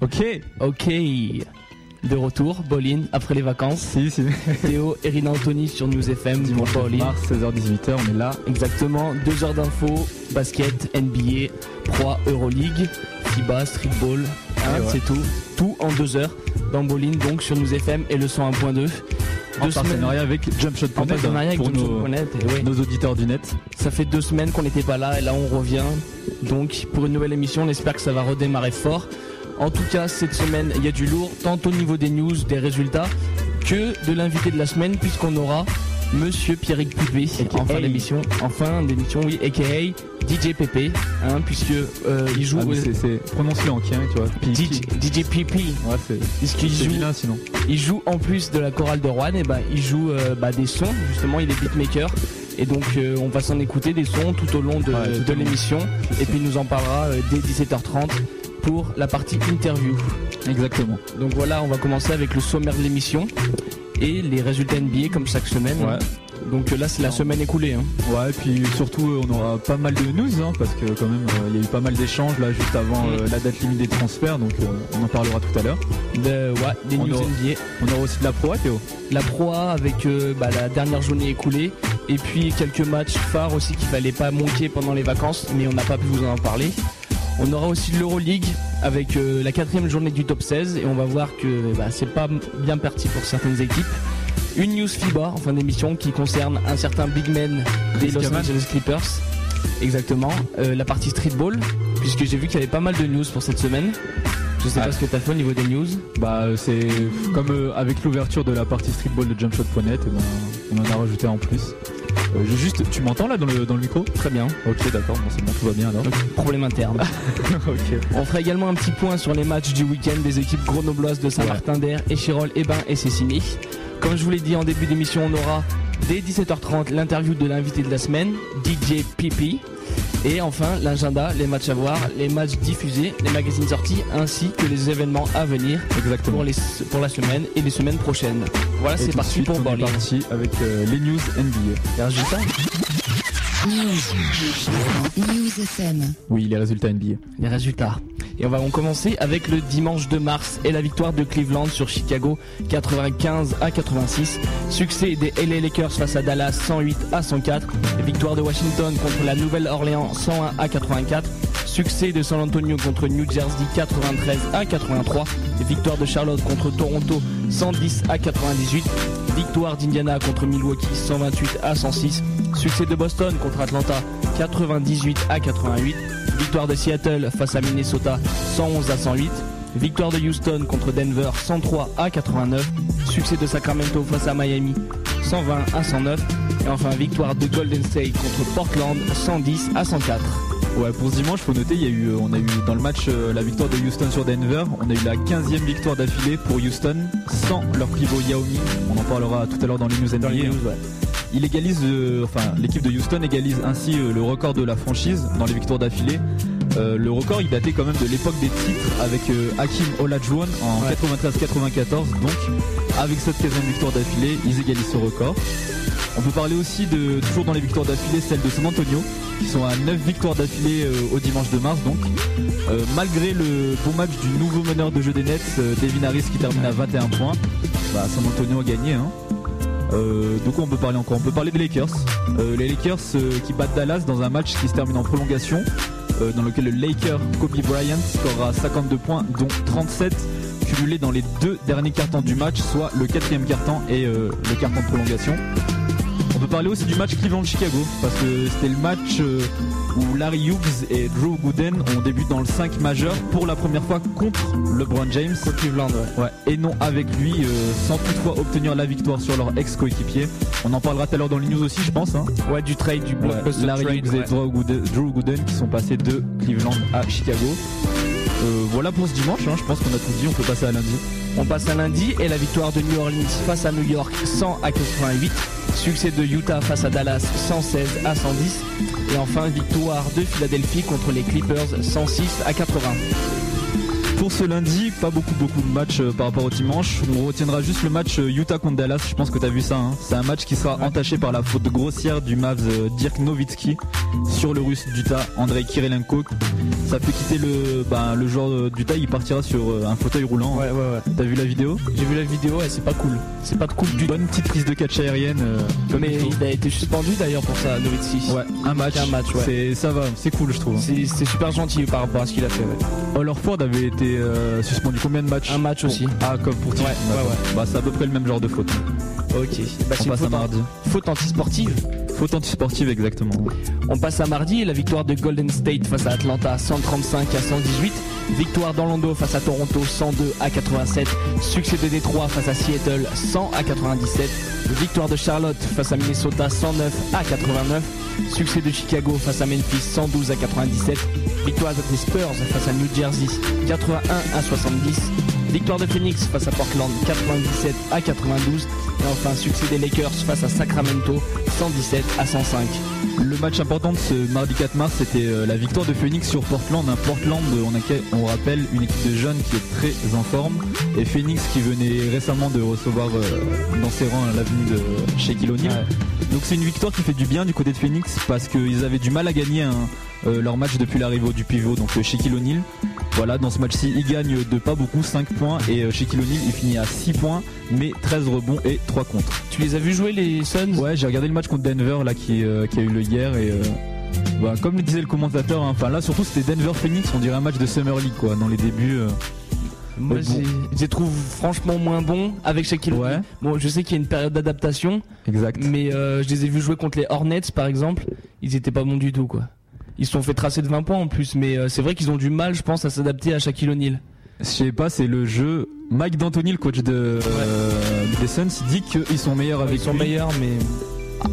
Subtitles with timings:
[0.00, 0.24] Ok.
[0.60, 0.88] Ok.
[2.04, 3.80] De retour, Bolin, après les vacances.
[3.80, 4.22] Si, si.
[4.62, 6.42] Théo et Rina Anthony sur News FM.
[6.44, 6.98] Dimanche Bolin.
[6.98, 8.30] mars, 16h-18h, on est là.
[8.46, 9.12] Exactement.
[9.24, 11.52] Deux heures d'infos, basket, NBA,
[11.84, 12.88] Pro, Euroleague,
[13.24, 14.20] FIBA, streetball.
[14.58, 14.86] Hein, ouais.
[14.92, 15.18] C'est tout.
[15.56, 16.30] Tout en deux heures.
[16.72, 18.68] Dans Bolin, donc sur News FM et le 101.2.
[19.60, 22.62] En Deux semaines- partenariat avec en jumpshot.net avec pour nos, ouais.
[22.62, 23.56] nos auditeurs du net.
[23.76, 25.82] Ça fait deux semaines qu'on n'était pas là et là on revient.
[26.44, 29.08] Donc pour une nouvelle émission, on espère que ça va redémarrer fort.
[29.60, 32.32] En tout cas, cette semaine, il y a du lourd, tant au niveau des news,
[32.48, 33.06] des résultats,
[33.66, 35.64] que de l'invité de la semaine, puisqu'on aura
[36.14, 38.22] Monsieur Pierrick Pupé en fin d'émission.
[38.40, 39.62] En fin d'émission, oui, aka
[40.26, 40.90] DJ Pépé,
[41.22, 41.70] hein, puisque
[42.06, 44.28] euh, il joue Ah, c'est- c'est prononce-le en kien, tu vois.
[44.54, 47.36] DJ, Pépé, Ouais, c'est puisqu'il c'est joue vilain sinon.
[47.68, 50.50] il joue en plus de la chorale de Rouen, et ben il joue euh, bah,
[50.50, 52.08] des sons, justement il est beatmaker.
[52.56, 55.78] Et donc euh, on va s'en écouter des sons tout au long de, Ouais, l'émission.
[56.22, 58.08] Et puis il nous en parlera dès 17h30
[58.62, 59.96] pour la partie interview.
[60.48, 60.98] Exactement.
[61.18, 63.26] Donc voilà, on va commencer avec le sommaire de l'émission
[64.00, 65.78] et les résultats NBA comme chaque semaine.
[65.82, 65.98] Ouais.
[66.52, 67.74] Donc là c'est la semaine écoulée.
[67.74, 67.82] hein.
[68.12, 71.26] Ouais, puis surtout, euh, on aura pas mal de news, hein, parce que quand même,
[71.28, 73.10] euh, il y a eu pas mal d'échanges là juste avant Mm.
[73.20, 74.66] euh, la date limite des transferts, donc euh,
[74.98, 75.78] on en parlera tout à l'heure.
[76.14, 77.58] De, ouais, des On news aura- NBA.
[77.82, 78.80] On aura aussi de la pro, Théo.
[79.10, 80.06] La Pro A avec
[80.38, 81.72] bah, la dernière journée écoulée
[82.08, 85.72] et puis quelques matchs phares aussi qu'il fallait pas manquer pendant les vacances mais on
[85.72, 86.70] n'a pas pu vous en parler.
[87.40, 88.46] On aura aussi l'Euroleague
[88.82, 92.12] avec euh, la quatrième journée du top 16 et on va voir que bah, c'est
[92.12, 93.86] pas bien parti pour certaines équipes.
[94.56, 97.64] Une news FIBA en fin d'émission qui concerne un certain big man
[98.00, 98.26] des Los.
[98.26, 99.20] Angeles Clippers.
[99.80, 100.32] Exactement.
[100.58, 101.58] Euh, la partie streetball
[102.00, 103.92] puisque j'ai vu qu'il y avait pas mal de news pour cette semaine.
[104.64, 105.86] Je sais pas ce que t'as fait au niveau des news.
[106.18, 106.88] Bah, c'est
[107.32, 110.20] comme euh, avec l'ouverture de la partie streetball de jumpshot.net, eh ben,
[110.72, 111.74] on en a rajouté en plus.
[112.36, 114.00] Euh, juste, tu m'entends là dans le, dans le micro?
[114.00, 114.46] Très bien.
[114.66, 116.02] Ok, d'accord, bon, c'est bon, tout va bien alors.
[116.36, 117.00] Problème interne.
[117.66, 118.00] ok.
[118.14, 121.30] On fera également un petit point sur les matchs du week-end des équipes grenobloises de
[121.30, 123.42] Saint-Martin d'Air, Échirol, Ebin et Cessigny.
[124.00, 125.64] Comme je vous l'ai dit en début d'émission, on aura
[126.08, 128.32] dès 17h30 l'interview de l'invité de la semaine,
[128.64, 129.60] DJ Pipi.
[130.24, 134.66] Et enfin, l'agenda, les matchs à voir, les matchs diffusés, les magazines sortis, ainsi que
[134.66, 136.36] les événements à venir Exactement.
[136.38, 136.54] pour, les,
[136.90, 138.44] pour la semaine et les semaines prochaines.
[138.80, 139.84] Voilà, Et c'est parti suite, pour Borley.
[139.84, 141.80] parti avec euh, les news NBA.
[141.98, 142.38] Les résultats
[143.66, 145.24] News.
[145.26, 146.14] News FM.
[146.30, 147.16] Oui, les résultats NBA.
[147.38, 147.98] les résultats.
[148.40, 151.66] Et on va en commencer avec le dimanche 2 mars et la victoire de Cleveland
[151.66, 152.38] sur Chicago
[152.68, 154.38] 95 à 86.
[154.70, 157.66] Succès des LA Lakers face à Dallas 108 à 104.
[157.98, 161.28] Et victoire de Washington contre la Nouvelle-Orléans 101 à 84.
[161.66, 165.24] Succès de San Antonio contre New Jersey 93 à 83.
[165.60, 167.20] Et victoire de Charlotte contre Toronto
[167.50, 168.84] 110 à 98.
[169.36, 172.22] Victoire d'Indiana contre Milwaukee 128 à 106.
[172.54, 174.00] Succès de Boston contre Atlanta
[174.38, 175.96] 98 à 88.
[176.38, 178.18] Victoire de Seattle face à Minnesota
[178.56, 179.30] 111 à 108.
[179.76, 182.66] Victoire de Houston contre Denver 103 à 89.
[183.04, 184.74] Succès de Sacramento face à Miami
[185.22, 186.20] 120 à 109.
[186.64, 190.20] Et enfin victoire de Golden State contre Portland 110 à 104.
[190.78, 192.74] Ouais, pour ce dimanche, faut noter, il y a eu, euh, on a eu dans
[192.74, 194.62] le match euh, la victoire de Houston sur Denver.
[194.80, 196.96] On a eu la 15e victoire d'affilée pour Houston
[197.28, 198.60] sans leur pivot Yao Ming.
[198.94, 200.74] On en parlera tout à l'heure dans les news NBA.
[201.34, 205.24] Il égalise, euh, enfin, l'équipe de Houston égalise ainsi euh, le record de la franchise
[205.38, 206.18] dans les victoires d'affilée.
[206.76, 209.20] Euh, le record, il datait quand même de l'époque des titres avec
[209.58, 210.94] Hakim Olajuwon en Ouais.
[210.94, 211.90] 93-94.
[212.20, 212.30] Donc,
[212.98, 215.34] avec cette 15e victoire d'affilée, ils égalisent ce record.
[216.16, 219.02] On peut parler aussi de, toujours dans les victoires d'affilée, celle de San Antonio,
[219.38, 221.78] qui sont à 9 victoires d'affilée euh, au dimanche de mars.
[221.84, 221.96] Donc,
[222.70, 226.24] Euh, malgré le bon match du nouveau meneur de jeu des Nets, euh, Devin Harris,
[226.30, 227.32] qui termine à 21 points,
[227.94, 228.92] bah, San Antonio a gagné.
[228.92, 229.08] Hein.
[229.92, 231.18] Euh, on peut parler encore?
[231.18, 231.94] On peut parler des Lakers.
[232.38, 235.62] Euh, les Lakers euh, qui battent Dallas dans un match qui se termine en prolongation,
[236.20, 240.14] euh, dans lequel le Laker Kobe Bryant scorera 52 points, dont 37
[240.66, 244.80] cumulés dans les deux derniers cartons du match, soit le quatrième carton et le carton
[244.80, 245.34] de prolongation.
[246.38, 249.40] On peut parler aussi du match Cleveland-Chicago, parce que c'était le match euh,
[249.96, 253.82] où Larry Hughes et Drew Gooden ont débuté dans le 5 majeur pour la première
[253.82, 254.40] fois contre
[254.72, 255.34] LeBron James.
[255.56, 256.22] Cleveland, ouais.
[256.22, 260.28] Ouais, et non avec lui, euh, sans toutefois obtenir la victoire sur leur ex-coéquipier.
[260.64, 262.14] On en parlera tout à l'heure dans les news aussi, je pense.
[262.14, 262.24] Hein.
[262.52, 264.24] Ouais, du trade, du Ouais, blockbuster Larry trade, Hughes et ouais.
[264.24, 267.46] Drew Gooden, Drew Gooden qui sont passés de Cleveland à Chicago.
[268.40, 270.66] Euh, voilà pour ce dimanche, hein, je pense qu'on a tout dit, on peut passer
[270.66, 270.94] à lundi.
[271.36, 274.60] On passe à lundi et la victoire de New Orleans face à New York 100
[274.62, 275.32] à 88.
[275.74, 278.60] Succès de Utah face à Dallas 116 à 110.
[279.14, 282.80] Et enfin victoire de Philadelphie contre les Clippers 106 à 80.
[284.18, 287.00] Pour ce lundi, pas beaucoup beaucoup de matchs euh, par rapport au dimanche.
[287.16, 289.00] On retiendra juste le match euh, Utah contre Dallas.
[289.08, 289.76] Je pense que tu as vu ça.
[289.76, 289.92] hein.
[290.00, 293.76] C'est un match qui sera entaché par la faute grossière du Mavs euh, Dirk Nowitzki
[294.28, 296.24] sur le russe d'Utah Andrei Kirilenko.
[296.88, 298.96] Ça fait quitter le, ben, le joueur d'Utah.
[298.96, 300.56] Il partira sur un fauteuil roulant.
[300.56, 301.12] Ouais, ouais, ouais.
[301.16, 301.76] T'as vu la vidéo?
[301.96, 303.16] J'ai vu la vidéo et c'est pas cool.
[303.44, 304.06] C'est pas cool du.
[304.06, 305.38] Bonne petite prise de catch aérienne.
[305.42, 305.60] euh,
[305.92, 308.32] comme Mais il a été suspendu d'ailleurs pour ça, Nowitzki.
[308.32, 308.96] Ouais, un match.
[308.96, 309.42] Un match, ouais.
[309.44, 310.80] C'est, ça va, c'est cool, je trouve.
[310.80, 312.62] C'est c'est super gentil par rapport à ce qu'il a fait.
[312.64, 312.76] ouais.
[313.14, 316.06] Hollerford avait été euh, suspendu combien de matchs Un match aussi.
[316.20, 316.84] Ah, comme pour Tiff.
[316.84, 317.36] Ouais, ouais, D'accord.
[317.56, 318.70] Bah, c'est à peu près le même genre de faute.
[319.38, 319.60] Ok.
[319.88, 320.58] Bah, On passe à faute, mardi.
[320.90, 321.74] faute antisportive.
[322.16, 323.34] Faute antisportive, exactement.
[323.88, 327.92] On passe à mardi, la victoire de Golden State face à Atlanta 135 à 118.
[328.36, 331.06] Victoire d'Orlando face à Toronto 102 à 87.
[331.40, 334.28] Succès de Détroit face à Seattle 100 à 97.
[334.80, 337.82] Victoire de Charlotte face à Minnesota 109 à 89.
[338.34, 340.98] Succès de Chicago face à Memphis 112 à 97.
[341.46, 343.26] Victoire des Spurs face à New Jersey
[344.02, 345.00] 81 à 70.
[345.50, 348.64] Victoire de Phoenix face à Portland 97 à 92.
[348.64, 351.22] Et enfin succès des Lakers face à Sacramento
[351.58, 352.66] 117 à 105.
[353.22, 356.42] Le match important de ce mardi 4 mars, c'était euh, la victoire de Phoenix sur
[356.42, 356.88] Portland.
[356.88, 360.22] Un Portland, euh, on, a- on rappelle, une équipe de jeunes qui est très en
[360.22, 360.54] forme.
[360.96, 363.22] Et Phoenix qui venait récemment de recevoir euh,
[363.82, 365.86] dans ses rangs l'avenue de Shaquille O'Neal.
[366.30, 368.98] Donc c'est une victoire qui fait du bien du côté de Phoenix parce qu'ils avaient
[368.98, 369.64] du mal à gagner
[370.26, 372.60] euh, leur match depuis l'arrivée du pivot, donc Shaquille O'Neal.
[373.18, 375.58] Voilà, dans ce match-ci, il gagne de pas beaucoup, 5 points.
[375.68, 377.42] Et euh, Shaquille O'Neal, il finit à 6 points,
[377.72, 379.42] mais 13 rebonds et 3 contre.
[379.50, 380.78] Tu les as vus jouer les Suns?
[380.78, 383.36] Ouais, j'ai regardé le match contre Denver là qui, euh, qui a eu le hier
[383.36, 383.60] et euh,
[384.40, 387.34] bah, comme le disait le commentateur, hein, enfin là surtout c'était Denver Phoenix, on dirait
[387.34, 388.36] un match de Summer League quoi.
[388.36, 389.08] Dans les débuts, euh,
[389.98, 390.42] Moi, bon.
[390.72, 393.18] je les trouve franchement moins bons avec Shaquille Ouais.
[393.42, 395.58] Bon, je sais qu'il y a une période d'adaptation, exact.
[395.62, 398.04] mais euh, je les ai vus jouer contre les Hornets par exemple.
[398.42, 399.48] Ils étaient pas bons du tout, quoi.
[399.98, 402.10] Ils se sont fait tracer de 20 points en plus, mais euh, c'est vrai qu'ils
[402.10, 404.00] ont du mal, je pense, à s'adapter à Shaquille O'Neal.
[404.40, 405.68] Je sais pas, c'est le jeu.
[405.90, 407.70] Mike D'Antoni, le coach de euh,
[408.20, 409.98] des Suns, dit qu'ils sont meilleurs avec Ils sont lui.
[410.00, 410.50] meilleurs, mais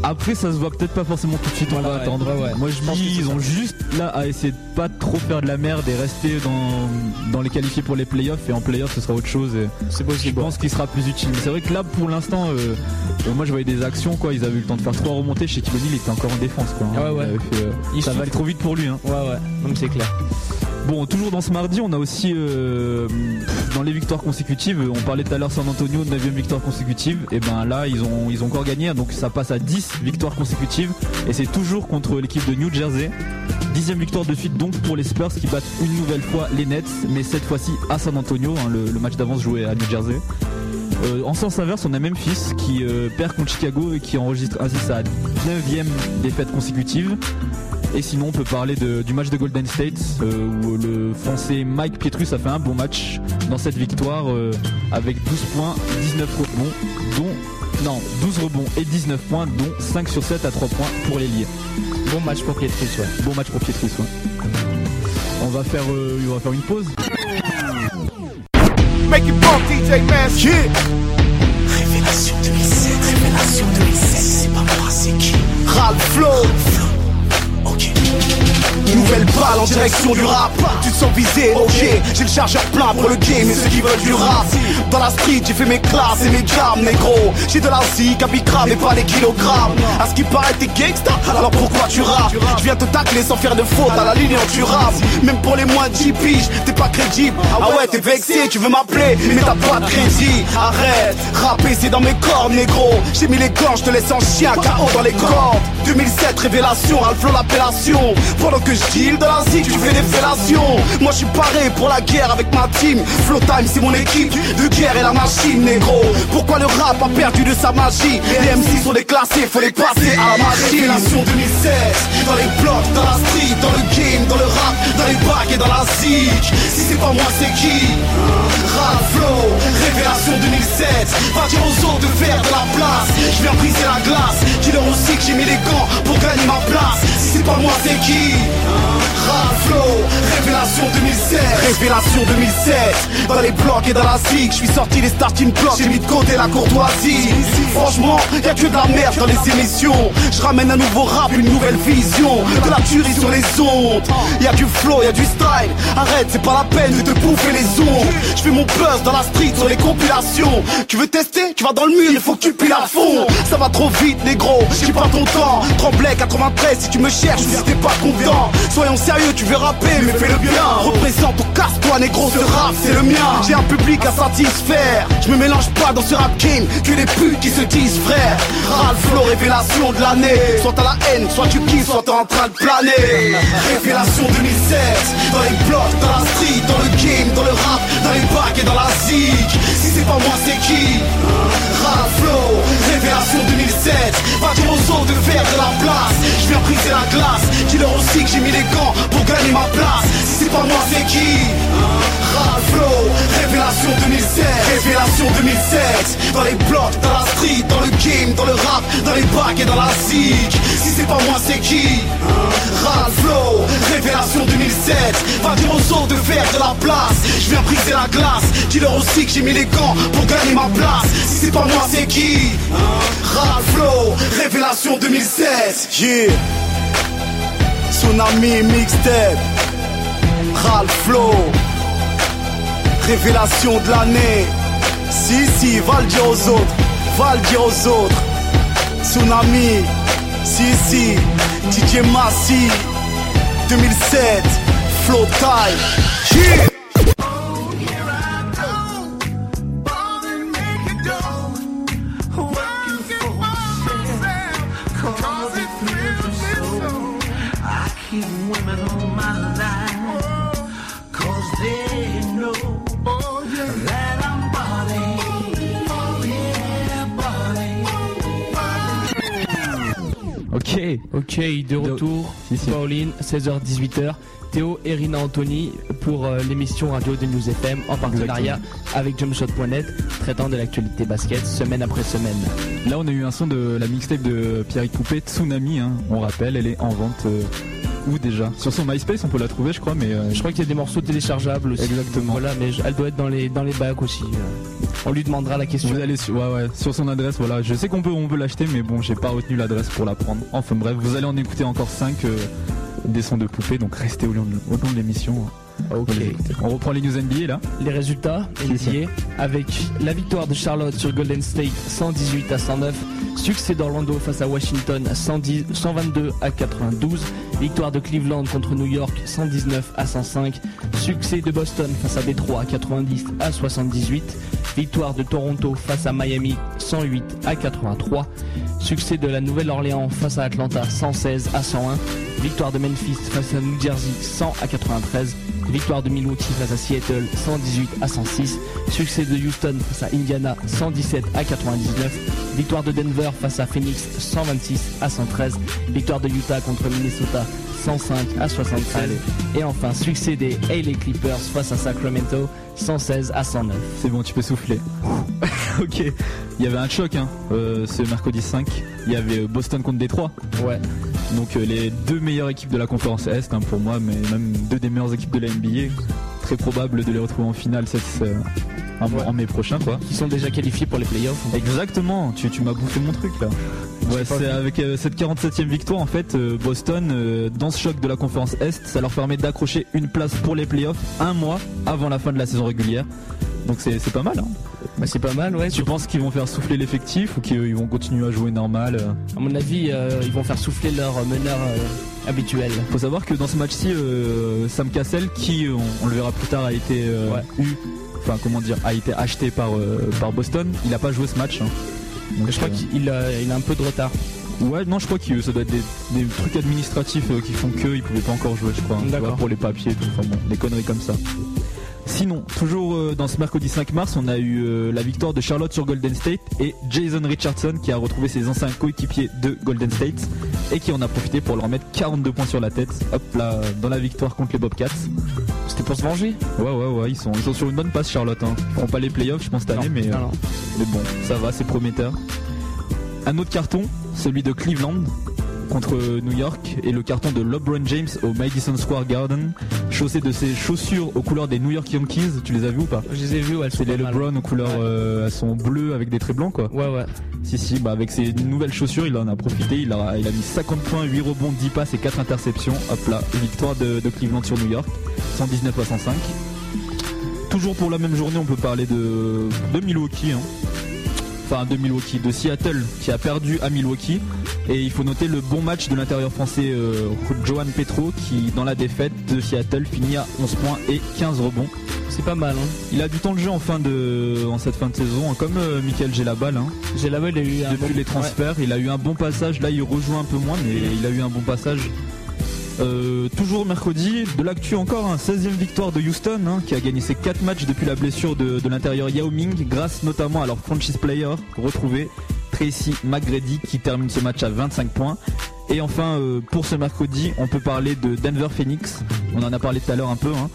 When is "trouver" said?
289.48-289.74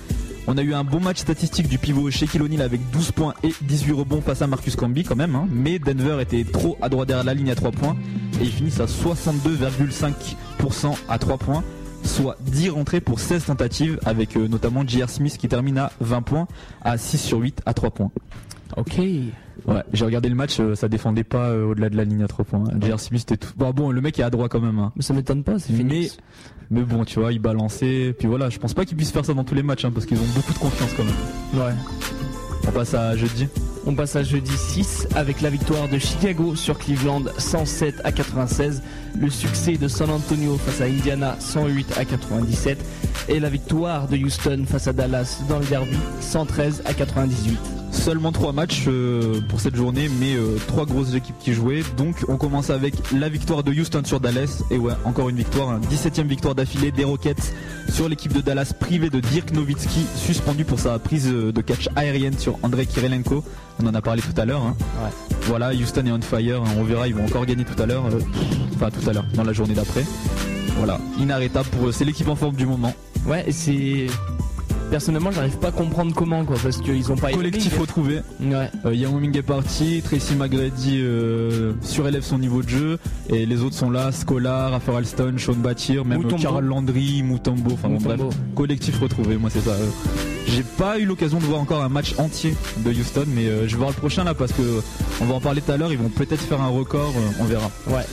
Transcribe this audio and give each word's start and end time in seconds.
On 0.47 0.57
a 0.59 0.63
eu 0.63 0.75
un 0.75 0.85
bon 0.85 1.01
match 1.01 1.19
statistique 1.19 1.69
du 1.69 1.79
pivot 1.79 2.11
Shaquille 2.11 2.43
O'Neal 2.43 2.63
avec 2.63 2.81
12 2.91 3.13
points 3.13 3.35
et 3.43 3.53
18 3.63 3.93
rebonds 3.93 4.21
face 4.21 4.43
à 4.43 4.47
Marcus 4.47 4.77
Camby 4.77 5.05
quand 5.05 5.17
même. 5.17 5.35
hein. 5.37 5.47
Mais 5.51 5.79
Denver 5.79 6.19
était 6.21 6.45
trop 6.45 6.77
à 6.83 6.89
droite 6.89 7.09
derrière 7.09 7.25
la 7.25 7.35
ligne 7.35 7.51
à 7.51 7.55
3 7.55 7.71
points. 7.73 7.97
Et 8.41 8.45
ils 8.45 8.51
finissent 8.53 8.81
à 8.81 8.87
62,5% 8.87 10.95
à 11.09 11.19
3 11.19 11.39
points. 11.39 11.63
Soit 12.03 12.37
10 12.41 12.71
rentrées 12.71 13.01
pour 13.01 13.21
16 13.21 13.45
tentatives 13.47 13.99
avec 14.05 14.37
euh, 14.37 14.49
notamment 14.49 14.83
J.R. 14.87 15.09
Smith 15.09 15.37
qui 15.39 15.49
termine 15.49 15.79
à 15.79 15.93
20 16.01 16.23
points 16.23 16.49
à 16.83 16.97
6 16.99 17.19
sur 17.19 17.39
8 17.39 17.61
à 17.67 17.75
3 17.75 17.91
points. 17.91 18.11
Ok. 18.77 18.99
Ouais, 19.67 19.83
j'ai 19.93 20.05
regardé 20.07 20.29
le 20.31 20.35
match, 20.35 20.59
euh, 20.61 20.75
ça 20.75 20.89
défendait 20.89 21.25
pas 21.25 21.49
euh, 21.51 21.67
au-delà 21.67 21.91
de 21.91 21.97
la 21.97 22.05
ligne 22.05 22.23
à 22.23 22.29
3 22.29 22.45
points. 22.47 22.65
J.R. 22.81 22.99
Smith 22.99 23.23
était 23.23 23.37
tout... 23.37 23.53
Bon, 23.57 23.71
bon, 23.71 23.91
le 23.91 24.01
mec 24.01 24.19
est 24.19 24.23
à 24.23 24.31
droit 24.31 24.49
quand 24.49 24.61
même. 24.61 24.79
hein. 24.79 24.93
Mais 24.97 25.03
ça 25.03 25.13
m'étonne 25.13 25.45
pas, 25.45 25.59
c'est 25.59 25.73
Mais, 25.73 25.79
Phoenix. 25.79 26.17
mais 26.71 26.83
bon, 26.83 27.05
tu 27.05 27.21
vois, 27.21 27.33
il 27.33 27.39
balançait. 27.41 28.15
Puis 28.19 28.27
voilà, 28.29 28.49
je 28.49 28.59
pense 28.59 28.73
pas 28.75 28.85
qu'ils 28.87 28.97
puissent 28.97 29.11
faire 29.13 29.25
ça 29.25 29.35
dans 29.35 29.45
tous 29.45 29.55
les 29.55 29.63
matchs 29.63 29.85
hein, 29.85 29.91
parce 29.93 30.07
qu'ils 30.07 30.19
ont 30.19 30.33
beaucoup 30.35 30.55
de 30.55 30.59
confiance 30.59 30.91
quand 30.97 31.05
même. 31.05 31.63
Ouais. 31.67 31.75
On 32.67 32.73
passe 32.73 32.95
à 32.95 33.17
jeudi. 33.17 33.49
On 33.87 33.95
passe 33.95 34.17
à 34.17 34.23
jeudi 34.23 34.53
6 34.57 35.09
avec 35.15 35.41
la 35.41 35.51
victoire 35.51 35.89
de 35.89 35.99
Chicago 35.99 36.55
sur 36.55 36.79
Cleveland 36.79 37.23
107 37.39 37.97
à 38.05 38.13
96, 38.13 38.83
le 39.19 39.31
succès 39.31 39.77
de 39.77 39.89
San 39.89 40.11
Antonio 40.11 40.57
face 40.59 40.81
à 40.81 40.85
Indiana 40.85 41.37
108 41.39 41.95
à 41.99 42.05
97 42.05 42.79
et 43.29 43.41
la 43.41 43.49
victoire 43.51 44.09
de 44.09 44.17
Houston 44.17 44.65
face 44.67 44.89
à 44.89 44.93
Dallas 44.93 45.41
dans 45.49 45.59
le 45.59 45.65
derby 45.67 45.97
113 46.21 46.83
à 46.85 46.95
98. 46.95 47.59
Seulement 47.93 48.31
trois 48.31 48.53
matchs 48.53 48.85
euh, 48.87 49.41
pour 49.49 49.61
cette 49.61 49.75
journée, 49.75 50.09
mais 50.21 50.35
euh, 50.37 50.57
trois 50.69 50.87
grosses 50.87 51.15
équipes 51.15 51.35
qui 51.41 51.53
jouaient. 51.53 51.83
Donc 51.97 52.15
on 52.29 52.37
commence 52.37 52.71
avec 52.71 52.95
la 53.13 53.29
victoire 53.29 53.65
de 53.65 53.73
Houston 53.73 54.03
sur 54.05 54.21
Dallas. 54.21 54.63
Et 54.71 54.79
ouais, 54.79 54.93
encore 55.05 55.29
une 55.29 55.37
victoire, 55.37 55.71
hein. 55.71 55.81
17ème 55.91 56.29
victoire 56.29 56.55
d'affilée 56.55 56.93
des 56.93 57.03
Rockets 57.03 57.53
sur 57.93 58.09
l'équipe 58.09 58.33
de 58.33 58.41
Dallas 58.41 58.73
privée 58.79 59.11
de 59.11 59.19
Dirk 59.19 59.53
Nowitzki, 59.53 60.07
suspendu 60.17 60.65
pour 60.65 60.79
sa 60.79 60.99
prise 61.01 61.29
euh, 61.29 61.51
de 61.53 61.61
catch 61.63 61.89
aérienne 61.97 62.39
sur 62.39 62.59
Andrei 62.63 62.87
Kirilenko. 62.87 63.43
On 63.83 63.87
en 63.87 63.95
a 63.95 64.01
parlé 64.01 64.23
tout 64.23 64.41
à 64.41 64.45
l'heure. 64.45 64.63
hein. 64.63 64.77
Ouais. 65.03 65.11
Voilà, 65.43 65.73
Houston 65.75 66.07
est 66.07 66.13
on 66.13 66.21
fire. 66.21 66.63
hein. 66.63 66.69
On 66.79 66.85
verra, 66.85 67.09
ils 67.09 67.15
vont 67.15 67.25
encore 67.25 67.45
gagner 67.45 67.65
tout 67.65 67.81
à 67.83 67.87
l'heure. 67.87 68.05
Enfin 68.77 68.91
tout 68.91 69.00
à 69.09 69.13
l'heure, 69.13 69.27
dans 69.35 69.45
la 69.45 69.53
journée 69.53 69.75
d'après. 69.75 70.05
Voilà, 70.79 70.99
inarrêtable 71.19 71.69
pour 71.71 71.89
eux. 71.89 71.93
C'est 71.93 72.05
l'équipe 72.05 72.29
en 72.29 72.37
forme 72.37 72.57
du 72.57 72.67
moment. 72.67 72.95
Ouais, 73.27 73.45
et 73.47 73.53
c'est 73.53 74.07
personnellement, 74.91 75.31
j'arrive 75.31 75.57
pas 75.59 75.69
à 75.69 75.73
comprendre 75.73 76.13
comment 76.15 76.45
quoi 76.45 76.57
parce 76.63 76.79
qu'ils 76.79 77.13
ont 77.13 77.17
pas 77.17 77.31
Collectif 77.31 77.79
retrouvé. 77.79 78.21
Ouais. 78.41 78.69
Euh, 78.85 78.93
est 79.35 79.43
parti, 79.43 80.03
Tracy 80.05 80.35
McGrady 80.35 80.99
euh, 81.01 81.73
surélève 81.83 82.23
son 82.23 82.39
niveau 82.39 82.63
de 82.63 82.69
jeu 82.69 82.99
et 83.29 83.47
les 83.47 83.63
autres 83.63 83.77
sont 83.77 83.91
là, 83.91 84.11
Scolar, 84.11 84.73
Rafael 84.73 84.99
Alston, 84.99 85.35
Sean 85.39 85.55
Batir, 85.55 86.05
même 86.05 86.19
Mutombo. 86.23 86.43
Carl 86.43 86.65
Landry, 86.65 87.23
Mutombo, 87.23 87.73
enfin 87.75 87.89
bon, 87.89 87.99
bref, 88.01 88.21
collectif 88.57 88.99
retrouvé, 89.01 89.37
moi 89.37 89.51
c'est 89.53 89.61
ça. 89.61 89.71
euh. 89.71 89.87
J'ai 90.49 90.65
pas 90.65 90.99
eu 90.99 91.05
l'occasion 91.05 91.39
de 91.39 91.45
voir 91.45 91.61
encore 91.61 91.83
un 91.85 91.89
match 91.89 92.15
entier 92.19 92.55
de 92.79 92.91
Houston, 92.91 93.27
mais 93.29 93.47
euh, 93.47 93.69
je 93.69 93.73
vais 93.73 93.79
voir 93.79 93.91
le 93.91 93.97
prochain 93.97 94.25
là 94.25 94.35
parce 94.35 94.53
que 94.53 94.83
on 95.21 95.27
va 95.27 95.35
en 95.35 95.41
parler 95.41 95.61
tout 95.61 95.71
à 95.71 95.77
l'heure, 95.77 95.93
ils 95.93 95.99
vont 95.99 96.09
peut-être 96.09 96.41
faire 96.43 96.61
un 96.61 96.69
record, 96.69 97.13
on 97.39 97.45
verra. 97.45 97.71
Ouais. 97.89 98.05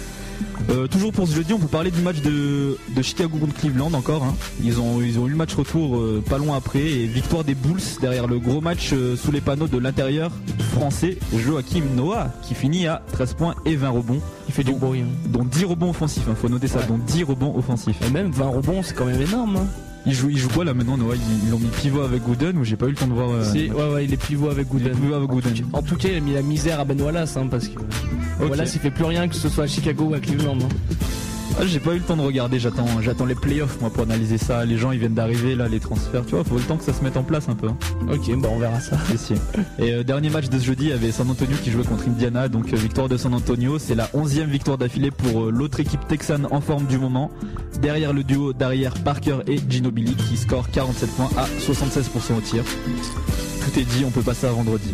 Euh, 0.70 0.86
toujours 0.88 1.14
pour 1.14 1.28
ce 1.28 1.34
jeudi, 1.36 1.54
on 1.54 1.60
peut 1.60 1.68
parler 1.68 1.92
du 1.92 2.02
match 2.02 2.22
de, 2.22 2.78
de 2.94 3.02
Chicago 3.02 3.38
contre 3.38 3.54
Cleveland 3.56 3.94
encore. 3.94 4.24
hein. 4.24 4.36
Ils, 4.62 4.80
ont, 4.82 5.02
ils 5.02 5.18
ont 5.18 5.26
eu 5.28 5.30
le 5.30 5.36
match 5.38 5.54
retour 5.56 5.98
euh, 5.98 6.22
pas 6.30 6.38
loin 6.38 6.58
après 6.58 6.82
et 6.82 7.08
victoire 7.08 7.44
des 7.46 7.56
Bulls 7.56 7.80
derrière 8.02 8.28
le 8.28 8.38
gros 8.40 8.60
match 8.60 8.90
euh, 8.92 9.16
sous 9.16 9.32
les 9.32 9.40
panneaux 9.40 9.68
de 9.68 9.78
l'intérieur 9.78 10.30
français 10.74 11.18
Joachim 11.34 11.84
Noah 11.96 12.34
qui 12.41 12.54
finit 12.54 12.86
à 12.86 13.02
13 13.13 13.34
points 13.36 13.56
et 13.65 13.76
20 13.78 13.89
rebonds, 13.89 14.22
Il 14.50 14.54
fait 14.54 14.63
du 14.65 14.72
Donc- 14.72 14.82
bruit. 14.82 15.02
hein. 15.02 15.06
dont 15.30 15.46
10 15.46 15.63
rebonds 15.65 15.89
offensifs. 15.91 16.24
Il 16.28 16.36
faut 16.36 16.50
noter 16.50 16.68
ça, 16.68 16.80
Ouais. 16.80 16.86
dont 16.89 16.98
10 16.98 17.24
rebonds 17.24 17.56
offensifs. 17.58 17.98
Et 18.06 18.10
même 18.10 18.32
20 18.32 18.48
rebonds, 18.48 18.84
c'est 18.84 18.94
quand 18.94 19.06
même 19.06 19.22
énorme. 19.22 19.60
Il 20.08 20.13
joue, 20.13 20.30
il 20.30 20.38
joue 20.38 20.50
quoi 20.50 20.63
là 20.65 20.74
maintenant 20.74 20.98
Noah? 20.98 21.15
Ils 21.46 21.52
l'ont 21.52 21.60
mis 21.60 21.67
pivot 21.67 22.02
avec 22.02 22.24
Gooden 22.24 22.58
ou 22.58 22.63
j'ai 22.63 22.76
pas 22.78 22.86
eu 22.88 22.91
le 22.91 22.96
temps 22.96 23.08
de 23.08 23.13
voir. 23.13 23.30
euh, 23.30 23.43
C'est- 23.43 23.70
ouais, 23.72 23.93
ouais, 23.93 24.06
il 24.06 24.13
est 24.13 24.17
pivot 24.17 24.50
avec 24.50 24.67
Gooden. 24.67 24.93
pivot 24.98 25.13
avec 25.15 25.30
Gooden. 25.30 25.54
En 25.74 25.82
tout 25.82 25.96
cas, 25.96 26.08
il 26.10 26.15
a 26.17 26.20
mis 26.22 26.34
la 26.34 26.41
misère 26.41 26.80
à 26.80 26.86
Ben 26.86 27.00
Wallace 27.02 27.36
hein, 27.38 27.48
parce 27.52 27.67
que 27.67 27.80
Ok. 28.41 28.50
Wallace 28.50 28.74
il 28.76 28.80
fait 28.80 28.91
plus 28.91 29.04
rien 29.06 29.28
que 29.28 29.36
ce 29.36 29.50
soit 29.50 29.65
à 29.65 29.67
Chicago 29.67 30.06
ou 30.06 30.13
à 30.13 30.20
Cleveland. 30.20 30.58
hein. 30.62 30.96
Ah, 31.60 31.65
j'ai 31.65 31.80
pas 31.80 31.93
eu 31.96 31.98
le 31.98 32.04
temps 32.04 32.15
de 32.15 32.22
regarder, 32.22 32.60
j'attends, 32.60 32.86
j'attends 33.02 33.26
les 33.26 33.34
playoffs 33.34 33.82
moi 33.82 33.89
pour 33.89 34.04
analyser 34.04 34.38
ça. 34.38 34.63
Les 34.63 34.78
gens 34.78 34.91
ils 34.91 35.00
viennent 35.00 35.15
d'arriver 35.15 35.56
là, 35.56 35.67
les 35.67 35.80
transferts, 35.80 36.24
tu 36.26 36.36
vois, 36.36 36.43
faut 36.43 36.56
le 36.56 36.62
temps 36.62 36.78
que 36.78 36.84
ça 36.84 36.93
se 36.93 37.04
mette 37.04 37.17
en 37.17 37.24
place 37.24 37.50
un 37.50 37.56
peu. 37.56 37.67
hein. 37.67 37.78
Ok, 38.13 38.32
bah 38.39 38.50
on 38.52 38.60
verra 38.60 38.80
ça. 38.80 38.96
Si. 39.17 39.34
Et 39.80 39.91
euh, 39.93 40.04
dernier 40.04 40.30
match 40.30 40.50
de 40.50 40.60
ce 40.60 40.65
jeudi, 40.65 40.86
il 40.86 40.89
y 40.89 40.93
avait 40.93 41.12
San 41.12 41.28
Antonio 41.32 41.58
qui 41.63 41.72
jouait 41.72 41.84
contre 41.84 42.08
Indiana, 42.08 42.48
donc 42.48 42.72
euh, 42.72 42.76
victoire 42.78 43.10
de 43.10 43.17
San 43.17 43.34
Antonio. 43.34 43.80
C'est 43.80 43.96
la 43.96 44.06
11e 44.08 44.46
victoire 44.46 44.78
d'affilée 44.78 45.10
pour 45.10 45.46
euh, 45.46 45.52
l'autre 45.52 45.80
équipe 45.80 46.08
texane 46.08 46.48
en 46.52 46.62
forme 46.62 46.86
du 46.86 47.00
moment. 47.00 47.32
Derrière 47.82 48.13
le 48.13 48.24
duo 48.24 48.54
derrière 48.54 48.93
Parker 48.93 49.39
et 49.48 49.58
Ginobili 49.67 50.13
qui 50.13 50.38
score 50.38 50.70
47 50.70 51.10
points 51.15 51.30
à 51.38 51.48
76% 51.60 52.38
au 52.38 52.41
tir. 52.41 52.63
Tout 52.65 53.80
est 53.80 53.84
dit, 53.84 54.04
on 54.06 54.12
peut 54.12 54.22
passer 54.22 54.46
à 54.46 54.52
vendredi. 54.52 54.93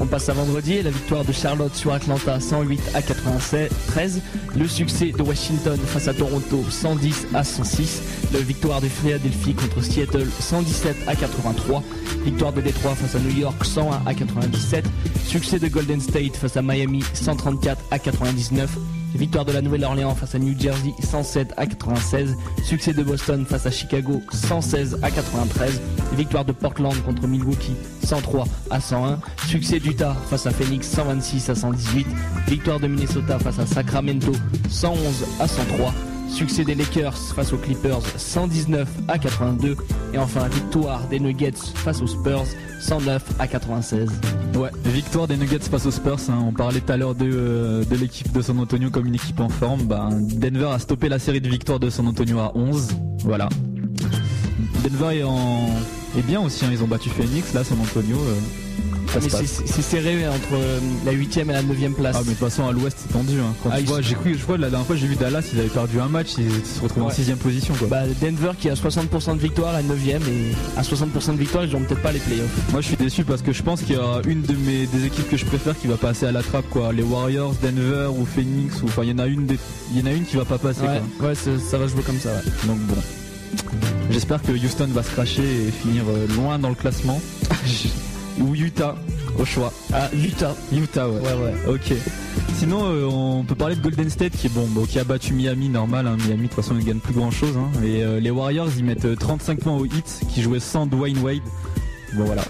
On 0.00 0.06
passe 0.06 0.28
à 0.28 0.32
vendredi 0.32 0.74
et 0.74 0.82
la 0.82 0.90
victoire 0.90 1.24
de 1.24 1.32
Charlotte 1.32 1.74
sur 1.74 1.92
Atlanta 1.92 2.38
108 2.40 2.80
à 2.94 3.02
93. 3.02 4.20
Le 4.56 4.68
succès 4.68 5.12
de 5.12 5.22
Washington 5.22 5.78
face 5.86 6.08
à 6.08 6.14
Toronto 6.14 6.64
110 6.68 7.28
à 7.34 7.44
106. 7.44 8.02
La 8.32 8.40
victoire 8.40 8.80
de 8.80 8.88
Philadelphie 8.88 9.54
contre 9.54 9.82
Seattle 9.82 10.28
117 10.40 10.96
à 11.06 11.14
83. 11.14 11.82
Victoire 12.24 12.52
de 12.52 12.60
Détroit 12.60 12.94
face 12.94 13.14
à 13.14 13.20
New 13.20 13.36
York 13.36 13.64
101 13.64 14.02
à 14.06 14.14
97. 14.14 14.84
Succès 15.26 15.58
de 15.58 15.68
Golden 15.68 16.00
State 16.00 16.36
face 16.36 16.56
à 16.56 16.62
Miami 16.62 17.02
134 17.14 17.82
à 17.90 17.98
99. 17.98 19.01
Victoire 19.14 19.44
de 19.44 19.52
la 19.52 19.60
Nouvelle-Orléans 19.60 20.14
face 20.14 20.34
à 20.34 20.38
New 20.38 20.58
Jersey 20.58 20.92
107 21.02 21.52
à 21.56 21.66
96. 21.66 22.36
Succès 22.64 22.92
de 22.92 23.02
Boston 23.02 23.44
face 23.46 23.66
à 23.66 23.70
Chicago 23.70 24.22
116 24.32 24.98
à 25.02 25.10
93. 25.10 25.80
Victoire 26.14 26.44
de 26.44 26.52
Portland 26.52 26.94
contre 27.04 27.26
Milwaukee 27.26 27.74
103 28.04 28.44
à 28.70 28.80
101. 28.80 29.18
Succès 29.46 29.80
d'Utah 29.80 30.14
face 30.30 30.46
à 30.46 30.50
Phoenix 30.50 30.86
126 30.88 31.50
à 31.50 31.54
118. 31.54 32.06
Victoire 32.48 32.80
de 32.80 32.86
Minnesota 32.86 33.38
face 33.38 33.58
à 33.58 33.66
Sacramento 33.66 34.32
111 34.68 35.26
à 35.40 35.48
103. 35.48 35.92
Succès 36.32 36.64
des 36.64 36.74
Lakers 36.74 37.16
face 37.16 37.52
aux 37.52 37.56
Clippers 37.58 38.00
119 38.16 38.88
à 39.08 39.18
82. 39.18 39.76
Et 40.14 40.18
enfin 40.18 40.48
victoire 40.48 41.06
des 41.08 41.20
Nuggets 41.20 41.52
face 41.74 42.00
aux 42.02 42.06
Spurs 42.06 42.44
109 42.80 43.22
à 43.38 43.46
96. 43.46 44.10
Ouais, 44.56 44.70
victoire 44.86 45.28
des 45.28 45.36
Nuggets 45.36 45.60
face 45.60 45.86
aux 45.86 45.90
Spurs. 45.90 46.16
hein. 46.28 46.38
On 46.46 46.52
parlait 46.52 46.80
tout 46.80 46.92
à 46.92 46.96
l'heure 46.96 47.14
de, 47.14 47.30
euh, 47.32 47.84
de 47.84 47.96
l'équipe 47.96 48.32
de 48.32 48.42
San 48.42 48.58
Antonio 48.58 48.90
comme 48.90 49.06
une 49.06 49.14
équipe 49.14 49.40
en 49.40 49.48
forme. 49.48 49.82
Ben, 49.84 50.08
Denver 50.20 50.70
a 50.72 50.78
stoppé 50.78 51.08
la 51.08 51.18
série 51.18 51.40
de 51.40 51.48
victoires 51.48 51.78
de 51.80 51.90
San 51.90 52.06
Antonio 52.08 52.38
à 52.40 52.52
11. 52.56 52.88
Voilà. 53.24 53.48
Denver 54.82 55.18
est, 55.18 55.22
en... 55.22 55.68
est 56.18 56.22
bien 56.26 56.40
aussi. 56.40 56.64
hein. 56.64 56.68
Ils 56.72 56.82
ont 56.82 56.88
battu 56.88 57.08
Phoenix. 57.10 57.52
Là, 57.54 57.62
San 57.64 57.78
Antonio. 57.80 58.16
euh, 58.16 58.34
ça 59.12 59.20
se 59.20 59.24
Mais 59.26 59.30
passe. 59.30 59.62
c'est 59.66 59.82
serré 59.82 60.26
entre 60.28 60.54
euh, 60.54 60.78
la 61.04 61.12
8ème 61.12 61.50
et 61.50 61.52
la 61.52 61.62
9ème 61.62 61.92
place. 61.94 62.16
Ah 62.18 62.22
mais 62.24 62.32
de 62.32 62.38
toute 62.38 62.48
façon 62.48 62.66
à 62.66 62.72
l'ouest 62.72 62.96
c'est 63.00 63.12
tendu 63.12 63.38
hein. 63.40 63.54
Quand 63.62 63.70
Ah, 63.72 63.76
tu 63.76 63.82
ils 63.82 63.86
vois, 63.88 63.96
sont- 63.98 64.02
j'ai 64.02 64.14
cru, 64.14 64.34
je 64.38 64.42
crois 64.42 64.58
la 64.58 64.70
dernière 64.70 64.86
fois 64.86 64.96
j'ai 64.96 65.06
vu 65.06 65.16
Dallas, 65.16 65.42
ils 65.52 65.60
avaient 65.60 65.68
perdu 65.68 66.00
un 66.00 66.08
match, 66.08 66.30
ils 66.38 66.50
se 66.50 66.80
retrouvent 66.82 67.04
en 67.04 67.06
Ouais. 67.08 67.14
sixième 67.14 67.38
position 67.38 67.74
quoi. 67.74 67.88
Bah, 67.88 68.02
Denver 68.20 68.52
qui 68.58 68.68
a 68.70 68.74
60% 68.74 69.34
de 69.34 69.40
victoire, 69.40 69.72
la 69.72 69.82
9ème, 69.82 70.22
et 70.28 70.54
à 70.78 70.82
60% 70.82 71.32
de 71.34 71.38
victoire, 71.38 71.64
ils 71.64 71.72
n'ont 71.72 71.80
peut-être 71.80 72.02
pas 72.02 72.12
les 72.12 72.18
playoffs. 72.20 72.50
Moi 72.72 72.80
je 72.80 72.86
suis 72.88 72.96
déçu 72.96 73.24
parce 73.24 73.42
que 73.42 73.52
je 73.52 73.62
pense 73.62 73.82
qu'il 73.82 73.96
y 73.96 73.98
a 73.98 74.20
une 74.26 74.42
de 74.42 74.54
mes 74.54 74.86
des 74.86 75.04
équipes 75.06 75.28
que 75.30 75.36
je 75.36 75.44
préfère 75.44 75.78
qui 75.78 75.86
va 75.86 75.96
passer 75.96 76.26
à 76.26 76.32
la 76.32 76.42
trappe 76.42 76.68
quoi. 76.70 76.92
Les 76.92 77.02
Warriors, 77.02 77.54
Denver 77.62 78.08
ou 78.18 78.24
Phoenix 78.26 78.82
ou 78.82 78.86
enfin 78.86 79.02
il 79.04 79.10
y 79.10 79.12
en 79.12 79.18
a 79.18 79.26
une 79.26 79.46
des... 79.46 79.58
il 79.92 80.00
y 80.00 80.02
en 80.02 80.06
a 80.06 80.12
une 80.12 80.24
qui 80.24 80.36
va 80.36 80.44
pas 80.44 80.58
passer 80.58 80.80
Ouais, 80.82 81.00
quoi. 81.18 81.28
ouais 81.28 81.34
ça, 81.34 81.50
ça 81.70 81.78
va 81.78 81.86
jouer 81.86 82.02
comme 82.02 82.18
ça. 82.18 82.30
Ouais. 82.30 82.66
Donc 82.66 82.78
bon. 82.80 82.96
J'espère 84.10 84.42
que 84.42 84.52
Houston 84.52 84.88
va 84.92 85.02
se 85.02 85.10
cracher 85.10 85.42
et 85.42 85.70
finir 85.70 86.02
euh, 86.08 86.26
loin 86.36 86.58
dans 86.58 86.68
le 86.70 86.74
classement. 86.74 87.20
ou 88.40 88.54
Utah 88.54 88.94
au 89.38 89.44
choix. 89.44 89.72
Ah, 89.92 90.08
Utah. 90.14 90.54
Utah 90.72 91.08
ouais. 91.08 91.20
Ouais, 91.20 91.34
ouais. 91.34 91.74
Ok. 91.74 91.92
Sinon, 92.56 92.84
euh, 92.84 93.04
on 93.06 93.44
peut 93.44 93.54
parler 93.54 93.74
de 93.76 93.80
Golden 93.80 94.08
State 94.10 94.32
qui 94.36 94.46
est 94.46 94.50
bon, 94.54 94.66
bon, 94.68 94.84
qui 94.84 94.98
a 94.98 95.04
battu 95.04 95.32
Miami 95.34 95.68
normal. 95.68 96.06
hein. 96.06 96.16
Miami 96.26 96.42
de 96.44 96.46
toute 96.48 96.54
façon, 96.62 96.76
ils 96.78 96.84
gagnent 96.84 96.98
plus 97.00 97.14
grand 97.14 97.30
chose. 97.30 97.54
Et 97.82 98.02
euh, 98.04 98.20
les 98.20 98.30
Warriors, 98.30 98.68
ils 98.76 98.84
mettent 98.84 99.04
euh, 99.04 99.16
35 99.16 99.60
points 99.60 99.76
au 99.76 99.84
hit, 99.84 100.20
qui 100.28 100.42
jouait 100.42 100.60
sans 100.60 100.86
Dwayne 100.86 101.18
Wade. 101.18 101.42
Bon 102.14 102.24
voilà. 102.24 102.42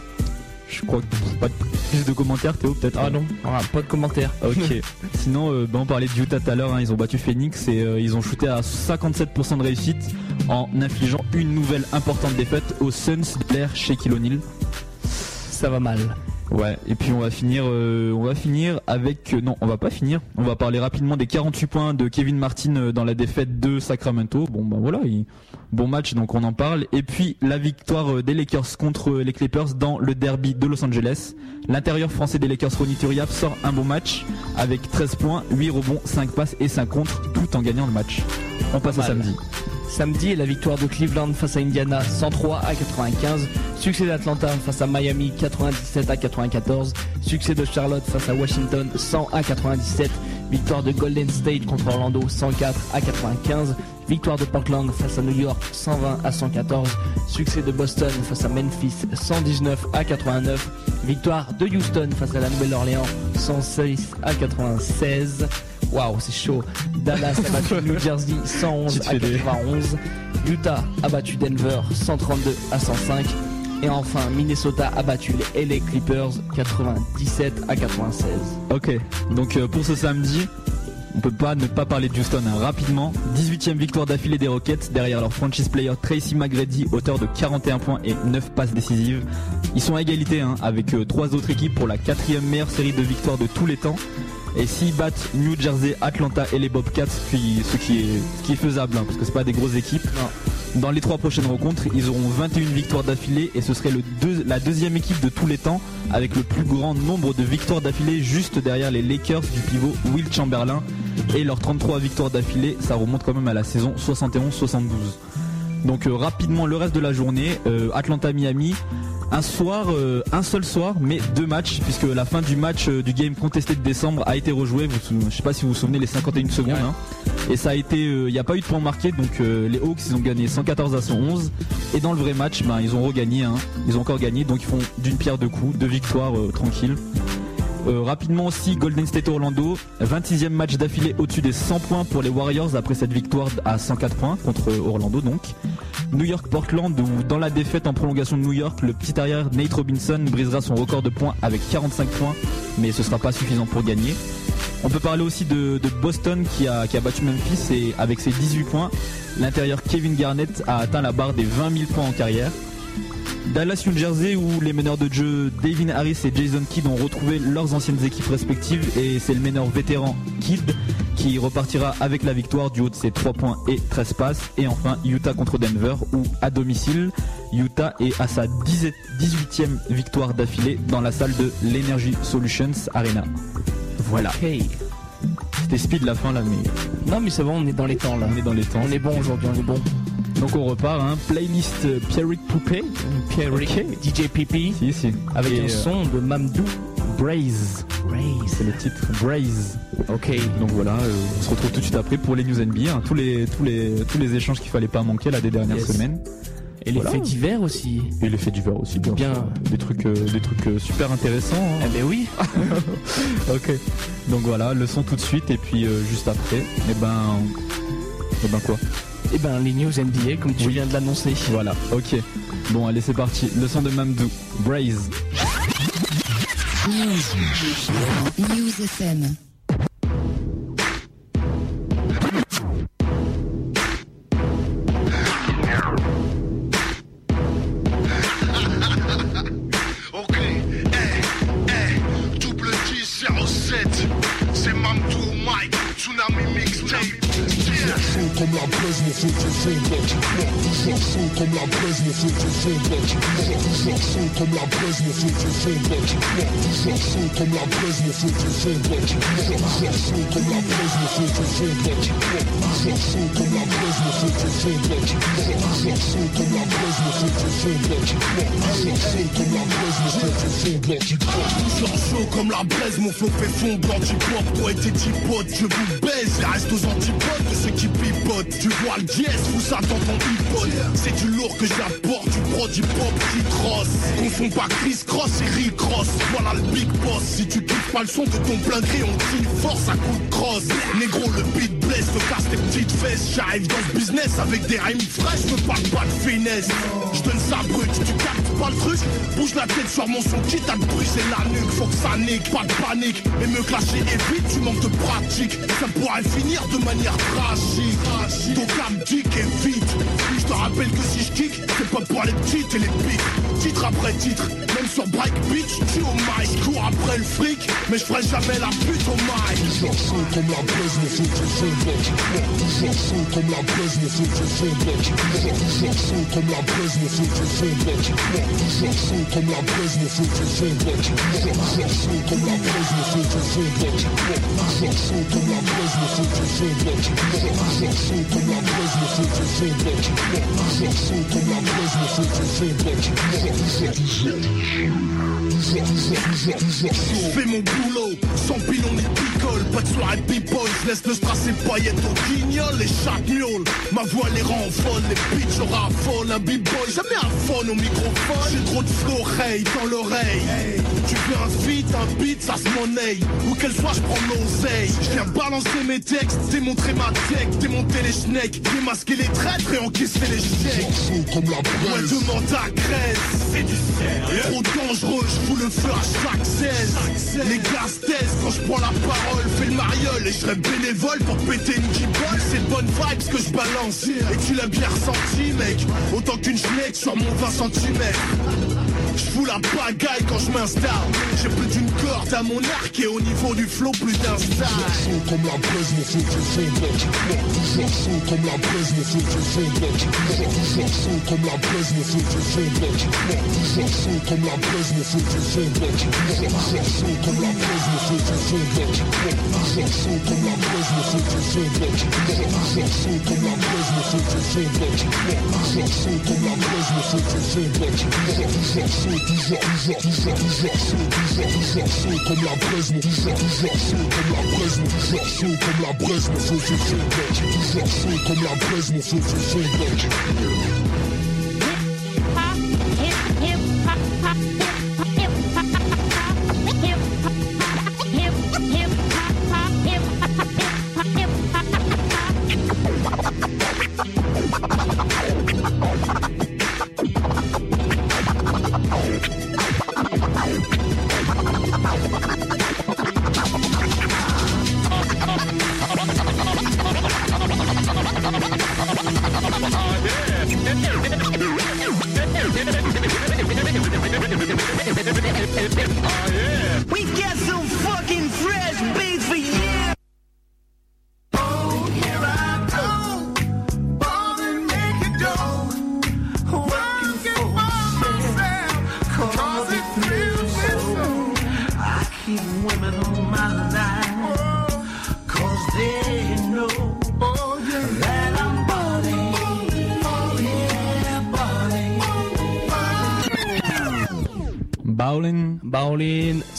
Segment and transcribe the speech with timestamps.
[0.69, 1.53] Je crois que pas de
[1.91, 2.99] plus de commentaires, Théo peut-être?
[2.99, 4.31] Ah non, ah, pas de commentaire.
[4.43, 4.81] Ok.
[5.19, 6.73] Sinon, euh, bah, on parlait de Utah tout à l'heure.
[6.75, 6.81] hein.
[6.81, 10.03] Ils ont battu Phoenix et euh, ils ont shooté à 57% de réussite
[10.49, 13.17] en infligeant une nouvelle importante défaite aux Suns
[13.49, 14.41] de l'air chez O'Neal.
[15.63, 15.99] Ça va mal.
[16.51, 19.77] Ouais, et puis on va finir, euh, on va finir avec, euh, non, on va
[19.79, 20.21] pas finir.
[20.37, 23.79] On va parler rapidement des 48 points de Kevin Martin euh, dans la défaite de
[23.79, 24.49] Sacramento.
[24.51, 25.25] Bon ben voilà, il-
[25.71, 26.87] bon match, donc on en parle.
[26.91, 31.35] Et puis la victoire des Lakers contre les Clippers dans le derby de Los Angeles.
[31.69, 34.27] L'intérieur français des Lakers, Ronny Turiaf, sort un bon match
[34.59, 38.21] avec 13 points, 8 rebonds, 5 passes et 5 contre, tout en gagnant le match.
[38.75, 39.37] On passe au samedi.
[39.93, 43.47] Samedi, la victoire de Cleveland face à Indiana 103 à 95.
[43.77, 46.95] Succès d'Atlanta face à Miami 97 à 94.
[47.21, 50.11] Succès de Charlotte face à Washington 100 à 97.
[50.51, 53.77] Victoire de Golden State contre Orlando 104 à 95.
[54.09, 56.89] Victoire de Portland face à New York 120 à 114.
[57.29, 60.71] Succès de Boston face à Memphis 119 à 89.
[61.05, 65.47] Victoire de Houston face à la Nouvelle-Orléans 106 à 96.
[65.93, 66.63] Waouh, c'est chaud.
[66.97, 69.97] Dallas a battu New Jersey 111 Tu te à fais des- 91.
[70.49, 73.27] Utah a battu Denver 132 à 105.
[73.83, 78.27] Et enfin, Minnesota a battu les LA Clippers 97 à 96.
[78.71, 78.97] Ok,
[79.35, 80.47] donc euh, pour ce samedi,
[81.15, 82.59] on peut pas ne pas parler de Houston hein.
[82.59, 83.13] rapidement.
[83.37, 88.01] 18e victoire d'affilée des Rockets derrière leur franchise player Tracy McGrady, auteur de 41 points
[88.05, 89.25] et 9 passes décisives.
[89.75, 92.93] Ils sont à égalité hein, avec euh, trois autres équipes pour la quatrième meilleure série
[92.93, 93.97] de victoires de tous les temps.
[94.55, 98.43] Et s'ils battent New Jersey, Atlanta et les Bobcats, ce qui, ce qui est, ce
[98.47, 100.07] qui est faisable, hein, parce que c'est pas des grosses équipes.
[100.75, 104.45] Dans les trois prochaines rencontres, ils auront 21 victoires d'affilée et ce serait le deux-
[104.47, 105.81] la deuxième équipe de tous les temps
[106.13, 110.27] avec le plus grand nombre de victoires d'affilée juste derrière les Lakers du pivot Will
[110.33, 110.83] Chamberlain
[111.37, 114.83] et leurs 33 victoires d'affilée, ça remonte quand même à la saison 71-72.
[115.85, 118.75] Donc euh, rapidement le reste de la journée, euh, Atlanta-Miami,
[119.31, 123.13] un soir, euh, un seul soir, mais deux matchs, puisque la fin du match du
[123.13, 124.87] game contesté de décembre a été rejouée.
[124.87, 126.75] Vous, je sais pas si vous vous souvenez les 51 secondes.
[126.75, 126.81] Ouais.
[126.81, 126.95] hein.
[127.51, 130.01] Et ça a été, il n'y a pas eu de points marqués, donc les Hawks
[130.07, 131.51] ils ont gagné 114 à 111.
[131.95, 133.55] Et dans le vrai match, ben, ils ont regagné, hein.
[133.89, 136.97] ils ont encore gagné, donc ils font d'une pierre deux coups, deux victoires tranquilles.
[137.89, 142.29] Euh, rapidement aussi, Golden State Orlando, 26e match d'affilée au-dessus des 100 points pour les
[142.29, 145.41] Warriors après cette victoire à 104 points contre Orlando donc.
[146.13, 149.49] New York Portland où dans la défaite en prolongation de New York, le petit arrière
[149.53, 152.35] Nate Robinson brisera son record de points avec 45 points,
[152.79, 154.15] mais ce sera pas suffisant pour gagner.
[154.85, 158.21] On peut parler aussi de, de Boston qui a, qui a battu Memphis et avec
[158.21, 158.91] ses 18 points,
[159.41, 162.53] l'intérieur Kevin Garnett a atteint la barre des 20 000 points en carrière.
[163.49, 167.39] Dallas New Jersey où les meneurs de jeu Devin Harris et Jason Kidd ont retrouvé
[167.39, 170.75] leurs anciennes équipes respectives et c'est le meneur vétéran Kidd
[171.17, 174.67] qui repartira avec la victoire du haut de ses 3 points et 13 passes et
[174.67, 177.11] enfin Utah contre Denver où à domicile
[177.53, 178.87] Utah est à sa 10
[179.21, 183.25] 18e victoire d'affilée dans la salle de l'Energy Solutions Arena.
[184.09, 184.31] Voilà,
[185.63, 188.17] c'était speed la fin là mais Non mais c'est bon, on est dans les temps
[188.17, 188.27] là.
[188.31, 188.81] on est dans les temps.
[188.85, 189.81] On est bon aujourd'hui, on est bon.
[190.43, 191.17] Donc on repart, hein.
[191.29, 192.83] playlist Pierrick Poupée.
[193.31, 194.03] Pierrick, Ok.
[194.03, 195.13] DJ Pipi, Si, si.
[195.37, 196.65] avec Et, un euh, son de Mamdou.
[197.17, 197.87] Braze.
[198.49, 199.79] C'est le titre Braze.
[200.09, 200.33] Ok.
[200.59, 203.03] Donc voilà, euh, on se retrouve tout de suite après pour les news NBA, hein,
[203.07, 205.93] tous les tous les tous les échanges qu'il fallait pas manquer là des dernières Yes.
[205.93, 206.19] semaines.
[206.85, 207.13] Et les Voilà.
[207.13, 208.03] faits divers aussi.
[208.21, 209.15] Et les faits divers aussi bien.
[209.71, 211.55] Des trucs euh, des trucs euh, super intéressants.
[211.81, 211.89] Eh hein.
[211.95, 212.27] ben oui.
[213.55, 213.71] ok.
[214.29, 217.13] Donc voilà, le son tout de suite et puis juste après, et ben
[218.45, 218.77] et ben quoi?
[219.35, 220.75] Et ben les news NBA comme tu Oui.
[220.75, 221.35] viens de l'annoncer.
[221.51, 222.17] Voilà, ok.
[222.71, 223.49] Bon allez c'est parti.
[223.61, 225.09] Le son de Mamdou, Braze.
[226.89, 228.49] News.
[228.49, 229.35] News FM.
[249.23, 249.39] Toujours
[250.99, 257.55] chaud comme la braise, mon crois Toujours chaud comme la braise, mon Toujours chaud comme
[257.55, 258.83] la braise, mon Toujours chaud comme
[259.23, 261.15] la braise, mon Toujours chaud comme la braise, mon
[262.67, 267.07] Toujours chaud comme la braise, mon Toujours chaud comme la braise, mon
[271.69, 275.67] Toujours chaud comme la braise, mon fait fondre l'antipode Toi et tes dix potes, je
[275.67, 278.59] vous baise, reste aux antipodes de ceux qui pipotent.
[278.61, 282.41] Tu vois le dièse, tout ça dans ton iPod C'est du lourd que j'apporte, du
[282.53, 286.09] produit pop qui cross Confond pas Chris Cross et Rick Cross.
[286.33, 289.17] Voilà le big boss, si tu kiffes pas le son de ton plein gré On
[289.17, 290.63] tire force à coup de cross
[290.99, 293.35] Négro le beat blesse, te casse tes petites fesses.
[293.35, 296.69] J'arrive dans ce business avec des rimes fraîches Me parle pas de finesse.
[297.13, 299.01] Je donne ça brut, tu captes pas le truc?
[299.37, 302.17] Bouge la tête sur mon son Quitte à te briser la nuque, faut que ça
[302.17, 303.23] nique, pas de panique.
[303.43, 305.59] Et me clasher évite, tu manques de pratique.
[305.81, 307.99] Ça pourrait finir de manière tragique.
[308.55, 308.69] Donc
[309.05, 309.97] kick et vite.
[310.39, 313.21] Je te rappelle que si je kick, c'est pas pour les petites et les pics.
[313.61, 316.51] Titre après titre, même sur Break Beach, tu au mic.
[316.51, 319.59] Je cours après le fric, mais je ferai jamais la pute au mic.
[319.69, 321.93] Toujours chaud comme la braise, mon feu te fondre
[322.59, 327.09] Toujours chaud comme la braise, mon feu te fondre Toujours chaud comme la braise, mon
[327.09, 327.93] feu te fondre
[328.63, 333.05] Toujours chaud comme la braise, mon feu te fondre Toujours chaud comme la braise, mon
[333.11, 338.49] feu te fondre Toujours chaud comme la braise, mon feu te fondre Toujours chaud comme
[338.53, 341.95] la braise, fondre tu crois Toujours chaud comme braise,
[345.63, 350.17] Toujours, toujours, toujours, toujours, toujours, fais mon boulot, sans pilon ni picole, pas de soirée
[350.27, 353.65] people, je laisse le strass et paillettes au guignol et chaque miaule.
[353.93, 357.75] Ma voix les rend folles, les bitches je raffole, un b-boy, jamais un phone au
[357.75, 358.51] microphone.
[358.51, 360.83] J'ai trop de hey, dans l'oreille.
[361.09, 363.19] Tu fais un feat, un beat, ça se monnaie.
[363.49, 364.91] Où qu'elle soit, je prends l'oseille.
[365.03, 369.79] Je viens balancer mes textes, démontrer ma tech, démonter les schnecks, démasquer les traîtres et
[369.79, 371.33] encaisser les chèques.
[371.33, 373.19] comme la braise demande à Grèce,
[373.53, 374.43] c'est du sérieux.
[374.43, 377.89] Trop dangereux, je fous le feu à chaque 16 Les gars
[378.43, 379.45] quand je prends la parole.
[379.59, 383.29] Fais le mariole et je serai bénévole pour péter une guibole C'est de bonnes vibes
[383.31, 384.07] que je balance.
[384.07, 385.87] Et tu l'as bien ressenti mec.
[386.17, 388.72] Autant qu'une schneck sur mon 20 cm
[389.17, 391.09] je fous la bagaille quand je m'installe
[391.43, 394.65] J'ai plus d'une corde à mon arc Et au niveau du flow plus d'un style
[395.05, 396.89] chaud comme la braise, mon feu te fondre
[397.53, 399.89] Toujours chaud comme la braise, mon feu te fondre
[400.63, 402.89] Toujours chaud comme la braise, mon feu te fondre
[403.53, 408.01] Toujours chaud comme la braise, mon feu te fondre Toujours chaud comme la braise, mon
[408.03, 408.73] feu te fondre
[409.63, 411.87] Toujours chaud comme la braise, mon feu te fondre
[412.23, 414.03] Toujours chaud comme la braise, mon
[414.93, 417.05] tu crois Toujours chaud comme la braise, mon
[417.93, 422.93] tu crois Toujours chaud, toujours, toujours, toujours, toujours chaud Toujours, toujours chaud comme la braise,
[422.93, 426.57] mon toujours, toujours chaud comme la braise, mon toujours chaud comme la braise, mon feu
[426.57, 427.05] te fondre
[427.53, 431.12] Toujours chaud comme la braise, mon feu te fondre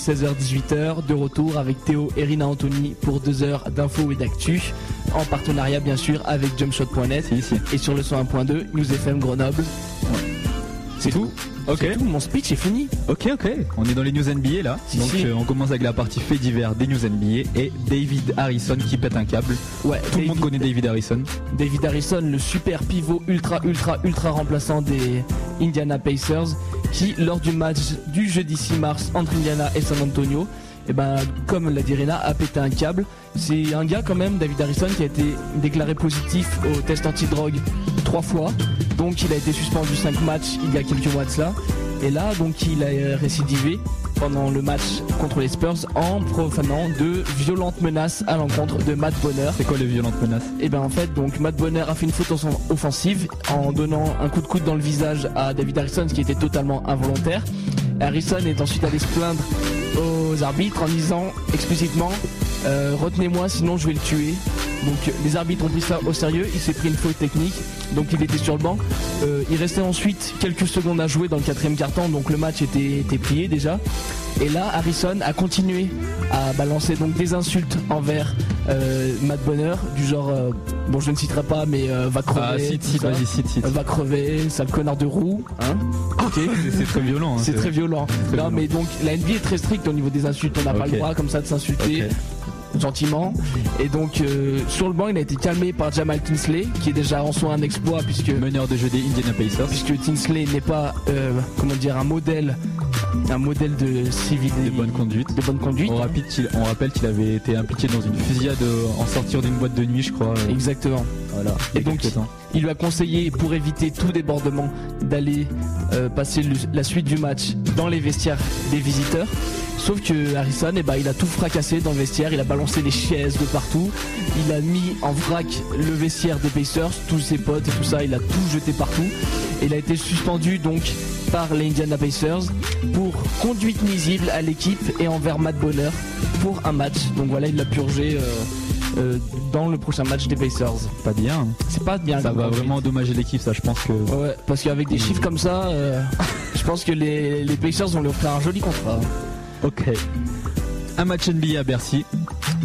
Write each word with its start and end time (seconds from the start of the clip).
16h-18h, 0.03 1.05
de 1.05 1.13
retour 1.13 1.57
avec 1.57 1.81
Théo 1.85 2.09
et 2.17 2.25
Rina 2.25 2.45
Anthony 2.45 2.93
pour 3.01 3.21
2 3.21 3.43
heures 3.43 3.71
d'infos 3.71 4.11
et 4.11 4.15
d'actu, 4.15 4.73
en 5.15 5.23
partenariat 5.23 5.79
bien 5.79 5.95
sûr 5.95 6.21
avec 6.25 6.57
jumpshot.net 6.57 7.31
et 7.71 7.77
sur 7.77 7.93
le 7.93 8.01
101.2 8.01 8.65
News 8.73 8.93
FM 8.93 9.19
Grenoble. 9.19 9.63
C'est 10.99 11.11
tout. 11.11 11.31
Ok. 11.67 11.93
Tout, 11.97 12.03
mon 12.03 12.19
speech 12.19 12.51
est 12.51 12.55
fini. 12.57 12.87
Ok, 13.07 13.29
ok. 13.33 13.49
On 13.77 13.85
est 13.85 13.93
dans 13.93 14.03
les 14.03 14.11
news 14.11 14.23
NBA 14.27 14.63
là. 14.63 14.77
Si, 14.87 14.97
Donc 14.97 15.09
si. 15.11 15.25
euh, 15.25 15.33
on 15.35 15.43
commence 15.45 15.69
avec 15.69 15.81
la 15.81 15.93
partie 15.93 16.19
fait 16.19 16.37
divers 16.37 16.75
des 16.75 16.87
news 16.87 16.97
NBA 16.97 17.49
et 17.59 17.71
David 17.89 18.33
Harrison 18.37 18.75
qui 18.75 18.97
pète 18.97 19.15
un 19.15 19.25
câble. 19.25 19.55
Ouais, 19.85 20.01
Tout 20.11 20.19
le 20.19 20.25
monde 20.27 20.39
connaît 20.39 20.59
David 20.59 20.85
Harrison. 20.87 21.21
David 21.57 21.85
Harrison, 21.85 22.19
le 22.21 22.37
super 22.39 22.79
pivot 22.83 23.21
ultra 23.27 23.59
ultra 23.63 23.97
ultra 24.03 24.31
remplaçant 24.31 24.81
des 24.81 25.23
Indiana 25.61 25.99
Pacers, 25.99 26.47
qui 26.91 27.15
lors 27.17 27.39
du 27.39 27.51
match 27.51 27.79
du 28.07 28.29
jeudi 28.29 28.57
6 28.57 28.73
mars 28.75 29.11
entre 29.13 29.33
Indiana 29.33 29.69
et 29.75 29.81
San 29.81 30.01
Antonio, 30.01 30.47
et 30.87 30.93
ben 30.93 31.15
comme 31.47 31.69
l'a 31.73 31.81
dit 31.81 31.95
Rena, 31.95 32.17
a 32.19 32.33
pété 32.33 32.59
un 32.59 32.69
câble. 32.69 33.05
C'est 33.35 33.73
un 33.73 33.85
gars 33.85 34.01
quand 34.05 34.15
même, 34.15 34.37
David 34.37 34.61
Harrison, 34.61 34.87
qui 34.95 35.03
a 35.03 35.05
été 35.05 35.23
déclaré 35.55 35.95
positif 35.95 36.47
au 36.71 36.81
test 36.81 37.05
antidrogue 37.05 37.55
trois 38.05 38.21
fois, 38.21 38.51
donc 38.97 39.21
il 39.23 39.33
a 39.33 39.35
été 39.35 39.51
suspendu 39.51 39.95
5 39.95 40.21
matchs 40.21 40.57
il 40.63 40.73
y 40.73 40.77
a 40.77 40.83
quelques 40.83 41.11
mois 41.13 41.25
de 41.25 41.29
cela. 41.29 41.53
Et 42.03 42.11
là, 42.11 42.31
donc, 42.37 42.61
il 42.63 42.83
a 42.83 43.15
récidivé 43.17 43.79
pendant 44.15 44.51
le 44.51 44.61
match 44.61 45.01
contre 45.19 45.39
les 45.39 45.47
Spurs 45.47 45.85
en 45.95 46.19
profanant 46.19 46.87
de 46.99 47.23
violentes 47.37 47.81
menaces 47.81 48.23
à 48.27 48.35
l'encontre 48.37 48.77
de 48.85 48.93
Matt 48.93 49.13
Bonner. 49.23 49.49
C'est 49.57 49.63
quoi 49.65 49.77
les 49.77 49.85
violentes 49.85 50.21
menaces? 50.21 50.43
Et 50.59 50.69
ben 50.69 50.79
en 50.81 50.89
fait 50.89 51.13
donc 51.13 51.39
Matt 51.39 51.55
Bonner 51.57 51.81
a 51.87 51.95
fait 51.95 52.05
une 52.05 52.11
faute 52.11 52.29
offen- 52.29 52.55
offensive 52.69 53.27
en 53.51 53.71
donnant 53.71 54.05
un 54.21 54.29
coup 54.29 54.41
de 54.41 54.47
coude 54.47 54.63
dans 54.65 54.75
le 54.75 54.81
visage 54.81 55.27
à 55.35 55.53
David 55.53 55.77
Harrison 55.79 56.05
ce 56.07 56.13
qui 56.13 56.21
était 56.21 56.35
totalement 56.35 56.87
involontaire. 56.87 57.43
Harrison 58.03 58.37
est 58.45 58.59
ensuite 58.59 58.83
allé 58.83 58.99
se 58.99 59.07
plaindre 59.07 59.41
aux 59.97 60.43
arbitres 60.43 60.83
en 60.83 60.87
disant 60.87 61.25
explicitement 61.53 62.11
euh, 62.65 62.95
retenez-moi 62.99 63.49
sinon 63.49 63.77
je 63.77 63.87
vais 63.87 63.93
le 63.93 63.99
tuer. 63.99 64.33
Donc 64.85 65.13
les 65.23 65.35
arbitres 65.37 65.65
ont 65.65 65.69
pris 65.69 65.81
ça 65.81 65.99
au 66.05 66.13
sérieux, 66.13 66.47
il 66.53 66.59
s'est 66.59 66.73
pris 66.73 66.89
une 66.89 66.95
faute 66.95 67.17
technique, 67.17 67.53
donc 67.95 68.07
il 68.11 68.21
était 68.21 68.37
sur 68.37 68.57
le 68.57 68.63
banc. 68.63 68.77
Euh, 69.23 69.43
il 69.49 69.57
restait 69.57 69.81
ensuite 69.81 70.33
quelques 70.39 70.67
secondes 70.67 70.99
à 70.99 71.07
jouer 71.07 71.27
dans 71.27 71.37
le 71.37 71.41
quatrième 71.43 71.75
quart-temps, 71.75 72.09
donc 72.09 72.29
le 72.29 72.37
match 72.37 72.61
était, 72.61 72.99
était 72.99 73.17
plié 73.17 73.47
déjà. 73.47 73.79
Et 74.41 74.49
là, 74.49 74.65
Harrison 74.73 75.17
a 75.21 75.31
continué 75.31 75.87
à 76.31 76.51
balancer 76.53 76.95
donc 76.95 77.13
des 77.13 77.33
insultes 77.33 77.77
envers 77.89 78.35
euh, 78.67 79.13
Matt 79.21 79.39
Bonner, 79.45 79.75
du 79.95 80.05
genre, 80.05 80.29
euh, 80.29 80.49
bon 80.89 80.99
je 80.99 81.11
ne 81.11 81.15
citerai 81.15 81.43
pas, 81.43 81.65
mais 81.65 81.89
euh, 81.89 82.09
va 82.09 82.21
crever, 82.23 82.47
Ah, 82.55 82.57
cite, 82.59 83.01
vas-y, 83.01 83.25
cite, 83.25 83.47
cite. 83.47 83.65
Va 83.67 83.83
crever, 83.83 84.49
sale 84.49 84.67
connard 84.67 84.97
de 84.97 85.05
roue, 85.05 85.43
hein 85.59 85.77
Ok. 86.25 86.39
C'est- 86.77 86.83
très 86.85 87.01
violent. 87.01 87.35
hein, 87.37 87.41
C'est 87.43 87.53
très 87.53 87.69
violent. 87.69 88.05
très 88.07 88.17
non 88.37 88.49
violent. 88.49 88.51
mais 88.51 88.67
donc 88.67 88.87
la 89.05 89.15
NBA 89.15 89.33
est 89.35 89.43
très 89.43 89.57
stricte 89.57 89.87
au 89.87 89.93
niveau 89.93 90.09
des 90.09 90.25
insultes. 90.25 90.57
On 90.59 90.63
n'a 90.63 90.73
pas 90.73 90.85
le 90.87 90.91
droit 90.93 91.13
comme 91.13 91.29
ça 91.29 91.39
de 91.41 91.45
s'insulter. 91.47 92.05
Gentiment. 92.79 93.33
Et 93.79 93.87
donc 93.89 94.21
euh, 94.21 94.59
sur 94.67 94.87
le 94.87 94.93
banc 94.93 95.07
il 95.07 95.17
a 95.17 95.21
été 95.21 95.35
calmé 95.35 95.73
par 95.73 95.91
Jamal 95.91 96.19
Tinsley, 96.21 96.67
qui 96.81 96.89
est 96.89 96.93
déjà 96.93 97.23
en 97.23 97.31
soi 97.31 97.53
un 97.53 97.61
exploit 97.61 97.99
puisque 98.03 98.29
Meneur 98.29 98.67
de 98.67 98.75
jeu 98.75 98.89
des 98.89 98.99
Indiana 98.99 99.33
Pacers. 99.33 99.67
puisque 99.67 99.99
Tinsley 100.01 100.45
n'est 100.51 100.61
pas 100.61 100.93
euh, 101.09 101.31
comment 101.59 101.75
dire 101.75 101.97
un 101.97 102.03
modèle 102.03 102.57
un 103.29 103.37
modèle 103.37 103.75
de 103.75 104.09
civilité, 104.11 104.65
De 104.65 104.69
bonne 104.71 104.91
conduite. 104.91 105.35
de 105.35 105.41
bonne 105.41 105.59
conduite. 105.59 105.91
On, 105.91 105.97
rapide 105.97 106.27
qu'il- 106.27 106.49
on 106.55 106.63
rappelle 106.63 106.91
qu'il 106.91 107.05
avait 107.05 107.35
été 107.35 107.55
impliqué 107.55 107.87
dans 107.87 108.01
une 108.01 108.15
fusillade 108.15 108.57
euh, 108.61 108.85
en 108.99 109.05
sortir 109.05 109.41
d'une 109.41 109.53
boîte 109.55 109.75
de 109.75 109.85
nuit, 109.85 110.01
je 110.03 110.11
crois. 110.13 110.33
Exactement. 110.49 111.05
Voilà. 111.33 111.55
Et 111.75 111.79
donc, 111.81 112.01
temps. 112.13 112.27
Il 112.53 112.61
lui 112.63 112.69
a 112.69 112.75
conseillé, 112.75 113.31
pour 113.31 113.53
éviter 113.53 113.91
tout 113.91 114.11
débordement, 114.11 114.69
d'aller 115.01 115.47
euh, 115.93 116.09
passer 116.09 116.43
le- 116.43 116.55
la 116.73 116.83
suite 116.83 117.05
du 117.05 117.17
match 117.17 117.53
dans 117.75 117.87
les 117.87 117.99
vestiaires 117.99 118.37
des 118.71 118.77
visiteurs. 118.79 119.27
Sauf 119.77 120.01
que 120.01 120.35
Harrison, 120.35 120.71
eh 120.77 120.83
ben, 120.83 120.95
il 120.97 121.07
a 121.07 121.13
tout 121.13 121.25
fracassé 121.25 121.81
dans 121.81 121.91
le 121.91 121.97
vestiaire, 121.97 122.31
il 122.31 122.39
a 122.39 122.43
balancé 122.43 122.81
les 122.81 122.91
chaises 122.91 123.37
de 123.37 123.45
partout, 123.45 123.89
il 124.45 124.53
a 124.53 124.61
mis 124.61 124.95
en 125.01 125.11
vrac 125.11 125.47
le 125.77 125.91
vestiaire 125.93 126.37
des 126.39 126.47
Pacers, 126.49 126.91
tous 127.07 127.19
ses 127.19 127.37
potes 127.37 127.67
et 127.67 127.71
tout 127.71 127.83
ça, 127.83 128.03
il 128.03 128.13
a 128.13 128.19
tout 128.19 128.47
jeté 128.53 128.71
partout. 128.71 129.03
Et 129.61 129.65
il 129.65 129.73
a 129.73 129.77
été 129.77 129.95
suspendu 129.95 130.59
donc 130.59 130.81
par 131.31 131.53
les 131.53 131.67
Indiana 131.67 131.97
Pacers 131.97 132.43
pour 132.93 133.13
conduite 133.41 133.81
nuisible 133.83 134.29
à 134.29 134.41
l'équipe 134.41 134.79
et 134.99 135.07
envers 135.07 135.39
Matt 135.39 135.57
Bonner 135.59 135.89
pour 136.41 136.61
un 136.65 136.71
match. 136.71 136.97
Donc 137.17 137.27
voilà, 137.29 137.47
il 137.47 137.55
l'a 137.55 137.65
purgé 137.65 138.17
euh, 138.17 138.21
euh, 138.97 139.17
dans 139.51 139.67
le 139.69 139.77
prochain 139.77 140.03
match 140.03 140.27
des 140.27 140.35
Pacers. 140.35 140.73
Pas 141.03 141.13
bien. 141.13 141.47
C'est 141.69 141.83
pas 141.83 141.97
bien. 141.97 142.19
Ça 142.21 142.31
va 142.31 142.47
vraiment 142.49 142.75
endommager 142.75 143.13
l'équipe, 143.13 143.41
ça, 143.41 143.53
je 143.53 143.61
pense 143.61 143.79
que. 143.81 143.93
Ouais, 143.93 144.35
parce 144.47 144.61
qu'avec 144.63 144.87
des 144.89 144.97
chiffres 144.97 145.21
comme 145.21 145.37
ça, 145.37 145.67
euh, 145.67 146.01
je 146.55 146.63
pense 146.63 146.83
que 146.83 146.91
les, 146.91 147.43
les 147.43 147.57
Pacers 147.57 147.87
vont 147.89 148.01
leur 148.01 148.15
faire 148.15 148.31
un 148.31 148.41
joli 148.41 148.59
contrat. 148.59 148.99
Ok. 149.63 149.89
Un 150.97 151.05
match 151.05 151.27
NBA 151.27 151.59
à 151.59 151.63
Bercy. 151.63 152.05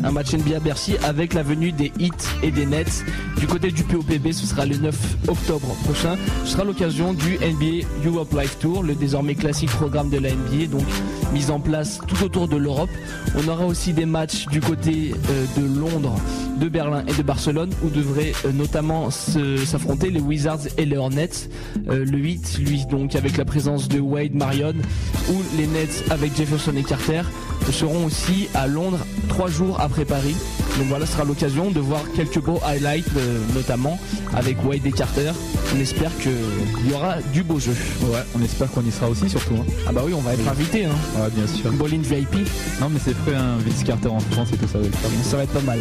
Un 0.05 0.13
match 0.13 0.33
NBA 0.33 0.61
Bercy 0.61 0.97
avec 1.05 1.35
la 1.35 1.43
venue 1.43 1.73
des 1.73 1.93
Heat 1.99 2.29
et 2.43 2.51
des 2.51 2.67
Nets. 2.67 3.05
Du 3.39 3.47
côté 3.47 3.71
du 3.71 3.83
POPB, 3.85 4.33
ce 4.33 4.47
sera 4.47 4.65
le 4.65 4.77
9 4.77 4.95
octobre 5.29 5.69
prochain. 5.85 6.17
Ce 6.45 6.53
sera 6.53 6.65
l'occasion 6.65 7.13
du 7.13 7.39
NBA 7.39 7.87
Europe 8.07 8.33
Live 8.33 8.57
Tour, 8.61 8.83
le 8.83 8.95
désormais 8.95 9.35
classique 9.35 9.71
programme 9.71 10.11
de 10.11 10.19
la 10.19 10.31
NBA, 10.31 10.67
donc 10.71 10.85
mis 11.33 11.51
en 11.51 11.61
place 11.61 12.01
tout 12.07 12.25
autour 12.25 12.49
de 12.49 12.57
l'Europe. 12.57 12.91
On 13.37 13.49
aura 13.49 13.67
aussi 13.67 13.93
des 13.93 14.07
matchs 14.07 14.47
du 14.47 14.61
côté 14.61 15.15
euh, 15.31 15.45
de 15.57 15.81
Londres, 15.81 16.15
de 16.61 16.69
Berlin 16.69 17.05
et 17.07 17.13
de 17.13 17.23
Barcelone, 17.23 17.71
où 17.85 17.91
devraient 17.91 18.33
euh, 18.45 18.53
notamment 18.53 19.11
s'affronter 19.11 20.11
les 20.11 20.21
Wizards 20.21 20.67
et 20.77 20.85
les 20.85 20.97
Hornets. 20.97 21.49
Euh, 21.89 22.05
le 22.05 22.19
8, 22.19 22.59
lui, 22.61 22.87
donc 22.87 23.15
avec 23.15 23.37
la 23.37 23.45
présence 23.45 23.89
de 23.89 24.01
Wade 24.01 24.35
Marion, 24.35 24.75
ou 25.31 25.35
les 25.57 25.67
Nets 25.67 26.05
avec 26.11 26.37
Jefferson 26.37 26.75
et 26.77 26.83
Carter 26.83 27.23
seront 27.73 28.05
aussi 28.07 28.49
à 28.55 28.67
Londres 28.67 28.99
trois 29.29 29.49
jours 29.49 29.81
après 29.81 30.05
Paris. 30.05 30.35
Donc 30.79 30.87
voilà, 30.89 31.07
ce 31.07 31.13
sera 31.13 31.25
l'occasion 31.25 31.71
de 31.71 31.81
voir 31.81 32.01
quelques 32.15 32.41
beaux 32.41 32.61
highlights, 32.65 33.07
euh, 33.17 33.41
notamment 33.55 33.99
avec 34.35 34.65
Wade 34.65 34.87
et 34.87 34.93
Carter. 34.93 35.33
On 35.77 35.81
espère 35.81 36.11
qu'il 36.19 36.33
y 36.89 36.95
aura 36.95 37.17
du 37.33 37.43
beau 37.43 37.59
jeu. 37.59 37.75
Ouais, 38.03 38.21
on 38.39 38.43
espère 38.43 38.71
qu'on 38.71 38.83
y 38.85 38.93
sera 38.93 39.09
aussi, 39.09 39.29
surtout. 39.29 39.55
hein. 39.55 39.65
Ah 39.89 39.93
bah 39.93 40.03
oui, 40.05 40.13
on 40.15 40.21
va 40.21 40.35
être 40.35 40.49
invité. 40.49 40.85
Hein. 40.85 40.91
Ouais, 41.17 41.29
bien 41.35 41.47
sûr. 41.47 41.71
Bowling 41.73 42.03
VIP, 42.03 42.47
Non, 42.81 42.89
mais 42.91 43.01
c'est 43.05 43.15
frais, 43.15 43.35
un 43.35 43.57
Vince 43.59 43.83
Carter 43.85 44.09
en 44.09 44.21
France 44.21 44.49
et 44.53 44.57
tout 44.57 44.69
ça. 44.69 44.79
ça 45.25 45.37
va 45.37 45.43
être 45.43 45.53
pas 45.53 45.61
mal. 45.63 45.79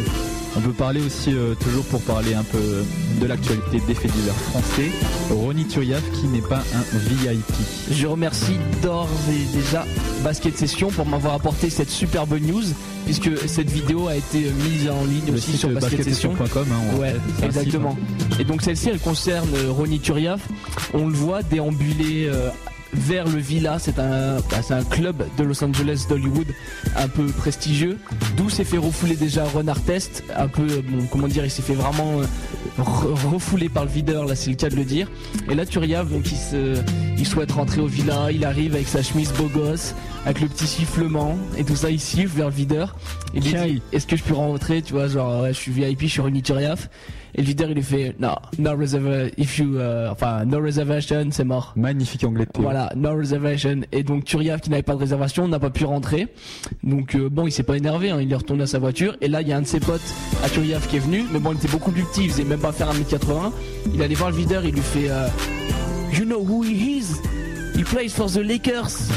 On 0.56 0.60
peut 0.60 0.72
parler 0.72 1.00
aussi, 1.02 1.32
euh, 1.32 1.54
toujours 1.54 1.84
pour 1.84 2.00
parler 2.00 2.34
un 2.34 2.42
peu 2.42 2.82
de 3.20 3.26
l'actualité 3.26 3.80
des 3.86 3.94
faits 3.94 4.10
divers 4.10 4.34
français, 4.34 4.90
Ronny 5.30 5.66
Turiaf 5.66 6.02
qui 6.18 6.26
n'est 6.26 6.40
pas 6.40 6.62
un 6.74 6.98
VIP. 6.98 7.44
Je 7.92 8.06
remercie 8.06 8.56
d'ores 8.82 9.08
et 9.30 9.56
déjà 9.56 9.84
Basket 10.24 10.56
Session 10.56 10.88
pour 10.90 11.06
m'avoir 11.06 11.34
apporté 11.34 11.70
cette 11.78 11.90
superbe 11.90 12.34
news, 12.40 12.64
puisque 13.04 13.30
cette 13.48 13.70
vidéo 13.70 14.08
a 14.08 14.16
été 14.16 14.40
mise 14.68 14.90
en 14.90 15.04
ligne 15.04 15.28
Le 15.28 15.34
aussi 15.34 15.56
sur 15.56 15.68
Basket 15.70 16.02
Session. 16.02 16.32
basketsession.com. 16.32 16.66
hein, 16.72 16.98
Ouais, 16.98 17.14
site, 17.36 17.44
exactement. 17.44 17.96
hein. 17.96 18.34
Et 18.40 18.44
donc 18.44 18.62
celle-ci, 18.62 18.88
elle 18.88 18.98
concerne 18.98 19.48
euh, 19.54 19.70
Ronny 19.70 20.00
Turiaf. 20.00 20.40
On 20.92 21.06
le 21.06 21.14
voit 21.14 21.44
déambuler 21.44 22.26
euh, 22.26 22.48
vers 22.94 23.28
le 23.28 23.38
Villa. 23.38 23.78
C'est 23.78 24.00
un, 24.00 24.38
bah, 24.50 24.60
c'est 24.66 24.74
un 24.74 24.82
club 24.82 25.22
de 25.38 25.44
Los 25.44 25.62
Angeles, 25.62 26.06
d'Hollywood, 26.08 26.48
un 26.96 27.06
peu 27.08 27.26
prestigieux. 27.26 27.96
D'où 28.36 28.50
s'est 28.50 28.64
fait 28.64 28.78
refouler 28.78 29.14
déjà 29.14 29.44
Ron 29.44 29.68
Artest. 29.68 30.24
Un 30.36 30.48
peu, 30.48 30.62
euh, 30.62 30.82
bon, 30.88 31.04
comment 31.12 31.28
dire, 31.28 31.44
il 31.44 31.50
s'est 31.52 31.62
fait 31.62 31.74
vraiment 31.74 32.20
re- 32.76 33.28
refouler 33.32 33.68
par 33.68 33.84
le 33.84 33.90
videur. 33.90 34.24
Là, 34.26 34.34
c'est 34.34 34.50
le 34.50 34.56
cas 34.56 34.68
de 34.68 34.74
le 34.76 34.84
dire. 34.84 35.08
Et 35.48 35.54
là, 35.54 35.64
Turiaf, 35.64 36.08
donc, 36.10 36.22
il, 36.32 36.36
se, 36.36 36.76
il 37.16 37.26
souhaite 37.26 37.52
rentrer 37.52 37.80
au 37.80 37.86
Villa. 37.86 38.32
Il 38.32 38.44
arrive 38.44 38.74
avec 38.74 38.88
sa 38.88 39.02
chemise 39.02 39.32
beau 39.32 39.48
gosse, 39.54 39.94
avec 40.28 40.42
le 40.42 40.48
petit 40.48 40.66
sifflement 40.66 41.38
et 41.56 41.64
tout 41.64 41.74
ça. 41.74 41.90
Il 41.90 41.98
siffle 41.98 42.36
vers 42.36 42.48
le 42.48 42.54
videur. 42.54 42.94
Il 43.32 43.42
lui 43.42 43.54
dit, 43.54 43.82
est-ce 43.92 44.06
que 44.06 44.14
je 44.14 44.22
peux 44.22 44.34
rentrer 44.34 44.82
Tu 44.82 44.92
vois, 44.92 45.08
genre, 45.08 45.42
ouais, 45.42 45.54
je 45.54 45.58
suis 45.58 45.72
VIP, 45.72 46.02
je 46.02 46.06
suis 46.06 46.20
Ronny 46.20 46.42
Turiaf. 46.42 46.90
Et 47.34 47.40
le 47.40 47.46
videur, 47.46 47.70
il 47.70 47.76
lui 47.76 47.82
fait, 47.82 48.14
non, 48.20 48.34
no 48.58 48.76
reservation, 48.76 49.32
if 49.38 49.58
you, 49.58 49.78
euh, 49.78 50.10
enfin, 50.10 50.44
no 50.44 50.60
reservation, 50.60 51.28
c'est 51.30 51.44
mort. 51.44 51.72
Magnifique 51.76 52.24
anglais 52.24 52.44
de. 52.44 52.60
Voilà, 52.60 52.92
no 52.94 53.16
reservation. 53.16 53.80
Et 53.90 54.02
donc 54.02 54.24
Turiaf 54.24 54.60
qui 54.60 54.68
n'avait 54.68 54.82
pas 54.82 54.94
de 54.94 54.98
réservation 54.98 55.48
n'a 55.48 55.58
pas 55.58 55.70
pu 55.70 55.86
rentrer. 55.86 56.26
Donc 56.82 57.14
euh, 57.14 57.30
bon, 57.30 57.46
il 57.46 57.50
s'est 57.50 57.62
pas 57.62 57.78
énervé, 57.78 58.10
hein, 58.10 58.20
il 58.20 58.30
est 58.30 58.36
retourné 58.36 58.64
à 58.64 58.66
sa 58.66 58.78
voiture. 58.78 59.16
Et 59.22 59.28
là, 59.28 59.40
il 59.40 59.48
y 59.48 59.52
a 59.52 59.56
un 59.56 59.62
de 59.62 59.66
ses 59.66 59.80
potes 59.80 60.14
à 60.44 60.50
Turiaf 60.50 60.88
qui 60.88 60.96
est 60.96 61.00
venu, 61.00 61.24
mais 61.32 61.38
bon, 61.38 61.52
il 61.52 61.56
était 61.56 61.68
beaucoup 61.68 61.90
plus 61.90 62.04
petit, 62.04 62.24
il 62.24 62.30
faisait 62.30 62.44
même 62.44 62.60
pas 62.60 62.72
faire 62.72 62.92
1m80. 62.92 63.50
Il 63.94 64.02
allait 64.02 64.14
voir 64.14 64.30
le 64.30 64.36
videur, 64.36 64.62
il 64.66 64.74
lui 64.74 64.82
fait, 64.82 65.08
euh, 65.08 65.26
you 66.12 66.26
know 66.26 66.40
who 66.40 66.64
he 66.64 66.98
is? 66.98 67.14
He 67.74 67.82
plays 67.82 68.10
for 68.10 68.30
the 68.30 68.42
Lakers. 68.42 69.08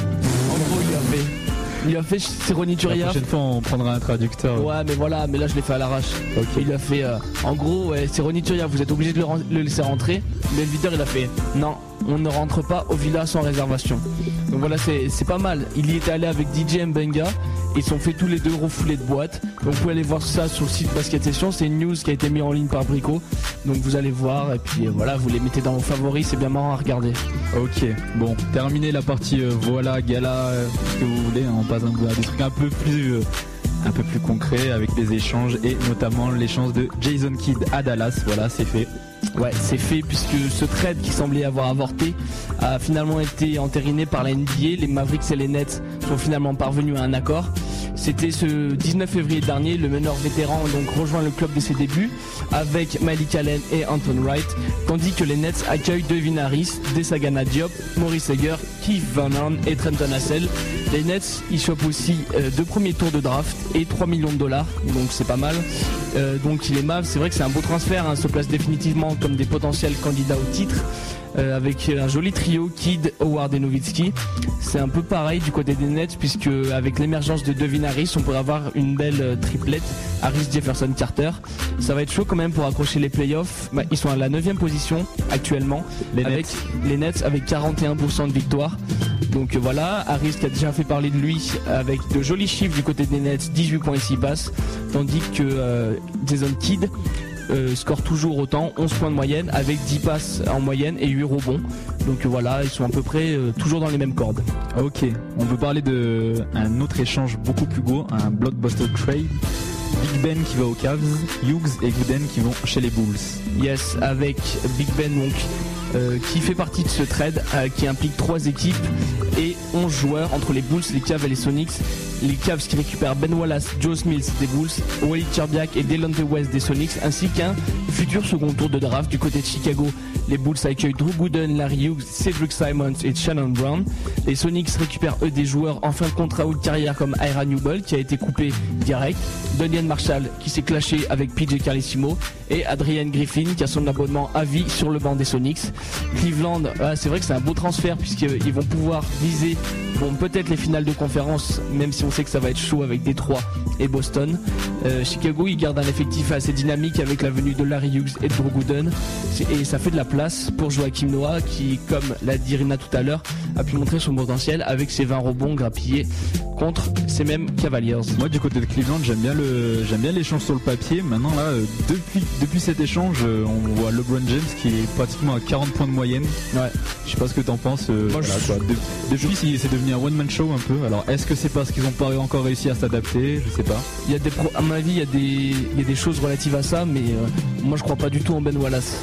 Gros, 0.70 0.80
il 0.82 0.88
lui 0.88 0.96
a 0.96 1.00
fait, 1.00 1.42
il 1.88 1.98
a 1.98 2.04
fait, 2.04 2.96
La 2.96 3.06
prochaine 3.06 3.26
fois, 3.26 3.40
on 3.40 3.62
prendra 3.62 3.94
un 3.96 4.00
traducteur. 4.00 4.64
Ouais, 4.64 4.84
mais 4.86 4.94
voilà, 4.94 5.26
mais 5.28 5.38
là 5.38 5.48
je 5.48 5.56
l'ai 5.56 5.62
fait 5.62 5.74
à 5.74 5.78
l'arrache. 5.80 6.12
Il 6.60 6.72
a 6.72 6.78
fait, 6.78 7.04
euh, 7.04 7.18
en 7.44 7.56
gros, 7.56 7.90
ouais, 7.90 8.08
Ronny 8.20 8.44
Turiaf, 8.44 8.70
vous 8.70 8.82
êtes 8.82 8.92
obligé 8.92 9.14
de 9.14 9.24
le, 9.50 9.62
laisser 9.62 9.82
rentrer. 9.82 10.22
Mais 10.56 10.64
le 10.64 10.70
videur, 10.70 10.94
il 10.94 11.02
a 11.02 11.06
fait, 11.06 11.30
non, 11.56 11.76
on 12.08 12.18
ne 12.18 12.30
rentre 12.30 12.66
pas 12.66 12.86
au 12.90 12.96
villa 12.96 13.26
sans 13.26 13.42
réservation. 13.42 14.00
Donc 14.50 14.60
voilà, 14.60 14.78
c'est 14.78 15.28
pas 15.28 15.38
mal. 15.38 15.66
Il 15.76 15.92
y 15.92 15.98
était 15.98 16.12
allé 16.12 16.28
avec 16.28 16.48
DJ 16.54 16.86
Mbenga. 16.86 17.26
Ils 17.76 17.84
sont 17.84 18.00
fait 18.00 18.14
tous 18.14 18.28
les 18.28 18.40
deux 18.40 18.54
refoulés 18.54 18.98
de 18.98 19.04
boîte. 19.04 19.42
Donc 19.64 19.74
vous 19.74 19.82
pouvez 19.82 19.94
aller 19.94 20.04
voir 20.04 20.22
ça 20.22 20.48
sur 20.48 20.66
le 20.66 20.70
site 20.70 20.94
Basket 20.94 21.24
Session. 21.24 21.52
C'est 21.52 21.66
une 21.68 21.80
news 21.80 21.94
qui 21.94 22.10
a 22.10 22.14
été 22.14 22.30
mise 22.30 22.44
en 22.44 22.52
ligne 22.52 22.68
par 22.68 22.84
Brico. 22.84 23.22
Donc 23.66 23.78
vous 23.78 23.96
allez 23.96 24.12
voir 24.12 24.54
et 24.54 24.60
puis 24.60 24.88
euh, 24.88 24.92
voilà, 24.94 25.16
vous 25.16 25.30
les 25.30 25.40
mettez 25.40 25.62
dans 25.62 25.74
vos 25.74 25.80
favoris. 25.80 26.28
C'est 26.28 26.38
bien 26.38 26.50
marrant 26.50 26.74
à 26.74 26.76
regarder. 26.76 27.14
Ok, 27.56 27.86
bon, 28.16 28.36
terminé 28.54 28.92
la 28.92 29.02
partie 29.02 29.42
euh, 29.42 29.52
voilà, 29.62 30.02
gala, 30.02 30.48
euh, 30.48 30.68
ce 30.94 31.00
que 31.00 31.06
vous 31.06 31.24
voulez, 31.24 31.44
hein, 31.44 31.54
on 31.60 31.64
passe 31.64 31.84
à 31.84 32.16
des 32.16 32.22
trucs 32.22 32.42
un 32.42 32.50
peu 32.50 32.68
plus, 32.70 33.16
un 33.86 33.92
peu 33.92 34.04
plus 34.04 34.20
concrets 34.20 34.72
avec 34.72 34.94
des 34.96 35.14
échanges 35.14 35.58
et 35.64 35.78
notamment 35.88 36.30
l'échange 36.30 36.74
de 36.74 36.90
Jason 37.00 37.34
Kidd 37.34 37.58
à 37.72 37.82
Dallas. 37.84 38.22
Voilà, 38.26 38.50
c'est 38.50 38.66
fait. 38.66 38.88
Ouais, 39.38 39.52
c'est 39.54 39.78
fait 39.78 40.02
puisque 40.02 40.36
ce 40.50 40.66
trade 40.66 41.00
qui 41.02 41.12
semblait 41.12 41.44
avoir 41.44 41.68
avorté 41.68 42.14
a 42.60 42.80
finalement 42.80 43.20
été 43.20 43.60
entériné 43.60 44.06
par 44.06 44.24
la 44.24 44.34
NBA. 44.34 44.78
Les 44.80 44.88
Mavericks 44.88 45.32
et 45.32 45.36
les 45.36 45.48
Nets 45.48 45.82
sont 46.08 46.18
finalement 46.18 46.54
parvenus 46.54 46.98
à 46.98 47.04
un 47.04 47.14
accord. 47.14 47.46
C'était 47.96 48.32
ce 48.32 48.74
19 48.74 49.08
février 49.08 49.42
dernier, 49.42 49.78
le 49.78 49.88
meneur 49.88 50.16
vétéran 50.16 50.60
donc 50.74 50.90
rejoint 50.96 51.22
le 51.22 51.30
club 51.30 51.54
de 51.54 51.60
ses 51.60 51.76
débuts 51.76 52.10
avec 52.52 53.00
Malik 53.02 53.36
Allen 53.36 53.62
et 53.72 53.86
Anton 53.86 54.16
Wright, 54.24 54.48
tandis 54.88 55.12
que 55.12 55.24
les 55.24 55.36
Nets 55.36 55.64
accueillent 55.70 56.06
Devin 56.10 56.38
Harris, 56.38 56.80
Desagana 56.96 57.46
Diop, 57.46 57.72
Maurice 57.98 58.24
Seger, 58.26 58.56
Keith 58.82 59.04
Van 59.14 59.30
Horn 59.40 59.58
et 59.68 59.76
Trenton 59.76 60.12
Hassel. 60.14 60.48
Les 60.92 61.04
Nets, 61.04 61.44
ils 61.52 61.60
chopent 61.60 61.86
aussi 61.86 62.16
euh, 62.34 62.50
deux 62.58 62.66
premiers 62.66 62.94
tours 62.94 63.12
de 63.12 63.20
draft 63.20 63.56
et 63.76 63.86
3 63.86 64.08
millions 64.08 64.32
de 64.32 64.38
dollars, 64.38 64.68
donc 64.94 65.12
c'est 65.12 65.28
pas 65.28 65.38
mal. 65.38 65.56
Euh, 66.16 66.38
donc 66.38 66.68
les 66.70 66.82
Mavs, 66.82 67.06
c'est 67.06 67.20
vrai 67.20 67.30
que 67.30 67.36
c'est 67.36 67.44
un 67.44 67.50
beau 67.50 67.62
transfert, 67.62 68.08
hein, 68.08 68.16
se 68.16 68.28
place 68.28 68.48
définitivement 68.48 69.11
comme 69.16 69.36
des 69.36 69.46
potentiels 69.46 69.94
candidats 69.96 70.36
au 70.38 70.54
titre. 70.54 70.76
euh, 71.38 71.56
avec 71.56 71.90
un 71.90 72.10
joli 72.10 72.32
trio 72.34 72.70
Kidd, 72.76 73.14
Howard 73.22 73.54
et 73.54 73.60
Nowitzki. 73.60 74.12
C'est 74.60 74.80
un 74.80 74.90
peu 74.90 75.02
pareil 75.02 75.40
du 75.40 75.52
côté 75.52 75.76
des 75.76 75.86
Nets 75.86 76.18
puisque 76.20 76.50
avec 76.74 77.00
l'émergence 77.00 77.44
de 77.44 77.54
Devin 77.54 77.84
Harris, 77.86 78.14
on 78.18 78.22
pourrait 78.22 78.38
avoir 78.40 78.64
une 78.76 78.96
belle 78.98 79.22
euh, 79.22 79.36
triplette 79.38 79.84
Harris, 80.22 80.48
Jefferson, 80.52 80.90
Carter. 80.96 81.32
Ça 81.80 81.94
va 81.96 82.02
être 82.02 82.12
chaud 82.12 82.26
quand 82.26 82.36
même 82.36 82.52
pour 82.52 82.66
accrocher 82.66 83.00
les 83.00 83.08
playoffs. 83.10 83.70
Bah, 83.72 83.84
ils 83.92 83.98
sont 83.98 84.10
à 84.10 84.16
la 84.18 84.28
9 84.28 84.56
position 84.56 85.06
actuellement 85.32 85.84
Les 86.16 86.26
avec 86.26 86.46
Nets. 86.48 86.56
les 86.86 86.98
Nets 86.98 87.24
avec 87.24 87.46
41% 87.46 88.28
de 88.28 88.34
victoire. 88.34 88.78
Donc 89.32 89.56
euh, 89.56 89.60
voilà, 89.62 90.04
Harris 90.10 90.36
qui 90.38 90.46
a 90.46 90.50
déjà 90.50 90.74
fait 90.74 90.84
parler 90.84 91.10
de 91.12 91.18
lui 91.18 91.52
avec 91.66 92.02
de 92.14 92.22
jolis 92.22 92.48
chiffres 92.50 92.76
du 92.76 92.84
côté 92.84 93.06
des 93.06 93.20
Nets, 93.22 93.52
18 93.54 93.78
points 93.80 93.94
et 93.94 94.00
6 94.00 94.18
passes, 94.18 94.52
tandis 94.92 95.22
que 95.34 95.44
euh, 95.44 95.94
Jason 96.28 96.54
Kidd 96.60 96.90
euh, 97.52 97.76
score 97.76 98.02
toujours 98.02 98.38
autant, 98.38 98.72
11 98.78 98.94
points 98.94 99.10
de 99.10 99.16
moyenne 99.16 99.50
avec 99.54 99.78
10 99.86 100.00
passes 100.00 100.42
en 100.50 100.60
moyenne 100.60 100.98
et 101.00 101.08
8 101.08 101.24
rebonds. 101.24 101.62
Donc 102.06 102.26
euh, 102.26 102.30
voilà, 102.30 102.64
ils 102.64 102.70
sont 102.70 102.84
à 102.84 102.90
peu 102.90 103.02
près 103.02 103.32
euh, 103.32 103.52
toujours 103.58 103.80
dans 103.80 103.90
les 103.90 103.98
mêmes 103.98 104.14
cordes. 104.14 104.42
Ok, 104.80 105.06
on 105.40 105.46
peut 105.46 105.58
parler 105.58 105.82
de 105.82 106.44
un 106.54 106.82
autre 106.82 107.00
échange 107.00 107.38
beaucoup 107.38 107.66
plus 107.66 107.82
gros, 107.82 108.06
un 108.12 108.30
blockbuster 108.30 108.86
trade. 108.94 109.28
Big 110.02 110.22
Ben 110.22 110.42
qui 110.44 110.56
va 110.56 110.66
aux 110.66 110.74
Cavs, 110.74 111.00
Hughes 111.44 111.84
et 111.84 111.90
Gooden 111.90 112.26
qui 112.34 112.40
vont 112.40 112.54
chez 112.66 112.82
les 112.82 112.90
Bulls. 112.90 113.18
Yes, 113.62 113.98
avec 114.02 114.38
Big 114.78 114.88
Ben 114.98 115.14
donc 115.14 115.34
euh, 115.94 116.20
qui 116.32 116.40
fait 116.40 116.56
partie 116.56 116.84
de 116.84 116.88
ce 116.88 117.04
trade 117.04 117.44
euh, 117.54 117.68
qui 117.68 117.86
implique 117.86 118.16
trois 118.16 118.46
équipes 118.46 118.76
et 119.38 119.58
11 119.74 119.92
joueurs 119.92 120.34
entre 120.34 120.54
les 120.54 120.62
Bulls, 120.62 120.84
les 120.94 121.02
Cavs 121.02 121.26
et 121.26 121.28
les 121.28 121.36
Sonics. 121.36 121.72
Les 122.22 122.36
Cavs 122.36 122.66
qui 122.66 122.76
récupèrent 122.76 123.16
Ben 123.16 123.34
Wallace, 123.34 123.68
Joe 123.80 124.00
Smith 124.00 124.32
des 124.40 124.48
Bulls, 124.48 124.70
Wally 125.04 125.26
Cherbiak 125.34 125.76
et 125.76 125.84
Delonte 125.84 126.20
West 126.30 126.52
des 126.52 126.60
Sonics, 126.60 126.92
ainsi 127.04 127.28
qu'un 127.30 127.56
futur 127.90 128.26
second 128.26 128.54
tour 128.54 128.70
de 128.70 128.80
draft 128.80 129.10
du 129.10 129.18
côté 129.18 129.42
de 129.42 129.46
Chicago. 129.46 129.88
Les 130.30 130.38
Bulls 130.38 130.58
accueillent 130.64 130.94
Drew 130.94 131.12
Gooden, 131.18 131.58
Larry 131.58 131.88
Hughes, 131.88 132.02
Cedric 132.02 132.52
Simons 132.52 132.94
et 133.04 133.14
Shannon 133.16 133.50
Brown. 133.50 133.84
Les 134.28 134.36
Sonics 134.36 134.70
récupèrent 134.80 135.18
eux 135.24 135.32
des 135.32 135.46
joueurs 135.46 135.80
en 135.84 135.92
fin 135.92 136.06
de 136.06 136.14
contrat 136.14 136.46
ou 136.46 136.54
carrière 136.54 136.96
comme 136.96 137.16
Ira 137.22 137.46
Newell 137.46 137.82
qui 137.82 137.96
a 137.96 137.98
été 137.98 138.18
coupé 138.18 138.52
direct, 138.86 139.18
Donian 139.58 139.84
Marshall 139.84 140.30
qui 140.40 140.50
s'est 140.50 140.62
clashé 140.62 141.06
avec 141.10 141.34
PJ 141.34 141.62
Carlissimo 141.64 142.18
et 142.50 142.66
Adrian 142.66 143.08
Griffin 143.08 143.46
qui 143.56 143.64
a 143.64 143.68
son 143.68 143.88
abonnement 143.88 144.30
à 144.34 144.44
vie 144.44 144.70
sur 144.70 144.90
le 144.90 145.00
banc 145.00 145.16
des 145.16 145.26
Sonics. 145.26 145.72
Cleveland, 146.18 146.64
ah, 146.80 146.96
c'est 146.96 147.10
vrai 147.10 147.20
que 147.20 147.26
c'est 147.26 147.34
un 147.34 147.40
beau 147.42 147.54
transfert 147.54 147.98
puisqu'ils 147.98 148.54
vont 148.54 148.64
pouvoir 148.64 149.04
viser 149.22 149.58
bon, 150.00 150.14
peut-être 150.16 150.50
les 150.50 150.58
finales 150.58 150.84
de 150.84 150.92
conférence, 150.92 151.62
même 151.72 151.92
si 151.92 152.04
on 152.04 152.11
sait 152.12 152.24
que 152.24 152.30
ça 152.30 152.40
va 152.40 152.50
être 152.50 152.60
chaud 152.60 152.84
avec 152.84 153.04
Détroit 153.04 153.42
et 153.80 153.88
Boston. 153.88 154.38
Euh, 154.86 155.04
Chicago, 155.04 155.48
ils 155.48 155.56
gardent 155.58 155.80
un 155.80 155.84
effectif 155.88 156.32
assez 156.32 156.54
dynamique 156.54 157.00
avec 157.00 157.22
la 157.22 157.30
venue 157.30 157.54
de 157.54 157.64
Larry 157.64 157.90
Hughes 157.96 158.12
et 158.22 158.28
de. 158.28 158.34
C'est- 159.34 159.48
Et 159.52 159.64
ça 159.66 159.80
fait 159.80 159.92
de 159.92 159.96
la 159.96 160.06
place 160.06 160.50
pour 160.58 160.70
Joachim 160.72 161.08
Noah 161.08 161.42
qui, 161.42 161.80
comme 161.90 162.04
l'a 162.26 162.38
dit 162.38 162.56
Rina 162.58 162.78
tout 162.78 162.96
à 162.96 163.02
l'heure, 163.02 163.24
a 163.56 163.64
pu 163.64 163.76
montrer 163.76 164.00
son 164.00 164.14
potentiel 164.16 164.64
avec 164.68 164.92
ses 164.92 165.06
20 165.06 165.18
rebonds 165.18 165.56
grappillés 165.56 166.06
contre 166.58 166.84
ces 167.08 167.24
mêmes 167.24 167.50
Cavaliers. 167.56 167.96
Moi 168.20 168.30
du 168.30 168.40
côté 168.40 168.60
de 168.60 168.66
Cleveland 168.66 169.00
j'aime 169.04 169.18
bien 169.20 169.34
le 169.34 169.84
j'aime 169.84 170.02
bien 170.02 170.12
l'échange 170.12 170.42
sur 170.44 170.54
le 170.54 170.60
papier. 170.60 171.02
Maintenant 171.02 171.32
là 171.36 171.42
euh, 171.42 171.64
depuis 171.90 172.22
depuis 172.40 172.60
cet 172.60 172.80
échange 172.80 173.18
euh, 173.24 173.46
on 173.48 173.68
voit 173.82 173.90
LeBron 173.92 174.22
James 174.28 174.40
qui 174.62 174.68
est 174.68 174.96
pratiquement 174.96 175.34
à 175.34 175.40
40 175.40 175.70
points 175.72 175.88
de 175.88 175.92
moyenne. 175.92 176.24
Ouais. 176.54 176.70
Je 177.08 177.12
sais 177.12 177.18
pas 177.18 177.28
ce 177.28 177.34
que 177.34 177.42
t'en 177.42 177.58
penses. 177.58 177.90
Moi, 177.90 177.98
voilà, 178.12 178.28
je- 178.28 178.46
quoi. 178.46 178.56
De- 178.58 178.76
depuis 179.12 179.36
c'est 179.58 179.72
devenu 179.72 179.94
un 179.94 179.98
one 179.98 180.14
man 180.14 180.30
show 180.30 180.50
un 180.54 180.60
peu. 180.60 180.86
Alors 180.86 181.04
est-ce 181.08 181.26
que 181.26 181.34
c'est 181.34 181.50
parce 181.50 181.72
qu'ils 181.72 181.86
ont 181.86 181.92
pas 182.02 182.18
encore 182.18 182.44
réussi 182.44 182.70
à 182.70 182.76
s'adapter 182.76 183.42
Je 183.46 183.52
sais 183.56 183.64
pas. 183.64 183.80
Il 184.08 184.14
y 184.14 184.16
a 184.16 184.20
des 184.20 184.32
pro- 184.32 184.52
à 184.56 184.62
mon 184.62 184.74
avis, 184.74 184.92
il 184.92 184.98
y, 184.98 185.02
a 185.02 185.06
des, 185.06 185.20
il 185.20 185.78
y 185.80 185.82
a 185.82 185.86
des 185.86 185.96
choses 185.96 186.20
relatives 186.20 186.56
à 186.56 186.64
ça, 186.64 186.84
mais 186.86 187.00
euh, 187.02 187.28
moi 187.64 187.78
je 187.78 187.84
crois 187.84 187.96
pas 187.96 188.10
du 188.10 188.22
tout 188.22 188.34
en 188.34 188.42
Ben 188.42 188.58
Wallace. 188.58 188.96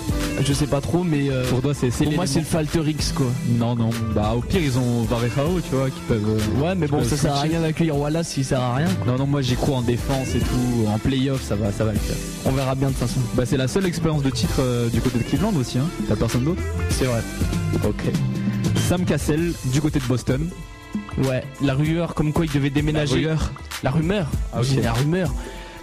Je 0.45 0.53
sais 0.53 0.67
pas 0.67 0.81
trop, 0.81 1.05
mais 1.05 1.31
euh, 1.31 1.45
Pour 1.49 1.61
toi 1.63 1.75
c'est 1.75 1.91
pour 1.91 2.13
moi 2.13 2.27
c'est 2.27 2.41
le 2.41 2.45
Falter 2.45 2.81
X 2.87 3.13
quoi. 3.13 3.27
Non 3.59 3.75
non. 3.77 3.91
Bah 4.15 4.35
au 4.37 4.41
pire 4.41 4.61
ils 4.63 4.79
ont 4.79 5.03
Varejao 5.03 5.61
tu 5.69 5.75
vois 5.77 5.91
qui 5.91 6.01
peuvent. 6.09 6.25
euh, 6.29 6.63
Ouais, 6.65 6.75
mais 6.75 6.87
bon, 6.89 7.03
ça 7.05 7.17
sert 7.17 7.35
à 7.35 7.41
rien 7.41 7.61
d'accueillir 7.61 7.97
Wallace 7.97 8.29
s'il 8.29 8.45
sert 8.45 8.61
à 8.61 8.77
rien. 8.77 8.89
quoi. 9.03 9.13
Non 9.13 9.19
non 9.19 9.27
moi 9.27 9.43
j'y 9.43 9.55
crois 9.57 9.77
en 9.79 9.83
défense 9.83 10.29
et 10.35 10.41
tout. 10.41 10.87
En 10.89 10.99
playoff 10.99 11.43
ça 11.43 11.55
va 11.57 11.71
ça 11.73 11.85
va 11.85 11.93
le 11.93 11.99
faire. 11.99 12.17
On 12.47 12.51
verra 12.53 12.75
bien 12.75 12.89
de 12.89 12.93
toute 12.95 13.03
façon. 13.09 13.21
Bah 13.35 13.45
c'est 13.47 13.57
la 13.57 13.69
seule 13.69 13.87
expérience 13.87 14.23
de 14.23 14.31
titre 14.31 14.57
euh, 14.61 14.89
du 14.89 15.01
côté 15.01 15.19
de 15.19 15.25
Cleveland 15.25 15.55
aussi 15.57 15.79
hein. 15.79 15.89
T'as 16.09 16.17
personne 16.17 16.45
d'autre? 16.45 16.63
C'est 16.91 17.05
vrai. 17.07 17.23
Ok. 17.85 18.03
Sam 18.89 19.05
Cassell 19.05 19.53
du 19.73 19.81
côté 19.81 19.99
de 19.99 20.05
Boston. 20.05 20.49
Ouais, 21.25 21.43
la 21.63 21.75
rumeur 21.75 22.15
comme 22.15 22.33
quoi 22.33 22.45
il 22.47 22.53
devait 22.53 22.71
déménager. 22.71 23.27
La 23.83 23.91
rumeur. 23.91 24.31
Ah, 24.53 24.61
la 24.83 24.93
rumeur. 24.93 25.33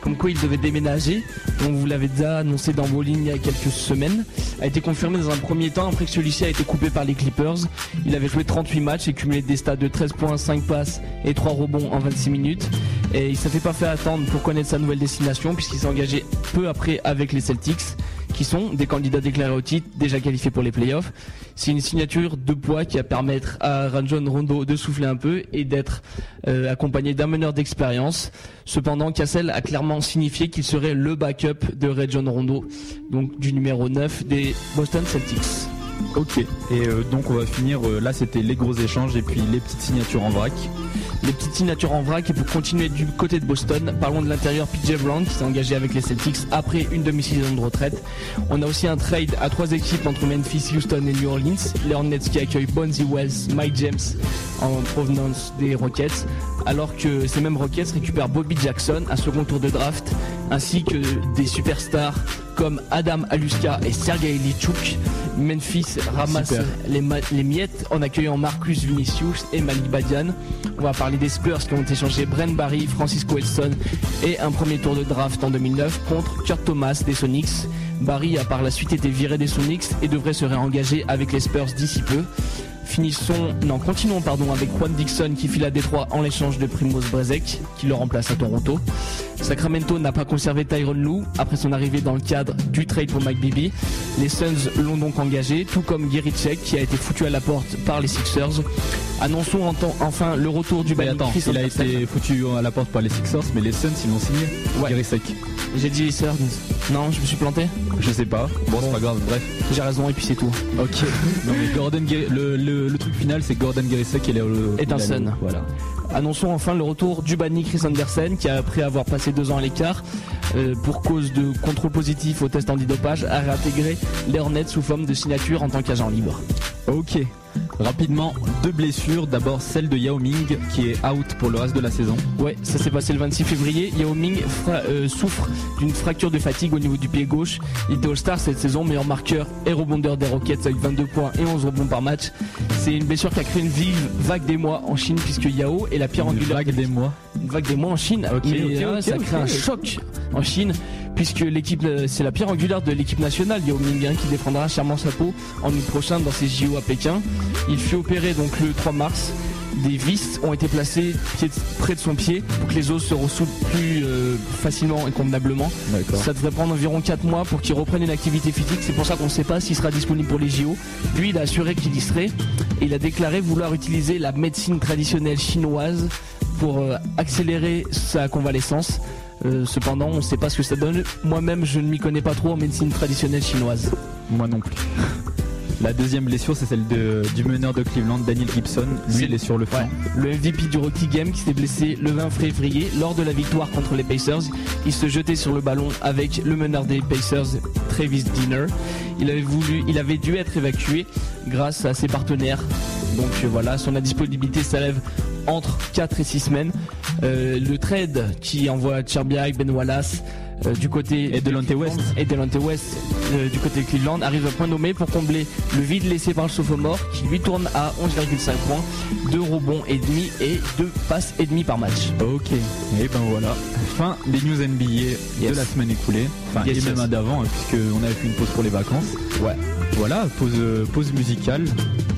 Comme 0.02 0.16
quoi 0.16 0.30
il 0.30 0.40
devait 0.40 0.58
déménager. 0.58 1.24
On 1.68 1.72
vous 1.72 1.86
l'avait 1.88 2.08
déjà 2.08 2.38
annoncé 2.40 2.74
dans 2.74 2.84
vos 2.84 3.02
lignes 3.02 3.24
il 3.24 3.28
y 3.28 3.32
a 3.32 3.38
quelques 3.38 3.72
semaines. 3.72 4.24
A 4.62 4.68
été 4.68 4.80
confirmé 4.80 5.18
dans 5.18 5.32
un 5.32 5.38
premier 5.38 5.72
temps 5.72 5.90
après 5.90 6.06
que 6.06 6.12
celui-ci 6.12 6.46
a 6.46 6.50
été 6.50 6.64
coupé 6.64 6.90
par 6.90 7.06
les 7.06 7.16
Clippers. 7.16 7.58
Il 8.06 8.16
avait 8.16 8.28
joué 8.28 8.44
38 8.44 8.80
matchs 8.82 9.08
et 9.08 9.14
cumulé 9.14 9.42
des 9.42 9.58
stats 9.58 9.76
de 9.76 9.88
13 9.88 10.14
points, 10.14 10.38
5 10.38 10.62
passes 10.64 11.02
et 11.26 11.34
3 11.34 11.54
rebonds 11.54 11.92
en 11.92 12.00
26 12.00 12.30
minutes. 12.30 12.70
Et 13.14 13.30
il 13.30 13.38
s'est 13.38 13.50
fait 13.50 13.60
pas 13.60 13.74
fait 13.74 13.88
attendre 13.88 14.26
pour 14.28 14.44
connaître 14.44 14.70
sa 14.70 14.78
nouvelle 14.78 15.00
destination 15.00 15.56
puisqu'il 15.56 15.80
s'est 15.80 15.88
engagé 15.88 16.24
peu 16.54 16.68
après 16.68 17.02
avec 17.04 17.34
les 17.34 17.42
Celtics 17.42 17.96
qui 18.36 18.44
sont 18.44 18.74
des 18.74 18.86
candidats 18.86 19.22
déclarés 19.22 19.54
au 19.54 19.62
titre, 19.62 19.88
déjà 19.98 20.20
qualifiés 20.20 20.52
pour 20.52 20.62
les 20.62 20.72
playoffs. 20.72 21.12
C'est 21.56 21.72
une 21.72 21.80
signature 21.80 22.36
de 22.36 22.54
poids 22.54 22.84
qui 22.84 22.98
va 22.98 23.04
permettre 23.04 23.58
à 23.62 23.88
Rajon 23.88 24.24
Rondo 24.28 24.66
de 24.66 24.76
souffler 24.76 25.08
un 25.08 25.16
peu 25.16 25.44
et 25.54 25.64
d'être 25.64 26.04
euh, 26.48 26.72
accompagné 26.72 27.14
d'un 27.14 27.28
meneur 27.28 27.54
d'expérience. 27.54 28.32
Cependant, 28.66 29.12
Cassel 29.14 29.50
a 29.50 29.62
clairement 29.62 30.02
signifié 30.02 30.50
qu'il 30.50 30.66
serait 30.66 30.94
le 30.94 31.16
backup 31.16 31.74
de 31.74 31.88
Rajon 31.88 32.30
Rondo, 32.30 32.66
donc 33.10 33.40
du 33.40 33.54
numéro 33.54 33.88
9 33.88 34.26
des 34.26 34.54
Boston 34.76 35.04
Celtics. 35.06 35.75
Ok. 36.16 36.38
Et 36.40 36.46
euh, 36.88 37.04
donc 37.12 37.30
on 37.30 37.34
va 37.34 37.46
finir. 37.46 37.80
euh, 37.88 38.00
là 38.00 38.14
c'était 38.14 38.42
les 38.42 38.56
gros 38.56 38.74
échanges 38.74 39.16
et 39.16 39.22
puis 39.22 39.42
les 39.52 39.60
petites 39.60 39.82
signatures 39.82 40.24
en 40.24 40.30
vrac. 40.30 40.54
Les 41.24 41.32
petites 41.34 41.56
signatures 41.56 41.92
en 41.92 42.02
vrac 42.04 42.30
et 42.30 42.34
pour 42.34 42.46
continuer 42.46 42.88
du 42.88 43.06
côté 43.08 43.40
de 43.40 43.46
Boston, 43.46 43.96
parlons 44.00 44.22
de 44.22 44.30
l'intérieur 44.30 44.68
PJ 44.68 44.98
Brown 45.02 45.26
qui 45.26 45.34
s'est 45.34 45.44
engagé 45.44 45.76
avec 45.76 45.94
les 45.94 46.02
Celtics 46.02 46.38
après 46.52 46.88
une 46.92 47.04
demi-saison 47.04 47.56
de 47.56 47.62
retraite. 47.62 48.02
On 48.50 48.62
a 48.62 48.68
aussi 48.68 48.88
un 48.88 48.96
trade 48.98 49.36
à 49.42 49.50
trois 49.50 49.72
équipes 49.72 50.06
entre 50.06 50.26
Memphis, 50.26 50.72
Houston 50.76 51.04
et 51.08 51.14
New 51.14 51.30
Orleans. 51.30 51.74
Les 51.88 51.96
Hornets 51.96 52.20
qui 52.20 52.40
accueillent 52.40 52.68
Bonzi 52.68 53.04
Wells, 53.04 53.54
Mike 53.56 53.76
James 53.76 53.98
en 54.62 54.70
provenance 54.94 55.52
des 55.60 55.76
Rockets, 55.76 56.26
alors 56.66 56.96
que 56.96 57.28
ces 57.28 57.42
mêmes 57.42 57.58
Rockets 57.58 57.92
récupèrent 57.92 58.30
Bobby 58.30 58.56
Jackson, 58.62 59.04
un 59.10 59.16
second 59.16 59.44
tour 59.44 59.60
de 59.60 59.70
draft, 59.70 60.12
ainsi 60.52 60.84
que 60.84 60.98
des 61.36 61.46
superstars 61.48 62.16
comme 62.56 62.82
Adam 62.92 63.24
Aluska 63.32 63.80
et 63.86 63.92
Sergei 63.92 64.34
Lichuk. 64.34 64.98
Memphis 65.38 65.85
ramasse 66.16 66.54
les, 66.88 67.44
miettes 67.44 67.86
en 67.92 68.02
accueillant 68.02 68.38
Marcus 68.38 68.84
Vinicius 68.84 69.46
et 69.54 69.62
Malik 69.62 69.90
Badian. 69.90 70.28
On 70.78 70.82
va 70.82 70.94
parler 70.94 71.18
des 71.18 71.30
Spurs 71.30 71.60
qui 71.60 71.74
ont 71.74 71.84
échangé 71.84 72.26
Brent 72.26 72.56
Barry, 72.56 72.88
Francisco 72.88 73.36
Wilson 73.36 73.72
et 74.24 74.40
un 74.40 74.52
premier 74.52 74.78
tour 74.78 74.96
de 74.96 75.04
draft 75.04 75.44
en 75.44 75.50
2009 75.50 76.02
contre 76.10 76.44
Kurt 76.44 76.64
Thomas 76.66 77.02
des 77.06 77.14
Sonics. 77.14 77.68
Barry 78.02 78.38
a 78.38 78.44
par 78.44 78.62
la 78.62 78.72
suite 78.72 78.94
été 78.94 79.10
viré 79.10 79.38
des 79.38 79.48
Sonics 79.48 79.90
et 80.02 80.08
devrait 80.08 80.34
se 80.34 80.46
réengager 80.46 81.06
avec 81.08 81.32
les 81.32 81.40
Spurs 81.40 81.68
d'ici 81.78 82.02
peu. 82.02 82.24
Finissons, 82.86 83.54
non, 83.66 83.78
continuons 83.80 84.22
pardon 84.22 84.52
avec 84.54 84.70
Juan 84.78 84.94
Dixon 84.94 85.32
qui 85.38 85.48
file 85.48 85.66
à 85.66 85.72
Détroit 85.72 86.08
en 86.12 86.22
l'échange 86.22 86.60
de 86.60 86.66
Primoz 86.68 87.06
Brezek 87.12 87.60
qui 87.78 87.88
le 87.88 87.94
remplace 87.94 88.32
à 88.32 88.36
Toronto. 88.36 88.80
Sacramento 89.42 90.00
n'a 90.00 90.12
pas 90.12 90.24
conservé 90.24 90.64
Tyron 90.66 90.94
Lou 90.94 91.24
après 91.38 91.58
son 91.58 91.74
arrivée 91.74 92.00
dans 92.02 92.14
le 92.14 92.22
cadre 92.22 92.54
du 92.72 92.86
trade 92.86 93.12
pour 93.12 93.22
Mike 93.22 93.40
Bibby. 93.42 93.72
Les 94.20 94.30
Suns 94.30 94.70
l'ont 94.82 94.98
donc 94.98 95.20
engagé, 95.20 95.66
tout 95.66 95.82
comme 95.82 96.10
Gary 96.10 96.32
Check 96.32 96.62
qui 96.64 96.78
a 96.78 96.82
été 96.82 96.96
foutu 96.96 97.26
à 97.26 97.30
la 97.30 97.42
porte 97.42 97.76
par 97.86 98.00
les 98.00 98.08
Sixers. 98.08 98.62
Annonçons 99.20 99.64
en 99.64 99.74
temps- 99.74 99.96
enfin 100.00 100.36
le 100.36 100.48
retour 100.50 100.84
du 100.84 100.96
Mais 100.96 101.10
attends, 101.10 101.32
il 101.36 101.58
a 101.58 101.64
été 101.64 102.06
foutu 102.06 102.46
à 102.58 102.62
la 102.62 102.72
porte 102.72 102.88
par 102.90 103.02
les 103.02 103.10
Sixers, 103.10 103.44
mais 103.54 103.62
les 103.62 103.72
Suns 103.74 103.90
ils 104.06 104.12
l'ont 104.12 104.20
signé. 104.20 104.46
Ouais. 104.82 105.04
J'ai 105.78 105.90
dit 105.90 106.04
les 106.06 106.12
Suns. 106.12 106.28
Non, 106.92 107.12
je 107.12 107.20
me 107.20 107.26
suis 107.26 107.36
planté. 107.36 107.68
Je 108.00 108.12
sais 108.12 108.26
pas. 108.26 108.48
Bon, 108.70 108.80
c'est 108.82 108.92
pas 108.92 109.00
grave. 109.00 109.20
Bref. 109.28 109.42
J'ai 109.72 109.82
raison 109.82 110.10
et 110.10 110.14
puis 110.14 110.26
c'est 110.26 110.36
tout. 110.36 110.52
Ok. 110.80 111.04
non 111.48 111.54
mais 111.58 111.74
Gordon, 111.76 112.04
le, 112.30 112.56
le, 112.58 112.88
le 112.88 112.98
truc 112.98 113.14
final 113.16 113.42
c'est 113.44 113.56
Gordon 113.56 113.84
Gary 113.90 114.06
Sec 114.06 114.28
et 114.30 114.34
le. 114.34 114.76
Est 114.78 114.92
un. 114.92 114.98
Voilà. 115.42 115.64
Annonçons 116.14 116.50
enfin 116.50 116.74
le 116.74 116.84
retour 116.84 117.24
du 117.24 117.36
Bani 117.36 117.64
Chris 117.64 117.82
Andersen 117.86 118.38
qui 118.38 118.48
après 118.48 118.82
avoir 118.84 119.06
passé 119.06 119.32
deux 119.32 119.52
ans 119.52 119.58
à 119.58 119.62
l'écart 119.62 120.04
euh, 120.56 120.76
pour 120.84 121.02
cause 121.02 121.34
de 121.34 121.52
contrôle 121.62 121.92
positif 121.92 122.42
au 122.42 122.48
test 122.48 122.70
antidopage 122.70 123.24
a 123.26 123.40
réintégré 123.40 123.98
les 124.30 124.40
Hornets 124.40 124.68
sous 124.68 124.82
forme 124.82 125.06
de 125.06 125.14
signature 125.14 125.64
en 125.64 125.70
tant 125.70 125.82
qu'agent 125.82 126.10
libre. 126.10 126.40
Ok. 126.88 127.20
Rapidement, 127.80 128.34
deux 128.64 128.72
blessures. 128.72 129.28
D'abord 129.28 129.62
celle 129.62 129.90
de 129.90 129.98
Yao 129.98 130.18
Ming 130.18 130.58
qui 130.74 130.90
est 130.92 131.06
out 131.06 131.26
pour 131.40 131.50
le 131.50 131.60
reste 131.60 131.76
de 131.76 131.82
la 131.82 131.92
saison. 131.92 132.16
Ouais, 132.40 132.56
ça 132.64 132.78
s'est 132.78 132.90
passé 132.90 133.12
le 133.14 133.20
26 133.20 133.44
février. 133.44 133.94
Yao 133.98 134.14
Ming 134.14 134.38
euh, 134.70 135.08
souffre 135.10 135.48
d'une 135.80 135.90
fracture 135.90 136.32
de 136.32 136.40
fatigue 136.40 136.74
au 136.74 136.80
niveau 136.80 136.96
du 136.98 137.10
pied 137.10 137.26
gauche. 137.26 137.60
Il 137.90 137.96
était 137.98 138.08
All-Star 138.08 138.40
cette 138.40 138.60
saison, 138.60 138.84
meilleur 138.84 139.06
marqueur 139.06 139.48
et 139.66 139.74
rebondeur 139.74 140.16
des 140.18 140.28
Rockets 140.28 140.66
avec 140.66 140.78
22 140.78 141.06
points 141.08 141.32
et 141.38 141.44
11 141.46 141.66
rebonds 141.66 141.86
par 141.88 142.02
match. 142.02 142.32
C'est 142.80 142.94
une 142.96 143.06
blessure 143.06 143.30
qui 143.30 143.40
a 143.40 143.44
créé 143.44 143.62
une 143.62 143.70
vive 143.70 144.10
vague 144.20 144.46
des 144.46 144.58
mois 144.58 144.82
en 144.88 144.96
Chine 144.96 145.16
puisque 145.18 145.46
Yao 145.46 145.88
est 145.92 145.98
la 145.98 146.08
pierre 146.08 146.26
Une 146.26 146.32
angulaire 146.38 146.58
vague 146.58 146.74
des 146.74 146.86
mois. 146.88 147.14
une 147.42 147.50
vague 147.50 147.68
des 147.68 147.76
mois 147.76 147.92
en 147.92 147.98
Chine. 147.98 148.28
Ok, 148.34 148.44
Mais, 148.46 148.62
ok, 148.64 148.70
ouais, 148.70 148.86
ok, 148.98 149.02
ça 149.04 149.18
crée 149.18 149.38
un 149.38 149.48
choc 149.48 150.00
en 150.34 150.42
Chine 150.42 150.74
puisque 151.16 151.40
l'équipe 151.40 151.84
euh, 151.86 152.06
c'est 152.08 152.24
la 152.24 152.32
pierre 152.32 152.50
angulaire 152.50 152.82
de 152.82 152.92
l'équipe 152.92 153.20
nationale 153.20 153.62
Yao 153.66 153.78
Ming 153.78 154.06
hein, 154.08 154.14
qui 154.20 154.28
défendra 154.28 154.68
chèrement 154.68 154.98
sa 154.98 155.10
peau 155.10 155.34
en 155.64 155.70
août 155.70 155.86
prochain 155.88 156.20
dans 156.20 156.32
ses 156.32 156.48
JO 156.48 156.78
à 156.78 156.82
Pékin. 156.82 157.22
Il 157.70 157.78
fut 157.78 157.96
opéré 157.96 158.34
donc 158.34 158.60
le 158.60 158.74
3 158.74 158.92
mars. 158.92 159.32
Des 159.84 159.98
vis 159.98 160.40
ont 160.42 160.54
été 160.54 160.70
placées 160.70 161.14
près 161.80 161.96
de 161.96 162.00
son 162.00 162.16
pied 162.16 162.42
pour 162.42 162.70
que 162.70 162.74
les 162.74 162.92
os 162.92 163.04
se 163.04 163.14
ressoudent 163.14 163.52
plus 163.72 164.06
euh, 164.06 164.38
facilement 164.62 165.06
et 165.06 165.12
convenablement. 165.12 165.70
Ça 166.14 166.34
devrait 166.34 166.52
prendre 166.52 166.74
environ 166.74 167.02
4 167.02 167.26
mois 167.26 167.44
pour 167.44 167.62
qu'il 167.62 167.76
reprenne 167.76 168.04
une 168.04 168.10
activité 168.10 168.54
physique. 168.54 168.80
C'est 168.82 168.94
pour 168.94 169.06
ça 169.06 169.18
qu'on 169.18 169.26
ne 169.26 169.30
sait 169.30 169.44
pas 169.44 169.60
s'il 169.60 169.76
sera 169.76 169.92
disponible 169.92 170.30
pour 170.30 170.40
les 170.40 170.50
JO. 170.50 170.78
Lui, 171.18 171.30
il 171.30 171.38
a 171.38 171.42
assuré 171.42 171.76
qu'il 171.76 171.94
y 171.94 172.00
serait. 172.00 172.28
Et 172.80 172.86
il 172.86 172.94
a 172.94 173.00
déclaré 173.00 173.42
vouloir 173.42 173.74
utiliser 173.74 174.18
la 174.18 174.32
médecine 174.32 174.80
traditionnelle 174.80 175.40
chinoise 175.40 176.08
pour 176.60 176.80
euh, 176.80 176.96
accélérer 177.18 177.84
sa 177.92 178.30
convalescence. 178.30 179.02
Euh, 179.44 179.66
cependant, 179.66 180.08
on 180.12 180.16
ne 180.18 180.22
sait 180.22 180.38
pas 180.38 180.50
ce 180.50 180.58
que 180.58 180.64
ça 180.64 180.76
donne. 180.76 181.04
Moi-même, 181.24 181.66
je 181.66 181.80
ne 181.80 181.88
m'y 181.88 181.98
connais 182.00 182.22
pas 182.22 182.34
trop 182.34 182.52
en 182.52 182.58
médecine 182.58 182.90
traditionnelle 182.90 183.44
chinoise. 183.44 183.92
Moi 184.30 184.48
non 184.48 184.60
plus. 184.60 184.76
La 185.82 185.92
deuxième 185.92 186.24
blessure, 186.24 186.56
c'est 186.56 186.66
celle 186.66 186.88
de, 186.88 187.22
du 187.36 187.44
meneur 187.44 187.74
de 187.74 187.84
Cleveland, 187.84 188.20
Daniel 188.20 188.50
Gibson. 188.50 188.86
Lui, 189.08 189.14
C'est- 189.14 189.24
il 189.26 189.34
est 189.34 189.38
sur 189.38 189.58
le 189.58 189.66
flanc. 189.66 189.90
Le 190.16 190.30
MVP 190.32 190.68
du 190.70 190.78
Rocky 190.78 191.06
Game 191.08 191.32
qui 191.32 191.42
s'est 191.42 191.54
blessé 191.54 191.98
le 192.02 192.12
20 192.12 192.30
février 192.30 192.90
lors 192.98 193.14
de 193.14 193.22
la 193.24 193.34
victoire 193.34 193.70
contre 193.72 193.94
les 193.94 194.04
Pacers. 194.06 194.40
Il 194.86 194.94
se 194.94 195.10
jetait 195.10 195.36
sur 195.36 195.52
le 195.54 195.60
ballon 195.60 195.90
avec 196.02 196.42
le 196.46 196.56
meneur 196.56 196.86
des 196.86 197.02
Pacers, 197.02 197.46
Travis 197.90 198.24
Dinner. 198.24 198.68
Il 199.20 199.30
avait 199.30 199.42
voulu, 199.42 199.84
il 199.86 200.00
avait 200.00 200.18
dû 200.18 200.38
être 200.38 200.56
évacué 200.56 201.06
grâce 201.46 201.84
à 201.84 201.94
ses 201.94 202.08
partenaires. 202.08 202.64
Donc 203.18 203.28
euh, 203.44 203.48
voilà, 203.52 203.78
son 203.78 203.98
indisponibilité 203.98 204.64
s'élève 204.64 205.00
entre 205.48 205.78
4 205.94 206.20
et 206.20 206.24
6 206.24 206.40
semaines. 206.40 206.72
Euh, 207.24 207.60
le 207.60 207.78
trade 207.78 208.36
qui 208.42 208.70
envoie 208.70 209.06
Cherbiak, 209.06 209.58
Ben 209.58 209.70
Wallace 209.70 210.22
euh, 210.66 210.74
du 210.74 210.88
côté 210.90 211.36
Et 211.36 211.42
Delonte 211.42 211.70
West. 211.72 212.00
et 212.16 212.24
Delonte 212.26 212.56
West 212.56 212.96
euh, 213.34 213.50
du 213.50 213.60
côté 213.60 213.82
de 213.82 213.86
Cleveland 213.88 214.22
arrive 214.22 214.46
à 214.48 214.52
point 214.52 214.68
nommé 214.68 214.94
pour 214.94 215.08
combler 215.08 215.46
le 215.76 215.82
vide 215.82 216.06
laissé 216.10 216.34
par 216.34 216.46
le 216.46 216.50
sophomore 216.50 216.98
qui 217.12 217.24
lui 217.26 217.40
tourne 217.42 217.68
à 217.74 217.92
11,5 218.02 218.52
points, 218.68 218.84
2 219.32 219.42
rebonds 219.42 219.84
et 219.88 219.98
demi 219.98 220.30
et 220.42 220.60
2 220.78 220.90
passes 221.10 221.34
et 221.40 221.46
demi 221.46 221.64
par 221.66 221.78
match. 221.78 222.10
Ok, 222.22 222.52
et 222.54 223.08
ben 223.10 223.20
voilà, 223.30 223.54
fin 223.98 224.16
des 224.28 224.40
news 224.48 224.66
NBA 224.66 224.86
Yes. 225.42 225.52
de 225.52 225.56
la 225.58 225.66
semaine 225.66 225.92
écoulée, 225.92 226.28
enfin 226.50 226.66
Yes, 226.66 226.78
et 226.78 226.90
même 226.90 227.00
yes. 227.00 227.10
d'avant, 227.10 227.42
hein, 227.44 227.48
puisque 227.52 227.82
on 227.94 228.04
avait 228.04 228.14
fait 228.14 228.28
une 228.28 228.34
pause 228.36 228.50
pour 228.54 228.64
les 228.64 228.70
vacances. 228.70 229.14
Ouais. 229.42 229.56
Voilà, 229.98 230.26
pause, 230.40 230.52
euh, 230.56 230.86
pause 230.86 231.12
musicale, 231.14 231.66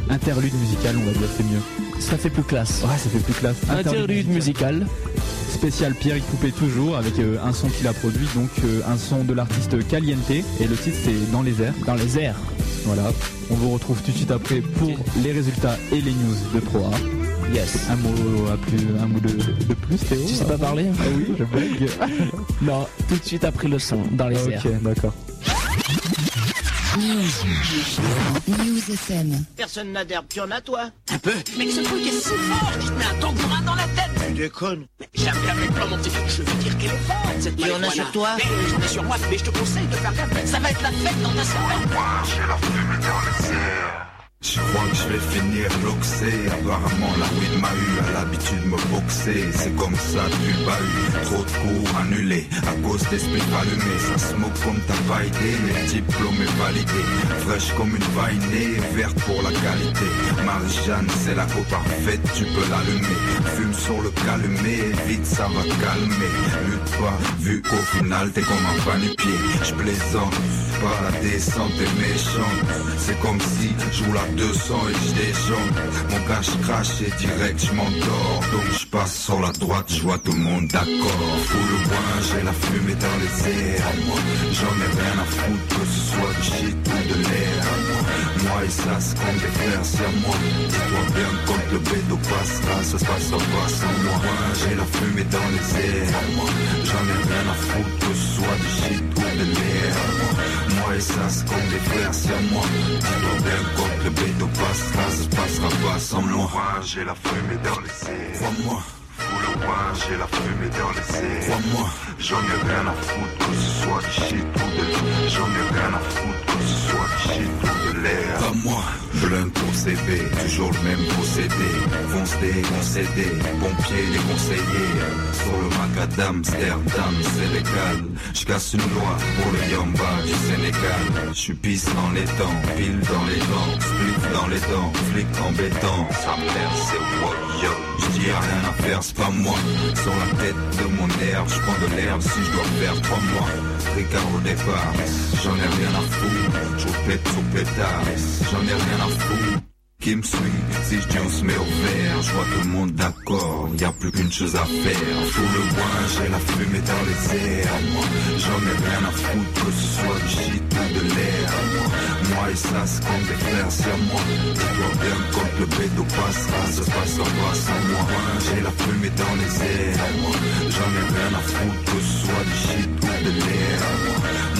interlude 0.10 0.54
musicale, 0.54 0.96
on 1.02 1.06
va 1.06 1.12
dire, 1.14 1.28
c'est 1.36 1.44
mieux. 1.44 1.87
Ça 2.00 2.18
fait 2.18 2.30
plus 2.30 2.44
classe. 2.44 2.82
Ouais, 2.84 2.98
ça 2.98 3.10
fait 3.10 3.20
plus 3.20 3.34
classe. 3.34 3.58
Interlude 3.70 4.30
musical. 4.30 4.86
Spécial 5.54 5.94
Pierre 5.96 6.18
Coupé 6.30 6.52
toujours 6.52 6.98
avec 6.98 7.18
euh, 7.20 7.38
un 7.44 7.52
son 7.52 7.68
qu'il 7.70 7.88
a 7.88 7.94
produit, 7.94 8.28
donc 8.36 8.50
euh, 8.64 8.82
un 8.88 8.98
son 8.98 9.24
de 9.24 9.34
l'artiste 9.34 9.86
Caliente, 9.88 10.30
et 10.30 10.44
le 10.68 10.76
titre 10.76 10.98
c'est 11.04 11.32
Dans 11.32 11.42
les 11.42 11.62
airs. 11.62 11.74
Dans 11.86 11.96
les 11.96 12.20
airs. 12.20 12.36
Voilà, 12.86 13.12
on 13.50 13.56
vous 13.56 13.72
retrouve 13.72 14.02
tout 14.04 14.12
de 14.12 14.16
suite 14.18 14.32
après 14.32 14.62
pour 14.62 14.92
les 15.24 15.32
résultats 15.32 15.76
et 15.92 16.00
les 16.00 16.12
news 16.12 16.36
de 16.54 16.60
Pro 16.60 16.80
A. 16.86 16.92
Yes. 17.54 17.88
Un 17.90 17.96
mot, 17.96 18.48
à 18.54 18.58
plus, 18.58 18.78
un 19.02 19.08
mot 19.08 19.20
de, 19.20 19.30
de 19.30 19.74
plus, 19.74 19.98
Théo 19.98 20.20
Tu 20.28 20.34
sais 20.36 20.46
pas 20.46 20.58
parler 20.58 20.86
Ah 21.00 21.04
oui, 21.16 21.34
je 21.40 21.44
blague. 21.46 21.90
Non, 22.62 22.86
tout 23.10 23.16
de 23.18 23.24
suite 23.24 23.44
après 23.46 23.68
le 23.68 23.80
son, 23.80 24.02
dans 24.12 24.28
les 24.28 24.36
airs. 24.50 24.62
ok, 24.66 24.82
d'accord. 24.84 25.14
News. 26.98 27.46
News 28.48 28.90
FM. 28.90 29.46
Personne 29.56 29.92
n'a 29.92 30.04
d'herbe, 30.04 30.26
tu 30.30 30.40
en 30.42 30.50
as 30.50 30.62
toi 30.62 30.90
Un 31.12 31.20
peu. 31.20 31.34
Mais 31.56 31.70
ce 31.70 31.82
truc 31.82 32.02
est 32.08 32.12
si 32.12 32.30
fort 32.30 32.72
qu'il 32.80 32.90
te 32.90 32.94
met 32.94 33.06
un 33.06 33.20
tambour 33.20 33.58
dans 33.68 33.76
la 33.76 33.84
tête. 33.84 34.10
Tu 34.28 34.34
déconnes. 34.34 34.88
Mais 35.00 35.08
jamais 35.14 35.50
avec 35.50 35.72
pas 35.76 35.86
mon 35.86 35.98
petit. 35.98 36.10
Je 36.28 36.42
veux 36.42 36.64
dire 36.64 36.76
qu'elle 36.80 36.92
est 36.92 36.98
forte 37.08 37.40
cette 37.40 37.60
Et 37.60 37.64
on 37.66 37.76
a 37.76 37.80
marijuana. 37.80 37.92
sur 37.92 38.12
toi 38.12 38.30
Mais 38.38 38.44
j'en 38.70 38.80
ai 38.80 38.88
sur 38.88 39.04
moi, 39.04 39.16
mais 39.30 39.38
je 39.38 39.44
te 39.44 39.50
conseille 39.52 39.86
de 39.86 39.96
faire 39.96 40.14
gaffe. 40.14 40.46
Ça 40.46 40.60
va 40.60 40.72
être 40.72 40.82
la 40.82 40.92
fête 40.92 41.22
dans 41.22 41.34
ta 41.34 41.44
salle. 41.44 41.62
Je 44.40 44.60
crois 44.60 44.88
que 44.90 44.96
je 44.96 45.08
vais 45.10 45.40
finir 45.40 45.68
loxé 45.84 46.32
Apparemment 46.48 47.14
la 47.18 47.26
weed 47.40 47.60
m'a 47.60 47.74
eu 47.74 48.08
à 48.08 48.20
l'habitude 48.20 48.62
de 48.62 48.68
me 48.68 48.78
boxer. 48.94 49.52
C'est 49.52 49.76
comme 49.76 49.96
ça 49.96 50.24
depuis 50.30 50.54
le 50.54 50.66
bahut. 50.66 51.26
Trop 51.26 51.44
de 51.44 51.54
cours 51.62 51.98
annulés 52.00 52.48
À 52.68 52.88
cause 52.88 53.02
d'esprit 53.10 53.42
allumés. 53.60 54.00
Ça 54.00 54.18
smoke 54.30 54.60
comme 54.64 54.80
t'as 54.88 55.02
pas 55.12 55.26
idée 55.26 55.58
Mais 55.66 55.82
le 55.82 55.88
diplôme 55.88 56.40
est 56.40 56.58
validé. 56.62 57.04
Fraîche 57.48 57.74
comme 57.78 57.90
une 57.90 58.10
vainée 58.14 58.78
Verte 58.96 59.20
pour 59.26 59.42
la 59.42 59.50
qualité. 59.50 60.10
Marie-Jeanne 60.46 61.10
c'est 61.26 61.36
la 61.36 61.46
go 61.46 61.62
parfaite 61.70 62.22
Tu 62.36 62.46
peux 62.46 62.70
l'allumer. 62.70 63.20
Fume 63.56 63.74
sur 63.74 64.02
le 64.04 64.12
calmer 64.12 64.84
Vite 65.08 65.26
ça 65.26 65.48
va 65.48 65.64
calmer. 65.82 66.34
Lutte 66.70 66.92
pas 67.02 67.18
vu 67.40 67.62
qu'au 67.64 67.98
final 67.98 68.32
t'es 68.32 68.42
comme 68.42 68.66
un 68.70 68.80
panier 68.86 69.16
Je 69.64 69.74
plaisante 69.74 70.36
pas 70.82 71.10
la 71.10 71.20
descente 71.22 71.72
est 71.82 72.02
méchante 72.02 72.66
C'est 73.00 73.20
comme 73.20 73.40
si 73.42 73.74
je 73.92 74.04
à 74.18 74.27
200 74.36 74.74
et 74.90 75.34
je 75.34 75.54
Mon 76.12 76.28
cache 76.28 76.58
crache 76.62 77.02
et 77.02 77.12
direct 77.18 77.60
je 77.66 77.74
m'endors. 77.74 78.42
Donc 78.52 78.68
je 78.80 78.86
passe 78.88 79.16
sur 79.26 79.40
la 79.40 79.52
droite, 79.52 79.86
je 79.90 80.02
vois 80.02 80.18
tout 80.18 80.32
le 80.32 80.40
monde 80.40 80.68
d'accord. 80.68 81.34
Fous 81.48 81.68
le 81.72 81.80
boin, 81.88 82.10
j'ai 82.28 82.44
la 82.44 82.54
fumée 82.54 82.96
dans 82.96 83.18
les 83.22 83.36
airs. 83.50 83.92
J'en 84.52 84.76
ai 84.84 84.90
rien 85.00 85.16
à 85.22 85.26
foutre 85.26 85.68
que 85.70 85.86
ce 85.86 86.02
soit 86.12 86.34
du 86.40 86.44
shit 86.44 86.78
ou 86.88 87.14
de 87.14 87.18
l'air. 87.30 87.64
Moi 88.44 88.66
et 88.66 88.70
ça 88.70 88.98
comme 89.20 89.38
des 89.44 89.54
frères, 89.58 89.84
c'est 89.84 90.06
à 90.06 90.14
moi. 90.24 90.36
Dis-toi 90.70 91.04
bien 91.16 91.32
quand 91.46 91.64
le 91.72 91.80
bédo 91.80 92.18
passera, 92.30 92.84
ça 92.84 92.98
se 93.00 93.06
passera 93.06 93.38
pas 93.38 93.70
sans 93.80 93.96
moi. 94.04 94.20
J'ai 94.60 94.76
la 94.76 94.86
fumée 94.86 95.28
dans 95.36 95.50
les 95.54 95.68
airs. 95.86 96.20
J'en 96.86 97.04
ai 97.14 97.20
rien 97.30 97.46
à 97.52 97.56
foutre 97.56 98.00
que 98.00 98.14
ce 98.14 98.28
soit 98.36 98.58
du 98.62 98.70
shit 98.78 99.04
ou 99.16 99.38
de 99.38 99.46
l'air 99.56 99.98
et 100.96 101.00
ça 101.00 101.30
c'est 101.30 101.48
comme 101.48 101.68
des 101.70 101.80
frères, 101.80 102.14
c'est 102.14 102.42
moi. 102.52 102.64
Dis-toi 103.00 103.40
bien 103.44 103.62
quand 103.76 104.04
le 104.04 104.10
bédo 104.10 104.48
passera, 104.48 105.10
ça 105.10 105.24
se 105.24 105.28
passera 105.30 105.70
pas 105.70 106.00
sans 106.00 106.22
moi. 106.22 106.50
J'ai 106.84 107.04
la 107.04 107.16
fumée 107.16 107.60
dans 107.64 107.80
les 107.82 108.10
airs 108.10 108.34
Crois-moi 108.34 108.84
Fous 109.18 109.40
le 109.46 109.66
bois, 109.66 109.88
j'ai 110.02 110.18
la 110.18 110.28
fumée 110.28 110.72
dans 110.80 110.92
les 110.98 111.18
airs 111.26 111.42
Crois-moi. 111.48 111.90
J'en 112.20 112.42
ai 112.54 112.58
rien 112.68 112.86
à 112.88 112.94
foutre 112.94 113.38
que 113.50 113.56
ce 113.56 113.72
soit 113.84 114.02
du 114.02 114.14
shit 114.28 114.46
ou 114.56 114.68
de 114.78 114.86
l'air. 114.88 115.30
J'en 115.30 115.48
ai 115.48 115.66
rien 115.76 115.92
à 115.94 116.00
foutre 116.00 116.46
que 116.46 116.64
ce 116.64 116.78
soit 116.90 117.10
du 117.16 117.34
shit 117.34 117.52
ou 117.64 117.94
de 117.94 118.04
l'air. 118.04 118.38
Comme 118.40 118.62
moi. 118.64 118.84
Blunt 119.22 119.50
pour 119.50 119.74
CV, 119.74 120.22
toujours 120.44 120.72
le 120.74 120.90
même 120.90 121.06
procédé. 121.08 121.72
Fonce 122.10 122.38
déconcédé, 122.40 123.28
pompier 123.60 124.06
déconseillé 124.12 124.86
Sur 125.34 125.58
le 125.58 125.70
macadam, 125.78 126.36
Amsterdam, 126.38 127.14
c'est 127.24 127.54
légal 127.54 128.04
J'casse 128.34 128.74
une 128.74 128.82
loi 128.94 129.18
pour 129.38 129.52
le 129.54 129.72
yamba 129.72 130.22
du 130.24 130.34
Sénégal. 130.34 131.34
J'suis 131.34 131.54
pisse 131.56 131.86
dans 131.86 132.12
les 132.12 132.26
temps, 132.26 132.62
pile 132.78 133.00
dans 133.00 133.26
les 133.26 133.40
dents 133.40 133.80
Split 133.80 134.34
dans 134.34 134.48
les 134.48 134.60
dents, 134.60 134.94
flic 135.12 135.28
embêtant. 135.48 136.08
Sa 136.12 136.38
mère 136.38 136.74
c'est 136.76 137.64
yo. 137.64 137.72
J'dis 138.00 138.26
rien 138.26 138.70
à 138.70 138.74
faire, 138.84 139.04
c'est 139.08 139.16
pas 139.16 139.30
moi. 139.30 139.58
Sur 139.96 140.12
la 140.12 140.44
tête 140.44 140.56
de 140.80 140.88
mon 140.96 141.08
herbe, 141.32 141.48
j'prends 141.48 141.80
de 141.82 141.96
l'herbe 141.96 142.22
si 142.22 142.40
je 142.44 142.52
dois 142.52 142.64
faire 142.80 143.02
trois 143.02 143.20
mois 143.20 143.50
Ricard 143.96 144.36
au 144.36 144.40
départ, 144.40 144.94
j'en 145.44 145.56
ai 145.56 145.70
rien 145.80 145.94
à 145.96 146.04
foutre. 146.14 146.58
Je 146.78 147.32
sur 147.32 147.44
pétard, 147.54 148.04
j'en 148.52 148.64
ai 148.64 148.74
rien 148.74 149.06
à 149.06 149.10
foutre 149.10 149.77
qui 150.00 150.16
me 150.16 150.22
suit? 150.22 150.38
Si 150.84 151.02
je 151.02 151.08
dis 151.08 151.18
on 151.26 151.30
se 151.30 151.44
met 151.44 151.58
au 151.58 151.64
vert, 151.64 152.22
je 152.22 152.32
vois 152.32 152.46
tout 152.54 152.68
le 152.68 152.72
monde 152.72 152.92
d'accord, 152.94 153.70
y 153.80 153.84
a 153.84 153.92
plus 153.92 154.12
qu'une 154.12 154.32
chose 154.32 154.56
à 154.56 154.66
faire. 154.66 155.18
Fous 155.32 155.42
le 155.42 155.74
bois, 155.76 156.00
j'ai 156.14 156.30
la 156.30 156.40
fumée 156.40 156.84
dans 156.92 157.04
les 157.10 157.20
airs. 157.38 157.80
Moi, 157.94 158.06
j'en 158.38 158.60
ai 158.72 158.76
rien 158.88 159.02
à 159.08 159.12
foutre 159.12 159.66
que 159.66 159.72
ce 159.72 159.88
soit 159.98 160.20
du 160.24 160.30
shit 160.30 160.64
ou 160.72 160.86
de 160.98 161.04
l'air. 161.16 161.50
Moi, 161.74 161.88
moi 162.36 162.52
et 162.52 162.56
ça 162.56 162.82
c'est 162.86 163.04
comme 163.04 163.26
des 163.30 163.40
frères, 163.46 163.72
c'est 163.72 164.00
moi. 164.10 164.22
Dis-toi 164.54 164.90
bien 165.02 165.18
quand 165.34 165.52
le 165.60 165.66
bédo 165.66 166.04
passera, 166.04 166.62
ça 166.68 166.84
se 166.84 166.92
passera 166.92 167.30
pas 167.40 167.56
sans 167.66 167.82
moi. 167.92 168.06
J'ai 168.46 168.62
la 168.62 168.72
fumée 168.72 169.14
dans 169.22 169.36
les 169.42 169.54
airs. 169.72 170.08
Moi, 170.22 170.38
j'en 170.76 170.92
ai 171.00 171.06
rien 171.16 171.32
à 171.36 171.44
foutre 171.52 171.84
que 171.90 172.00
ce 172.08 172.16
soit 172.24 172.46
du 172.50 172.58
shit 172.64 172.90
ou 173.04 173.14
de 173.26 173.32
l'air. 173.44 173.80
Moi, 174.06 174.18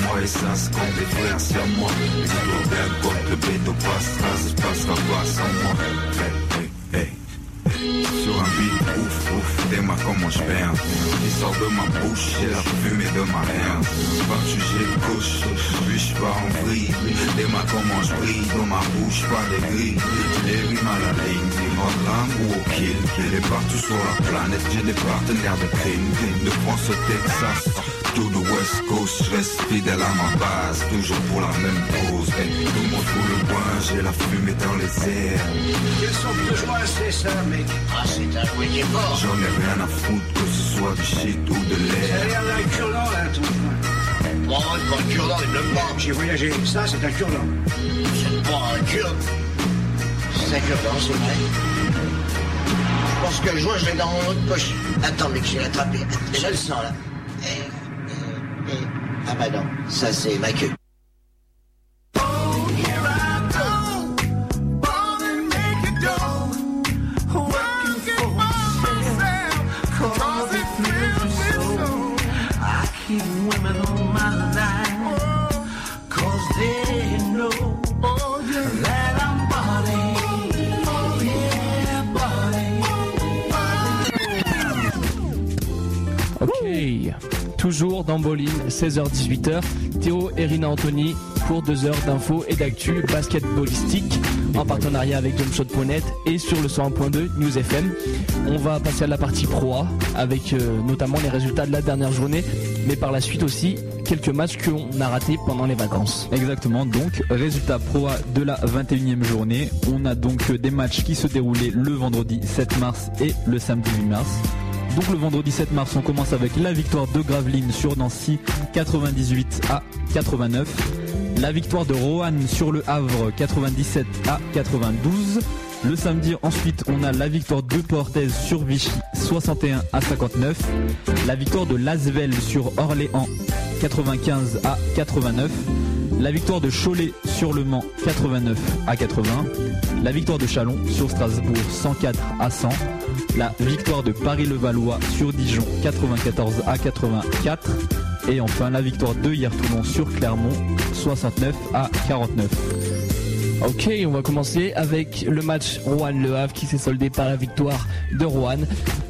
moi 0.08 0.22
et 0.22 0.28
ça 0.28 0.52
c'est 0.56 0.72
comme 0.74 0.94
des 1.00 1.10
frères, 1.16 1.40
c'est 1.40 1.68
moi. 1.78 1.92
Dis-toi 2.26 2.62
bien 2.72 2.88
quand 3.02 3.20
le 3.30 3.36
bédo 3.36 3.74
passera, 3.86 4.32
ça 4.36 4.50
se 4.50 4.56
passera 4.56 4.96
pas 4.96 5.26
sans 5.28 5.52
moi. 5.62 5.74
Hey, 6.22 6.34
hey, 6.56 6.70
hey. 6.94 8.06
Sur 8.24 8.36
un 8.40 8.50
beat, 8.58 8.82
ouf, 8.98 9.32
ouf, 9.36 9.70
des 9.70 9.82
mains 9.82 10.02
comment 10.06 10.30
je 10.30 10.40
perds. 10.40 10.74
Qui 11.22 11.32
sort 11.40 11.52
de 11.52 11.68
ma 11.76 11.86
bouche, 12.00 12.36
j'ai 12.40 12.50
la 12.50 12.62
fumée 12.64 13.12
de 13.16 13.24
ma 13.32 13.42
haine 13.52 14.08
de 14.36 14.48
sujet 14.48 14.86
de 14.92 14.98
couche, 15.06 15.42
puis 15.88 16.00
je 16.00 16.14
pars 16.20 16.38
en 16.38 16.66
vrille. 16.66 16.92
Des 17.38 17.46
mains 17.46 17.66
comment 17.72 18.02
je 18.04 18.14
brille, 18.16 18.48
dans 18.56 18.66
ma 18.66 18.82
bouche, 18.94 19.22
pas 19.30 19.46
des 19.50 19.62
grilles. 19.68 19.98
Les 20.46 20.62
rime 20.68 20.88
à 20.88 20.98
la 21.00 21.12
ligne, 21.24 21.50
dis-moi 21.56 21.90
drame 22.04 22.32
ou 22.42 22.46
au 22.54 22.64
kill. 22.76 22.98
Il 23.20 23.34
est 23.36 23.48
partout 23.48 23.78
sur 23.78 23.96
la 23.96 24.16
planète, 24.28 24.66
j'ai 24.72 24.84
des 24.84 24.94
partenaires 24.94 25.58
de 25.58 25.68
crime. 25.78 26.08
De 26.44 26.50
France 26.62 26.90
au 26.90 26.98
Texas, 27.08 27.62
tout 28.18 28.30
le 28.30 28.40
West 28.52 28.82
Coast 28.90 29.24
Je 29.24 29.36
reste 29.36 29.62
fidèle 29.70 30.02
à 30.02 30.14
ma 30.22 30.30
base, 30.38 30.84
toujours 30.90 31.22
pour 31.30 31.42
la 31.42 31.54
même 31.64 31.82
cause 31.94 32.30
hey, 32.40 32.66
Tout 32.66 32.82
le 32.84 32.90
monde 32.90 33.06
fout 33.12 33.26
le 33.30 33.40
bois, 33.46 33.74
j'ai 33.86 34.02
la 34.02 34.12
fumée 34.12 34.56
dans 34.66 34.76
les 34.82 34.92
airs 35.10 35.46
Quelle 36.00 36.14
sorte 36.14 36.42
de 36.50 36.56
joie 36.56 36.80
c'est 36.86 37.12
ça, 37.12 37.30
mec 37.50 37.66
Ah, 37.96 38.04
c'est 38.06 38.24
un 38.24 38.62
est 38.64 38.82
fort. 38.92 39.20
J'en 39.22 39.38
ai 39.46 39.52
rien 39.62 39.84
à 39.84 39.88
foutre 39.88 40.34
que 40.34 40.46
ce 40.50 40.78
soit 40.78 40.94
du 40.96 41.04
shit 41.04 41.50
ou 41.50 41.54
de 41.54 41.76
Ça 41.76 42.16
a 42.16 42.26
l'air 42.26 42.42
l'air 42.42 42.58
d'un 42.58 42.70
cure-dent, 42.76 43.12
là, 43.12 43.28
tout. 43.34 43.42
Bon, 44.48 44.58
c'est 44.60 44.90
pas 44.90 45.02
un 45.02 45.14
cure-dent, 45.14 45.38
il 45.44 45.52
ne 45.52 45.76
pas. 45.76 45.88
J'ai 45.98 46.12
voyagé. 46.12 46.52
Ça, 46.66 46.88
c'est 46.88 47.06
un 47.06 47.12
cure-dent. 47.12 47.48
C'est 48.16 48.50
pas 48.50 48.62
un 48.76 48.84
cure. 48.86 49.14
C'est 50.34 50.56
un 50.56 50.60
cure-dent, 50.60 51.00
c'est 51.00 51.14
vrai. 51.14 51.36
Je 53.10 53.26
pense 53.26 53.40
que 53.42 53.56
le 53.56 53.60
joint, 53.60 53.78
je 53.78 53.86
l'ai 53.86 53.98
dans 53.98 54.08
mon 54.08 54.30
autre 54.30 54.46
poche. 54.48 54.72
Attends, 55.04 55.30
mec, 55.30 55.44
je 55.46 55.60
l'ai 55.60 55.66
attrapé. 55.66 56.00
Je 56.34 56.48
le 56.48 56.56
sens, 56.56 56.82
là. 56.84 56.94
Eh, 57.44 57.77
eh. 58.70 58.88
Ah 59.28 59.36
bah 59.36 59.50
non, 59.50 59.64
ça 59.90 60.12
c'est 60.12 60.38
ma 60.40 60.52
queue. 60.52 60.72
Toujours 87.68 88.06
dans 88.06 88.18
Bolin, 88.18 88.46
16h-18h. 88.70 89.62
Théo 90.00 90.32
et 90.38 90.46
Rina 90.46 90.70
Anthony 90.70 91.18
pour 91.48 91.62
deux 91.62 91.86
heures 91.86 92.02
d'infos 92.06 92.46
et 92.48 92.56
d'actu 92.56 93.04
basketballistique. 93.12 94.22
en 94.58 94.66
partenariat 94.66 95.18
avec 95.18 95.38
jumpshot.net 95.38 96.02
et 96.26 96.38
sur 96.38 96.62
le 96.62 96.70
101.2 96.70 97.28
News 97.38 97.58
FM. 97.58 97.92
On 98.48 98.56
va 98.56 98.80
passer 98.80 99.04
à 99.04 99.08
la 99.08 99.18
partie 99.18 99.46
Pro 99.48 99.74
A 99.74 99.88
avec 100.16 100.54
euh, 100.54 100.82
notamment 100.82 101.18
les 101.22 101.28
résultats 101.28 101.66
de 101.66 101.74
la 101.74 101.82
dernière 101.82 102.14
journée, 102.14 102.42
mais 102.88 102.96
par 102.96 103.12
la 103.12 103.20
suite 103.20 103.44
aussi 103.44 103.76
quelques 104.06 104.30
matchs 104.30 104.56
qu'on 104.64 105.02
a 105.02 105.10
ratés 105.10 105.36
pendant 105.46 105.66
les 105.66 105.76
vacances. 105.76 106.30
Exactement, 106.32 106.86
donc 106.86 107.22
résultat 107.30 107.80
Pro 107.80 108.08
A 108.08 108.16
de 108.34 108.44
la 108.44 108.56
21e 108.60 109.26
journée. 109.26 109.70
On 109.94 110.06
a 110.06 110.16
donc 110.16 110.54
des 110.54 110.72
matchs 110.72 111.04
qui 111.04 111.16
se 111.16 111.28
déroulaient 111.28 111.74
le 111.74 111.92
vendredi 111.92 112.40
7 112.42 112.80
mars 112.80 113.10
et 113.20 113.34
le 113.46 113.60
samedi 113.60 113.90
8 114.00 114.06
mars. 114.06 114.40
Donc 114.98 115.10
le 115.10 115.18
vendredi 115.18 115.52
7 115.52 115.74
mars, 115.74 115.96
on 115.96 116.02
commence 116.02 116.34
avec 116.34 116.56
la 116.56 116.74
victoire 116.74 117.06
de 117.06 117.22
Gravelines 117.22 117.72
sur 117.72 117.96
Nancy 117.96 118.40
98 118.74 119.62
à 119.70 119.84
89. 120.16 120.68
La 121.40 121.52
victoire 121.52 121.86
de 121.86 121.94
Roanne 121.94 122.48
sur 122.48 122.72
le 122.72 122.84
Havre 122.88 123.32
97 123.38 124.08
à 124.28 124.40
92. 124.56 125.40
Le 125.86 125.96
samedi 125.96 126.34
ensuite 126.42 126.84
on 126.88 127.04
a 127.04 127.12
la 127.12 127.28
victoire 127.28 127.62
de 127.62 127.78
Portez 127.78 128.30
sur 128.30 128.64
Vichy 128.64 128.90
61 129.14 129.84
à 129.94 130.02
59. 130.02 130.58
La 131.28 131.36
victoire 131.36 131.68
de 131.68 131.76
Lasvel 131.76 132.34
sur 132.34 132.76
Orléans 132.80 133.28
95 133.82 134.62
à 134.64 134.80
89. 134.96 135.52
La 136.20 136.32
victoire 136.32 136.60
de 136.60 136.72
Cholet 136.72 137.14
sur 137.24 137.54
Le 137.54 137.64
Mans 137.64 137.84
89 138.04 138.58
à 138.88 138.96
80. 138.96 139.46
La 140.04 140.12
victoire 140.12 140.40
de 140.40 140.48
Chalon 140.48 140.76
sur 140.90 141.12
Strasbourg 141.12 141.56
104 141.70 142.20
à 142.40 142.50
100. 142.50 142.70
La 143.38 143.54
victoire 143.60 144.02
de 144.02 144.12
Paris-Levallois 144.12 144.98
sur 145.16 145.32
Dijon 145.32 145.64
94 145.84 146.64
à 146.66 146.76
84. 146.76 147.70
Et 148.30 148.42
enfin 148.42 148.72
la 148.72 148.82
victoire 148.82 149.14
de 149.14 149.32
Hier-Toulon 149.32 149.84
sur 149.84 150.12
Clermont 150.12 150.50
69 150.94 151.56
à 151.72 151.88
49. 152.08 152.48
Ok, 153.68 153.92
on 154.08 154.10
va 154.10 154.24
commencer 154.24 154.74
avec 154.74 155.22
le 155.22 155.44
match 155.44 155.80
Rouen-Le 155.86 156.36
Havre 156.36 156.54
qui 156.54 156.66
s'est 156.66 156.80
soldé 156.80 157.12
par 157.12 157.26
la 157.26 157.36
victoire 157.36 157.88
de 158.12 158.26
Rouen, 158.26 158.58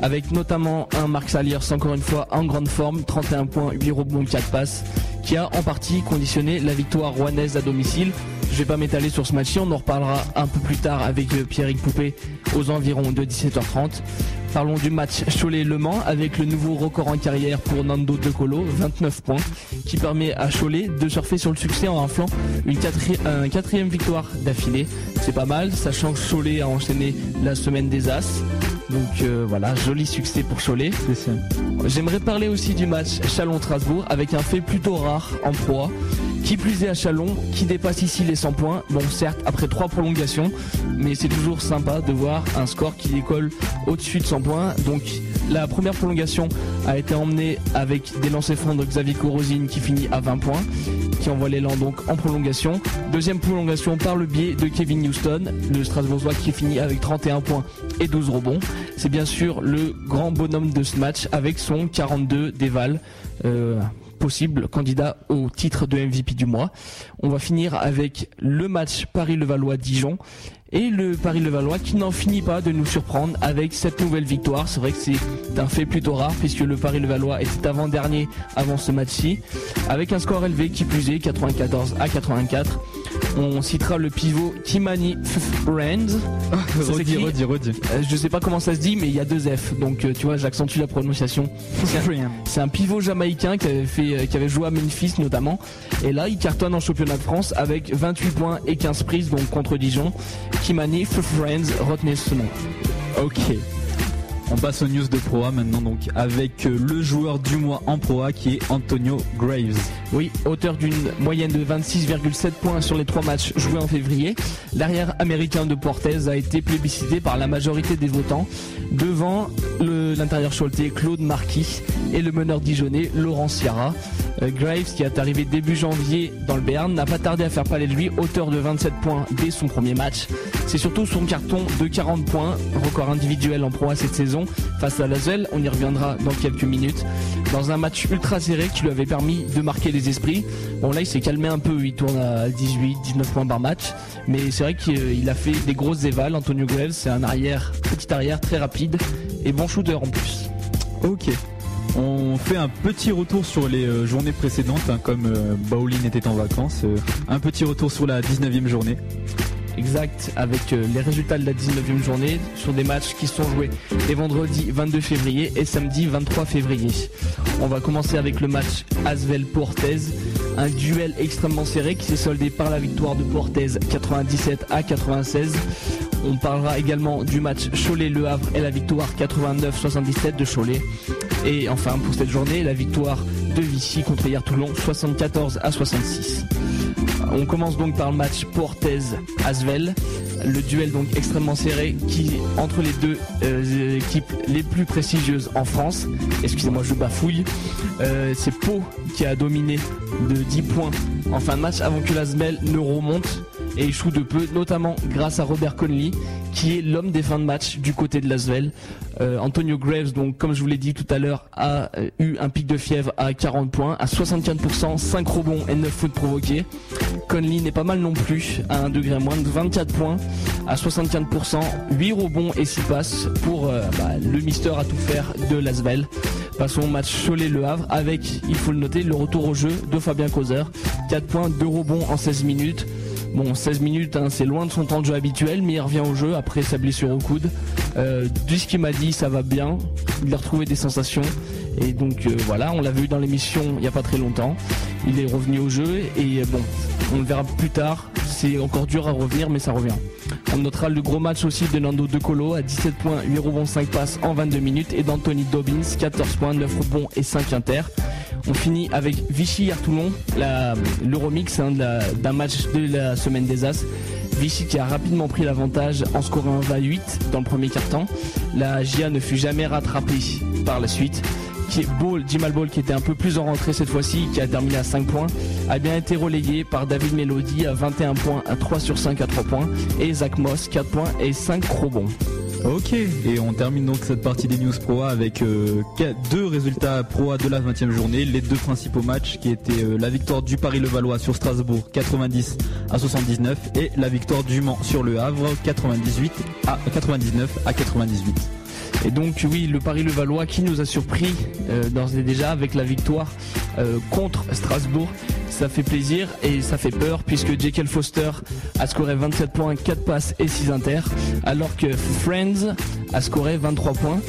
avec 0.01 0.31
notamment 0.31 0.89
un 1.01 1.07
Marc 1.07 1.29
Saliers 1.29 1.71
encore 1.71 1.93
une 1.93 2.01
fois 2.01 2.27
en 2.31 2.43
grande 2.43 2.67
forme, 2.67 3.03
31 3.03 3.45
points, 3.45 3.71
8 3.71 3.91
rebonds, 3.91 4.25
4 4.25 4.51
passes, 4.51 4.83
qui 5.23 5.37
a 5.37 5.47
en 5.47 5.63
partie 5.63 6.01
conditionné 6.01 6.59
la 6.59 6.73
victoire 6.73 7.13
rouennaise 7.13 7.55
à 7.55 7.61
domicile. 7.61 8.11
Je 8.51 8.57
vais 8.63 8.65
pas 8.65 8.77
m'étaler 8.77 9.09
sur 9.09 9.27
ce 9.27 9.33
match-ci, 9.35 9.59
on 9.59 9.71
en 9.71 9.77
reparlera 9.77 10.23
un 10.35 10.47
peu 10.47 10.59
plus 10.59 10.77
tard 10.77 11.03
avec 11.03 11.31
euh, 11.33 11.43
Pierrick 11.43 11.79
Poupé 11.81 12.15
aux 12.55 12.69
environs 12.71 13.11
de 13.11 13.23
17h30. 13.23 14.01
Parlons 14.53 14.75
du 14.75 14.89
match 14.89 15.23
Cholet-Le 15.39 15.77
Mans 15.77 15.99
avec 16.07 16.39
le 16.39 16.45
nouveau 16.45 16.73
record 16.73 17.09
en 17.09 17.17
carrière 17.17 17.59
pour 17.59 17.83
Nando 17.83 18.17
De 18.17 18.29
Colo, 18.31 18.63
29 18.67 19.21
points, 19.21 19.35
qui 19.85 19.97
permet 19.97 20.33
à 20.33 20.47
Cholet 20.49 20.89
de 20.99 21.07
surfer 21.07 21.37
sur 21.37 21.51
le 21.51 21.57
succès 21.57 21.87
en 21.87 22.01
raflant 22.01 22.25
une 22.65 22.77
quatri- 22.79 23.19
un 23.27 23.47
quatrième 23.49 23.89
victoire 23.89 24.25
d'affilée. 24.43 24.87
C'est 25.21 25.33
pas 25.35 25.45
mal, 25.45 25.71
sachant 25.73 26.13
que 26.13 26.19
Cholet 26.31 26.61
a 26.61 26.67
enchaîné 26.67 27.13
la 27.43 27.53
semaine 27.53 27.89
des 27.89 28.09
As. 28.09 28.41
Donc 28.89 29.21
euh, 29.21 29.45
voilà, 29.47 29.75
joli 29.75 30.07
succès 30.07 30.41
pour 30.41 30.57
Cholet. 30.65 30.89
J'aimerais 31.85 32.21
parler 32.21 32.47
aussi 32.47 32.73
du 32.73 32.87
match 32.87 33.19
Chalon-Strasbourg 33.27 34.05
avec 34.09 34.33
un 34.33 34.39
fait 34.39 34.61
plutôt 34.61 34.95
rare 34.95 35.29
en 35.43 35.51
proie. 35.51 35.91
Qui 36.47 36.55
plus 36.55 36.85
est 36.85 36.87
à 36.87 36.93
Chalon, 36.93 37.35
qui 37.51 37.65
dépasse 37.65 38.03
ici 38.03 38.23
les 38.23 38.37
100 38.37 38.53
points. 38.53 38.81
Bon, 38.89 39.01
certes, 39.01 39.37
après 39.45 39.67
trois 39.67 39.89
prolongations, 39.89 40.49
mais 40.97 41.13
c'est 41.13 41.27
toujours 41.27 41.61
sympa 41.61 41.99
de 41.99 42.13
voir 42.13 42.41
un 42.55 42.65
score 42.65 42.95
qui 42.95 43.09
décolle 43.09 43.49
au-dessus 43.85 44.19
de 44.19 44.23
100 44.23 44.41
points. 44.43 44.73
Donc, 44.85 45.01
la 45.49 45.67
première 45.67 45.91
prolongation 45.91 46.47
a 46.87 46.97
été 46.97 47.15
emmenée 47.15 47.57
avec 47.73 48.17
des 48.21 48.29
lancers 48.29 48.57
francs 48.57 48.77
de 48.77 48.85
Xavier 48.85 49.13
Corosine 49.13 49.67
qui 49.67 49.81
finit 49.81 50.07
à 50.09 50.21
20 50.21 50.37
points, 50.37 50.61
qui 51.19 51.29
envoie 51.29 51.49
l'élan 51.49 51.75
donc 51.75 52.09
en 52.09 52.15
prolongation. 52.15 52.79
Deuxième 53.11 53.39
prolongation 53.39 53.97
par 53.97 54.15
le 54.15 54.25
biais 54.25 54.55
de 54.55 54.67
Kevin 54.67 55.05
Houston, 55.05 55.51
le 55.73 55.83
Strasbourgeois 55.83 56.33
qui 56.33 56.53
finit 56.53 56.79
avec 56.79 57.01
31 57.01 57.41
points 57.41 57.65
et 57.99 58.07
12 58.07 58.29
rebonds. 58.29 58.61
C'est 58.95 59.09
bien 59.09 59.25
sûr 59.25 59.59
le 59.59 59.93
grand 60.07 60.31
bonhomme 60.31 60.71
de 60.71 60.83
ce 60.83 60.95
match 60.95 61.27
avec 61.33 61.59
son 61.59 61.89
42 61.89 62.53
déval. 62.53 63.01
Possible 64.17 64.67
candidat 64.67 65.17
au 65.29 65.49
titre 65.49 65.87
de 65.87 65.97
MVP 65.97 66.33
du 66.33 66.45
mois. 66.45 66.71
On 67.19 67.29
va 67.29 67.39
finir 67.39 67.75
avec 67.75 68.29
le 68.39 68.67
match 68.67 69.05
Paris-Levallois-Dijon 69.13 70.17
et 70.71 70.89
le 70.89 71.15
Paris-Levallois 71.15 71.79
qui 71.79 71.95
n'en 71.95 72.11
finit 72.11 72.41
pas 72.41 72.61
de 72.61 72.71
nous 72.71 72.85
surprendre 72.85 73.37
avec 73.41 73.73
cette 73.73 74.01
nouvelle 74.01 74.25
victoire. 74.25 74.67
C'est 74.67 74.79
vrai 74.79 74.91
que 74.91 74.97
c'est 74.97 75.15
un 75.57 75.67
fait 75.67 75.85
plutôt 75.85 76.13
rare 76.13 76.33
puisque 76.39 76.59
le 76.59 76.75
Paris-Levallois 76.75 77.41
était 77.41 77.67
avant-dernier 77.67 78.27
avant 78.55 78.77
ce 78.77 78.91
match-ci 78.91 79.39
avec 79.89 80.11
un 80.11 80.19
score 80.19 80.45
élevé 80.45 80.69
qui 80.69 80.83
plus 80.83 81.09
est 81.09 81.19
94 81.19 81.95
à 81.99 82.09
84. 82.09 82.79
On 83.37 83.61
citera 83.61 83.97
le 83.97 84.09
pivot 84.09 84.53
Kimani 84.63 85.17
Friends. 85.65 86.19
Redis, 86.77 87.17
redis, 87.17 87.43
redis. 87.43 87.71
euh, 87.91 88.03
je 88.07 88.15
sais 88.15 88.29
pas 88.29 88.39
comment 88.39 88.59
ça 88.59 88.75
se 88.75 88.79
dit, 88.79 88.95
mais 88.95 89.07
il 89.07 89.15
y 89.15 89.19
a 89.19 89.25
deux 89.25 89.39
F. 89.39 89.77
Donc 89.79 90.05
euh, 90.05 90.13
tu 90.13 90.25
vois, 90.25 90.37
j'accentue 90.37 90.79
la 90.79 90.87
prononciation. 90.87 91.49
C'est 92.45 92.61
un, 92.61 92.67
pivot 92.67 93.01
jamaïcain 93.01 93.57
qui 93.57 93.67
avait 93.67 93.85
fait, 93.85 94.17
euh, 94.17 94.25
qui 94.25 94.37
avait 94.37 94.49
joué 94.49 94.67
à 94.67 94.71
Memphis 94.71 95.13
notamment. 95.19 95.59
Et 96.03 96.11
là, 96.13 96.27
il 96.27 96.37
cartonne 96.37 96.75
en 96.75 96.79
championnat 96.79 97.17
de 97.17 97.21
France 97.21 97.53
avec 97.57 97.93
28 97.93 98.29
points 98.31 98.59
et 98.67 98.75
15 98.75 99.03
prises 99.03 99.29
donc 99.29 99.49
contre 99.49 99.77
Dijon. 99.77 100.13
Kimani 100.63 101.05
Friends, 101.05 101.71
retenez 101.79 102.15
ce 102.15 102.35
nom. 102.35 102.45
Ok. 103.23 103.39
On 104.49 104.55
passe 104.55 104.81
aux 104.81 104.87
news 104.87 105.07
de 105.07 105.17
Pro 105.17 105.43
A 105.43 105.51
maintenant 105.51 105.81
donc 105.81 105.99
avec 106.15 106.65
euh, 106.65 106.77
le 106.87 107.01
joueur 107.01 107.37
du 107.37 107.57
mois 107.57 107.81
en 107.85 107.97
Pro 107.97 108.21
A 108.21 108.31
qui 108.31 108.55
est 108.55 108.71
Antonio 108.71 109.17
Graves. 109.37 109.77
Oui, 110.13 110.31
auteur 110.45 110.75
d'une 110.75 111.11
moyenne 111.19 111.51
de 111.51 111.65
26,7 111.65 112.51
points 112.51 112.79
sur 112.79 112.97
les 112.97 113.03
trois 113.03 113.23
matchs 113.23 113.51
joués 113.57 113.79
en 113.79 113.87
février, 113.87 114.35
l'arrière 114.73 115.15
américain 115.19 115.65
de 115.65 115.75
Portez 115.75 116.29
a 116.29 116.35
été 116.37 116.61
plébiscité 116.61 117.19
par 117.19 117.37
la 117.37 117.47
majorité 117.47 117.97
des 117.97 118.07
votants, 118.07 118.47
devant 118.91 119.49
l'intérieur 119.81 120.51
Choletais 120.57 120.91
Claude 120.91 121.19
Marquis 121.19 121.81
et 122.13 122.21
le 122.21 122.31
meneur 122.31 122.61
dijonnais 122.61 123.11
Laurent 123.15 123.49
Sierra. 123.49 123.93
Euh, 124.41 124.49
Graves, 124.51 124.93
qui 124.95 125.03
est 125.03 125.17
arrivé 125.17 125.45
début 125.45 125.75
janvier 125.75 126.31
dans 126.47 126.55
le 126.55 126.61
Béarn, 126.61 126.93
n'a 126.93 127.05
pas 127.05 127.17
tardé 127.17 127.43
à 127.43 127.49
faire 127.49 127.63
parler 127.63 127.87
de 127.87 127.93
lui, 127.93 128.09
auteur 128.17 128.47
de 128.47 128.57
27 128.57 128.93
points 129.01 129.25
dès 129.31 129.51
son 129.51 129.67
premier 129.67 129.95
match. 129.95 130.27
C'est 130.67 130.77
surtout 130.77 131.05
son 131.05 131.25
carton 131.25 131.65
de 131.79 131.87
40 131.87 132.25
points, 132.25 132.57
record 132.83 133.09
individuel 133.09 133.63
en 133.63 133.71
proie 133.71 133.95
cette 133.95 134.13
saison, 134.13 134.36
face 134.79 134.99
à 134.99 135.07
Lasvel, 135.07 135.47
on 135.51 135.61
y 135.61 135.69
reviendra 135.69 136.15
dans 136.23 136.31
quelques 136.31 136.63
minutes, 136.63 137.05
dans 137.51 137.71
un 137.71 137.77
match 137.77 138.05
ultra 138.11 138.39
serré 138.39 138.69
qui 138.73 138.83
lui 138.83 138.91
avait 138.91 139.05
permis 139.05 139.45
de 139.55 139.61
marquer 139.61 139.91
les 139.91 140.09
esprits. 140.09 140.45
Bon 140.81 140.91
là 140.91 141.01
il 141.01 141.05
s'est 141.05 141.21
calmé 141.21 141.47
un 141.47 141.59
peu, 141.59 141.77
il 141.83 141.93
tourne 141.93 142.17
à 142.17 142.49
18, 142.49 142.97
19 143.03 143.31
points 143.33 143.47
par 143.47 143.59
match, 143.59 143.93
mais 144.27 144.51
c'est 144.51 144.63
vrai 144.63 144.75
qu'il 144.75 145.29
a 145.29 145.33
fait 145.33 145.55
des 145.65 145.73
grosses 145.73 146.03
évals, 146.03 146.35
Antonio 146.35 146.65
Graves, 146.65 146.91
c'est 146.91 147.09
un 147.09 147.23
arrière, 147.23 147.71
petit 147.83 148.13
arrière 148.13 148.39
très 148.39 148.57
rapide 148.57 148.97
et 149.43 149.51
bon 149.51 149.67
shooter 149.67 149.95
en 149.95 150.01
plus. 150.01 150.49
Ok. 151.03 151.29
On 151.95 152.37
fait 152.37 152.57
un 152.57 152.69
petit 152.69 153.11
retour 153.11 153.45
sur 153.45 153.67
les 153.67 153.85
euh, 153.85 154.05
journées 154.05 154.31
précédentes, 154.31 154.89
hein, 154.89 154.99
comme 155.01 155.25
euh, 155.25 155.55
était 156.05 156.27
en 156.27 156.35
vacances. 156.35 156.81
euh, 156.83 156.97
un 157.27 157.39
petit 157.39 157.63
retour 157.63 157.91
sur 157.91 158.05
la 158.05 158.21
19e 158.21 158.67
journée. 158.67 158.97
Exact, 159.77 160.31
avec 160.35 160.73
euh, 160.73 160.83
les 160.93 161.01
résultats 161.01 161.37
de 161.37 161.45
la 161.45 161.53
19e 161.53 162.03
journée 162.03 162.39
sur 162.55 162.73
des 162.73 162.83
matchs 162.83 163.13
qui 163.13 163.27
sont 163.27 163.43
joués 163.43 163.69
les 164.07 164.15
vendredis 164.15 164.71
22 164.71 165.01
février 165.01 165.51
et 165.55 165.65
samedi 165.65 166.07
23 166.07 166.45
février. 166.45 166.89
On 167.61 167.67
va 167.67 167.79
commencer 167.79 168.17
avec 168.17 168.41
le 168.41 168.47
match 168.47 168.85
Asvel-Portez, 169.05 169.99
un 170.57 170.69
duel 170.69 171.13
extrêmement 171.19 171.63
serré 171.63 171.95
qui 171.95 172.05
s'est 172.05 172.15
soldé 172.15 172.49
par 172.49 172.71
la 172.71 172.79
victoire 172.79 173.15
de 173.15 173.23
Portez 173.23 173.67
97 173.91 174.65
à 174.71 174.81
96. 174.81 175.53
On 176.25 176.37
parlera 176.37 176.79
également 176.79 177.23
du 177.23 177.39
match 177.39 177.69
Cholet-Le 177.69 178.27
Havre 178.27 178.49
et 178.55 178.61
la 178.61 178.71
victoire 178.71 179.07
89-77 179.19 180.35
de 180.35 180.45
Cholet. 180.45 180.81
Et 181.45 181.69
enfin 181.69 181.99
pour 181.99 182.15
cette 182.15 182.29
journée, 182.29 182.63
la 182.63 182.73
victoire 182.73 183.23
de 183.55 183.61
Vichy 183.61 184.01
contre 184.01 184.25
hier 184.25 184.43
Toulon 184.43 184.73
74 184.73 185.59
à 185.61 185.71
66. 185.71 186.45
On 187.31 187.45
commence 187.45 187.77
donc 187.77 187.97
par 187.97 188.11
le 188.11 188.17
match 188.17 188.45
Portez-Asvel. 188.45 189.95
Le 190.45 190.61
duel 190.61 190.91
donc 190.91 191.07
extrêmement 191.15 191.55
serré 191.55 191.95
qui 192.07 192.33
entre 192.57 192.81
les 192.81 192.93
deux 193.01 193.17
euh, 193.43 193.97
équipes 193.97 194.31
les 194.47 194.63
plus 194.63 194.85
prestigieuses 194.85 195.49
en 195.55 195.65
France. 195.65 196.07
Excusez-moi, 196.43 196.83
je 196.83 196.93
bafouille. 196.93 197.43
Euh, 198.01 198.33
C'est 198.35 198.53
Pau 198.53 198.83
qui 199.15 199.25
a 199.25 199.35
dominé 199.35 199.79
de 200.29 200.35
10 200.35 200.61
points 200.61 200.91
en 201.31 201.39
fin 201.39 201.57
de 201.57 201.61
match 201.61 201.81
avant 201.81 202.01
que 202.01 202.13
l'Asvel 202.13 202.59
ne 202.61 202.77
remonte 202.77 203.43
et 203.77 203.85
échoue 203.85 204.11
de 204.11 204.21
peu, 204.21 204.47
notamment 204.53 204.95
grâce 205.09 205.39
à 205.39 205.43
Robert 205.43 205.75
Conley 205.75 206.11
qui 206.53 206.77
est 206.77 206.81
l'homme 206.81 207.11
des 207.11 207.21
fins 207.21 207.39
de 207.39 207.43
match 207.43 207.77
du 207.77 207.93
côté 207.93 208.21
de 208.21 208.29
l'Asvel. 208.29 208.71
Euh, 209.19 209.39
Antonio 209.39 209.77
Graves, 209.77 210.13
donc 210.13 210.37
comme 210.37 210.53
je 210.53 210.61
vous 210.61 210.67
l'ai 210.67 210.77
dit 210.77 210.93
tout 210.93 211.05
à 211.09 211.17
l'heure, 211.17 211.49
a 211.53 211.89
euh, 211.97 212.09
eu 212.19 212.37
un 212.39 212.49
pic 212.49 212.67
de 212.67 212.77
fièvre 212.77 213.13
à 213.17 213.33
40 213.33 213.71
points, 213.71 213.95
à 213.99 214.05
64%, 214.05 214.97
5 214.97 215.27
rebonds 215.27 215.65
et 215.67 215.75
9 215.75 215.89
fautes 215.89 216.13
provoquées. 216.13 216.65
Conley 217.27 217.59
n'est 217.59 217.71
pas 217.71 217.83
mal 217.83 217.99
non 217.99 218.13
plus, 218.13 218.61
à 218.69 218.85
1 218.85 218.89
degré 218.89 219.17
moins 219.19 219.37
de 219.37 219.47
24 219.47 219.93
points, 219.93 220.17
à 220.67 220.75
75%, 220.75 221.59
8 221.91 222.11
rebonds 222.13 222.51
et 222.53 222.65
6 222.65 222.81
passes 222.81 223.27
pour 223.43 223.67
euh, 223.67 223.81
bah, 223.97 224.11
le 224.21 224.39
mister 224.39 224.71
à 224.77 224.83
tout 224.83 224.95
faire 224.95 225.33
de 225.49 225.57
Lasvel. 225.57 226.07
Passons 226.57 226.81
au 226.81 226.87
match 226.87 227.25
Cholet-Le 227.25 227.65
Havre 227.65 227.85
avec, 227.89 228.41
il 228.47 228.55
faut 228.55 228.71
le 228.71 228.79
noter, 228.79 229.03
le 229.03 229.15
retour 229.15 229.47
au 229.47 229.53
jeu 229.53 229.71
de 229.91 229.99
Fabien 229.99 230.29
Causer. 230.29 230.63
4 231.09 231.25
points, 231.25 231.49
2 231.49 231.65
rebonds 231.65 232.05
en 232.09 232.17
16 232.17 232.43
minutes. 232.43 232.85
Bon, 233.33 233.53
16 233.53 233.81
minutes, 233.81 234.15
hein, 234.15 234.29
c'est 234.29 234.45
loin 234.45 234.65
de 234.65 234.71
son 234.71 234.85
temps 234.85 235.01
de 235.01 235.05
jeu 235.05 235.13
habituel, 235.13 235.61
mais 235.61 235.73
il 235.73 235.81
revient 235.81 235.99
au 235.99 236.15
jeu 236.15 236.35
après 236.35 236.61
sa 236.61 236.77
blessure 236.77 237.11
au 237.11 237.19
coude. 237.19 237.49
Euh, 237.97 238.27
de 238.47 238.55
ce 238.55 238.67
qu'il 238.67 238.79
m'a 238.79 238.91
dit, 238.91 239.11
ça 239.11 239.27
va 239.29 239.41
bien. 239.41 239.77
Il 240.25 240.33
a 240.33 240.37
retrouvé 240.37 240.65
des 240.65 240.75
sensations. 240.75 241.21
Et 241.81 241.93
donc 241.93 242.25
euh, 242.25 242.35
voilà, 242.47 242.71
on 242.73 242.81
l'a 242.81 242.91
vu 242.91 243.07
dans 243.07 243.19
l'émission 243.19 243.61
il 243.75 243.81
n'y 243.81 243.87
a 243.87 243.91
pas 243.91 244.01
très 244.01 244.17
longtemps. 244.17 244.55
Il 245.07 245.19
est 245.19 245.31
revenu 245.31 245.59
au 245.59 245.69
jeu 245.69 246.01
et 246.17 246.41
euh, 246.41 246.45
bon, 246.51 246.59
on 247.13 247.17
le 247.19 247.23
verra 247.23 247.43
plus 247.43 247.69
tard. 247.69 248.09
C'est 248.25 248.57
encore 248.59 248.87
dur 248.87 249.07
à 249.07 249.11
revenir, 249.11 249.49
mais 249.49 249.59
ça 249.59 249.71
revient. 249.71 249.93
On 250.53 250.57
notera 250.57 250.89
le 250.89 251.01
gros 251.01 251.19
match 251.19 251.43
aussi 251.45 251.65
de 251.73 251.79
Nando 251.79 252.07
De 252.07 252.17
Colo 252.19 252.53
à 252.53 252.61
17 252.61 252.95
points, 252.95 253.21
8 253.27 253.39
rebonds, 253.39 253.65
5 253.65 253.87
passes 253.89 254.19
en 254.23 254.33
22 254.33 254.59
minutes 254.59 254.93
et 254.93 255.03
d'Anthony 255.03 255.43
Dobbins, 255.51 255.81
14 255.99 256.35
points, 256.37 256.53
9 256.53 256.77
rebonds 256.79 257.07
et 257.15 257.23
5 257.23 257.53
inter. 257.53 257.81
On 258.47 258.53
finit 258.53 258.89
avec 258.91 259.15
Vichy 259.29 259.71
à 259.71 259.75
Toulon, 259.75 260.11
la- 260.37 260.73
le 261.05 261.17
remix 261.17 261.59
hein, 261.59 261.71
d'un 261.71 262.33
match 262.33 262.67
de 262.73 262.91
la 262.93 263.15
semaine 263.15 263.45
des 263.45 263.65
As. 263.65 263.83
Vichy 264.39 264.65
qui 264.65 264.77
a 264.77 264.85
rapidement 264.85 265.27
pris 265.27 265.43
l'avantage 265.43 266.03
en 266.13 266.21
scorant 266.21 266.59
28 266.59 267.31
dans 267.31 267.39
le 267.39 267.45
premier 267.45 267.69
quart-temps. 267.69 268.05
La 268.55 268.83
GIA 268.83 269.09
ne 269.09 269.19
fut 269.19 269.37
jamais 269.37 269.65
rattrapée 269.65 270.13
par 270.65 270.79
la 270.79 270.87
suite. 270.87 271.21
Qui 271.69 271.81
est 271.81 271.89
Ball, 271.99 272.23
Ball 272.53 272.69
qui 272.69 272.79
était 272.79 272.93
un 272.93 273.01
peu 273.01 273.13
plus 273.13 273.37
en 273.37 273.45
rentrée 273.45 273.73
cette 273.73 273.89
fois-ci, 273.89 274.27
qui 274.33 274.39
a 274.39 274.47
terminé 274.47 274.77
à 274.77 274.83
5 274.83 275.05
points, 275.05 275.27
a 275.69 275.79
bien 275.79 275.97
été 275.97 276.15
relayé 276.15 276.63
par 276.63 276.87
David 276.87 277.13
Melody 277.13 277.65
à 277.65 277.73
21 277.73 278.13
points, 278.13 278.43
à 278.45 278.55
3 278.55 278.79
sur 278.79 278.97
5 278.97 279.19
à 279.19 279.27
3 279.27 279.43
points, 279.43 279.69
et 279.99 280.13
Zach 280.13 280.37
Moss 280.37 280.69
4 280.69 280.89
points 280.89 281.11
et 281.19 281.33
5 281.33 281.65
rebonds. 281.65 282.05
Ok, 282.65 282.93
et 282.93 283.39
on 283.39 283.53
termine 283.53 283.85
donc 283.85 283.97
cette 284.03 284.21
partie 284.21 284.47
des 284.47 284.57
News 284.57 284.73
Pro 284.81 285.03
avec 285.03 285.41
euh, 285.41 285.83
deux 286.31 286.45
résultats 286.47 287.03
Pro 287.03 287.37
de 287.37 287.47
la 287.47 287.61
20e 287.61 287.91
journée, 287.91 288.25
les 288.25 288.41
deux 288.41 288.55
principaux 288.55 289.01
matchs 289.01 289.37
qui 289.39 289.51
étaient 289.51 289.83
euh, 289.83 289.97
la 289.99 290.09
victoire 290.09 290.41
du 290.41 290.57
Paris-Levallois 290.57 291.19
sur 291.19 291.35
Strasbourg 291.35 291.89
90 291.91 292.57
à 292.89 292.97
79 292.97 293.57
et 293.75 293.91
la 293.95 294.09
victoire 294.09 294.43
du 294.43 294.61
Mans 294.61 294.79
sur 294.81 295.03
Le 295.03 295.19
Havre 295.19 295.49
98 295.63 296.31
à 296.67 296.79
99 296.93 297.59
à 297.65 297.73
98. 297.73 298.35
Et 299.05 299.11
donc 299.11 299.45
oui, 299.49 299.67
le 299.67 299.79
Paris-Levallois 299.79 300.45
qui 300.45 300.61
nous 300.63 300.81
a 300.81 300.85
surpris 300.85 301.33
euh, 301.69 301.89
d'ores 301.89 302.15
et 302.15 302.23
déjà 302.23 302.51
avec 302.51 302.73
la 302.73 302.83
victoire 302.83 303.31
contre 304.09 304.43
Strasbourg. 304.53 305.07
Ça 305.57 305.69
fait 305.69 305.81
plaisir 305.81 306.27
et 306.43 306.61
ça 306.61 306.77
fait 306.77 306.91
peur 306.91 307.23
puisque 307.23 307.59
Jekyll 307.59 307.87
Foster 307.87 308.29
a 308.77 308.85
scoré 308.85 309.15
27 309.15 309.51
points, 309.51 309.75
4 309.75 310.05
passes 310.05 310.35
et 310.37 310.47
6 310.47 310.69
inter, 310.69 310.99
alors 311.45 311.75
que 311.75 311.91
Friends 311.93 312.75
a 313.11 313.21
scoré 313.21 313.57
23 313.57 313.93
points. 313.93 314.19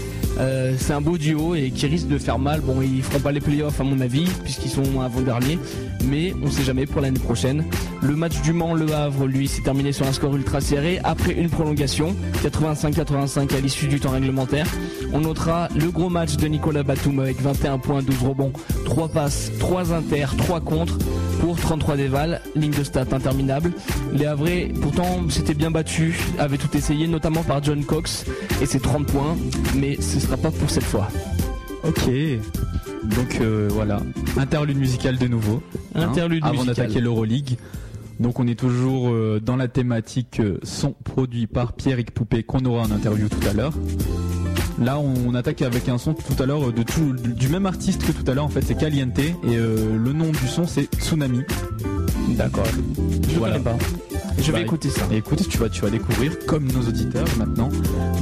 Euh, 0.40 0.74
c'est 0.78 0.94
un 0.94 1.02
beau 1.02 1.18
duo 1.18 1.54
et 1.54 1.70
qui 1.70 1.86
risque 1.86 2.08
de 2.08 2.16
faire 2.16 2.38
mal. 2.38 2.62
Bon, 2.62 2.80
ils 2.80 3.02
feront 3.02 3.20
pas 3.20 3.32
les 3.32 3.40
playoffs 3.40 3.78
à 3.78 3.84
mon 3.84 4.00
avis 4.00 4.24
puisqu'ils 4.42 4.70
sont 4.70 5.02
avant-derniers, 5.02 5.58
mais 6.06 6.32
on 6.42 6.50
sait 6.50 6.62
jamais 6.62 6.86
pour 6.86 7.02
l'année 7.02 7.20
prochaine. 7.20 7.62
Le 8.00 8.16
match 8.16 8.40
du 8.40 8.54
Mans 8.54 8.72
Le 8.72 8.90
Havre, 8.94 9.26
lui, 9.26 9.48
s'est 9.48 9.62
terminé 9.62 9.92
sur 9.92 10.06
un 10.06 10.12
score 10.12 10.34
ultra 10.34 10.62
serré 10.62 10.98
après 11.04 11.32
une 11.32 11.50
prolongation, 11.50 12.16
85-85 12.42 13.54
à 13.54 13.60
l'issue 13.60 13.88
du 13.88 14.00
temps 14.00 14.12
réglementaire. 14.12 14.66
On 15.12 15.20
notera 15.20 15.68
le 15.76 15.90
gros 15.90 16.08
match 16.08 16.36
de 16.36 16.46
Nicolas 16.46 16.84
Batum 16.84 17.18
avec 17.20 17.38
21 17.42 17.78
points, 17.78 18.02
12 18.02 18.22
rebonds, 18.22 18.52
3 18.86 19.08
passes, 19.08 19.50
3 19.58 19.92
inter, 19.92 20.26
3 20.38 20.60
contre 20.60 20.98
pour 21.40 21.56
33 21.56 21.96
dévals, 21.96 22.40
ligne 22.56 22.72
de 22.72 22.82
stats 22.84 23.06
interminable. 23.12 23.72
Les 24.12 24.26
Havrais, 24.26 24.70
pourtant, 24.80 25.28
s'étaient 25.30 25.54
bien 25.54 25.70
battus, 25.70 26.16
avaient 26.38 26.58
tout 26.58 26.76
essayé, 26.76 27.06
notamment 27.06 27.42
par 27.42 27.62
John 27.62 27.84
Cox 27.84 28.24
et 28.60 28.66
ses 28.66 28.80
30 28.80 29.06
points, 29.06 29.36
mais 29.76 30.00
ce 30.00 30.20
sera 30.20 30.36
pas 30.36 30.50
pour 30.50 30.68
cette 30.70 30.84
fois. 30.84 31.08
Ok, 31.84 32.10
donc 33.04 33.38
euh, 33.40 33.68
voilà, 33.70 34.00
interlude 34.36 34.76
musical 34.78 35.16
de 35.16 35.28
nouveau. 35.28 35.62
hein, 35.94 36.02
Interlude 36.08 36.42
avant 36.44 36.54
musical. 36.64 36.74
d'attaquer 36.74 37.00
l'Euroleague. 37.00 37.56
Donc 38.20 38.40
on 38.40 38.48
est 38.48 38.58
toujours 38.58 39.10
euh, 39.10 39.40
dans 39.40 39.54
la 39.54 39.68
thématique 39.68 40.40
euh, 40.40 40.58
son 40.64 40.90
produit 41.04 41.46
par 41.46 41.72
Pierrick 41.74 42.10
Poupé 42.10 42.42
qu'on 42.42 42.64
aura 42.64 42.82
en 42.82 42.90
interview 42.90 43.28
tout 43.28 43.46
à 43.48 43.52
l'heure. 43.52 43.72
Là 44.80 44.98
on 44.98 45.34
attaque 45.34 45.62
avec 45.62 45.88
un 45.88 45.98
son 45.98 46.14
tout 46.14 46.40
à 46.42 46.46
l'heure 46.46 46.72
de 46.72 46.82
tout, 46.82 47.12
du 47.14 47.48
même 47.48 47.66
artiste 47.66 48.04
que 48.06 48.12
tout 48.12 48.28
à 48.30 48.34
l'heure 48.34 48.44
en 48.44 48.48
fait 48.48 48.62
c'est 48.62 48.76
Caliente 48.76 49.18
et 49.18 49.34
euh, 49.48 49.96
le 49.98 50.12
nom 50.12 50.30
du 50.30 50.46
son 50.48 50.66
c'est 50.66 50.88
Tsunami. 51.00 51.42
D'accord. 52.30 52.64
Je 53.28 53.38
Voilà. 53.38 53.58
connais 53.58 53.64
pas. 53.76 53.84
Je 54.40 54.52
Bah, 54.52 54.58
vais 54.58 54.64
écouter 54.64 54.88
ça. 54.90 55.02
Et 55.10 55.16
écoute, 55.16 55.48
tu 55.48 55.58
vas, 55.58 55.68
tu 55.68 55.80
vas 55.82 55.90
découvrir 55.90 56.38
comme 56.46 56.70
nos 56.70 56.82
auditeurs 56.88 57.26
maintenant. 57.38 57.70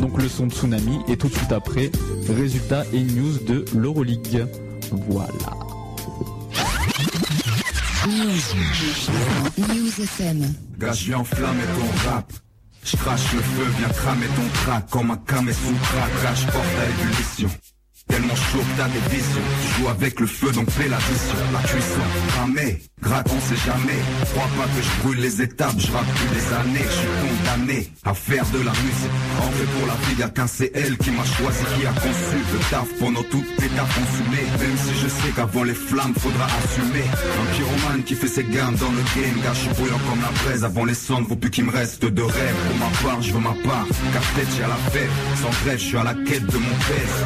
Donc 0.01 0.21
le 0.23 0.29
son 0.29 0.49
Tsunami 0.49 0.99
et 1.09 1.19
tout 1.19 1.29
de 1.29 1.35
suite 1.35 1.53
après, 1.53 1.91
résultats 2.35 2.85
et 2.95 3.03
news 3.03 3.35
de 3.47 3.65
l'Euroleague. 3.77 4.47
Voilà. 5.11 5.29
News. 8.07 8.41
News 9.59 10.03
FM. 10.03 10.55
Enflammer 11.15 11.65
ton 11.75 12.09
rap. 12.11 12.33
Je 12.87 12.97
crache 12.97 13.33
le 13.33 13.41
feu, 13.41 13.65
viens 13.79 13.89
cramer 13.89 14.29
ton 14.29 14.49
crack 14.61 14.89
comme 14.91 15.11
un 15.11 15.17
camé 15.17 15.53
sous 15.53 15.75
crack. 15.75 16.13
Crash 16.23 16.47
porte 16.47 16.65
à 16.65 17.03
ébullition. 17.03 17.51
Tellement 18.09 18.37
chaud 18.37 18.59
que 18.59 18.77
t'as 18.79 18.89
des 18.89 19.17
visions. 19.17 19.43
Tu 19.63 19.81
joues 19.83 19.89
avec 19.89 20.21
le 20.21 20.27
feu, 20.27 20.53
donc 20.53 20.71
fais 20.71 20.89
l'addition. 20.89 21.39
La 21.53 21.61
cuisson, 21.69 22.07
cramé, 22.29 22.83
gratte, 23.03 23.29
on 23.35 23.41
sait 23.41 23.61
jamais. 23.67 24.01
Crois 24.33 24.49
pas 24.57 24.65
que 24.65 24.83
je 24.83 25.03
brûle 25.03 25.21
les 25.21 25.43
étapes, 25.43 25.75
je 25.79 25.91
rappe 25.91 26.07
depuis 26.07 26.39
des 26.39 26.55
années. 26.55 26.87
Je 26.89 26.97
suis 26.97 27.09
condamné 27.23 27.91
à 28.05 28.15
faire 28.15 28.45
de 28.53 28.59
la 28.59 28.71
musique. 28.71 29.17
En 29.41 29.51
fait, 29.51 29.65
pour 29.65 29.87
la 29.89 29.95
vie, 29.95 30.21
y'a 30.21 30.29
qu'un 30.29 30.47
c'est 30.47 30.71
elle 30.75 30.97
qui 30.99 31.11
m'a 31.11 31.25
choisi, 31.25 31.65
qui 31.79 31.87
a 31.87 31.93
conçu 31.93 32.39
le 32.53 32.59
taf 32.71 32.89
pendant 33.01 33.23
toutes 33.25 33.57
tes 33.57 33.69
tafs 33.69 33.95
consumées. 33.99 34.47
Même 34.61 34.77
si 34.77 34.95
je 35.03 35.09
sais 35.09 35.33
qu'avant 35.35 35.65
les 35.65 35.75
flammes, 35.75 36.15
faudra 36.17 36.47
assumer. 36.47 37.05
Un 37.43 37.57
pyromane 37.57 38.03
qui 38.05 38.15
fait 38.15 38.29
ses 38.29 38.45
gammes 38.45 38.77
dans 38.77 38.93
le 38.93 39.03
game. 39.19 39.43
Gars, 39.43 39.53
je 39.53 39.61
suis 39.61 39.71
brûlant 39.71 40.01
comme 40.09 40.21
la 40.21 40.31
braise. 40.45 40.65
Avant 40.65 40.85
les 40.85 40.95
cendres, 40.95 41.27
faut 41.29 41.37
plus 41.37 41.51
qu'il 41.51 41.65
me 41.65 41.73
reste 41.73 42.05
de 42.05 42.23
rêve. 42.23 42.57
Pour 42.69 42.79
ma 42.79 43.11
part, 43.11 43.21
je 43.21 43.33
veux 43.33 43.41
ma 43.41 43.57
part. 43.65 43.87
Car 44.13 44.23
peut-être 44.23 44.53
j'ai 44.57 44.63
à 44.63 44.69
la 44.69 44.77
fête. 44.95 45.11
Sans 45.43 45.65
grève, 45.65 45.79
je 45.79 45.85
suis 45.85 45.97
à 45.97 46.05
la 46.05 46.15
quête 46.15 46.47
de 46.47 46.57
mon 46.57 46.77
pèse. 46.87 47.17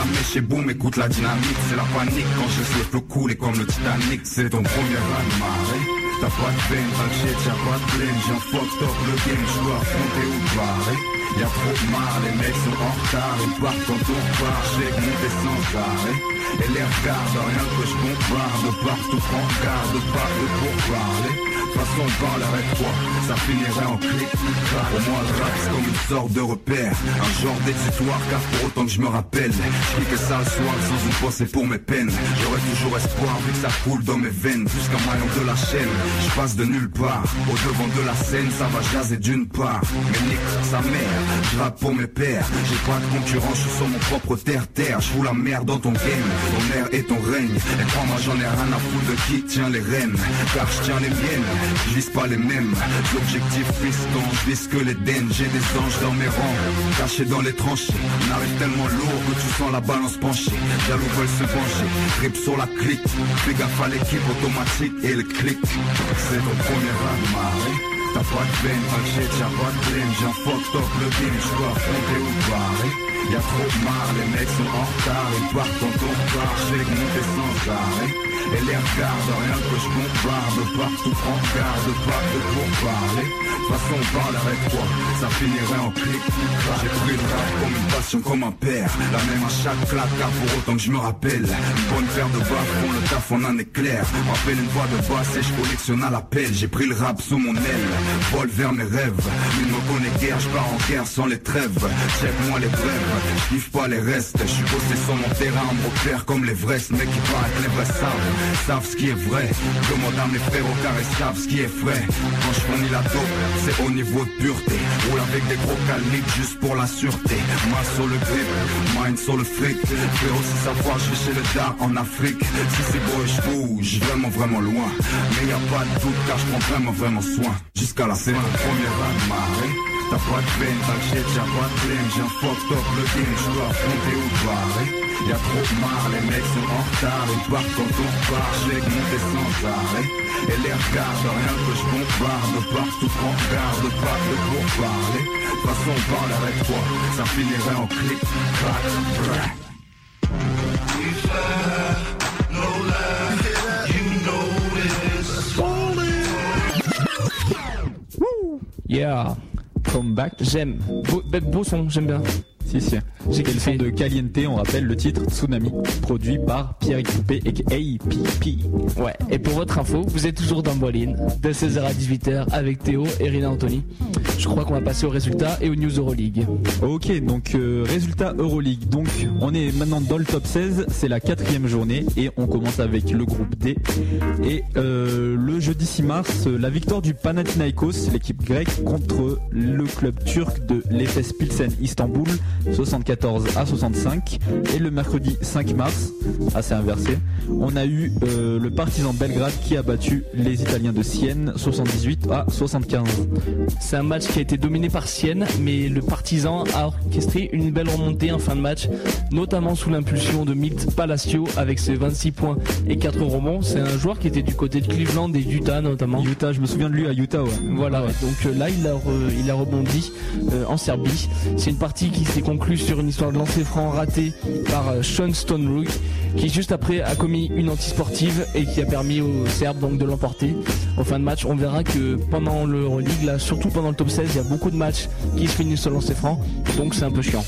La 0.00 0.06
mèche 0.06 0.36
et 0.36 0.40
boum, 0.40 0.64
écoute 0.70 0.96
la 0.96 1.08
dynamique. 1.08 1.60
C'est 1.68 1.76
la 1.76 1.84
panique 1.92 2.24
quand 2.32 2.48
je 2.48 2.60
laisse 2.60 2.76
le 2.78 2.84
flot 2.88 3.00
couler 3.02 3.36
comme 3.36 3.52
le 3.52 3.66
Titanic. 3.66 4.20
C'est 4.24 4.48
ton 4.48 4.62
premier 4.62 4.96
raz-de-marée. 4.96 5.84
T'as 6.24 6.32
pas 6.40 6.52
de 6.56 6.62
peine, 6.72 6.88
de 6.88 7.06
shit, 7.20 7.38
y'a 7.44 7.52
pas 7.52 7.76
de 7.76 7.86
blême. 7.92 8.18
J'ai 8.24 8.32
un 8.32 8.40
fucked 8.48 8.80
up 8.80 8.96
le 8.96 9.14
game, 9.28 9.44
je 9.44 9.58
dois 9.60 9.76
affronter 9.76 10.24
ou 10.24 10.40
barrer. 10.56 11.00
Y'a 11.36 11.50
trop 11.52 11.76
de 11.76 11.86
mal, 11.92 12.16
les 12.24 12.36
mecs 12.40 12.60
sont 12.64 12.80
en 12.80 12.92
retard. 12.96 13.36
Ils 13.44 13.56
partent 13.60 13.84
quand 13.84 14.04
on 14.08 14.22
part, 14.40 14.64
chèque 14.72 14.98
monter 15.04 15.32
sans 15.36 15.60
arrêt. 15.84 16.18
Et 16.64 16.68
les 16.72 16.86
regardent, 16.88 17.44
rien 17.44 17.66
que 17.76 17.84
je 17.84 17.96
bombarde. 18.00 18.66
Partout 18.80 19.20
prends 19.20 19.50
garde, 19.60 19.96
pas 20.16 20.30
eux 20.40 20.52
pour 20.64 20.76
parler. 20.96 21.59
Façon, 21.80 22.04
on 22.04 22.24
parle 22.24 22.42
avec 22.42 22.66
toi, 22.76 22.88
ça 23.26 23.36
finirait 23.36 23.86
en 23.86 23.96
clic. 23.96 24.28
Pour 24.90 25.00
moi, 25.08 25.20
le 25.24 25.42
rap, 25.42 25.52
c'est 25.62 25.70
comme 25.70 25.88
une 25.88 26.08
sorte 26.08 26.32
de 26.32 26.40
repère. 26.40 26.92
Un 26.92 27.42
genre 27.42 27.56
d'exutoire, 27.64 28.20
car 28.28 28.40
pour 28.40 28.66
autant 28.66 28.84
que 28.84 28.90
je 28.90 29.00
me 29.00 29.06
rappelle, 29.06 29.50
je 29.52 30.04
que 30.04 30.16
ça 30.18 30.38
le 30.40 30.44
soir 30.44 30.74
sans 30.86 31.06
une 31.06 31.14
pensée 31.22 31.46
pour 31.46 31.66
mes 31.66 31.78
peines. 31.78 32.10
J'aurais 32.42 32.60
toujours 32.70 32.96
espoir, 32.98 33.34
vu 33.46 33.52
que 33.52 33.58
ça 33.58 33.72
coule 33.84 34.04
dans 34.04 34.18
mes 34.18 34.28
veines, 34.28 34.68
jusqu'à 34.68 34.98
maillon 35.08 35.24
de 35.40 35.46
la 35.46 35.56
chaîne. 35.56 35.88
Je 36.22 36.30
passe 36.36 36.54
de 36.54 36.64
nulle 36.64 36.90
part, 36.90 37.22
au 37.48 37.52
devant 37.52 37.88
de 37.96 38.06
la 38.06 38.14
scène, 38.14 38.50
ça 38.58 38.66
va 38.66 38.82
jaser 38.92 39.16
d'une 39.16 39.48
part. 39.48 39.80
Mais 40.12 40.28
nique 40.28 40.48
sa 40.70 40.80
mère, 40.82 41.20
je 41.50 41.58
rappe 41.58 41.80
pour 41.80 41.94
mes 41.94 42.06
pères. 42.06 42.44
J'ai 42.68 42.90
pas 42.90 42.98
de 42.98 43.18
concurrence, 43.18 43.56
je 43.56 43.60
suis 43.62 43.76
sur 43.78 43.88
mon 43.88 43.98
propre 43.98 44.36
terre-terre. 44.36 45.00
Je 45.00 45.08
fous 45.08 45.22
la 45.22 45.32
merde 45.32 45.64
dans 45.64 45.78
ton 45.78 45.92
game, 45.92 46.28
ton 46.52 46.78
air 46.78 46.86
et 46.92 47.02
ton 47.04 47.18
règne. 47.32 47.56
Et 47.56 47.86
crois-moi, 47.88 48.16
j'en 48.22 48.36
ai 48.36 48.48
rien 48.48 48.70
à 48.70 48.78
foutre 48.78 49.06
de 49.10 49.16
qui 49.26 49.42
tient 49.44 49.70
les 49.70 49.80
rênes. 49.80 50.16
Car 50.54 50.66
je 50.70 50.82
tiens 50.82 51.00
les 51.00 51.08
miennes, 51.08 51.44
je 51.94 52.10
pas 52.10 52.26
les 52.26 52.36
mêmes. 52.36 52.74
L'objectif 53.14 53.66
piston, 53.82 54.22
je 54.46 54.68
que 54.68 54.84
les 54.84 54.94
dennes. 54.94 55.30
J'ai 55.32 55.46
des 55.46 55.64
anges 55.78 56.00
dans 56.02 56.12
mes 56.12 56.28
rangs, 56.28 56.56
cachés 56.98 57.24
dans 57.24 57.40
les 57.40 57.52
tranchées. 57.52 57.92
On 58.28 58.34
arrive 58.34 58.54
tellement 58.58 58.88
lourd 58.88 59.20
que 59.28 59.40
tu 59.40 59.48
sens 59.58 59.72
la 59.72 59.80
balance 59.80 60.16
penchée. 60.16 60.52
Jaloux 60.88 61.10
veulent 61.16 61.28
se 61.28 61.44
venger, 61.44 61.88
rip 62.20 62.36
sur 62.36 62.56
la 62.56 62.66
clique. 62.66 63.06
Fais 63.44 63.54
gaffe 63.54 63.82
à 63.82 63.88
l'équipe 63.88 64.22
automatique 64.30 64.94
et 65.02 65.14
le 65.14 65.22
clic. 65.22 65.58
C'est 65.64 66.38
ton 66.38 66.56
premier 66.64 66.94
raz-de-marée. 67.02 67.99
De 68.20 68.26
peine, 68.26 68.82
pas 68.92 69.00
de 69.00 69.06
shit, 69.06 69.32
y'a 69.40 69.48
pas 69.48 69.72
de 69.72 69.80
blême 69.88 70.12
J'ai 70.20 70.26
un 70.26 70.32
fucked 70.44 70.76
up 70.76 70.88
le 71.00 71.08
game, 71.08 71.40
j'dois 71.40 71.72
affronter 71.72 72.20
ou 72.20 72.50
barrer 72.52 72.92
Y'a 73.32 73.40
trop 73.40 73.64
de 73.64 73.84
marre, 73.84 74.12
les 74.12 74.28
mecs 74.36 74.52
sont 74.60 74.70
en 74.76 74.84
retard 74.84 75.30
Ils 75.40 75.54
partent 75.56 75.80
on 75.80 75.92
part, 76.36 76.56
chèque 76.68 76.90
monter 77.00 77.24
sans 77.32 77.72
arrêt. 77.72 78.12
Et 78.50 78.60
les 78.66 78.76
regardent, 78.76 79.34
rien 79.40 79.58
que 79.62 79.76
je 79.78 79.88
bombarde 79.94 80.60
Partout 80.76 81.14
prends 81.16 81.42
garde, 81.54 81.90
pas 82.04 82.22
de 82.28 82.38
pour 82.50 82.70
parler. 82.82 83.26
De 83.30 83.66
façon 83.70 83.94
on 83.94 84.18
parle 84.18 84.36
avec 84.36 84.60
toi, 84.68 84.84
ça 85.20 85.28
finirait 85.28 85.82
en 85.86 85.90
clic 85.90 86.22
J'ai 86.82 86.88
pris 86.88 87.16
le 87.16 87.24
rap 87.30 87.48
comme 87.60 87.76
une 87.76 87.88
passion, 87.94 88.20
comme 88.20 88.42
un 88.42 88.50
père. 88.50 88.90
La 89.12 89.22
même 89.30 89.44
à 89.44 89.52
chaque 89.62 89.88
claque, 89.88 90.14
car 90.18 90.30
pour 90.30 90.58
autant 90.58 90.72
que 90.74 90.82
je 90.82 90.90
me 90.90 90.98
rappelle. 90.98 91.46
Une 91.46 91.86
bonne 91.94 92.08
paire 92.14 92.28
de 92.28 92.38
bas 92.38 92.64
font 92.80 92.92
le 92.92 93.00
taf 93.08 93.32
en 93.32 93.44
un 93.44 93.58
éclair 93.58 94.04
Rappelle 94.28 94.58
une 94.58 94.68
voix 94.74 94.88
de 94.90 94.98
basse 95.08 95.36
et 95.36 95.42
je 95.42 95.52
collectionne 95.62 96.02
à 96.02 96.10
l'appel. 96.10 96.48
J'ai 96.52 96.68
pris 96.68 96.86
le 96.86 96.96
rap 96.96 97.20
sous 97.22 97.38
mon 97.38 97.54
aile 97.54 97.88
Vol 98.32 98.48
vers 98.48 98.72
mes 98.72 98.84
rêves. 98.84 99.22
Il 99.60 99.66
me 99.66 99.80
connaît 99.88 100.18
guère, 100.20 100.40
je 100.40 100.48
pars 100.48 100.66
en 100.66 100.90
guerre 100.90 101.06
sans 101.06 101.26
les 101.26 101.38
trêves. 101.38 101.78
Check-moi 102.20 102.58
les 102.60 102.68
brèves, 102.68 103.10
je 103.52 103.70
pas 103.70 103.88
les 103.88 103.98
restes. 103.98 104.38
Je 104.40 104.46
suis 104.46 104.62
bossé 104.62 104.94
sur 105.04 105.14
mon 105.14 105.34
terrain, 105.34 105.66
me 105.74 105.84
repère 105.84 106.24
comme 106.24 106.44
l'Everest 106.44 106.90
Mais 106.90 107.06
qui 107.06 107.20
que 107.20 107.62
les 107.62 107.68
vrais 107.74 107.84
savent, 107.84 108.26
savent 108.66 108.86
ce 108.86 108.96
qui 108.96 109.08
est 109.10 109.20
vrai. 109.28 109.48
Demande 109.90 110.18
à 110.18 110.26
mes 110.26 110.38
frères 110.38 110.64
au 110.64 110.82
carré, 110.82 111.02
savent 111.18 111.38
ce 111.38 111.48
qui 111.48 111.60
est 111.60 111.68
frais. 111.68 112.02
Quand 112.06 112.52
je 112.54 112.60
fournis 112.60 112.90
la 112.90 113.02
dope, 113.02 113.34
c'est 113.64 113.84
au 113.84 113.90
niveau 113.90 114.24
de 114.24 114.30
pureté. 114.42 114.78
Roule 115.10 115.20
avec 115.20 115.46
des 115.48 115.56
gros 115.56 115.78
calibres 115.86 116.32
juste 116.36 116.58
pour 116.60 116.74
la 116.74 116.86
sûreté. 116.86 117.36
Main 117.70 117.84
sur 117.94 118.06
le 118.06 118.16
grip, 118.16 118.48
mind 118.98 119.18
sur 119.18 119.36
le 119.36 119.44
fric. 119.44 119.78
Faut 119.86 120.38
aussi 120.38 120.56
savoir, 120.64 120.98
je 120.98 121.14
chez 121.14 121.34
le 121.34 121.42
dar 121.54 121.74
en 121.80 121.96
Afrique. 121.96 122.40
Si 122.40 122.82
c'est 122.90 123.04
beau, 123.06 123.22
je 123.26 123.40
bouge, 123.50 123.98
vraiment 124.00 124.28
vraiment 124.28 124.60
loin. 124.60 124.90
Mais 125.34 125.48
y 125.48 125.52
a 125.52 125.60
pas 125.72 125.84
de 125.84 126.00
doute 126.00 126.20
car 126.26 126.38
je 126.38 126.46
prends 126.46 126.74
vraiment 126.74 126.92
vraiment 126.92 127.22
soin 127.22 127.54
Jusqu'à 127.90 128.06
la 128.06 128.14
fin, 128.14 128.30
premier 128.30 128.90
raz 129.02 129.14
de 129.18 129.26
marée 129.26 129.74
T'as 130.10 130.22
pas 130.30 130.38
de 130.38 130.52
peine, 130.62 130.78
t'inquiète, 130.86 131.26
j'ai 131.26 131.42
pas 131.42 131.66
de 131.66 131.76
blême 131.82 132.08
J'ai 132.14 132.22
un 132.22 132.30
fucked 132.38 132.70
up 132.70 132.86
le 132.94 133.02
game, 133.02 133.34
je 133.34 133.50
dois 133.50 133.66
affronter 133.66 134.14
ou 134.14 134.30
barrer. 134.46 134.88
Y'a 135.26 135.34
trop 135.34 135.64
de 135.66 135.74
marre, 135.82 136.06
les 136.14 136.22
mecs 136.30 136.50
sont 136.54 136.70
en 136.70 136.82
retard 136.86 137.26
Ils 137.34 137.50
partent 137.50 137.74
quand 137.74 137.90
on 137.90 138.08
repart, 138.14 138.52
je 138.62 138.66
les 138.70 138.82
monter 138.86 139.20
sans 139.26 139.50
arrêt. 139.74 140.06
Et 140.06 140.58
les 140.62 140.74
regards, 140.78 141.18
rien 141.34 141.56
que 141.66 141.72
je 141.74 141.84
bombarde 141.90 142.56
Partout 142.70 143.10
qu'on 143.10 143.34
regarde, 143.42 143.86
pas 143.98 144.18
de 144.22 144.34
pour 144.46 144.66
parler. 144.86 145.24
De 145.26 145.74
on 145.90 146.00
parle 146.14 146.32
avec 146.46 146.56
toi 146.62 146.80
Ça 147.18 147.24
finirait 147.26 147.74
en 147.74 147.86
clic, 147.90 148.22
clac, 148.22 148.86
clac 149.18 149.60
Yeah. 158.90 159.36
Come 159.92 160.14
back. 160.14 160.32
J'aime. 160.40 160.78
Beau, 160.86 161.22
be- 161.22 161.40
beau 161.40 161.64
son, 161.64 161.88
j'aime 161.88 162.06
bien. 162.06 162.22
Si, 162.70 162.80
si. 162.80 162.96
J'ai 163.30 163.32
J'ai 163.32 163.42
le 163.42 163.58
son 163.58 163.72
kiffé. 163.72 163.76
de 163.78 163.90
Caliente, 163.90 164.38
on 164.48 164.54
rappelle 164.54 164.84
le 164.84 164.94
titre 164.96 165.22
Tsunami, 165.28 165.72
produit 166.02 166.38
par 166.38 166.74
Pierre 166.78 167.02
Coupé 167.02 167.42
et 167.44 167.48
APP. 167.48 168.46
Ouais. 168.96 169.12
Et 169.30 169.40
pour 169.40 169.54
votre 169.54 169.76
info, 169.78 170.02
vous 170.06 170.26
êtes 170.26 170.36
toujours 170.36 170.62
dans 170.62 170.76
Bolin, 170.76 171.14
de 171.42 171.52
16h 171.52 171.80
à 171.80 171.92
18h 171.92 172.46
avec 172.52 172.82
Théo 172.82 173.04
et 173.18 173.28
Rina 173.28 173.50
Anthony. 173.50 173.82
Je 174.38 174.46
crois 174.46 174.64
qu'on 174.64 174.74
va 174.74 174.80
passer 174.80 175.04
aux 175.04 175.10
résultats 175.10 175.58
et 175.60 175.68
aux 175.68 175.74
news 175.74 175.90
Euroleague. 175.90 176.46
Ok, 176.82 177.10
donc 177.24 177.54
euh, 177.56 177.84
résultat 177.86 178.34
Euroleague. 178.38 178.88
Donc 178.88 179.08
on 179.40 179.52
est 179.52 179.76
maintenant 179.76 180.00
dans 180.00 180.16
le 180.18 180.24
top 180.24 180.46
16, 180.46 180.86
c'est 180.88 181.08
la 181.08 181.18
quatrième 181.18 181.66
journée 181.66 182.06
et 182.16 182.30
on 182.36 182.46
commence 182.46 182.78
avec 182.78 183.10
le 183.10 183.24
groupe 183.24 183.54
D. 183.58 183.76
Et 184.44 184.62
euh, 184.76 185.36
le 185.36 185.58
jeudi 185.60 185.86
6 185.86 186.02
mars, 186.04 186.46
la 186.46 186.70
victoire 186.70 187.02
du 187.02 187.14
Panathinaikos, 187.14 188.10
l'équipe 188.12 188.42
grecque, 188.44 188.82
contre 188.84 189.40
le 189.50 189.84
club 189.84 190.22
turc 190.24 190.64
de 190.66 190.82
l'Efes 190.90 191.36
Pilsen 191.36 191.70
Istanbul, 191.80 192.28
74 192.72 193.56
à 193.56 193.66
65. 193.66 194.38
Et 194.74 194.78
le 194.78 194.90
mercredi 194.90 195.36
5 195.40 195.74
mars, 195.74 196.10
ah 196.54 196.62
c'est 196.62 196.74
inversé, 196.74 197.18
on 197.48 197.76
a 197.76 197.84
eu 197.86 198.12
euh, 198.24 198.58
le 198.58 198.70
Partizan 198.70 199.12
Belgrade 199.12 199.52
qui 199.62 199.76
a 199.76 199.82
battu 199.82 200.24
les 200.34 200.60
Italiens 200.62 200.92
de 200.92 201.02
Sienne, 201.02 201.52
78 201.56 202.28
à 202.30 202.46
75. 202.48 203.08
C'est 203.80 203.96
un 203.96 204.02
match 204.02 204.26
qui 204.28 204.38
a 204.38 204.42
été 204.42 204.56
dominé 204.56 204.88
par 204.88 205.08
Sienne, 205.08 205.46
mais 205.60 205.88
le 205.88 206.00
partisan 206.02 206.64
a 206.74 206.86
orchestré 206.88 207.50
une 207.52 207.70
belle 207.70 207.88
remontée 207.88 208.32
en 208.32 208.38
fin 208.38 208.54
de 208.56 208.60
match, 208.60 208.88
notamment 209.32 209.74
sous 209.74 209.90
l'impulsion 209.90 210.44
de 210.44 210.54
Milt 210.54 210.94
Palacio 210.94 211.44
avec 211.56 211.78
ses 211.78 211.94
26 211.94 212.32
points 212.32 212.56
et 212.88 212.96
4 212.96 213.20
rebonds. 213.22 213.62
C'est 213.62 213.80
un 213.80 213.98
joueur 213.98 214.18
qui 214.18 214.28
était 214.28 214.42
du 214.42 214.54
côté 214.54 214.80
de 214.80 214.86
Cleveland 214.86 215.32
et 215.34 215.40
Utah 215.40 215.80
notamment. 215.80 216.22
Utah, 216.24 216.52
je 216.52 216.60
me 216.60 216.66
souvian 216.66 216.88
de 216.88 216.94
lui 216.94 217.06
à 217.06 217.12
Utah, 217.12 217.42
ouais. 217.42 217.50
Voilà, 217.74 218.02
ouais. 218.02 218.12
donc 218.22 218.34
euh, 218.46 218.58
là 218.58 218.68
il 218.68 218.86
a, 218.86 218.92
re- 218.92 219.32
il 219.38 219.50
a 219.50 219.54
rebondi 219.54 220.12
euh, 220.52 220.64
en 220.68 220.76
Serbie. 220.76 221.28
C'est 221.56 221.70
une 221.70 221.78
partie 221.78 222.10
qui 222.10 222.24
s'est 222.24 222.42
conclue 222.50 222.76
sur 222.76 222.98
une 222.98 223.08
histoire 223.08 223.30
de 223.30 223.38
lancer 223.38 223.62
franc 223.62 223.90
raté 223.90 224.32
par 224.68 224.88
euh, 224.88 225.02
Sean 225.02 225.32
Stonerook, 225.32 225.86
qui 226.36 226.48
juste 226.48 226.72
après 226.72 227.00
a 227.00 227.14
commis 227.14 227.48
une 227.54 227.70
antisportive 227.70 228.44
et 228.56 228.64
qui 228.64 228.80
a 228.80 228.86
permis 228.86 229.20
aux 229.20 229.46
Serbes 229.46 229.78
donc 229.78 229.98
de 229.98 230.04
l'emporter. 230.04 230.56
En 230.96 231.04
fin 231.04 231.20
de 231.20 231.24
match, 231.24 231.44
on 231.44 231.54
verra 231.54 231.84
que 231.84 232.16
pendant 232.16 232.66
l'Euroleague, 232.66 233.22
là, 233.24 233.38
surtout 233.38 233.68
pendant 233.68 233.90
le 233.90 233.94
top 233.94 234.10
16, 234.10 234.30
il 234.32 234.36
y 234.36 234.40
a 234.40 234.42
beaucoup 234.42 234.70
de 234.72 234.76
matchs 234.76 235.08
qui 235.36 235.46
se 235.46 235.52
finissent 235.54 235.82
sur 235.82 235.90
lancer 235.92 236.14
franc, 236.14 236.40
donc 236.76 236.94
c'est 236.96 237.04
un 237.04 237.12
peu 237.12 237.22
chiant. 237.22 237.44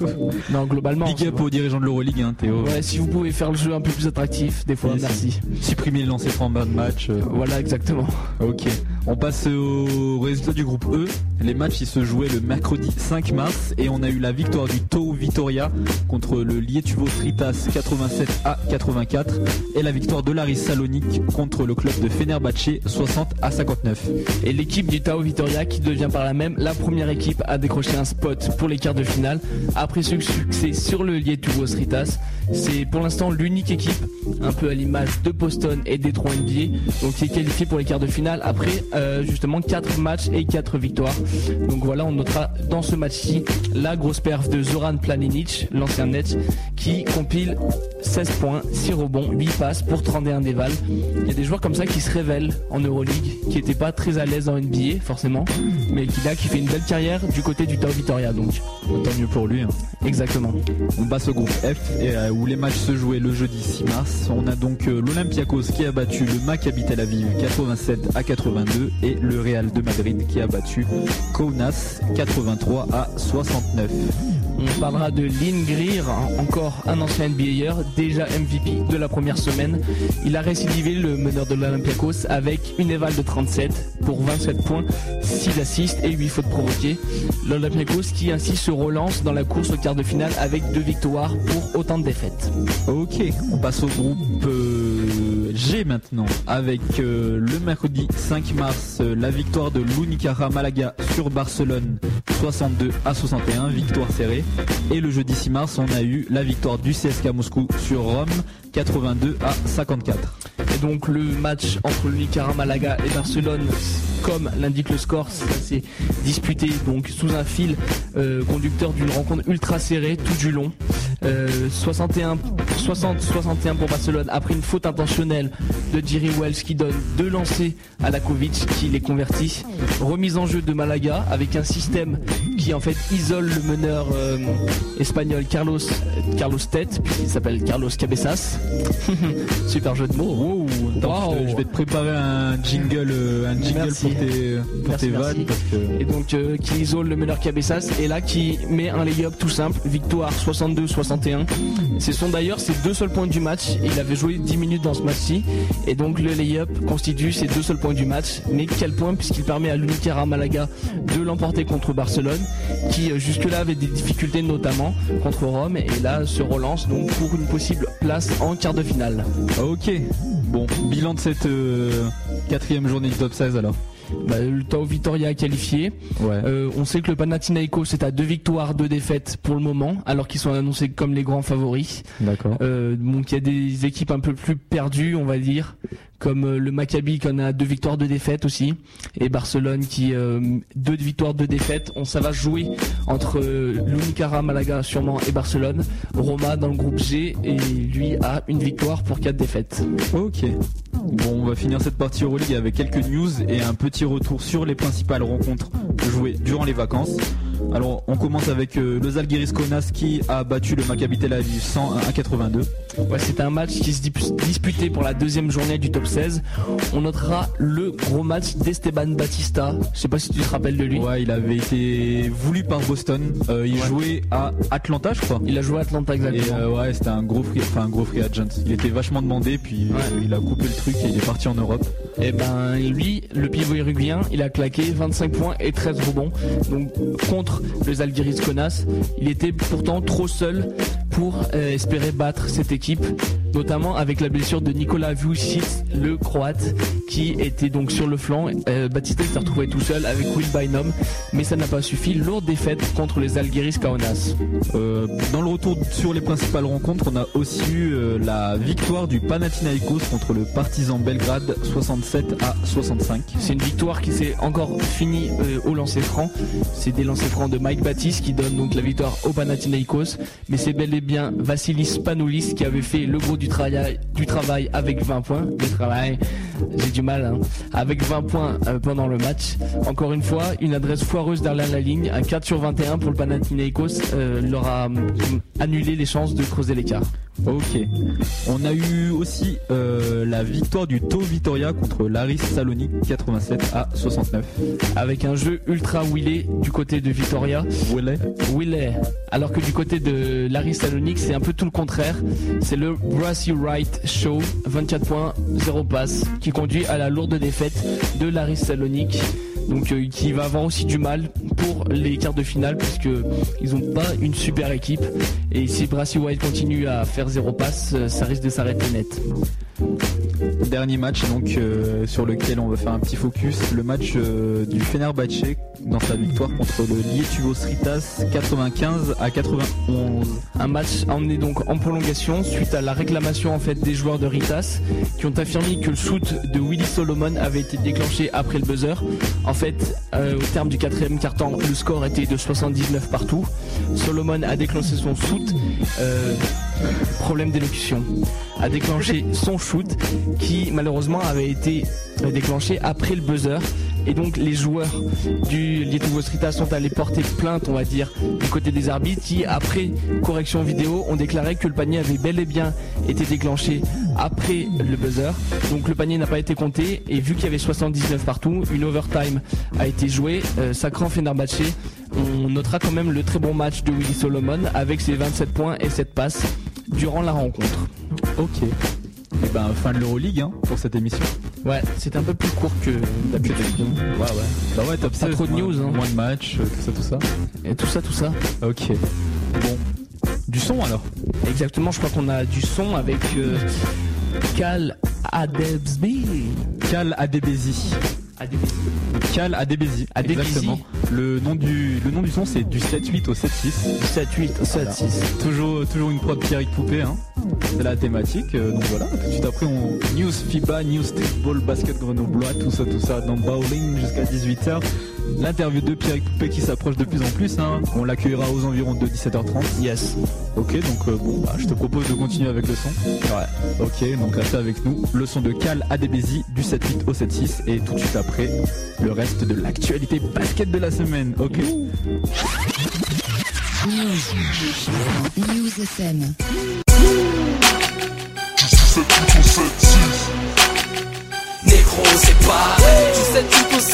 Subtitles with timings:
[0.50, 1.06] non, globalement.
[1.06, 2.62] Big up aux dirigeants de l'Euroleague, hein, Théo.
[2.64, 5.38] Ouais, si vous pouvez faire le jeu un peu plus attractif, des fois, merci.
[5.60, 7.08] Supprimer les lancers francs en bas de match.
[7.10, 8.06] euh, Voilà, exactement.
[8.40, 8.64] Ok.
[9.06, 11.06] On passe au résultat du groupe E.
[11.42, 14.78] Les matchs se jouaient le mercredi 5 mars et on a eu la victoire du
[14.82, 15.70] Tau Vitoria
[16.06, 19.40] contre le Lietuvo Tritas 87 à 84
[19.74, 24.08] et la victoire de l'Aris Salonique contre le club de Fenerbahce 60 à 59.
[24.44, 27.96] Et l'équipe du Tao Vitoria qui devient par là même la première équipe à décrocher
[27.96, 29.40] un spot pour les quarts de finale
[29.76, 32.18] après ce succès sur le Lietuvo Ritas.
[32.52, 34.04] C'est pour l'instant l'unique équipe,
[34.42, 37.78] un peu à l'image de Boston et des 3 NBA, donc qui est qualifiée pour
[37.78, 41.14] les quarts de finale après euh, justement 4 matchs et 4 victoires.
[41.68, 46.36] Donc voilà, on notera dans ce match-ci la grosse perf de Zoran Planinic, l'ancien net,
[46.76, 47.56] qui compile
[48.02, 50.72] 16 points, 6 rebonds, 8 passes pour 31 dévals.
[50.88, 53.14] Il y a des joueurs comme ça qui se révèlent en Euroleague,
[53.50, 55.44] qui n'étaient pas très à l'aise en NBA forcément,
[55.92, 58.60] mais qui là qui fait une belle carrière du côté du Tau Vitoria donc.
[59.04, 59.60] Tant mieux pour lui.
[59.62, 59.68] hein.
[60.04, 60.52] Exactement.
[60.98, 63.84] On passe au groupe F et, euh, où les matchs se jouaient le jeudi 6
[63.84, 64.28] mars.
[64.34, 68.79] On a donc euh, l'Olympiakos qui a battu le Maccabi Tel Aviv 87 à 82
[69.02, 70.86] et le Real de Madrid qui a battu
[71.34, 73.90] Kaunas 83 à 69.
[74.58, 76.04] On parlera de Lynn Greer,
[76.38, 79.80] encore un ancien NBAer, déjà MVP de la première semaine.
[80.26, 84.84] Il a récidivé le meneur de l'Olympiakos avec une éval de 37 pour 27 points,
[85.22, 86.98] 6 assists et 8 fautes provoquées.
[87.48, 91.34] L'Olympiakos qui ainsi se relance dans la course au quart de finale avec deux victoires
[91.46, 92.50] pour autant de défaites.
[92.86, 93.22] Ok,
[93.52, 94.99] on passe au groupe euh,
[95.60, 101.28] G maintenant avec euh, le mercredi 5 mars euh, la victoire de l'Unicara Malaga sur
[101.28, 101.98] Barcelone
[102.40, 104.42] 62 à 61, victoire serrée.
[104.90, 108.30] Et le jeudi 6 mars, on a eu la victoire du CSK Moscou sur Rome
[108.72, 110.38] 82 à 54.
[110.74, 113.66] Et donc le match entre l'Unicara Malaga et Barcelone,
[114.22, 115.82] comme l'indique le score, s'est
[116.24, 117.76] disputé donc sous un fil
[118.16, 120.72] euh, conducteur d'une rencontre ultra serrée tout du long.
[121.22, 122.38] Euh, 61
[122.86, 125.50] 60-61 pour Barcelone après une faute intentionnelle
[125.92, 129.64] de Jerry Wells qui donne deux lancers à Lakovic qui les convertit.
[130.00, 132.18] Remise en jeu de Malaga avec un système
[132.56, 134.38] qui en fait isole le meneur euh,
[134.98, 135.78] espagnol Carlos
[136.38, 138.58] Carlos Tête, puisqu'il s'appelle Carlos Cabezas.
[139.68, 140.24] Super jeu de mots.
[140.34, 140.66] Wow,
[140.98, 141.36] attends, Wow.
[141.44, 144.06] je, je vais te préparer un jingle, euh, un jingle Merci.
[144.08, 145.34] pour tes, pour Merci, tes merci.
[145.34, 148.88] vannes parce que Et donc euh, qui isole le meneur Cabezas et là qui met
[148.88, 150.32] un lay-up tout simple, victoire
[151.16, 151.46] 62-61.
[151.98, 153.76] Ce sont d'ailleurs ses deux seuls points du match.
[153.82, 155.44] Il avait joué 10 minutes dans ce match-ci
[155.86, 158.42] et donc le lay-up constitue ses deux seuls points du match.
[158.52, 160.68] Mais quel point puisqu'il permet à l'Unicara Malaga
[161.16, 162.40] de l'emporter contre Barcelone
[162.90, 167.34] qui euh, jusque-là avait des difficultés notamment contre Rome et là se relance donc pour
[167.34, 169.24] une possible place en quart de finale.
[169.62, 169.90] Ok.
[170.44, 172.08] Bon, bilan de cette euh,
[172.48, 173.74] quatrième journée du top 16 alors.
[174.28, 175.92] Bah, le Tao Vitoria a qualifié.
[176.20, 176.40] Ouais.
[176.44, 179.96] Euh, on sait que le Panathinaikos est à deux victoires, deux défaites pour le moment,
[180.06, 182.02] alors qu'ils sont annoncés comme les grands favoris.
[182.20, 182.56] D'accord.
[182.60, 185.76] Euh, donc il y a des équipes un peu plus perdues, on va dire,
[186.18, 188.74] comme euh, le Maccabi qui en a deux victoires, deux défaites aussi,
[189.18, 190.40] et Barcelone qui euh,
[190.76, 191.92] deux victoires, deux défaites.
[191.96, 192.66] On ça va jouer
[193.06, 195.84] entre l'Unicara Malaga sûrement et Barcelone.
[196.14, 199.82] Roma dans le groupe G et lui a une victoire pour quatre défaites.
[200.12, 200.44] Ok.
[201.02, 204.66] Bon, on va finir cette partie Euroleague avec quelques news et un petit retour sur
[204.66, 205.70] les principales rencontres
[206.10, 207.16] jouées durant les vacances.
[207.72, 211.62] Alors, on commence avec euh, le Zalgiris Kaunas qui a battu le Maccabi Tel Aviv
[211.62, 212.60] 101 à 82.
[212.98, 216.42] Ouais, c'était un match qui se disputait pour la deuxième journée du top 16.
[216.92, 219.74] On notera le gros match d'Esteban Batista.
[219.94, 220.98] Je sais pas si tu te rappelles de lui.
[220.98, 223.32] Ouais, il avait été voulu par Boston.
[223.48, 223.86] Euh, il Ouais.
[223.86, 225.40] jouait à Atlanta, je crois.
[225.46, 226.58] Il a joué à Atlanta Et exactement.
[226.58, 228.44] euh, ouais, c'était un gros free, enfin un gros free agent.
[228.66, 230.22] Il était vachement demandé, puis euh, Ouais.
[230.24, 231.86] il a coupé le truc et il est parti en Europe.
[232.20, 236.32] Et ben lui, le pivot uruguayen, il a claqué 25 points et 13 rebonds.
[236.70, 236.90] Donc
[237.28, 238.84] contre le Zalgiris Kaunas,
[239.20, 240.68] il était pourtant trop seul
[241.10, 243.04] pour euh, espérer battre cette équipe,
[243.54, 246.74] notamment avec la blessure de Nikola Vucic, le croate,
[247.08, 248.46] qui était donc sur le flanc.
[248.68, 250.92] Euh, Batista s'est retrouvé tout seul avec Will Bynum,
[251.32, 252.14] mais ça n'a pas suffi.
[252.14, 254.34] Lourde défaite contre les Zalgiris Kaunas.
[254.74, 259.08] Euh, dans le retour sur les principales rencontres, on a aussi eu euh, la victoire
[259.08, 263.22] du Panathinaikos contre le Partizan Belgrade 67 à 65.
[263.38, 265.30] C'est une victoire qui s'est encore finie
[265.64, 266.30] au lancer franc.
[266.74, 270.16] C'est des lancers francs de Mike Baptiste qui donne donc la victoire au Panathinaikos.
[270.48, 274.26] Mais c'est bel et bien Vassilis Panoulis qui avait fait le gros du travail, du
[274.26, 275.46] travail avec 20 points.
[275.58, 276.18] Le travail,
[276.76, 277.40] j'ai du mal, hein.
[277.72, 279.56] Avec 20 points euh, pendant le match.
[279.86, 282.10] Encore une fois, une adresse foireuse derrière la ligne.
[282.12, 285.08] Un 4 sur 21 pour le Panathinaikos euh, leur a hum,
[285.58, 287.02] annulé les chances de creuser l'écart.
[287.46, 287.80] Ok.
[288.48, 293.88] On a eu aussi euh, la victoire du Tau Vitoria contre l'Aris Salonique 87 à
[293.94, 294.44] 69.
[294.96, 297.64] Avec un jeu ultra wheelé du côté de Vitoria.
[297.94, 298.18] Willet
[298.54, 298.92] Willet.
[299.30, 302.16] Alors que du côté de Larry Salonique, c'est un peu tout le contraire.
[302.60, 307.84] C'est le Brassy Wright Show, 24 points, 0 passe, qui conduit à la lourde défaite
[308.18, 309.20] de Larry Salonique.
[309.68, 313.08] Donc euh, qui va avoir aussi du mal pour les quarts de finale puisque
[313.60, 315.04] ils ont pas une super équipe
[315.52, 319.20] et si Brassy White continue à faire zéro passe, euh, ça risque de s'arrêter net.
[320.70, 324.64] Dernier match donc euh, sur lequel on va faire un petit focus, le match euh,
[324.64, 330.26] du Fenerbahçe dans sa victoire contre le Lietuvos Ritas 95 à 91.
[330.58, 334.26] Un match emmené donc en prolongation suite à la réclamation en fait des joueurs de
[334.26, 334.80] Ritas
[335.18, 339.02] qui ont affirmé que le shoot de Willy Solomon avait été déclenché après le buzzer.
[339.44, 343.46] En fait, euh, au terme du quatrième quart-temps, le score était de 79 partout.
[343.94, 345.54] Solomon a déclenché son shoot.
[347.20, 348.02] problème d'élocution.
[348.60, 349.69] A déclenché son shoot
[350.38, 351.84] qui malheureusement avait été
[352.32, 353.60] déclenché après le buzzer.
[354.06, 355.02] Et donc les joueurs
[355.50, 358.10] du Lietuvos Ritas sont allés porter plainte, on va dire,
[358.40, 359.90] du côté des arbitres qui, après
[360.22, 362.72] correction vidéo, ont déclaré que le panier avait bel et bien
[363.08, 363.82] été déclenché
[364.16, 365.32] après le buzzer.
[365.70, 368.84] Donc le panier n'a pas été compté et vu qu'il y avait 79 partout, une
[368.84, 369.42] overtime
[369.78, 370.42] a été jouée.
[370.58, 371.62] Euh, sacrant Fenerbahçe,
[372.16, 375.76] on notera quand même le très bon match de Willy Solomon avec ses 27 points
[375.78, 376.42] et 7 passes
[376.88, 377.86] durant la rencontre.
[378.38, 378.68] Ok.
[379.44, 381.24] Et ben fin de l'Euroleague hein, pour cette émission.
[381.64, 382.90] Ouais, c'est un peu plus court que
[383.32, 383.80] d'habitude.
[383.80, 384.26] Ouais ouais.
[384.76, 385.90] Bah ouais top Pas 16, trop de news, hein.
[385.94, 387.18] Moins de matchs, euh, tout ça tout ça.
[387.64, 388.32] Et tout ça, tout ça.
[388.62, 388.92] Ok.
[389.62, 389.78] Bon.
[390.48, 391.02] Du son alors
[391.48, 393.56] Exactement, je crois qu'on a du son avec euh,
[394.56, 394.96] Cal
[395.32, 396.26] Adebsby.
[396.90, 397.94] Cal Adebezi.
[399.34, 399.54] Cal.
[399.54, 400.06] Adebezi.
[400.16, 400.80] Exactement.
[401.10, 403.70] Le nom du le nom du son c'est du 7-8 au 7-6.
[404.02, 404.90] 7, 8, 7, Voilà.
[404.92, 405.20] 6.
[405.42, 407.16] Toujours toujours une prod Pierrick Poupée hein.
[407.62, 408.54] C'est la thématique.
[408.54, 412.70] euh, donc voilà, tout de suite après, on news FIBA, news streetball, basket grenoblois, tout
[412.70, 414.80] ça, tout ça, dans bowling jusqu'à 18h.
[415.38, 417.58] L'interview de Pierre Poupé qui s'approche de plus en plus.
[417.58, 417.80] hein.
[417.96, 419.80] On l'accueillera aux environs de 17h30.
[419.80, 420.16] Yes.
[420.56, 422.88] Ok, donc euh, bon, bah, je te propose de continuer avec le son.
[423.08, 423.46] Ouais.
[423.80, 425.04] Ok, donc restez avec nous.
[425.12, 428.50] Le son de Cal ADBZ du 7-8 au 7-6 et tout de suite après,
[429.02, 431.34] le reste de l'actualité basket de la semaine.
[431.38, 431.58] Ok.
[433.86, 434.18] News.
[435.38, 436.34] News FM.
[441.64, 443.84] Négro c'est pareil Tu sais tout au 7-6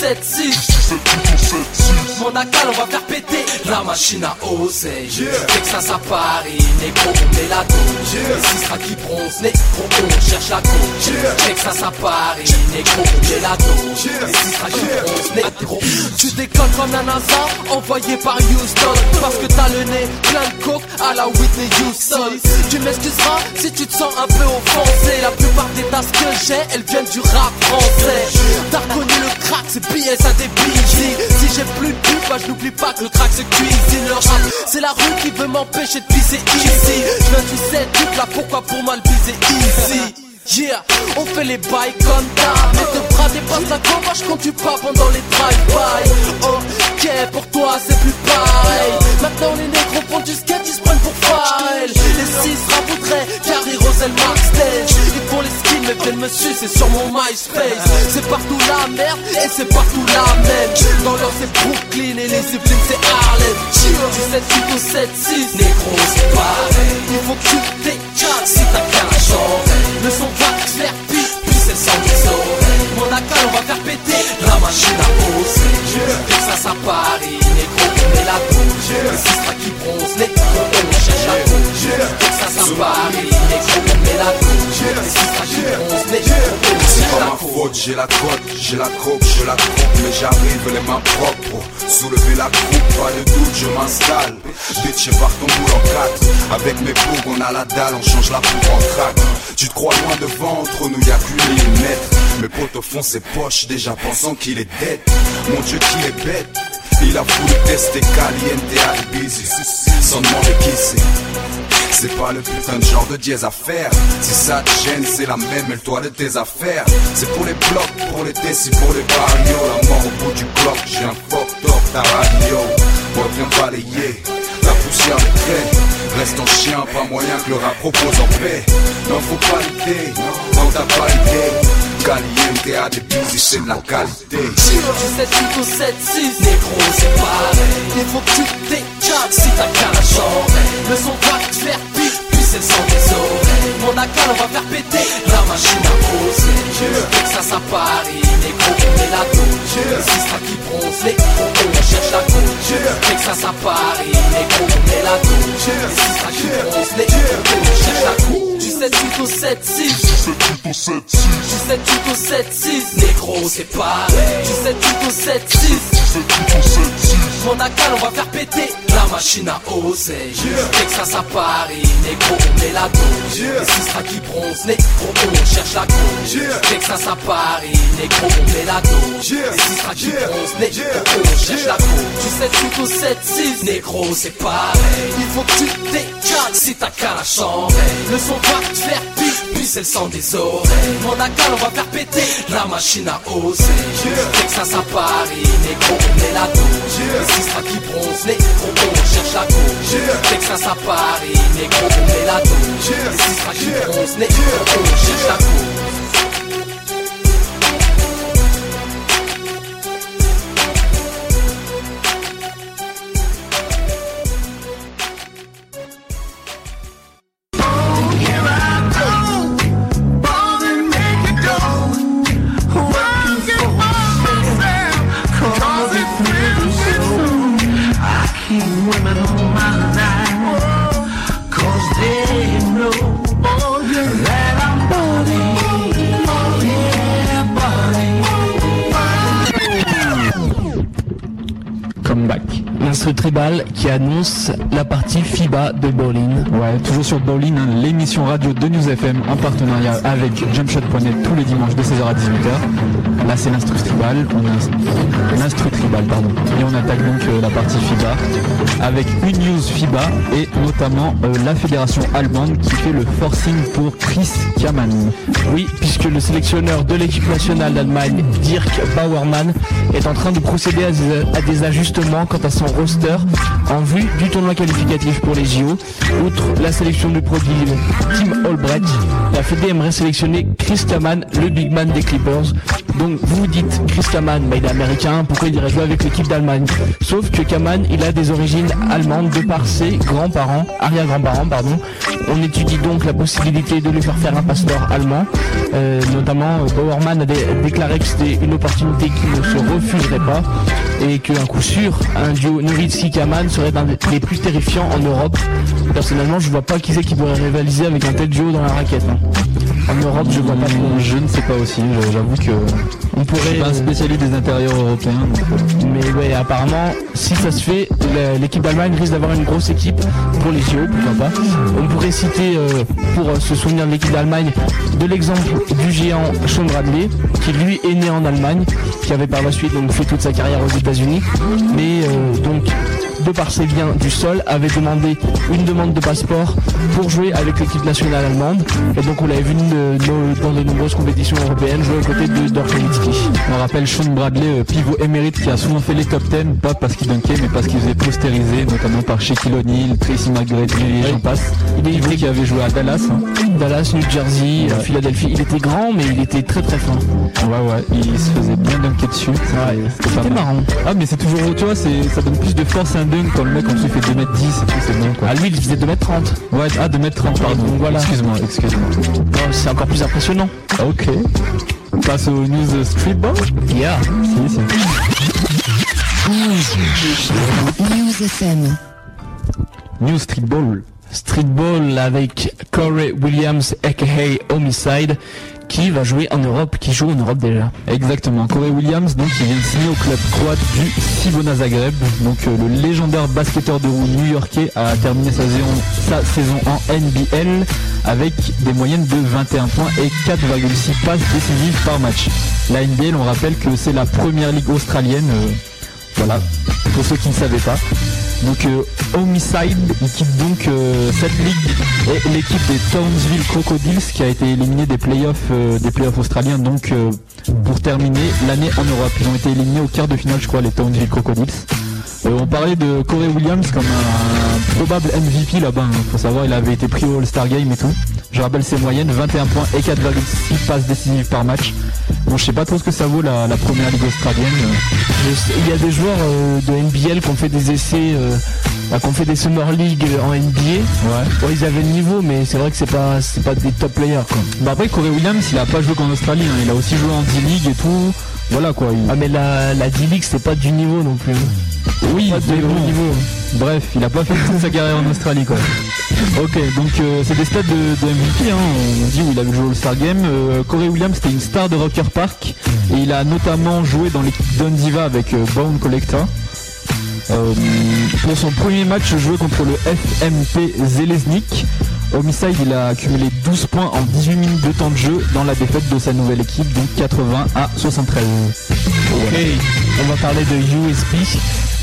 [2.20, 5.08] Mon Dakar on va faire péter La machine à oser
[5.48, 8.14] Texas à Paris Négro on met la dose.
[8.14, 11.10] Les sera qui bronze Négro on cherche la cause.
[11.46, 14.06] Texas à Paris Négro on met la dose.
[14.20, 15.78] Les sera qui bronze Négro.
[16.18, 18.94] Tu décolles comme la NASA Envoyé par Houston.
[19.20, 22.32] Parce que t'as le nez plein de coke À la Whitney Houston.
[22.70, 25.20] Tu m'excuseras si tu te sens un peu offensé.
[25.22, 28.38] La plupart des tasses que j'ai Elles viennent du rap français.
[28.70, 32.70] T'as reconnu le crack, c'est à des BG Si j'ai plus de pub, bah je
[32.70, 34.06] pas que le crack se cuisine.
[34.08, 38.16] Le rap, c'est la rue qui veut m'empêcher de pisser easy Je viens du 7
[38.16, 40.80] là pourquoi pour moi le biser easy Yeah,
[41.16, 42.72] on fait les bails comme d'hab.
[42.74, 46.10] Mais te bras dépassent la combache quand tu pars pendant les drive-by.
[46.46, 48.92] Ok, pour toi c'est plus pareil.
[49.20, 53.76] Maintenant les négros font du skate, ils se prennent pour Pharrell Les six raboudraient, Carrie
[53.76, 57.82] Rosel, Max Stage Ils font les skins mais viennent me sucer sur mon MySpace.
[58.10, 60.70] C'est partout la merde et c'est partout la même.
[61.04, 63.56] Dans l'or c'est Brooklyn et les Zeppelin c'est Harlem.
[63.72, 64.42] Du 7
[64.74, 66.96] au 7 6 Négro c'est pareil.
[67.10, 69.64] Il faut que tu t'éclates si t'as qu'à la chambre
[70.04, 71.25] Le son va
[71.74, 75.86] c'est des oreilles Mon Dakar on va faire péter la machine à poser
[76.28, 80.16] Texas à Paris Négro met la touche Les six qui bronze.
[80.16, 81.86] Négro on cherche la touche
[82.18, 86.06] Texas à Paris Négro met la touche Les six qui bronze.
[86.12, 89.56] Négro on C'est cherche la ma faute, j'ai la cote, j'ai la croque, je la
[89.56, 94.36] croque, mais j'arrive les mains propres soulever la coupe, pas de doute, je m'installe.
[94.82, 98.02] Bitch, je pars ton boule en quatre, avec mes bougs, on a la dalle, on
[98.02, 99.16] change la poudre en crack.
[99.56, 101.18] Tu te crois loin devant, entre nous y'a
[101.56, 102.10] qu'une millimètre.
[102.40, 105.00] Mes potes au fond ses poches, déjà pensant qu'il est dead.
[105.48, 106.48] Mon dieu qu'il est bête.
[107.02, 109.46] Il a voulu tester caliente busy
[110.00, 111.02] Sans demander qui c'est.
[111.90, 113.90] C'est pas le putain de genre de dièse à faire.
[114.20, 116.84] Si ça te gêne c'est la même mêle-toi de tes affaires.
[117.14, 119.66] C'est pour les blocs, pour les décis, pour les barrios.
[119.66, 122.58] La mort au bout du bloc, j'ai un fuck top ta radio.
[123.14, 124.45] Moi viens balayer la
[124.86, 125.16] poussière
[126.18, 128.64] Reste en chien, pas moyen que le rap propose en paix.
[129.10, 130.12] Non faut pas lutter,
[130.54, 131.52] non t'as pas idée
[132.04, 134.36] Caliente à des busy, c'est de la qualité.
[134.36, 135.28] Du 7
[135.58, 137.58] au 7 6 Négro c'est pareil.
[137.96, 140.46] Il faut que tu t'éclates si t'as qu'à la chambre
[140.88, 144.62] Le son va te faire puis c'est le sang des oreilles Mon on va faire
[144.70, 146.66] péter la machine à poser.
[147.10, 152.22] Texas à Paris Négro met la touche Les six qui bronze Négro on cherche la
[152.30, 152.72] couche
[153.08, 158.14] Texas à Paris Négro met la touche Les six qui bronze Négro on cherche la
[158.24, 159.82] couche Du 7 au 7 6
[160.66, 165.96] du 7 au 7 6 Négro c'est pareil Du 7 au 7 6
[167.46, 170.32] Mon Dakar on va faire péter la machine à oser.
[170.72, 172.88] Texas à Paris Négro on met la
[173.30, 177.60] Les six qui bronze Négro on cherche la couche Texas à
[177.98, 182.80] Négro on met la Les six qui bronze Négro on cherche la couche Du 7
[182.82, 187.24] au 7 6 Négro c'est pareil Il faut que tu t'éclates si t'as qu'à la
[187.24, 187.72] chambre
[188.10, 190.98] Le son va te faire pire puis c'est le sang des oreilles.
[191.02, 193.64] Mon Dakar on va faire péter la machine à oser.
[194.32, 199.34] Texas à Paris Négro on met la touche Les six qui bronze Négro on cherche
[199.34, 204.42] la couche Texas à Paris Négro on met la touche Les six qui bronze Négro
[204.78, 205.95] on cherche la couche
[243.14, 246.44] Tribal qui annonce la partie FIBA de Bowling.
[246.52, 251.34] Ouais, toujours sur Bowling, hein, l'émission radio de News FM en partenariat avec Jumpshot.net tous
[251.34, 253.26] les dimanches de 16h à 18h.
[253.28, 256.28] Là c'est l'instru tribal, on l'instru tribal pardon.
[256.60, 258.14] Et on attaque donc euh, la partie FIBA
[258.82, 260.02] avec une news FIBA
[260.34, 264.30] et notamment euh, la fédération allemande qui fait le forcing pour Chris
[264.60, 264.90] Kaman.
[265.52, 269.52] Oui, puisque le sélectionneur de l'équipe nationale d'Allemagne, Dirk Bauermann,
[269.94, 272.95] est en train de procéder à des, à des ajustements quant à son roster
[273.70, 275.76] en vue du tournoi qualificatif pour les JO.
[276.24, 277.50] Outre la sélection du produit
[278.14, 278.84] Tim Albrecht,
[279.32, 282.52] la Fédé aimerait sélectionner Chris Kaman, le big man des Clippers.
[282.98, 286.64] Donc vous dites, Chris Kaman, il est américain, pourquoi il irait jouer avec l'équipe d'Allemagne?
[287.02, 291.78] Sauf que Kaman, il a des origines allemandes de par ses grands-parents, arrière-grands-parents, pardon.
[292.32, 295.26] On étudie donc la possibilité de lui faire faire un passeport allemand.
[295.74, 300.18] Euh, notamment, euh, Bauerman a dé- déclaré que c'était une opportunité qui ne se refuserait
[300.24, 300.42] pas
[301.06, 305.36] et qu'un coup sûr, un duo Nowitzki-Kaman serait un des plus terrifiants en Europe.
[305.92, 308.68] Personnellement, je vois pas qui c'est qui pourrait rivaliser avec un tel duo dans la
[308.72, 309.04] raquette.
[309.10, 309.18] hein.
[309.88, 310.66] En Europe, je vois pas.
[310.98, 311.80] Je ne sais pas aussi,
[312.12, 312.50] j'avoue que
[313.16, 313.40] On je pourrait.
[313.50, 315.12] suis pas un spécialiste des intérieurs européens.
[315.12, 317.88] donc, euh, Mais ouais, apparemment, si ça se fait,
[318.40, 320.00] l'équipe d'Allemagne risque d'avoir une grosse équipe
[320.40, 321.34] pour les JO, pourquoi pas.
[321.82, 322.84] On pourrait citer, euh,
[323.14, 324.50] pour euh, se souvenir de l'équipe d'Allemagne,
[325.00, 325.40] de l'exemple
[325.82, 327.08] du géant Sean Bradley,
[327.42, 328.64] qui lui est né en Allemagne,
[329.02, 331.22] qui avait par la suite donc fait toute sa carrière aux États-Unis,
[331.74, 332.64] mais euh, donc
[333.24, 335.16] de par ses biens du sol, avait demandé
[335.52, 336.54] une demande de passeport
[336.94, 338.62] pour jouer avec l'équipe nationale allemande.
[338.96, 343.10] Et donc on l'avait vu dans de nombreuses compétitions européennes jouer aux côtés de Nowitzki.
[343.54, 346.74] On rappelle Sean Bradley, euh, pivot émérite qui a souvent fait les top 10, pas
[346.74, 350.74] parce qu'il dunkait, mais parce qu'il faisait postériser, notamment par Shaquille O'Neal, Tracy McGrady
[351.04, 351.52] et j'en passe.
[351.78, 353.00] Il est- Pivot qui avait joué à Dallas.
[353.10, 353.20] hein.
[353.58, 355.28] Dallas, New Jersey, euh, Philadelphie.
[355.32, 356.92] Il était grand, mais il était très très fin.
[357.46, 359.30] Ouais, ouais, il se faisait bien dunker dessus.
[360.02, 360.56] C'était marrant.
[360.86, 363.44] Ah, mais c'est toujours, tu vois, ça donne plus de force à un dunk quand
[363.44, 365.28] le mec en dessous fait 2m10 et tout, c'est bon quoi.
[365.30, 366.32] Ah, lui, il faisait 2m30.
[366.52, 367.62] Ouais, ah, 2m30, pardon.
[367.62, 367.98] Donc voilà.
[367.98, 368.88] Excuse-moi, excuse-moi.
[369.16, 370.48] Non, C'est encore plus impressionnant.
[370.84, 371.08] Ok.
[371.92, 373.34] On passe aux news streetball
[373.74, 373.98] Yeah.
[374.02, 374.60] Si, si.
[377.78, 378.76] News FM.
[380.00, 380.82] News streetball.
[381.10, 385.16] Streetball avec Corey Williams, aka Homicide,
[385.68, 387.70] qui va jouer en Europe, qui joue en Europe déjà.
[387.88, 388.46] Exactement.
[388.46, 391.94] Corey Williams, donc, il vient de signer au club croate du Cibona Zagreb.
[392.20, 396.92] Donc, euh, le légendaire basketteur de roue new-yorkais a terminé sa saison, sa saison en
[396.92, 397.66] NBL
[398.04, 402.28] avec des moyennes de 21 points et 4,6 passes décisives par match.
[402.70, 405.28] La NBL, on rappelle que c'est la première ligue australienne.
[405.30, 405.75] euh,
[406.16, 406.40] voilà,
[406.94, 407.76] pour ceux qui ne savaient pas.
[408.44, 408.82] Donc euh,
[409.14, 411.70] Homicide, il quitte donc euh, cette ligue
[412.08, 416.58] et l'équipe des Townsville Crocodiles qui a été éliminée des playoffs euh, des playoffs australiens
[416.58, 416.92] donc
[417.64, 419.12] pour terminer l'année en Europe.
[419.20, 421.52] Ils ont été éliminés au quart de finale je crois les Townsville Crocodiles.
[422.24, 425.84] On parlait de Corey Williams comme un, probable MVP là-bas.
[425.92, 427.92] Il faut savoir il avait été pris au All-Star Game et tout.
[428.32, 431.72] Je rappelle ses moyennes, 21 points et 4,6 passes décisives par match.
[432.26, 434.44] Bon je sais pas trop ce que ça vaut la, la première ligue australienne.
[435.64, 438.36] Il y a des joueurs euh, de NBL qui ont fait des essais, euh,
[438.90, 440.60] bah, qui ont fait des Summer League en NBA.
[440.60, 441.50] Ouais.
[441.52, 444.22] Ils avaient le niveau, mais c'est vrai que c'est pas, c'est pas des top players
[444.28, 444.38] quoi.
[444.60, 446.58] Bah après Corey Williams il a pas joué qu'en Australie, hein.
[446.62, 448.12] il a aussi joué en D-League et tout.
[448.50, 448.88] Voilà quoi.
[448.92, 451.34] il- Ah mais la, la D-League c'est pas du niveau non plus.
[452.14, 452.86] Oui, bon.
[452.86, 453.14] niveau.
[453.54, 455.56] Bref, il a pas fait toute sa carrière en Australie quoi.
[456.42, 458.56] Ok, donc euh, c'est des stats de, de MVP, hein.
[458.56, 460.22] on dit où il avait joué au All-Star Game.
[460.24, 462.54] Euh, Corey Williams c'était une star de Rocker Park
[462.92, 466.26] et il a notamment joué dans l'équipe Donziva avec euh, Bone Collector.
[467.30, 467.52] Euh,
[468.22, 471.66] pour son premier match joué contre le FMP Zeleznik,
[472.12, 475.54] Homicide il a accumulé 12 points en 18 minutes de temps de jeu dans la
[475.54, 478.24] défaite de sa nouvelle équipe, donc 80 à 73.
[479.16, 479.38] Ok,
[480.04, 481.16] on va parler de USB,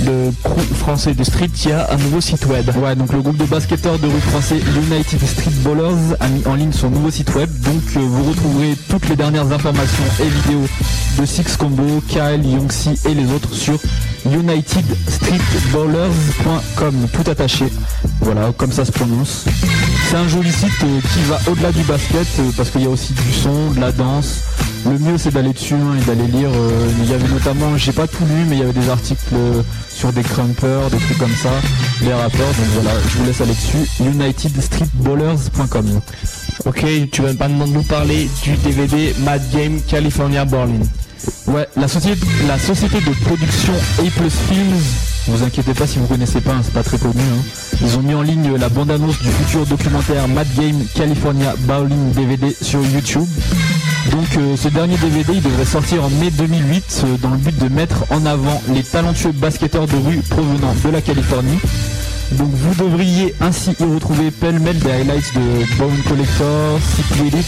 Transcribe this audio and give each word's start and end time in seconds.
le 0.02 0.32
crew 0.44 0.62
français 0.76 1.14
de 1.14 1.24
Street 1.24 1.50
qui 1.54 1.72
a 1.72 1.92
un 1.92 1.98
nouveau 1.98 2.20
site 2.22 2.46
web. 2.46 2.70
Ouais, 2.78 2.96
donc 2.96 3.14
le 3.14 3.22
groupe 3.22 3.38
de 3.38 3.46
basketteurs 3.46 4.00
de 4.00 4.08
rue 4.08 4.22
français 4.22 4.58
United 4.58 5.24
Street 5.26 5.52
Ballers 5.64 6.16
a 6.20 6.28
mis 6.28 6.44
en 6.46 6.56
ligne 6.56 6.72
son 6.72 6.90
nouveau 6.90 7.12
site 7.12 7.34
web. 7.36 7.50
Donc 7.62 7.84
euh, 7.96 8.00
vous 8.00 8.24
retrouverez 8.30 8.76
toutes 8.90 9.08
les 9.10 9.16
dernières 9.16 9.52
informations 9.52 10.04
et 10.20 10.28
vidéos 10.28 10.66
de 11.20 11.26
Six 11.26 11.58
Combo, 11.58 12.02
Kyle, 12.08 12.46
Youngsi 12.46 13.00
et 13.06 13.14
les 13.14 13.32
autres 13.32 13.54
sur 13.54 13.80
unitedstreetballers.com, 14.26 17.08
tout 17.12 17.30
attaché. 17.30 17.66
Voilà, 18.22 18.54
comme 18.58 18.72
ça 18.72 18.86
se 18.86 18.92
prononce. 18.92 19.46
C'est 20.10 20.18
un 20.18 20.28
joli 20.28 20.52
site 20.52 20.72
euh, 20.84 21.00
qui 21.14 21.22
va 21.30 21.40
au-delà 21.52 21.72
du 21.72 21.84
basket 21.84 22.28
euh, 22.40 22.50
parce 22.56 22.70
qu'il 22.70 22.82
y 22.82 22.86
a 22.86 22.90
aussi 22.90 23.14
du 23.14 23.34
son, 23.34 23.72
de 23.72 23.80
la 23.80 23.92
danse. 23.92 24.42
Le 24.86 25.00
mieux 25.00 25.18
c'est 25.18 25.32
d'aller 25.32 25.54
dessus 25.54 25.76
hein, 25.76 25.96
et 26.02 26.06
d'aller 26.06 26.28
lire. 26.28 26.50
euh, 26.54 26.88
il 27.04 27.10
y 27.10 27.14
avait 27.14 27.28
notamment, 27.30 27.78
j'ai 27.78 27.94
pas 27.94 28.06
tout 28.08 28.26
lu, 28.26 28.44
mais 28.48 28.58
il 28.58 28.60
y 28.60 28.64
avait 28.64 28.74
des 28.74 28.90
articles 28.90 29.34
euh, 29.34 29.62
sur 29.90 30.12
des 30.12 30.24
crumpers, 30.24 30.90
des 30.90 30.98
trucs 30.98 31.18
comme 31.18 31.34
ça, 31.42 31.52
les 32.02 32.14
rappeurs. 32.14 32.48
Donc 32.48 32.66
voilà, 32.74 32.92
je 33.10 33.18
vous 33.18 33.26
laisse 33.26 33.40
aller 33.42 33.54
dessus. 33.54 33.88
UnitedStreetBallers.com. 34.04 36.02
Ok, 36.66 36.86
tu 37.12 37.22
vas 37.22 37.34
maintenant 37.34 37.68
nous 37.68 37.84
parler 37.84 38.30
du 38.44 38.56
DVD 38.58 39.16
Mad 39.20 39.42
Game 39.54 39.80
California 39.88 40.44
Berlin. 40.46 40.80
Ouais, 41.48 41.68
la 41.78 41.88
société, 41.88 42.26
la 42.48 42.60
société 42.60 42.98
de 43.00 43.12
production 43.26 43.74
A 44.00 44.04
Plus 44.20 44.34
Films, 44.50 44.82
vous 45.28 45.42
inquiétez 45.44 45.74
pas 45.74 45.88
si 45.88 45.98
vous 46.00 46.06
connaissez 46.08 46.42
pas, 46.42 46.52
hein, 46.52 46.62
c'est 46.64 46.74
pas 46.74 46.84
très 46.84 46.98
connu. 46.98 47.14
hein. 47.22 47.42
Ils 47.82 47.96
ont 47.98 48.02
mis 48.02 48.14
en 48.14 48.22
ligne 48.22 48.56
la 48.58 48.68
bande-annonce 48.70 49.18
du 49.20 49.30
futur 49.30 49.66
documentaire 49.66 50.28
Mad 50.28 50.48
Game 50.58 50.84
California 50.94 51.56
Bowling 51.60 52.12
DVD 52.12 52.54
sur 52.62 52.82
YouTube. 52.84 53.28
Donc 54.12 54.26
euh, 54.38 54.58
ce 54.58 54.68
dernier 54.68 54.98
DVD 54.98 55.34
il 55.34 55.42
devrait 55.42 55.66
sortir 55.66 56.04
en 56.04 56.10
mai 56.10 56.30
2008 56.32 57.04
euh, 57.06 57.18
dans 57.18 57.30
le 57.30 57.38
but 57.38 57.58
de 57.58 57.70
mettre 57.70 58.04
en 58.12 58.26
avant 58.26 58.62
les 58.70 58.84
talentueux 58.84 59.32
basketteurs 59.32 59.88
de 59.88 59.96
rue 59.96 60.22
provenant 60.30 60.74
de 60.84 60.90
la 60.90 61.02
Californie. 61.02 61.60
Donc 62.34 62.50
vous 62.52 62.84
devriez 62.84 63.34
ainsi 63.40 63.76
y 63.80 63.84
retrouver 63.84 64.32
pêle-mêle 64.32 64.80
des 64.80 64.92
highlights 64.92 65.34
de 65.36 65.78
Bone 65.78 65.98
Collector, 66.08 66.80
City 66.96 67.28
Elite, 67.28 67.46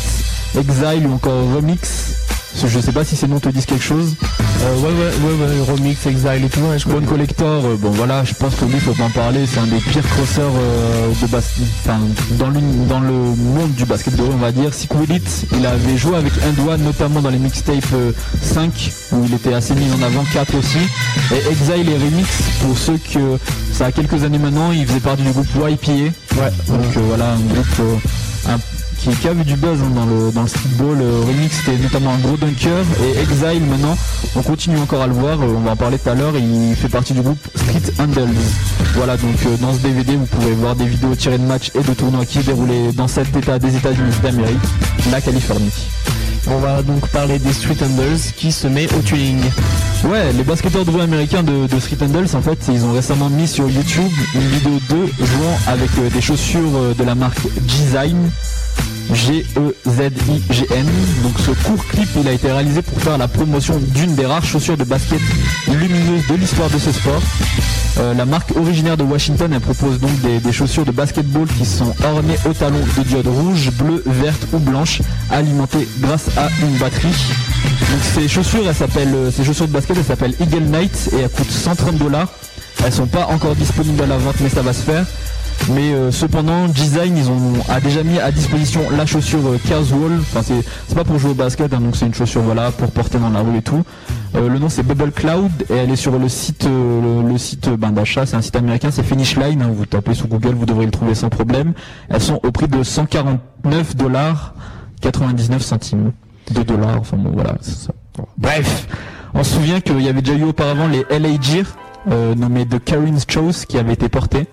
Exile 0.57 1.07
ou 1.07 1.13
encore 1.13 1.53
Remix. 1.55 2.24
Je 2.63 2.79
sais 2.79 2.91
pas 2.91 3.03
si 3.03 3.15
ces 3.15 3.27
noms 3.27 3.39
te 3.39 3.49
disent 3.49 3.65
quelque 3.65 3.83
chose. 3.83 4.15
Euh, 4.63 4.75
ouais, 4.77 4.89
ouais, 4.89 5.45
ouais, 5.45 5.59
ouais, 5.59 5.71
Remix, 5.73 6.05
Exile 6.07 6.45
et 6.45 6.49
tout, 6.49 6.61
ouais, 6.61 6.79
je 6.79 6.87
Bone 6.87 7.05
Collector, 7.05 7.65
euh, 7.65 7.75
bon 7.75 7.91
voilà, 7.91 8.23
je 8.23 8.33
pense 8.33 8.55
que 8.55 8.65
lui, 8.65 8.79
faut 8.79 8.93
pas 8.93 9.03
en 9.03 9.09
parler, 9.09 9.45
c'est 9.45 9.59
un 9.59 9.67
des 9.67 9.77
pires 9.77 10.07
crosseurs 10.07 10.51
euh, 10.55 11.09
de 11.21 11.27
basket, 11.27 11.65
enfin, 11.83 11.99
dans, 12.39 12.49
le 12.49 13.11
monde 13.11 13.73
du 13.75 13.85
basketball, 13.85 14.27
on 14.33 14.37
va 14.37 14.51
dire. 14.51 14.73
Sikuelit, 14.73 15.21
il 15.51 15.65
avait 15.65 15.97
joué 15.97 16.15
avec 16.15 16.31
un 16.43 16.51
doigt, 16.53 16.77
notamment 16.77 17.21
dans 17.21 17.29
les 17.29 17.37
mixtapes 17.37 17.83
euh, 17.93 18.11
5, 18.41 18.91
où 19.11 19.25
il 19.25 19.33
était 19.33 19.53
assez 19.53 19.75
mis 19.75 19.91
en 19.91 20.01
avant, 20.01 20.23
4 20.33 20.55
aussi. 20.57 20.79
Et 21.31 21.51
Exile 21.51 21.89
et 21.89 21.97
Remix, 21.97 22.27
pour 22.61 22.77
ceux 22.77 22.97
que 22.97 23.37
ça 23.73 23.87
a 23.87 23.91
quelques 23.91 24.23
années 24.23 24.39
maintenant, 24.39 24.71
il 24.71 24.87
faisait 24.87 24.99
partie 25.01 25.23
du 25.23 25.31
groupe 25.31 25.47
YPA. 25.55 25.91
Ouais. 25.91 26.51
Donc 26.69 26.97
voilà, 27.07 27.33
un 27.33 27.39
groupe 27.39 28.01
un- 28.47 28.59
qui, 29.05 29.15
qui 29.17 29.27
a 29.27 29.33
vu 29.33 29.43
du 29.43 29.55
buzz 29.55 29.79
hein, 29.81 29.91
dans 29.95 30.05
le 30.05 30.31
dans 30.31 30.41
le 30.43 30.47
streetball. 30.47 30.97
Euh, 31.01 31.21
Remix 31.27 31.55
c'était 31.63 31.77
notamment 31.77 32.13
un 32.13 32.17
gros 32.17 32.37
dunker 32.37 32.83
et 33.03 33.19
Exile 33.21 33.63
maintenant, 33.69 33.95
on 34.35 34.41
continue 34.41 34.77
encore 34.79 35.01
à 35.01 35.07
le 35.07 35.13
voir. 35.13 35.39
euh, 35.41 35.53
on 35.57 35.61
va 35.61 35.71
en 35.71 35.75
parler 35.75 35.97
tout 35.99 36.09
à 36.09 36.15
l'heure. 36.15 36.33
Il 36.37 36.75
fait 36.75 36.89
partie 36.89 37.13
du 37.13 37.21
groupe 37.21 37.39
Street 37.55 37.93
Handles. 37.99 38.29
Voilà 38.95 39.17
donc 39.17 39.35
euh, 39.45 39.57
dans 39.57 39.73
ce 39.73 39.79
DVD 39.79 40.15
vous 40.15 40.25
pouvez 40.25 40.51
voir 40.53 40.75
des 40.75 40.85
vidéos 40.85 41.15
tirées 41.15 41.37
de 41.37 41.43
matchs 41.45 41.71
et 41.75 41.81
de 41.81 41.93
tournois 41.93 42.25
qui 42.25 42.39
déroulaient 42.39 42.91
dans 42.93 43.07
cet 43.07 43.35
état 43.35 43.59
des 43.59 43.75
États-Unis 43.75 44.11
d'Amérique, 44.23 44.57
la 45.11 45.21
Californie. 45.21 45.71
On 46.47 46.59
va 46.59 46.83
donc 46.83 47.07
parler 47.07 47.39
des 47.39 47.53
Street 47.53 47.77
Handles 47.81 48.19
qui 48.35 48.51
se 48.51 48.67
met 48.67 48.87
au 48.93 48.99
tuning. 49.01 49.39
Ouais, 50.03 50.31
les 50.33 50.43
basketteurs 50.43 50.85
de 50.85 50.91
rue 50.91 51.01
américains 51.01 51.41
de, 51.41 51.65
de 51.65 51.79
Street 51.79 51.97
Handles, 52.03 52.27
en 52.35 52.41
fait, 52.41 52.59
ils 52.71 52.83
ont 52.85 52.93
récemment 52.93 53.29
mis 53.29 53.47
sur 53.47 53.67
YouTube 53.67 54.11
une 54.35 54.47
vidéo 54.49 54.79
d'eux 54.89 55.07
jouant 55.17 55.57
avec 55.67 55.89
euh, 55.97 56.09
des 56.11 56.21
chaussures 56.21 56.69
euh, 56.75 56.93
de 56.93 57.03
la 57.03 57.15
marque 57.15 57.39
G-Zine. 57.67 58.29
G-E-Z-I-G-N. 59.13 60.85
Donc 61.23 61.33
ce 61.39 61.51
court 61.65 61.85
clip, 61.87 62.09
il 62.19 62.27
a 62.27 62.31
été 62.31 62.51
réalisé 62.51 62.81
pour 62.81 62.99
faire 63.01 63.17
la 63.17 63.27
promotion 63.27 63.79
d'une 63.79 64.15
des 64.15 64.25
rares 64.25 64.45
chaussures 64.45 64.77
de 64.77 64.83
basket 64.83 65.21
lumineuses 65.67 66.27
de 66.29 66.35
l'histoire 66.35 66.69
de 66.69 66.79
ce 66.79 66.91
sport. 66.91 67.21
Euh, 67.97 68.13
la 68.13 68.25
marque 68.25 68.51
originaire 68.57 68.97
de 68.97 69.03
Washington, 69.03 69.57
propose 69.59 69.99
donc 69.99 70.11
des, 70.21 70.51
chaussures 70.51 70.85
de 70.85 70.91
basketball 70.91 71.47
qui 71.47 71.65
sont 71.65 71.93
ornées 72.03 72.37
au 72.45 72.53
talon 72.53 72.79
de 72.97 73.03
diodes 73.03 73.27
rouges, 73.27 73.71
bleues, 73.71 74.03
vertes 74.05 74.47
ou 74.51 74.59
blanches, 74.59 75.01
alimentées 75.31 75.87
grâce 75.99 76.27
à 76.37 76.49
une 76.61 76.77
batterie. 76.77 77.15
Ces 78.13 78.27
chaussures, 78.27 78.63
s'appellent, 78.73 79.15
euh, 79.15 79.31
ces 79.31 79.43
chaussures 79.43 79.67
de 79.67 79.73
basket, 79.73 79.97
elles 79.97 80.03
s'appellent 80.03 80.35
Eagle 80.41 80.63
Knight 80.63 81.09
et 81.13 81.21
elles 81.21 81.29
coûtent 81.29 81.49
130 81.49 81.97
dollars. 81.97 82.27
Elles 82.83 82.91
sont 82.91 83.07
pas 83.07 83.27
encore 83.27 83.55
disponibles 83.55 84.03
à 84.03 84.07
la 84.07 84.17
vente, 84.17 84.35
mais 84.41 84.49
ça 84.49 84.61
va 84.61 84.73
se 84.73 84.81
faire. 84.81 85.05
Mais 85.73 85.93
euh, 85.93 86.11
cependant, 86.11 86.67
Design, 86.67 87.17
ils 87.17 87.29
ont 87.29 87.53
a 87.69 87.79
déjà 87.79 88.03
mis 88.03 88.19
à 88.19 88.31
disposition 88.31 88.81
la 88.95 89.05
chaussure 89.05 89.39
euh, 89.47 89.57
casual. 89.67 90.19
Enfin, 90.19 90.41
c'est 90.43 90.95
pas 90.95 91.03
pour 91.03 91.17
jouer 91.17 91.31
au 91.31 91.35
basket, 91.35 91.73
hein, 91.73 91.79
donc 91.81 91.95
c'est 91.95 92.05
une 92.05 92.13
chaussure 92.13 92.41
voilà 92.41 92.71
pour 92.71 92.91
porter 92.91 93.17
dans 93.17 93.29
la 93.29 93.41
rue 93.41 93.57
et 93.57 93.61
tout. 93.61 93.83
Euh, 94.35 94.47
le 94.47 94.59
nom 94.59 94.69
c'est 94.69 94.83
Bubble 94.83 95.11
Cloud 95.11 95.51
et 95.69 95.73
elle 95.73 95.89
est 95.89 95.95
sur 95.95 96.19
le 96.19 96.29
site 96.29 96.67
le, 96.67 97.37
site 97.37 97.69
ben, 97.69 97.91
d'achat. 97.91 98.25
C'est 98.25 98.35
un 98.35 98.41
site 98.41 98.55
américain, 98.55 98.89
c'est 98.91 99.03
Finish 99.03 99.37
Line. 99.37 99.61
hein, 99.61 99.71
vous 99.73 99.85
tapez 99.85 100.13
sur 100.13 100.27
Google, 100.27 100.53
vous 100.53 100.65
devrez 100.65 100.85
le 100.85 100.91
trouver 100.91 101.15
sans 101.15 101.29
problème. 101.29 101.73
Elles 102.09 102.21
sont 102.21 102.39
au 102.43 102.51
prix 102.51 102.67
de 102.67 102.83
149 102.83 103.95
dollars 103.95 104.53
99 105.01 105.61
centimes 105.63 106.11
de 106.51 106.61
dollars. 106.61 106.99
Enfin 106.99 107.17
bon, 107.17 107.31
voilà. 107.33 107.55
ça. 107.61 107.91
Bref, 108.37 108.87
on 109.33 109.43
se 109.43 109.55
souvient 109.55 109.81
qu'il 109.81 110.01
y 110.01 110.09
avait 110.09 110.21
déjà 110.21 110.37
eu 110.37 110.43
auparavant 110.43 110.87
les 110.87 111.05
LA 111.09 111.41
Gear, 111.41 111.65
nommés 112.37 112.67
The 112.67 112.83
Karin's 112.83 113.25
Chose, 113.27 113.65
qui 113.65 113.79
avaient 113.79 113.93
été 113.93 114.09
portés. 114.09 114.47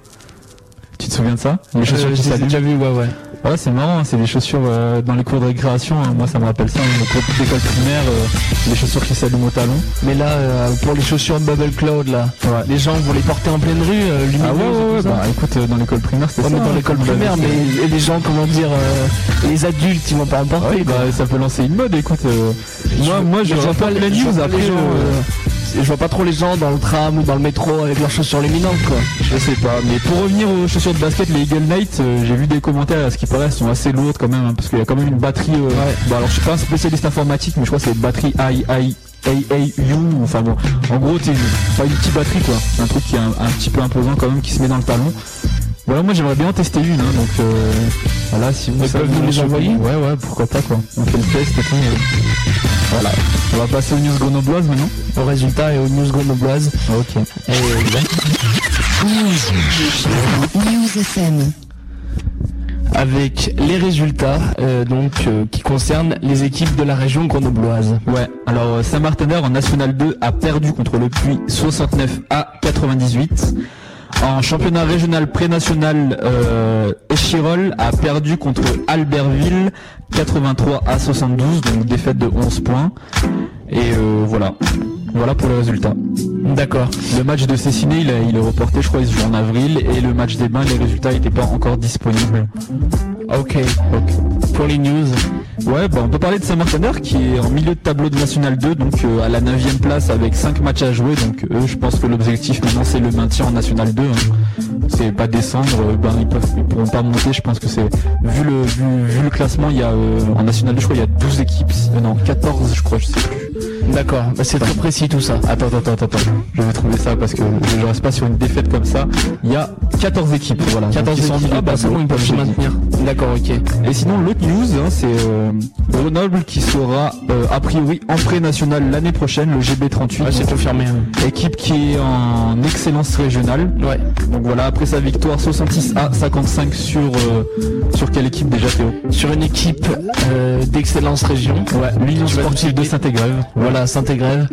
Tu 1.03 1.09
te 1.09 1.15
souviens 1.15 1.35
de 1.35 1.39
ça? 1.41 1.59
Les 1.75 1.85
chaussures 1.85 2.13
qui 2.13 2.23
déjà 2.39 2.61
vues, 2.61 2.77
ouais, 2.77 2.91
ouais. 2.91 3.09
Ouais, 3.45 3.57
c'est 3.57 3.73
marrant, 3.73 3.99
hein, 3.99 4.03
c'est 4.05 4.17
des 4.17 4.27
chaussures 4.27 4.61
euh, 4.65 5.03
dans 5.03 5.15
les 5.15 5.25
cours 5.25 5.41
de 5.41 5.47
récréation. 5.47 5.97
hein. 6.01 6.15
Moi, 6.17 6.29
ça 6.29 6.39
me 6.39 6.45
rappelle 6.45 6.71
ça, 6.71 6.79
les 7.01 7.07
cours 7.07 7.21
d'école 7.39 7.59
primaire, 7.59 8.03
euh, 8.09 8.25
les 8.71 8.77
chaussures 8.77 9.05
qui 9.05 9.17
s'allument 9.17 9.47
au 9.47 9.51
talon. 9.51 9.75
Mais 10.05 10.15
là, 10.15 10.27
euh, 10.29 10.69
pour 10.83 10.95
les 10.95 11.01
chaussures 11.03 11.41
Bubble 11.41 11.73
Cloud, 11.73 12.07
là, 12.09 12.29
les 12.69 12.79
gens 12.79 12.95
vont 12.95 13.13
les 13.13 13.21
porter 13.21 13.51
en 13.51 13.59
pleine 13.59 13.83
rue, 13.83 14.01
euh, 14.01 14.27
lumineuses 14.27 14.47
Ah 14.49 14.55
ouais, 14.55 14.95
ouais, 14.97 15.03
bah 15.03 15.23
écoute, 15.29 15.59
dans 15.69 15.77
l'école 15.77 15.99
primaire, 15.99 16.29
Ouais, 16.29 16.43
ça. 16.45 16.49
mais 16.51 16.59
dans 16.61 16.65
hein, 16.67 16.69
l'école 16.77 16.99
primaire, 16.99 17.35
mais 17.37 17.89
les 17.89 17.99
gens, 17.99 18.21
comment 18.23 18.47
dire, 18.47 18.69
les 19.49 19.65
adultes, 19.65 20.09
ils 20.13 20.17
vont 20.17 20.27
pas 20.27 20.43
en 20.43 20.47
porter. 20.47 20.85
Ah 20.87 20.91
bah 20.91 21.13
ça 21.13 21.27
peut 21.27 21.37
lancer 21.37 21.65
une 21.65 21.75
mode, 21.75 21.93
écoute. 21.97 22.21
moi, 23.01 23.21
moi, 23.23 23.43
je 23.43 23.55
vois 23.55 23.75
pas 23.75 23.91
les- 23.91 24.09
news 24.11 24.39
après. 24.41 24.57
les 24.59 24.67
gens, 24.69 24.75
je 25.75 25.81
vois 25.87 25.97
pas 25.97 26.09
trop 26.09 26.23
les 26.23 26.33
gens 26.35 26.57
dans 26.59 26.71
le 26.71 26.79
tram 26.79 27.17
ou 27.19 27.23
dans 27.23 27.33
le 27.35 27.41
métro 27.41 27.83
avec 27.83 27.99
leurs 27.99 28.11
chaussures 28.11 28.41
luminantes, 28.41 28.81
quoi. 28.87 28.99
Je 29.23 29.39
sais 29.39 29.53
pas, 29.53 29.77
mais 29.85 29.99
pour 30.01 30.23
revenir 30.23 30.47
aux 30.49 30.69
chaussures 30.69 30.93
de 30.93 30.99
basket, 30.99 31.29
les 31.31 31.41
Eagle 31.43 31.63
Knight, 31.67 32.01
j'ai 32.25 32.37
vu 32.37 32.47
des 32.47 32.61
commentaires, 32.61 33.07
à 33.07 33.11
ce 33.11 33.17
qui 33.17 33.27
paraît, 33.33 33.45
elles 33.47 33.53
sont 33.53 33.69
assez 33.69 33.93
lourdes 33.93 34.17
quand 34.19 34.29
même, 34.29 34.45
hein, 34.47 34.55
parce 34.57 34.69
qu'il 34.69 34.79
y 34.79 34.83
a 34.83 34.85
quand 34.85 34.97
même 34.97 35.09
une 35.09 35.19
batterie. 35.19 35.53
euh, 35.55 35.71
Bon, 36.09 36.17
alors 36.17 36.29
je 36.29 36.33
suis 36.35 36.43
pas 36.43 36.53
un 36.53 36.57
spécialiste 36.59 37.05
informatique, 37.05 37.55
mais 37.57 37.65
je 37.65 37.69
crois 37.71 37.79
que 37.79 37.85
c'est 37.87 37.93
une 37.93 38.01
batterie 38.01 38.33
I, 38.39 38.65
I, 38.69 38.97
AAU, 39.25 40.23
enfin 40.25 40.43
bon, 40.43 40.57
en 40.91 40.99
gros, 40.99 41.17
c'est 41.23 41.31
une- 41.33 41.37
pas 41.77 41.85
une 41.85 41.93
petite 41.93 42.13
batterie 42.15 42.41
quoi, 42.41 42.55
un 42.83 42.87
truc 42.87 43.05
qui 43.07 43.15
est 43.17 43.19
un, 43.21 43.29
un 43.41 43.51
petit 43.59 43.71
peu 43.71 43.81
imposant 43.81 44.15
quand 44.17 44.29
même, 44.29 44.41
qui 44.41 44.53
se 44.53 44.61
met 44.61 44.69
dans 44.69 44.77
le 44.79 44.83
talon. 44.83 45.13
Voilà, 45.87 46.03
moi 46.05 46.15
j'aimerais 46.15 46.35
bien 46.37 46.49
en 46.49 46.53
tester 46.53 46.81
une, 46.81 47.01
hein, 47.01 47.13
donc 47.17 47.29
euh, 47.41 47.73
voilà, 48.31 48.53
si 48.53 48.71
vous 48.71 48.87
savez 48.87 49.05
peuvent 49.05 49.21
nous 49.21 49.27
les 49.27 49.39
envoyer 49.41 49.71
Ouais, 49.77 49.95
ouais, 49.97 50.17
pourquoi 50.21 50.47
pas 50.47 50.61
quoi. 50.63 50.79
On 50.97 51.05
fait 51.05 51.19
le 51.19 51.25
test 51.25 51.59
et 51.59 51.63
tout. 51.63 51.75
euh. 51.75 51.97
Voilà. 52.93 53.11
On 53.55 53.57
va 53.59 53.67
passer 53.67 53.95
aux 53.95 53.99
news 53.99 54.17
grenobloises 54.19 54.67
maintenant. 54.67 54.89
Au 55.17 55.25
résultat 55.25 55.73
et 55.75 55.79
aux 55.79 55.89
news 55.89 56.11
grenobloises. 56.11 56.71
Ok. 56.91 57.17
Et, 57.49 57.53
News 60.55 60.99
FM. 61.01 61.53
Avec 62.95 63.55
les 63.59 63.77
résultats 63.77 64.39
euh, 64.59 64.85
donc 64.85 65.13
euh, 65.27 65.45
qui 65.51 65.61
concernent 65.63 66.17
les 66.23 66.45
équipes 66.45 66.77
de 66.77 66.83
la 66.83 66.95
région 66.95 67.27
grenobloise. 67.27 67.99
Ouais, 68.07 68.29
alors 68.47 68.77
euh, 68.77 68.83
Saint-Martineur 68.83 69.45
en 69.45 69.51
National 69.51 69.97
2 69.97 70.19
a 70.21 70.33
perdu 70.33 70.73
contre 70.73 70.99
le 70.99 71.09
Puy 71.09 71.39
69 71.49 72.21
à 72.31 72.53
98. 72.63 73.55
En 74.23 74.41
championnat 74.41 74.85
régional 74.85 75.31
pré-national, 75.33 76.19
euh, 76.23 76.93
a 77.79 77.91
perdu 77.93 78.37
contre 78.37 78.63
Albertville 78.87 79.73
83 80.15 80.83
à 80.87 80.99
72, 80.99 81.61
donc 81.61 81.87
défaite 81.87 82.19
de 82.19 82.31
11 82.33 82.61
points. 82.61 82.93
Et 83.69 83.79
euh, 83.79 84.25
voilà, 84.27 84.55
voilà 85.15 85.35
pour 85.35 85.49
les 85.49 85.57
résultats. 85.57 85.95
D'accord. 86.57 86.89
Le 87.17 87.25
match 87.25 87.47
de 87.47 87.57
Cessiné, 87.57 88.01
il, 88.01 88.11
a- 88.11 88.19
il 88.29 88.37
est 88.37 88.41
reporté, 88.41 88.83
je 88.83 88.89
crois, 88.89 89.01
il 89.01 89.07
se 89.07 89.13
joue 89.19 89.27
en 89.27 89.35
avril, 89.35 89.79
et 89.97 90.01
le 90.01 90.13
match 90.15 90.37
des 90.37 90.49
bains, 90.49 90.65
les 90.65 90.77
résultats 90.77 91.13
n'étaient 91.13 91.31
pas 91.31 91.45
encore 91.45 91.77
disponibles. 91.77 92.49
Ok. 93.39 93.57
Pour 94.55 94.67
les 94.67 94.79
news. 94.79 95.07
Ouais, 95.67 95.87
bah 95.89 96.01
on 96.05 96.09
peut 96.09 96.19
parler 96.19 96.39
de 96.39 96.45
Saint-Martineur 96.45 97.01
qui 97.01 97.17
est 97.17 97.39
en 97.39 97.49
milieu 97.51 97.71
de 97.75 97.81
tableau 97.81 98.09
de 98.11 98.19
National 98.19 98.57
2, 98.59 98.75
donc 98.75 99.05
euh, 99.05 99.21
à 99.25 99.29
la 99.29 99.41
9 99.41 99.79
place 99.81 100.11
avec 100.11 100.35
5 100.35 100.61
matchs 100.61 100.83
à 100.83 100.93
jouer. 100.93 101.15
Donc 101.15 101.45
eux, 101.51 101.67
je 101.67 101.77
pense 101.77 101.97
que 102.01 102.07
l'objectif 102.07 102.63
maintenant 102.65 102.83
c'est 102.85 102.99
le 103.01 103.11
maintien 103.13 103.47
en 103.47 103.51
National 103.53 103.95
2. 103.95 104.03
hein. 104.03 104.67
C'est 104.89 105.13
pas 105.13 105.27
descendre, 105.29 105.69
euh, 105.91 105.97
ben 105.97 106.11
ils 106.21 106.27
peuvent, 106.27 106.45
ils 106.57 106.65
pourront 106.65 106.87
pas 106.87 107.03
monter. 107.03 107.33
Je 107.33 107.41
pense 107.43 107.59
que 107.59 107.69
c'est 107.69 107.83
vu 108.25 108.45
le 108.45 108.63
vu, 108.63 108.85
vu 109.07 109.23
le 109.23 109.31
classement, 109.31 109.69
il 109.71 109.77
y 109.79 109.83
a 109.83 109.91
euh, 109.91 110.21
en 110.37 110.43
National 110.43 110.75
2, 110.75 110.81
je 110.81 110.87
crois 110.87 110.97
il 110.97 111.01
y 111.01 111.05
a 111.05 111.07
12 111.07 111.41
équipes, 111.41 111.73
non 112.03 112.15
14 112.17 112.75
je 112.75 112.83
crois, 112.83 112.99
je 112.99 113.07
sais 113.07 113.13
plus. 113.13 113.59
D'accord, 113.89 114.25
bah, 114.37 114.45
c'est 114.45 114.59
très 114.59 114.75
précis 114.75 115.09
tout 115.09 115.21
ça. 115.21 115.35
Attends, 115.49 115.67
attends, 115.67 115.93
attends, 115.93 116.05
attends. 116.07 116.19
Je 116.55 116.63
vais 116.63 116.73
trouver 116.73 116.97
ça 116.97 117.17
parce 117.17 117.35
que 117.35 117.43
je 117.81 117.87
reste 117.87 118.01
pas 118.03 118.13
sur 118.13 118.27
une 118.27 118.37
défaite 118.37 118.71
comme 118.71 118.85
ça. 118.85 119.07
Il 119.45 119.53
y 119.53 119.57
a 119.57 119.69
14 120.01 120.33
équipes, 120.35 120.63
voilà. 120.69 120.89
14 120.89 121.05
Donc, 121.07 121.19
ils 121.19 121.25
sont 121.25 121.33
en 121.35 121.39
équipes. 121.39 121.53
Ah 121.57 121.61
bah 121.61 121.73
c'est 121.77 121.89
bon, 121.89 121.99
ils 122.01 122.07
peuvent 122.07 122.23
se 122.23 122.33
maintenir. 122.33 122.73
D'accord, 123.05 123.29
ok. 123.37 123.51
Et 123.89 123.93
sinon, 123.93 124.19
l'autre 124.19 124.47
news, 124.47 124.75
hein, 124.77 124.89
c'est 124.89 125.07
euh, 125.07 125.51
Grenoble 125.91 126.45
qui 126.45 126.61
sera 126.61 127.11
euh, 127.31 127.45
a 127.51 127.61
priori 127.61 128.01
en 128.09 128.15
pré-national 128.15 128.91
l'année 128.91 129.13
prochaine, 129.13 129.51
le 129.51 129.59
GB38. 129.61 130.23
Ouais, 130.23 130.33
c'est 130.33 130.49
confirmé. 130.49 130.85
hein. 130.85 131.27
Équipe 131.27 131.57
qui 131.57 131.95
est 131.95 131.99
en 131.99 132.63
excellence 132.63 133.17
régionale. 133.17 133.73
Ouais. 133.83 133.99
Donc 134.31 134.43
voilà, 134.45 134.67
après 134.67 134.87
sa 134.87 135.01
victoire 135.01 135.41
66 135.41 135.95
à 135.97 136.13
55 136.13 136.73
sur 136.75 137.01
euh, 137.01 137.43
sur 137.95 138.11
quelle 138.11 138.27
équipe 138.27 138.49
déjà 138.49 138.69
Théo? 138.69 138.93
Sur 139.11 139.33
une 139.33 139.43
équipe 139.43 139.87
d'excellence 140.71 141.23
région. 141.25 141.57
Ouais, 141.75 141.91
l'Union 142.07 142.27
sportive 142.29 142.73
de. 142.75 142.83
Saint-Égrève. 142.93 143.45
Voilà, 143.55 143.72
Saint-Égrève. 143.87 144.49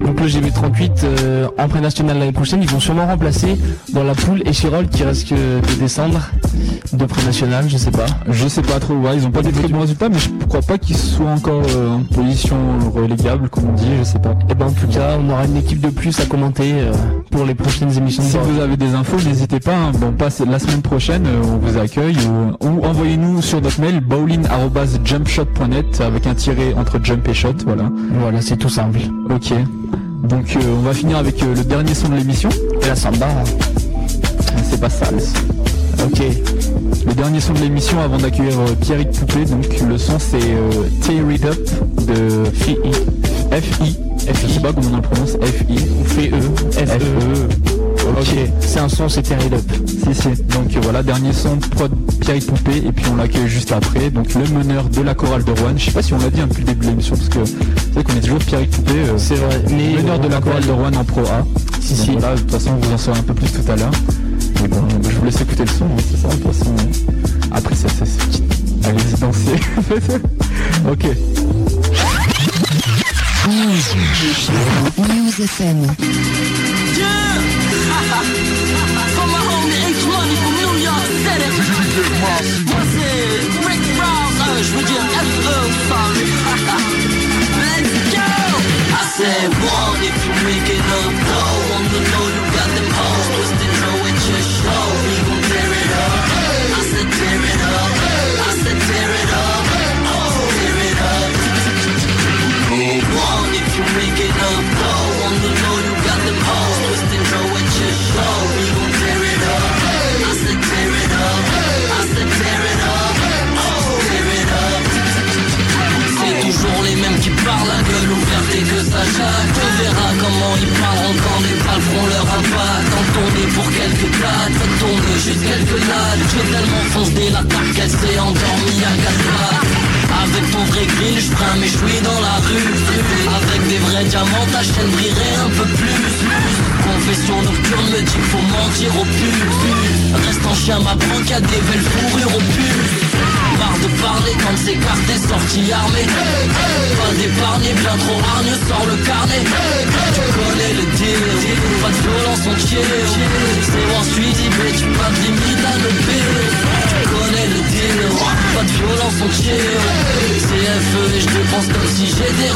Donc 0.00 0.20
le 0.20 0.26
GB38 0.26 0.90
euh, 1.04 1.48
en 1.58 1.68
pré-national 1.68 2.18
l'année 2.18 2.32
prochaine, 2.32 2.62
ils 2.62 2.68
vont 2.68 2.80
sûrement 2.80 3.06
remplacer 3.06 3.56
dans 3.92 4.02
la 4.02 4.14
poule 4.14 4.42
Échirol 4.46 4.88
qui 4.88 5.04
risque 5.04 5.32
de 5.32 5.60
descendre 5.78 6.20
de 6.92 7.04
pré-national, 7.06 7.66
je 7.68 7.76
sais 7.76 7.90
pas. 7.90 8.06
Je 8.28 8.48
sais 8.48 8.62
pas 8.62 8.78
trop, 8.80 8.94
ouais, 8.94 9.16
ils 9.16 9.26
ont 9.26 9.30
pas 9.30 9.42
des 9.42 9.52
très 9.52 9.68
bons 9.68 9.80
résultats, 9.80 10.08
mais 10.08 10.18
je 10.18 10.28
crois 10.48 10.60
pas 10.60 10.76
qu'ils 10.78 10.96
soient 10.96 11.30
encore 11.30 11.62
euh, 11.76 11.94
en 11.96 12.02
position 12.02 12.56
relégable, 12.94 13.48
comme 13.48 13.70
on 13.70 13.74
dit, 13.74 13.86
je 13.98 14.04
sais 14.04 14.18
pas. 14.18 14.34
Et 14.50 14.54
ben 14.54 14.66
en 14.66 14.72
tout 14.72 14.86
cas, 14.88 15.16
on 15.20 15.30
aura 15.30 15.44
une 15.46 15.56
équipe 15.56 15.80
de 15.80 15.88
plus 15.90 16.18
à 16.20 16.26
commenter 16.26 16.72
euh, 16.74 16.92
pour 17.30 17.44
les 17.44 17.54
prochaines 17.54 17.96
émissions 17.96 18.22
Si 18.24 18.36
vous 18.36 18.60
avez 18.60 18.76
des 18.76 18.94
infos, 18.94 19.16
n'hésitez 19.24 19.60
pas. 19.60 19.74
hein. 19.74 19.92
Bon, 19.98 20.12
passe 20.12 20.40
la 20.40 20.58
semaine 20.58 20.82
prochaine, 20.82 21.22
on 21.44 21.58
vous 21.58 21.78
accueille 21.78 22.16
euh, 22.28 22.50
ou 22.66 22.84
envoyez-nous 22.84 23.40
sur 23.40 23.60
notre 23.62 23.80
mail 23.80 24.00
bowling@jumpshot.net 24.00 26.00
avec 26.00 26.26
un 26.26 26.34
tiret 26.34 26.74
entre 26.76 26.98
jump 27.02 27.26
et 27.28 27.34
shot. 27.34 27.54
Voilà. 27.66 27.84
Voilà, 28.20 28.40
c'est 28.40 28.56
tout 28.62 28.68
simple. 28.68 29.00
Ok. 29.28 29.52
Donc 30.22 30.54
euh, 30.54 30.60
on 30.78 30.82
va 30.82 30.94
finir 30.94 31.18
avec 31.18 31.42
euh, 31.42 31.54
le 31.56 31.64
dernier 31.64 31.94
son 31.94 32.08
de 32.08 32.14
l'émission. 32.14 32.48
Et 32.80 32.86
la 32.86 32.94
samba. 32.94 33.26
C'est 34.70 34.80
pas 34.80 34.88
sale. 34.88 35.16
Ok. 36.04 36.22
Le 37.04 37.12
dernier 37.14 37.40
son 37.40 37.54
de 37.54 37.58
l'émission 37.58 38.00
avant 38.00 38.18
d'accueillir 38.18 38.58
euh, 38.60 38.74
Pierrick 38.80 39.10
Poupée, 39.10 39.46
donc 39.46 39.66
le 39.88 39.98
son 39.98 40.18
c'est 40.20 40.38
Tear 41.00 41.30
It 41.32 41.44
Up 41.44 41.58
de 42.06 42.44
FI. 42.54 42.76
FI. 43.50 43.98
Je 44.28 44.52
sais 44.52 44.60
pas 44.60 44.72
comment 44.72 44.90
on 44.92 44.96
le 44.96 45.02
prononce, 45.02 45.36
FI. 45.42 45.78
Ou 45.90 46.04
FE. 46.04 46.86
FE. 46.86 47.81
Ok, 48.04 48.36
c'est 48.60 48.78
un 48.80 48.88
son, 48.88 49.08
c'est 49.08 49.22
Tear 49.22 49.38
It 49.44 49.52
Up. 49.52 49.60
Si, 49.86 50.14
si. 50.14 50.28
Donc 50.52 50.74
euh, 50.76 50.80
voilà, 50.82 51.02
dernier 51.02 51.32
son, 51.32 51.56
prod 51.58 51.90
Pierrick 52.20 52.46
Poupée, 52.46 52.78
et 52.86 52.92
puis 52.92 53.04
on 53.12 53.16
l'accueille 53.16 53.48
juste 53.48 53.72
après. 53.72 54.10
Donc 54.10 54.34
le 54.34 54.46
meneur 54.48 54.84
de 54.88 55.00
la 55.02 55.14
chorale 55.14 55.44
de 55.44 55.52
Rouen. 55.52 55.74
Je 55.76 55.84
sais 55.86 55.90
pas 55.92 56.02
si 56.02 56.12
on 56.12 56.18
l'a 56.18 56.30
dit 56.30 56.40
hein, 56.40 56.46
depuis 56.48 56.60
le 56.62 56.66
début 56.68 56.86
de 56.86 56.90
l'émission, 56.90 57.16
parce 57.16 57.28
que 57.28 57.38
c'est 57.44 57.94
vrai 57.94 58.04
qu'on 58.04 58.14
est 58.16 58.20
toujours 58.20 58.38
Pierrick 58.40 58.70
Poupée. 58.70 58.92
euh, 58.92 59.14
C'est 59.18 59.36
vrai. 59.36 59.62
Mais 59.70 59.94
meneur 60.02 60.18
de 60.18 60.28
la 60.28 60.40
chorale 60.40 60.64
de 60.66 60.70
Rouen 60.72 60.92
en 60.94 61.04
Pro 61.04 61.20
A. 61.22 61.44
Si, 61.80 61.94
Donc 61.94 62.04
si. 62.04 62.10
Voilà, 62.12 62.34
de 62.34 62.40
toute 62.40 62.50
façon, 62.50 62.70
vous 62.80 62.92
en 62.92 62.98
saurez 62.98 63.18
un 63.18 63.22
peu 63.22 63.34
plus 63.34 63.52
tout 63.52 63.70
à 63.72 63.76
l'heure. 63.76 63.90
Mais 64.60 64.68
bon, 64.68 64.82
je 65.02 65.16
vous 65.16 65.24
laisse 65.24 65.40
écouter 65.40 65.64
le 65.64 65.70
son, 65.70 65.84
hein, 65.84 66.02
c'est 66.10 66.16
ça, 66.20 66.28
de 66.28 66.34
toute 66.42 66.52
façon. 66.52 66.74
Après, 67.50 67.74
ça, 67.74 67.88
c'est. 67.88 68.88
Allez-y 68.88 69.20
danser. 69.20 69.60
ok. 70.90 71.06
News 74.98 75.40
FM. 75.44 75.86
My 79.32 79.40
H 79.92 80.02
Money 80.06 80.36
from 80.42 80.52
New 80.60 80.74
York 80.88 81.08
City. 81.24 81.48
Moi 82.70 82.82
c'est 82.92 83.22
Rick 83.68 83.84
Ross, 84.00 84.38
je 84.62 84.70
veux 84.76 84.86
dire 84.90 85.06
sorry. 85.88 86.24
Let's 87.62 87.94
go! 88.14 88.30
I 88.92 89.04
said 89.16 89.50
one 89.60 90.00
if 90.08 90.18
you 90.24 90.34
make 90.48 90.68
it 90.76 90.86
up, 90.98 91.12
low 91.28 91.76
on 91.76 91.84
the 91.92 92.00
low 92.12 92.26
you 92.36 92.44
got 92.56 92.70
them 92.76 92.88
hoes 92.96 93.26
twisting 93.34 93.74
low 93.82 94.08
at 94.08 94.18
your 94.28 94.44
show. 94.56 94.84
We 95.04 95.14
gon' 95.26 95.42
tear 95.50 95.72
it 95.82 95.92
up. 96.04 96.20
I 96.72 96.82
said 96.90 97.08
tear 97.18 97.42
it 97.52 97.62
up. 97.76 97.92
I 98.46 98.52
said 98.62 98.78
tear 98.88 99.10
it 99.22 99.30
up. 99.44 99.64
Oh, 100.12 100.36
tear 100.56 100.78
it 100.88 101.00
up. 101.12 101.30
One 102.72 103.52
if 103.60 103.68
you 103.76 103.84
make 104.00 104.20
it 104.26 104.36
up, 104.50 104.64
low 104.80 105.26
on 105.26 105.34
the 105.42 105.50
low 105.62 105.71
ils 120.62 120.74
parleront 120.78 121.14
quand 121.18 121.40
les 121.42 121.56
balles 121.64 121.82
feront 121.82 122.06
leur 122.06 122.26
impact 122.38 122.88
En 122.94 123.04
tournée 123.12 123.48
pour 123.54 123.68
quelques 123.70 124.10
dates, 124.22 124.54
ça 124.58 124.66
tourne 124.78 125.02
juste 125.18 125.42
quelques 125.42 125.80
dates 125.90 126.22
J'ai 126.30 126.46
tellement 126.54 126.84
foncé 126.94 127.22
l'attaque 127.34 127.72
qu'elle 127.74 127.90
s'est 127.90 128.18
endormie 128.18 128.82
à 128.86 128.92
pattes. 129.02 129.92
Avec 130.22 130.44
ton 130.52 130.64
vrai 130.70 130.86
grill, 130.86 131.18
je 131.18 131.30
prends 131.32 131.56
mes 131.58 131.68
chouilles 131.68 132.02
dans 132.02 132.20
la 132.20 132.36
rue. 132.46 132.70
Avec 133.38 133.60
des 133.68 133.78
vrais 133.78 134.04
diamants, 134.04 134.48
ta 134.52 134.62
chaîne 134.62 134.90
brillerait 134.94 135.36
un 135.46 135.50
peu 135.50 135.66
plus. 135.76 136.02
Confession 136.86 137.42
nocturne 137.42 137.88
me 137.90 137.98
dit 137.98 138.12
qu'il 138.12 138.28
faut 138.30 138.46
mentir 138.54 138.90
au 139.00 139.04
pub 139.04 140.24
Reste 140.26 140.46
en 140.46 140.54
chien, 140.54 140.78
m'apprend 140.78 141.18
qu'il 141.22 141.30
y 141.30 141.34
a 141.34 141.40
des 141.40 141.62
belles 141.66 141.86
fourrures 141.90 142.36
au 142.36 142.38
pub 142.38 143.41
Marre 143.62 143.78
de 143.78 143.88
parler 144.02 144.34
quand 144.42 144.56
c'est 144.56 144.74
carté, 144.74 145.14
sorti 145.28 145.72
armé 145.72 146.02
Pas 146.98 147.12
d'épargner, 147.14 147.72
bien 147.74 147.96
trop 148.02 148.18
hargneux, 148.18 148.58
sors 148.66 148.86
le 148.86 148.96
carnet. 149.06 149.42
Tu 150.14 150.24
connais 150.34 150.72
le 150.78 150.86
deal, 150.98 151.22
pas 151.80 151.92
de 151.94 152.00
violence 152.02 152.42
on 152.50 152.56
C'est 152.58 153.86
moi 153.90 154.02
suivi, 154.14 154.46
mais 154.58 154.72
tu 154.74 154.86
pas 154.98 155.10
de 155.14 155.18
limite 155.22 155.62
à 155.62 155.74
le 155.78 155.90
Tu 156.90 157.00
connais 157.14 157.48
le 157.54 157.60
deal, 157.70 157.98
pas 158.54 158.64
de 158.66 158.72
violence 158.82 159.18
on 159.22 159.30
chill 159.30 159.70
C'est 160.38 160.66
FE 160.88 161.02
et 161.14 161.20
je 161.20 161.26
dépense 161.26 161.68
comme 161.68 161.88
si 161.94 162.06
j'étais 162.06 162.50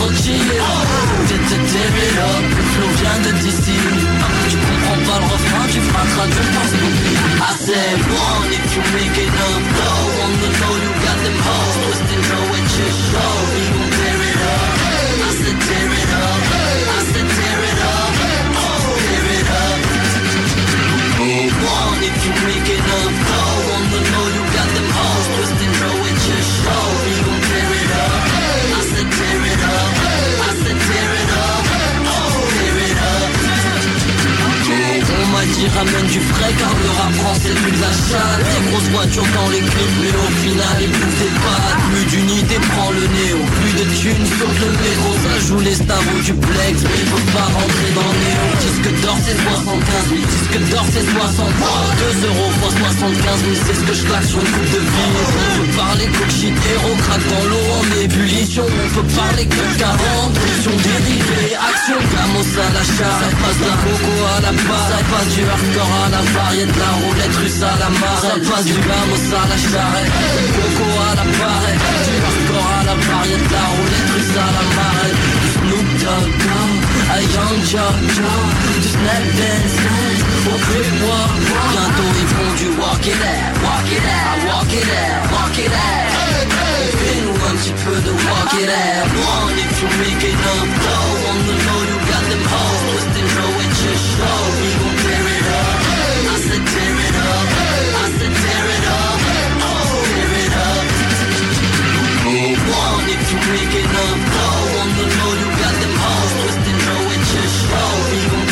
Tear 1.67 1.97
it 1.97 2.19
up, 2.19 2.45
le 2.81 2.87
vient 2.97 3.19
de 3.25 3.31
d'ici 3.39 3.77
Traduire 5.07 5.47
I 7.39 7.55
said 7.55 7.99
one 8.11 8.51
if 8.51 8.67
you 8.75 8.83
make 8.91 9.17
it 9.23 9.31
up 9.31 9.63
On 10.25 10.33
the 10.43 10.51
low 10.59 10.75
you 10.83 10.93
got 11.07 11.19
them 11.23 11.39
hoes. 11.47 11.77
Twisting 11.87 12.25
low 12.27 12.51
at 12.59 12.67
your 12.75 12.93
show. 13.07 13.35
We 13.55 13.63
gon' 13.71 13.91
tear 13.95 14.21
it 14.31 14.41
up. 14.51 14.83
I 15.23 15.31
said 15.31 15.59
tear 15.63 15.95
it 16.03 16.11
up. 16.11 16.43
Up. 17.87 18.19
Oh, 18.67 18.99
up. 19.63 19.79
One 21.63 22.03
if 22.03 22.19
you 22.27 22.33
make 22.43 22.69
it 22.69 22.83
up 22.83 23.46
dit 35.57 35.69
ramène 35.73 36.09
du 36.13 36.21
frais 36.21 36.53
car 36.59 36.69
le 36.69 36.91
rap 37.01 37.13
français 37.17 37.55
plus 37.57 37.73
de 37.73 37.81
la 37.81 37.93
chatte. 37.93 38.45
Des 38.45 38.63
grosses 38.69 38.91
voitures 38.93 39.31
dans 39.33 39.49
les 39.49 39.65
clips 39.65 39.97
mais 40.01 40.13
au 40.13 40.31
final 40.45 40.77
ils 40.85 40.93
bouffent 40.93 41.21
des 41.25 41.33
pattes. 41.41 41.81
Plus 41.89 42.05
d'unité 42.13 42.57
prend 42.73 42.91
le 42.93 43.05
néo, 43.17 43.41
plus 43.57 43.73
de 43.81 43.85
thunes. 43.97 44.27
Sur 44.37 44.53
le 44.53 44.69
métro 44.85 45.11
Ça 45.25 45.35
joue 45.49 45.61
les 45.61 45.77
stars 45.81 46.05
du 46.25 46.35
plex. 46.35 46.75
Mais 46.85 47.01
il 47.01 47.09
faut 47.09 47.27
pas 47.33 47.49
rentrer 47.57 47.91
dans 47.97 48.11
le 48.13 48.21
néo. 48.21 48.45
Disque 48.61 48.91
d'or 49.01 49.17
c'est 49.25 49.39
75 49.41 50.13
000, 50.13 50.21
disque 50.29 50.59
d'or 50.71 50.85
c'est 50.93 51.07
63 51.09 51.49
2 52.21 52.29
euros 52.29 52.51
fois 52.61 52.73
75 52.77 53.41
000 53.41 53.57
c'est 53.65 53.77
ce 53.81 53.85
que 53.89 53.95
je 53.97 54.03
claque 54.05 54.29
sur 54.29 54.41
une 54.45 54.53
coupe 54.53 54.71
de 54.77 54.83
vie. 54.85 55.09
On 55.09 55.53
peut 55.57 55.73
parler 55.73 56.07
coke 56.13 56.35
shit 56.37 56.53
héros 56.53 56.97
craque 57.01 57.27
dans 57.33 57.45
l'eau 57.49 57.65
en 57.81 57.87
ébullition. 58.05 58.65
On 58.69 58.91
peut 58.93 59.09
parler 59.17 59.47
que 59.49 59.65
40, 59.81 60.37
pression 60.37 60.75
dérivée, 60.85 61.57
action. 61.57 61.99
Gamos 62.13 62.51
à 62.61 62.69
l'achat, 62.77 63.15
ça 63.25 63.29
passe 63.41 63.59
de 63.63 63.67
la 63.67 63.77
coco 63.81 64.15
à 64.37 64.41
la 64.45 64.53
barre 64.53 64.89
Ça 64.91 65.01
hardcore 65.49 65.95
à 66.05 66.09
la 66.11 66.23
variété, 66.37 66.73
de 66.73 66.79
la 66.79 66.93
roulette 67.01 67.37
russe 67.37 67.63
à 67.63 67.75
la 67.79 67.89
marre 68.01 68.21
Ça 68.21 68.35
passe 68.49 68.67
du 68.67 68.79
gamos 68.87 69.27
à 69.31 69.45
la 69.51 69.59
charrette, 69.59 70.13
coco 70.57 70.89
à 71.07 71.13
la 71.19 71.27
barrette 71.39 71.83
Du 72.07 72.15
hardcore 72.27 72.71
à 72.71 72.83
la 72.91 72.97
variété, 72.97 73.47
de 73.47 73.53
la 73.55 73.67
roulette 73.77 74.11
russe 74.15 74.37
à 74.37 74.49
la 74.57 74.65
Du 75.07 75.49
Snoop 75.55 75.89
Dogg, 76.03 76.31
à 77.11 77.19
Young 77.21 77.61
Jock, 77.71 77.97
Jock 78.17 78.49
Du 78.83 78.89
Snap 78.95 79.25
Dance, 79.39 79.77
Dance, 79.85 80.23
au 80.51 80.57
Crip 80.65 80.97
Walk 81.07 81.33
Bientôt 81.73 82.11
ils 82.21 82.31
font 82.35 82.53
du 82.61 82.69
walk 82.81 83.07
it 83.07 83.21
out, 83.23 83.55
walk 83.63 83.89
it 83.93 84.07
out, 84.07 84.39
walk 84.51 84.73
it 84.73 84.89
out, 84.91 85.23
walk 85.33 85.59
it 85.59 85.73
out 85.73 86.17
Fais-nous 86.97 87.39
un 87.49 87.55
petit 87.57 87.75
peu 87.85 87.97
de 88.05 88.13
walk 88.13 88.53
it 88.61 88.71
out 88.71 89.09
One 89.15 89.59
if 89.59 89.83
you 89.83 89.89
make 90.01 90.23
it 90.23 90.39
up 90.55 90.69
low 90.87 91.09
On 91.31 91.39
the 91.47 91.55
low 91.67 91.83
you 91.91 91.99
got 92.11 92.25
them 92.31 92.45
hoes 92.47 92.87
Twisting 92.97 93.29
low 93.37 93.61
at 93.61 93.85
your 93.85 93.99
show. 94.09 94.39
We 94.61 94.69
gon' 94.81 95.26
One 103.27 103.35
if 103.35 103.47
you 103.47 103.53
make 103.53 103.75
it 103.75 103.91
up. 103.91 104.19
Low 104.37 104.81
On 104.81 104.89
the 104.95 105.05
low 105.19 105.33
you 105.35 105.49
got 105.59 105.75
them 105.81 105.95
hoes 105.99 106.33
Twisting 106.43 106.79
low 106.87 107.11
at 107.11 107.35
your 107.35 107.49
show 107.49 108.46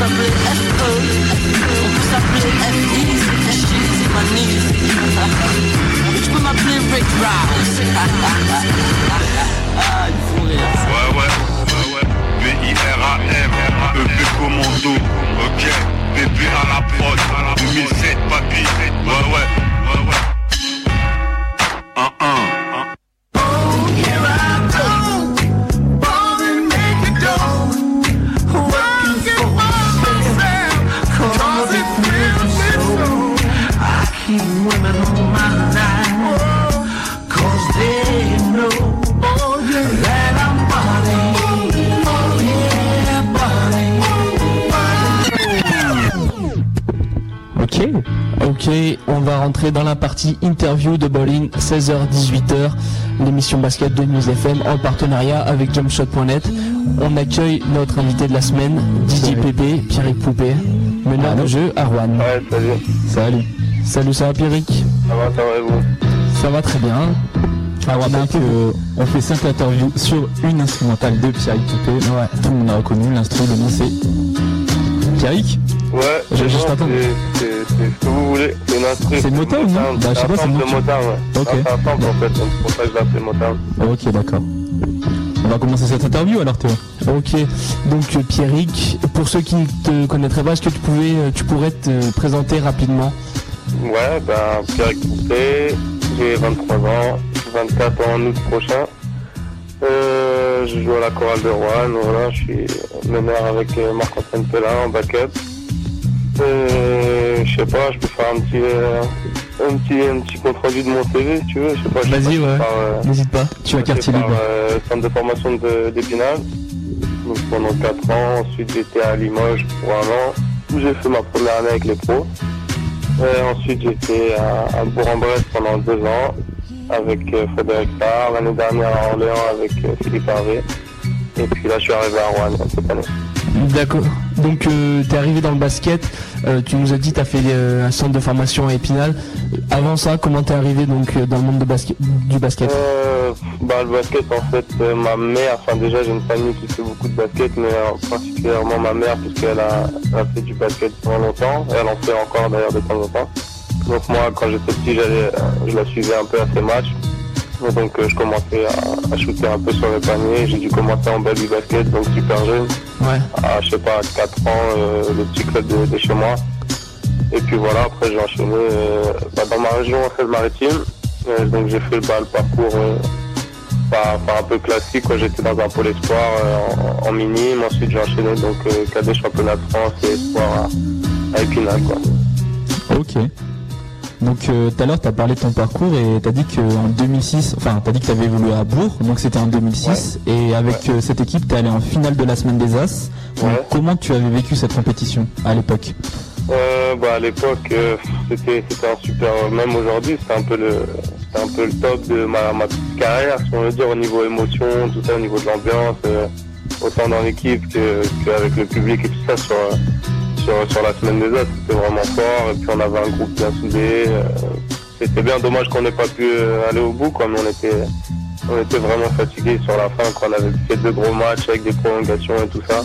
FE 0.00 0.06
On 0.06 1.90
peut 1.92 2.06
s'appeler 2.10 2.40
tu 6.22 6.30
peux 6.30 6.40
Rick 6.94 7.04
Ouais, 10.88 11.08
ouais, 11.16 11.30
ouais. 11.94 12.06
B-I-R-A-M, 12.40 13.52
EP 13.94 14.40
ok. 15.46 15.62
À 16.50 16.64
la 16.68 16.80
prod, 16.82 17.18
2007, 17.58 18.16
papy. 18.28 18.62
Ouais, 18.62 19.12
ouais, 19.12 19.46
ouais, 19.86 20.08
ouais. 20.08 20.29
Rentrer 49.40 49.70
dans 49.70 49.82
la 49.82 49.96
partie 49.96 50.36
interview 50.42 50.98
de 50.98 51.08
Bowling, 51.08 51.48
16h-18h, 51.48 52.72
l'émission 53.24 53.58
basket 53.58 53.94
de 53.94 54.04
News 54.04 54.28
FM 54.28 54.58
en 54.68 54.76
partenariat 54.76 55.40
avec 55.40 55.72
jumpshot.net. 55.72 56.46
On 57.00 57.16
accueille 57.16 57.62
notre 57.74 57.98
invité 57.98 58.28
de 58.28 58.34
la 58.34 58.42
semaine, 58.42 58.80
Didier 59.06 59.36
Pépé, 59.36 59.76
Pierrick 59.88 60.18
Poupé, 60.18 60.54
meneur 61.06 61.36
de 61.36 61.46
jeu 61.46 61.72
à 61.74 61.86
Rouen. 61.86 62.18
Ouais, 62.18 62.42
salut. 62.50 62.68
Salut. 63.08 63.44
Salut, 63.82 64.12
ça 64.12 64.26
va 64.26 64.32
Pierrick? 64.34 64.68
Ça 65.08 65.14
va, 65.14 65.24
ça 65.34 65.42
va 65.42 65.56
et 65.56 65.62
vous? 65.62 65.82
Ça 66.42 66.50
va 66.50 66.60
très 66.60 66.78
bien. 66.78 66.98
Ah, 67.88 67.94
on 67.96 68.00
rappelle 68.00 68.28
que 68.28 68.72
on 68.98 69.06
fait 69.06 69.22
5 69.22 69.42
interviews 69.46 69.90
sur 69.96 70.28
une 70.44 70.60
instrumentale 70.60 71.18
de 71.18 71.28
Pierrick 71.28 71.66
Poupé. 71.66 71.92
Ouais. 71.92 72.28
Tout 72.42 72.50
le 72.50 72.56
monde 72.56 72.70
a 72.70 72.76
reconnu 72.76 73.14
l'instru, 73.14 73.44
le 73.48 73.56
nom 73.56 73.68
c'est 73.70 75.16
Pierrick? 75.18 75.58
Ouais, 75.92 76.02
J'ai 76.30 76.36
c'est 76.36 76.48
juste 76.48 76.68
bon, 76.68 76.86
c'est- 77.34 77.44
ce 77.68 77.74
que 77.74 78.06
vous 78.06 78.28
voulez. 78.30 78.54
C'est 78.66 78.76
une 78.78 78.84
instru. 78.84 79.16
C'est 79.20 79.30
Motown, 79.30 79.66
non 79.72 79.94
Bah, 80.00 80.08
je 80.14 80.20
sais 80.20 80.26
pas, 80.26 80.36
c'est 80.36 80.46
Motown. 80.46 80.84
Ouais. 80.84 81.40
Ok. 81.40 81.48
C'est 81.52 81.70
un 81.72 81.84
sample 81.84 82.04
en 82.04 82.12
fait, 82.20 82.28
donc 82.38 82.48
c'est 82.52 82.62
pour 82.62 82.70
ça 82.70 82.82
que 82.84 82.88
je 82.88 82.94
l'appelle 82.94 83.22
Motown. 83.22 83.58
Ok, 83.90 84.12
d'accord. 84.12 84.40
On 85.44 85.48
va 85.48 85.58
commencer 85.58 85.86
cette 85.86 86.04
interview 86.04 86.40
alors 86.40 86.56
Théo. 86.58 86.70
Ok, 87.08 87.32
donc 87.86 88.04
euh, 88.16 88.22
Pierrick, 88.28 88.98
pour 89.14 89.26
ceux 89.28 89.40
qui 89.40 89.56
ne 89.56 89.66
te 89.66 90.06
connaîtraient 90.06 90.44
pas, 90.44 90.52
est-ce 90.52 90.62
que 90.62 90.68
tu, 90.68 90.78
pouvais, 90.78 91.10
euh, 91.16 91.30
tu 91.34 91.42
pourrais 91.44 91.72
te 91.72 92.12
présenter 92.12 92.60
rapidement? 92.60 93.12
Ouais, 93.82 94.20
ben 94.24 94.62
Pierre 94.74 94.92
Coupé, 95.00 95.74
j'ai 96.18 96.34
23 96.36 96.76
ans, 96.76 97.18
24 97.52 98.00
ans 98.08 98.14
en 98.14 98.20
août 98.26 98.36
prochain. 98.50 98.86
Euh, 99.82 100.66
je 100.66 100.82
joue 100.82 100.92
à 100.92 101.00
la 101.00 101.10
chorale 101.10 101.42
de 101.42 101.48
Rouen, 101.48 102.00
voilà, 102.02 102.30
je 102.30 102.36
suis 102.36 102.66
meneur 103.08 103.44
avec 103.46 103.68
Marc-Antoine 103.94 104.44
Pellin 104.44 104.84
en 104.84 104.88
backup. 104.90 105.30
Euh, 106.40 107.44
je 107.44 107.56
sais 107.56 107.66
pas, 107.66 107.90
je 107.92 107.98
peux 107.98 108.06
faire 108.08 108.26
un 108.34 108.40
petit, 108.40 108.56
euh, 108.62 109.02
un 109.68 109.76
petit, 109.76 110.00
un 110.08 110.20
petit 110.20 110.38
compte 110.38 110.56
rendu 110.62 110.82
de 110.82 110.88
mon 110.88 111.02
CV 111.04 111.38
si 111.40 111.46
tu 111.46 111.58
veux, 111.60 111.74
je 111.76 111.82
sais 111.82 111.88
pas. 111.88 112.00
Vas-y, 112.00 112.38
ouais. 112.38 112.44
euh, 112.46 113.02
N'hésite 113.04 113.30
pas. 113.30 113.44
Tu 113.64 113.76
as 113.76 113.82
quartier 113.82 114.12
libre. 114.12 114.30
euh, 114.40 114.78
centre 114.88 115.02
de 115.02 115.08
formation 115.08 115.52
de- 115.56 115.90
d'Épinal. 115.90 116.38
Donc 117.26 117.38
pendant 117.50 117.68
4 117.74 118.10
ans, 118.10 118.40
ensuite 118.44 118.72
j'étais 118.72 119.02
à 119.02 119.14
Limoges 119.16 119.64
pour 119.80 119.92
un 119.92 119.96
an, 120.00 120.34
où 120.74 120.80
j'ai 120.80 120.94
fait 120.94 121.08
ma 121.08 121.22
première 121.22 121.58
année 121.58 121.68
avec 121.70 121.84
les 121.84 121.94
pros. 121.94 122.26
Euh, 123.20 123.52
ensuite 123.52 123.82
j'étais 123.82 124.34
à, 124.34 124.80
à 124.80 124.84
Bourg-en-Bresse 124.84 125.42
pendant 125.52 125.78
2 125.78 125.92
ans 126.04 126.34
avec 126.88 127.20
Frédéric 127.54 127.88
Sarr, 128.00 128.32
l'année 128.34 128.52
dernière 128.52 128.88
à 128.88 129.12
Orléans 129.12 129.34
avec 129.52 129.70
Philippe 130.02 130.28
Hervé. 130.28 130.62
Et 131.42 131.46
puis 131.46 131.68
là 131.68 131.78
je 131.78 131.84
suis 131.84 131.92
arrivé 131.92 132.18
à 132.18 132.28
Rouen 132.46 132.56
cette 132.68 132.90
année. 132.90 133.02
D'accord. 133.74 134.04
Donc 134.36 134.60
tu 134.60 134.68
es 134.68 135.16
arrivé 135.16 135.40
dans 135.40 135.50
le 135.50 135.56
basket, 135.58 136.06
euh, 136.46 136.60
tu 136.64 136.76
nous 136.76 136.92
as 136.92 136.98
dit 136.98 137.12
tu 137.12 137.20
as 137.20 137.24
fait 137.24 137.40
euh, 137.46 137.86
un 137.88 137.90
centre 137.90 138.12
de 138.12 138.20
formation 138.20 138.68
à 138.68 138.74
Épinal. 138.74 139.14
Euh, 139.52 139.56
Avant 139.70 139.96
ça, 139.96 140.18
comment 140.18 140.42
t'es 140.42 140.54
arrivé 140.54 140.86
donc 140.86 141.16
euh, 141.16 141.26
dans 141.26 141.36
le 141.36 141.42
monde 141.42 141.58
de 141.58 141.64
basket, 141.64 141.96
du 142.00 142.38
basket? 142.38 142.70
Euh, 142.70 143.32
bah, 143.60 143.82
le 143.82 143.90
basket, 143.90 144.24
en 144.30 144.50
fait, 144.50 144.66
euh, 144.80 144.94
ma 144.94 145.16
mère, 145.16 145.58
enfin 145.60 145.76
déjà 145.76 146.02
j'ai 146.02 146.10
une 146.10 146.22
famille 146.22 146.54
qui 146.54 146.72
fait 146.72 146.82
beaucoup 146.82 147.08
de 147.08 147.14
basket, 147.14 147.56
mais 147.56 147.68
euh, 147.68 148.08
particulièrement 148.08 148.78
ma 148.78 148.94
mère, 148.94 149.16
puisqu'elle 149.16 149.60
a, 149.60 149.84
a 150.18 150.24
fait 150.34 150.42
du 150.42 150.54
basket 150.54 150.92
pendant 151.02 151.26
longtemps, 151.26 151.66
et 151.70 151.74
elle 151.80 151.88
en 151.88 151.96
fait 152.02 152.12
encore 152.12 152.50
d'ailleurs 152.50 152.72
de 152.72 152.80
temps 152.80 153.00
en 153.02 153.08
temps. 153.08 153.30
Donc 153.88 154.08
moi, 154.08 154.30
quand 154.34 154.46
j'étais 154.48 154.72
petit, 154.72 154.94
j'allais, 154.94 155.30
euh, 155.34 155.66
je 155.66 155.76
la 155.76 155.84
suivais 155.84 156.14
un 156.14 156.24
peu 156.24 156.40
à 156.40 156.46
ses 156.54 156.60
matchs. 156.62 156.92
Donc 157.74 157.98
euh, 157.98 158.08
je 158.08 158.14
commençais 158.16 158.64
à, 158.66 159.14
à 159.14 159.16
shooter 159.18 159.46
un 159.46 159.58
peu 159.58 159.72
sur 159.72 159.86
les 159.90 160.00
paniers. 160.00 160.46
J'ai 160.46 160.58
dû 160.58 160.68
commencer 160.70 161.10
en 161.10 161.20
baby 161.20 161.46
basket, 161.46 161.90
donc 161.90 162.04
super 162.14 162.44
jeune. 162.44 162.66
Ouais. 163.02 163.18
À, 163.42 163.60
je 163.60 163.70
sais 163.70 163.78
pas, 163.78 164.00
4 164.16 164.46
ans, 164.46 164.50
euh, 164.76 165.02
le 165.16 165.24
petit 165.24 165.44
club 165.44 165.66
de, 165.66 165.86
de 165.86 165.98
chez 165.98 166.14
moi. 166.14 166.34
Et 167.32 167.40
puis 167.40 167.56
voilà, 167.56 167.82
après 167.84 168.10
j'ai 168.10 168.18
enchaîné 168.18 168.54
euh, 168.54 169.12
bah, 169.36 169.42
dans 169.50 169.60
ma 169.60 169.68
région 169.70 169.98
en 170.04 170.10
Seine-Maritime. 170.16 170.84
Euh, 171.28 171.44
donc 171.46 171.68
j'ai 171.68 171.80
fait 171.80 172.00
bah, 172.06 172.14
le 172.20 172.26
parcours 172.26 172.74
pas, 173.90 174.18
pas 174.26 174.40
un 174.40 174.42
peu 174.42 174.58
classique. 174.58 175.04
quoi. 175.06 175.18
J'étais 175.18 175.42
dans 175.42 175.58
un 175.58 175.68
pôle 175.68 175.88
espoir 175.88 176.18
en, 177.04 177.08
en 177.08 177.12
minime. 177.12 177.62
Ensuite 177.66 177.90
j'ai 177.90 178.00
enchaîné 178.00 178.34
donc 178.40 178.56
cadet 178.92 179.14
championnat 179.14 179.56
de 179.56 179.62
France 179.70 179.92
et 180.02 180.12
espoir 180.14 180.44
à, 181.34 181.38
à 181.38 181.42
Épinal. 181.42 181.80
Quoi. 181.82 181.96
Ok. 182.98 183.14
Donc 184.22 184.48
euh, 184.48 184.70
tout 184.70 184.82
à 184.82 184.86
l'heure 184.86 185.00
tu 185.00 185.08
as 185.08 185.12
parlé 185.12 185.34
de 185.34 185.40
ton 185.40 185.50
parcours 185.52 185.92
et 185.94 186.20
tu 186.20 186.28
as 186.28 186.32
dit 186.32 186.44
qu'en 186.44 186.88
2006, 186.88 187.54
enfin 187.56 187.80
tu 187.82 187.88
as 187.90 187.92
dit 187.92 188.00
que 188.00 188.04
tu 188.06 188.10
avais 188.10 188.26
évolué 188.26 188.52
à 188.52 188.64
Bourg, 188.64 188.96
donc 189.00 189.18
c'était 189.18 189.38
en 189.38 189.46
2006 189.46 190.20
et 190.26 190.54
avec 190.54 190.88
euh, 190.88 191.00
cette 191.00 191.20
équipe 191.20 191.48
tu 191.48 191.54
es 191.54 191.58
allé 191.58 191.70
en 191.70 191.80
finale 191.80 192.16
de 192.16 192.24
la 192.24 192.36
semaine 192.36 192.58
des 192.58 192.76
As. 192.76 193.10
Donc, 193.36 193.44
Ouais. 193.50 193.62
Comment 193.70 193.96
tu 193.96 194.12
avais 194.12 194.28
vécu 194.28 194.54
cette 194.56 194.74
compétition 194.74 195.26
à 195.46 195.54
l'époque 195.54 195.94
Euh, 196.50 196.94
bah, 196.96 197.14
à 197.14 197.18
l'époque, 197.18 197.68
euh, 197.72 197.96
c'était 198.28 198.62
c'était 198.68 198.88
un 198.88 198.96
super. 199.02 199.30
Même 199.50 199.74
aujourd'hui, 199.74 200.16
c'était 200.20 200.34
un 200.34 200.42
peu 200.42 200.56
le 200.56 200.84
un 201.34 201.46
peu 201.54 201.64
le 201.66 201.72
top 201.72 202.06
de 202.08 202.24
ma, 202.26 202.52
ma 202.52 202.66
petite 202.66 202.96
carrière, 202.98 203.38
si 203.38 203.54
on 203.54 203.62
veut 203.62 203.72
dire, 203.72 203.88
au 203.88 203.94
niveau 203.94 204.24
émotion, 204.24 204.66
tout 204.92 205.02
ça, 205.02 205.14
au 205.14 205.20
niveau 205.20 205.38
de 205.38 205.46
l'ambiance, 205.46 205.96
euh, 206.06 206.26
autant 206.82 207.08
dans 207.08 207.22
l'équipe 207.22 207.66
que 207.72 208.02
qu'avec 208.24 208.56
le 208.56 208.66
public 208.66 209.00
et 209.04 209.08
tout 209.08 209.24
ça 209.28 209.36
sur 209.36 209.56
sur, 210.68 210.82
la 210.82 210.92
semaine 210.94 211.20
des 211.20 211.28
autres, 211.28 211.50
c'était 211.60 211.78
vraiment 211.78 212.02
fort. 212.02 212.50
Et 212.50 212.54
puis 212.54 212.68
on 212.72 212.80
avait 212.80 212.98
un 212.98 213.10
groupe 213.10 213.30
bien 213.30 213.50
soudé. 213.60 214.04
euh, 214.08 214.22
c'était 214.98 215.22
bien 215.22 215.38
dommage 215.38 215.68
qu'on 215.68 215.82
n'ait 215.82 215.92
pas 215.92 216.08
pu 216.08 216.24
euh, 216.24 216.68
aller 216.68 216.80
au 216.80 216.92
bout, 216.92 217.12
mais 217.20 217.40
on 217.40 217.50
était 217.50 217.84
on 218.50 218.60
était 218.60 218.78
vraiment 218.78 219.08
fatigués 219.16 219.60
sur 219.64 219.76
la 219.76 219.88
fin, 219.90 220.10
quand 220.14 220.26
on 220.28 220.32
avait 220.32 220.52
fait 220.66 220.76
deux 220.76 220.92
gros 220.92 221.12
matchs 221.12 221.48
avec 221.48 221.62
des 221.62 221.72
prolongations 221.72 222.36
et 222.42 222.48
tout 222.48 222.62
ça. 222.68 222.82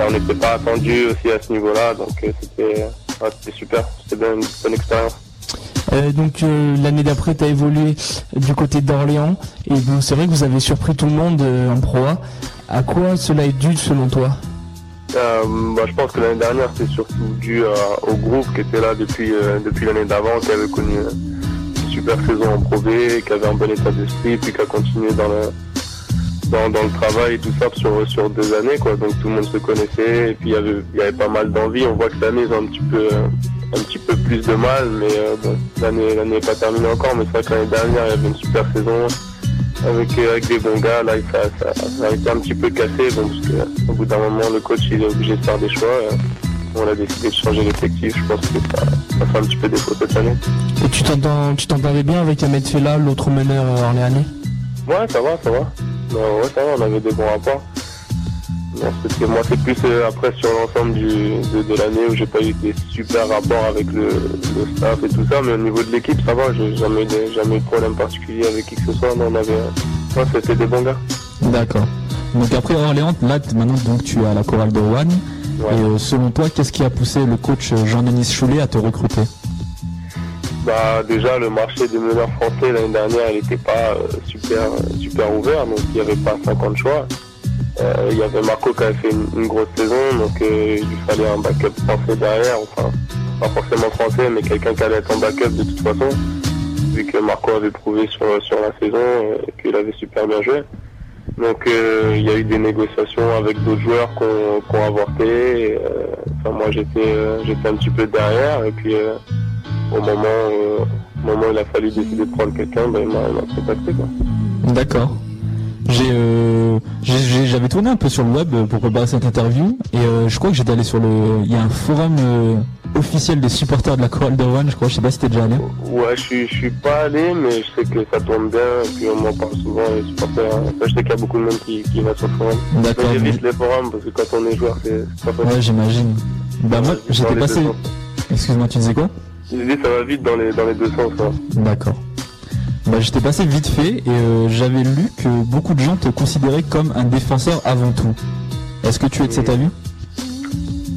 On 0.00 0.10
n'était 0.10 0.34
pas 0.34 0.52
attendu 0.52 1.06
aussi 1.06 1.30
à 1.30 1.40
ce 1.42 1.52
niveau-là, 1.52 1.94
donc 1.94 2.10
euh, 2.24 2.32
c'était 2.40 3.52
super, 3.52 3.84
c'était 4.02 4.24
bien 4.24 4.34
une 4.34 4.46
bonne 4.62 4.74
expérience. 4.74 5.16
Donc 6.14 6.42
l'année 6.82 7.02
d'après, 7.02 7.34
tu 7.34 7.44
as 7.44 7.48
évolué 7.48 7.96
du 8.36 8.54
côté 8.54 8.80
d'Orléans. 8.80 9.36
Et 9.66 9.74
bon, 9.74 10.00
c'est 10.00 10.14
vrai 10.14 10.26
que 10.26 10.30
vous 10.30 10.44
avez 10.44 10.60
surpris 10.60 10.94
tout 10.94 11.06
le 11.06 11.12
monde 11.12 11.40
en 11.42 11.80
Pro 11.80 12.04
A. 12.04 12.20
À 12.68 12.82
quoi 12.82 13.16
cela 13.16 13.44
est 13.44 13.58
dû 13.58 13.74
selon 13.76 14.08
toi? 14.08 14.36
Euh, 15.16 15.42
bah, 15.74 15.82
je 15.86 15.94
pense 15.94 16.12
que 16.12 16.20
l'année 16.20 16.38
dernière, 16.38 16.70
c'est 16.76 16.88
surtout 16.88 17.14
dû 17.40 17.64
à- 17.64 18.04
au 18.08 18.14
groupe 18.14 18.46
qui 18.54 18.60
était 18.60 18.80
là 18.80 18.94
depuis, 18.94 19.32
euh, 19.32 19.58
depuis 19.64 19.86
l'année 19.86 20.04
d'avant, 20.04 20.38
qui 20.40 20.52
avait 20.52 20.68
connu 20.68 20.98
euh, 20.98 21.10
une 21.82 21.90
super 21.90 22.16
saison 22.26 22.54
en 22.54 22.60
Pro 22.60 22.78
qui 22.80 23.32
avait 23.32 23.46
un 23.46 23.54
bon 23.54 23.70
état 23.70 23.90
d'esprit, 23.90 24.36
puis 24.36 24.52
qui 24.52 24.60
a 24.60 24.66
continué 24.66 25.10
dans 25.12 25.28
le, 25.28 25.50
dans, 26.50 26.68
dans 26.70 26.82
le 26.82 26.90
travail 27.00 27.34
et 27.34 27.38
tout 27.38 27.52
ça 27.58 27.66
sur, 27.74 28.06
sur 28.08 28.28
deux 28.30 28.52
années. 28.54 28.78
Quoi. 28.78 28.96
Donc 28.96 29.18
tout 29.20 29.28
le 29.28 29.34
monde 29.36 29.44
se 29.46 29.56
connaissait, 29.58 30.30
et 30.30 30.34
puis 30.34 30.50
il 30.50 30.96
y 30.96 31.00
avait, 31.00 31.12
pas 31.12 31.28
mal 31.28 31.50
d'envie. 31.52 31.86
On 31.86 31.94
voit 31.94 32.08
que 32.08 32.14
cette 32.14 32.24
année, 32.24 32.42
ils 32.46 32.52
ont 32.52 32.62
un 32.62 32.66
petit 32.66 32.80
peu, 32.90 33.08
euh, 33.10 33.26
un 33.74 33.80
petit 33.80 33.98
peu 33.98 34.14
plus 34.14 34.46
de 34.46 34.54
mal, 34.54 34.88
mais 35.00 35.08
euh, 35.18 35.36
l'année 35.80 36.14
l'année 36.16 36.30
n'est 36.36 36.40
pas 36.40 36.54
terminée 36.54 36.88
encore. 36.88 37.16
Mais 37.16 37.24
c'est 37.32 37.38
vrai 37.38 37.42
que 37.44 37.54
l'année 37.54 37.70
dernière, 37.70 38.04
il 38.06 38.10
y 38.10 38.12
avait 38.12 38.28
une 38.28 38.36
super 38.36 38.64
saison 38.74 39.06
avec, 39.86 40.18
euh, 40.18 40.32
avec 40.32 40.46
des 40.46 40.58
bons 40.58 40.78
gars. 40.80 41.02
Là, 41.02 41.12
ça, 41.32 41.42
ça, 41.58 41.74
ça 41.74 42.06
a 42.06 42.10
été 42.10 42.30
un 42.30 42.36
petit 42.38 42.54
peu 42.54 42.70
cassé, 42.70 43.10
bon, 43.14 43.28
parce 43.28 43.46
que, 43.46 43.52
euh, 43.52 43.64
au 43.88 43.92
bout 43.92 44.04
d'un 44.04 44.18
moment, 44.18 44.48
le 44.52 44.60
coach 44.60 44.80
il 44.90 45.02
est 45.02 45.06
obligé 45.06 45.36
de 45.36 45.44
faire 45.44 45.58
des 45.58 45.68
choix. 45.68 45.88
euh, 45.88 46.10
on 46.74 46.86
a 46.86 46.94
décidé 46.94 47.28
de 47.30 47.34
changer 47.34 47.64
l'effectif. 47.64 48.14
Je 48.16 48.22
pense 48.24 48.40
que 48.46 48.76
ça, 48.76 48.84
ça 49.18 49.26
fait 49.26 49.38
un 49.38 49.42
petit 49.42 49.56
peu 49.56 49.68
défaut 49.68 49.94
cette 49.98 50.16
année. 50.16 50.36
Et 50.84 50.88
tu 50.88 51.02
t'entends, 51.02 51.54
tu 51.56 51.66
t'entendais 51.66 52.02
bien 52.02 52.20
avec 52.20 52.42
Ahmed 52.42 52.66
Fella, 52.66 52.96
l'autre 52.98 53.30
meneur 53.30 53.64
euh, 53.64 53.88
orléanais? 53.88 54.24
Ouais, 54.86 55.06
ça 55.08 55.20
va, 55.20 55.36
ça 55.42 55.50
va. 55.50 55.72
Non, 56.12 56.38
ouais, 56.40 56.48
ça 56.54 56.62
va, 56.64 56.70
on 56.78 56.82
avait 56.82 57.00
des 57.00 57.12
bons 57.12 57.26
rapports. 57.26 57.62
Moi, 58.80 59.40
c'est 59.48 59.58
plus 59.62 59.76
euh, 59.84 60.08
après 60.08 60.32
sur 60.36 60.48
l'ensemble 60.50 60.94
de, 60.94 61.62
de 61.62 61.74
l'année 61.78 62.06
où 62.10 62.14
j'ai 62.14 62.26
pas 62.26 62.40
eu 62.40 62.52
des 62.54 62.74
super 62.90 63.28
rapports 63.28 63.64
avec 63.68 63.90
le, 63.92 64.08
le 64.08 64.76
staff 64.76 64.98
et 65.04 65.08
tout 65.08 65.24
ça, 65.30 65.40
mais 65.42 65.52
au 65.52 65.56
niveau 65.58 65.82
de 65.82 65.90
l'équipe, 65.92 66.18
ça 66.24 66.34
va, 66.34 66.52
j'ai 66.52 66.76
jamais, 66.76 67.02
eu 67.02 67.06
de- 67.06 67.32
jamais 67.34 67.56
eu 67.56 67.60
de 67.60 67.64
problème 67.64 67.94
particulier 67.94 68.46
avec 68.46 68.66
qui 68.66 68.76
que 68.76 68.82
ce 68.86 68.92
soit. 68.92 69.14
Non, 69.16 69.26
on 69.30 69.34
avait, 69.34 69.52
ouais, 69.52 70.24
c'était 70.34 70.54
des 70.54 70.66
bons 70.66 70.82
gars. 70.82 70.96
D'accord. 71.42 71.86
Donc 72.34 72.52
après 72.52 72.74
Orléans, 72.74 73.14
là 73.22 73.38
maintenant 73.54 73.74
donc 73.86 74.04
tu 74.04 74.20
es 74.22 74.26
à 74.26 74.34
la 74.34 74.42
chorale 74.44 74.72
de 74.72 74.80
Rouen. 74.80 75.04
Ouais. 75.60 75.74
Et 75.76 75.80
euh, 75.80 75.98
selon 75.98 76.30
toi, 76.30 76.48
qu'est-ce 76.50 76.70
qui 76.72 76.84
a 76.84 76.90
poussé 76.90 77.24
le 77.24 77.36
coach 77.36 77.72
euh, 77.72 77.84
Jean-Denis 77.86 78.24
Choulet 78.30 78.60
à 78.60 78.66
te 78.66 78.78
recruter? 78.78 79.22
Bah 80.66 81.02
déjà 81.08 81.38
le 81.38 81.48
marché 81.50 81.88
des 81.88 81.98
meneurs 81.98 82.28
français 82.32 82.72
l'année 82.72 82.92
dernière 82.92 83.30
il 83.30 83.36
n'était 83.36 83.56
pas 83.56 83.94
euh, 83.94 84.08
super 84.26 84.68
super 85.00 85.32
ouvert 85.34 85.64
donc 85.66 85.78
il 85.90 85.94
n'y 85.94 86.00
avait 86.00 86.16
pas 86.16 86.36
50 86.44 86.76
choix. 86.76 87.06
Euh, 87.80 88.08
il 88.10 88.18
y 88.18 88.22
avait 88.22 88.42
Marco 88.42 88.72
qui 88.72 88.82
avait 88.82 88.94
fait 88.94 89.10
une, 89.10 89.46
grosse 89.46 89.68
saison 89.76 89.94
donc 90.18 90.42
euh, 90.42 90.78
il 90.80 90.96
fallait 91.06 91.28
un 91.28 91.38
backup 91.38 91.72
français 91.86 92.16
derrière, 92.16 92.56
enfin 92.62 92.90
pas 93.38 93.48
forcément 93.50 93.90
français 93.90 94.28
mais 94.28 94.42
quelqu'un 94.42 94.74
qui 94.74 94.82
allait 94.82 94.96
être 94.96 95.14
en 95.14 95.18
backup 95.18 95.50
de 95.50 95.62
toute 95.62 95.80
façon 95.80 96.08
vu 96.92 97.04
que 97.04 97.18
Marco 97.18 97.52
avait 97.52 97.70
prouvé 97.70 98.08
sur, 98.08 98.26
sur 98.42 98.56
la 98.60 98.72
saison 98.80 98.98
euh, 98.98 99.36
qu'il 99.62 99.76
avait 99.76 99.92
super 99.92 100.26
bien 100.26 100.42
joué. 100.42 100.62
Donc 101.36 101.66
euh, 101.68 102.14
il 102.16 102.22
y 102.22 102.30
a 102.30 102.36
eu 102.36 102.44
des 102.44 102.58
négociations 102.58 103.36
avec 103.36 103.62
d'autres 103.62 103.82
joueurs 103.82 104.10
qui 104.18 104.24
ont, 104.24 104.84
avorté. 104.84 105.78
euh, 105.78 106.06
enfin 106.40 106.56
moi 106.56 106.70
j'étais 106.70 107.06
euh, 107.06 107.42
un 107.64 107.74
petit 107.74 107.90
peu 107.90 108.06
derrière 108.06 108.64
et 108.64 108.72
puis 108.72 108.94
euh, 108.94 109.14
au 109.92 110.00
moment, 110.00 110.24
euh, 110.24 110.78
moment 111.22 111.46
où 111.48 111.52
il 111.52 111.58
a 111.58 111.64
fallu 111.66 111.90
décider 111.90 112.24
de 112.24 112.30
prendre 112.36 112.54
quelqu'un, 112.54 112.88
ben, 112.88 113.02
il 113.02 113.08
m'a 113.08 113.54
contacté. 113.54 113.92
D'accord. 114.74 115.12
J'ai, 115.88 116.10
euh, 116.10 116.78
j'ai- 117.02 117.18
j'ai- 117.18 117.46
j'avais 117.46 117.68
tourné 117.68 117.88
un 117.90 117.96
peu 117.96 118.08
sur 118.10 118.22
le 118.22 118.30
web 118.30 118.50
pour 118.68 118.78
préparer 118.80 119.06
cette 119.06 119.24
interview 119.24 119.78
et 119.94 119.98
euh, 119.98 120.28
je 120.28 120.38
crois 120.38 120.50
que 120.50 120.56
j'étais 120.56 120.72
allé 120.72 120.84
sur 120.84 121.00
le, 121.00 121.08
il 121.46 121.50
y 121.50 121.54
a 121.54 121.62
un 121.62 121.68
forum 121.70 122.14
euh, 122.18 122.56
officiel 122.94 123.40
des 123.40 123.48
supporters 123.48 123.96
de 123.96 124.02
la 124.02 124.08
chorale 124.08 124.36
de 124.36 124.42
Rouen, 124.44 124.64
je 124.68 124.76
crois. 124.76 124.88
Je 124.88 124.96
sais 124.96 125.00
pas 125.00 125.10
si 125.10 125.18
t'es 125.18 125.28
déjà 125.30 125.44
allé. 125.44 125.54
Ouais, 125.90 126.14
je 126.14 126.20
suis, 126.20 126.46
je 126.48 126.54
suis 126.54 126.70
pas 126.70 127.04
allé, 127.04 127.32
mais 127.34 127.62
je 127.62 127.66
sais 127.82 127.88
que 127.88 128.00
ça 128.12 128.20
tourne 128.20 128.50
bien, 128.50 128.60
et 128.84 128.88
puis 128.96 129.06
on 129.10 129.20
m'en 129.22 129.32
parle 129.32 129.52
souvent, 129.62 129.80
les 129.96 130.06
supporters. 130.08 130.54
hein. 130.56 130.62
Ça, 130.78 130.86
je 130.88 130.94
sais 130.94 131.00
qu'il 131.02 131.08
y 131.10 131.12
a 131.12 131.16
beaucoup 131.16 131.38
de 131.38 131.44
monde 131.44 131.58
qui, 131.64 131.82
qui 131.84 132.00
va 132.02 132.14
sur 132.14 132.28
le 132.28 132.34
forum. 132.34 132.58
D'accord, 132.82 133.04
j'évite 133.12 133.42
mais- 133.42 133.48
les 133.50 133.56
forums, 133.56 133.90
parce 133.90 134.04
que 134.04 134.10
quand 134.10 134.36
on 134.36 134.46
est 134.46 134.56
joueur, 134.56 134.76
c'est 134.84 135.06
pas 135.24 135.32
facile. 135.32 135.52
Ouais, 135.56 135.62
j'imagine. 135.62 136.14
Bah 136.64 136.80
moi, 136.82 136.96
j'étais 137.08 137.34
passé. 137.36 137.60
Excuse-moi, 138.30 138.68
tu 138.68 138.78
disais 138.78 138.94
quoi? 138.94 139.08
J'ai 139.50 139.64
dit, 139.64 139.82
ça 139.82 139.88
va 139.88 140.04
vite 140.04 140.22
dans 140.22 140.36
les, 140.36 140.52
dans 140.52 140.66
les 140.66 140.74
deux 140.74 140.88
sens. 140.90 141.12
hein. 141.20 141.32
D'accord. 141.54 141.94
Bah, 142.90 143.00
j'étais 143.00 143.20
passé 143.20 143.44
vite 143.44 143.66
fait 143.68 143.98
et 143.98 144.02
euh, 144.08 144.48
j'avais 144.48 144.82
lu 144.82 145.12
que 145.16 145.28
beaucoup 145.44 145.74
de 145.74 145.80
gens 145.80 145.96
te 145.96 146.08
considéraient 146.08 146.62
comme 146.62 146.92
un 146.96 147.04
défenseur 147.04 147.60
avant 147.64 147.92
tout. 147.92 148.14
Est-ce 148.82 148.98
que 148.98 149.06
tu 149.06 149.22
es 149.22 149.28
de 149.28 149.32
cet 149.32 149.48
avis? 149.50 149.68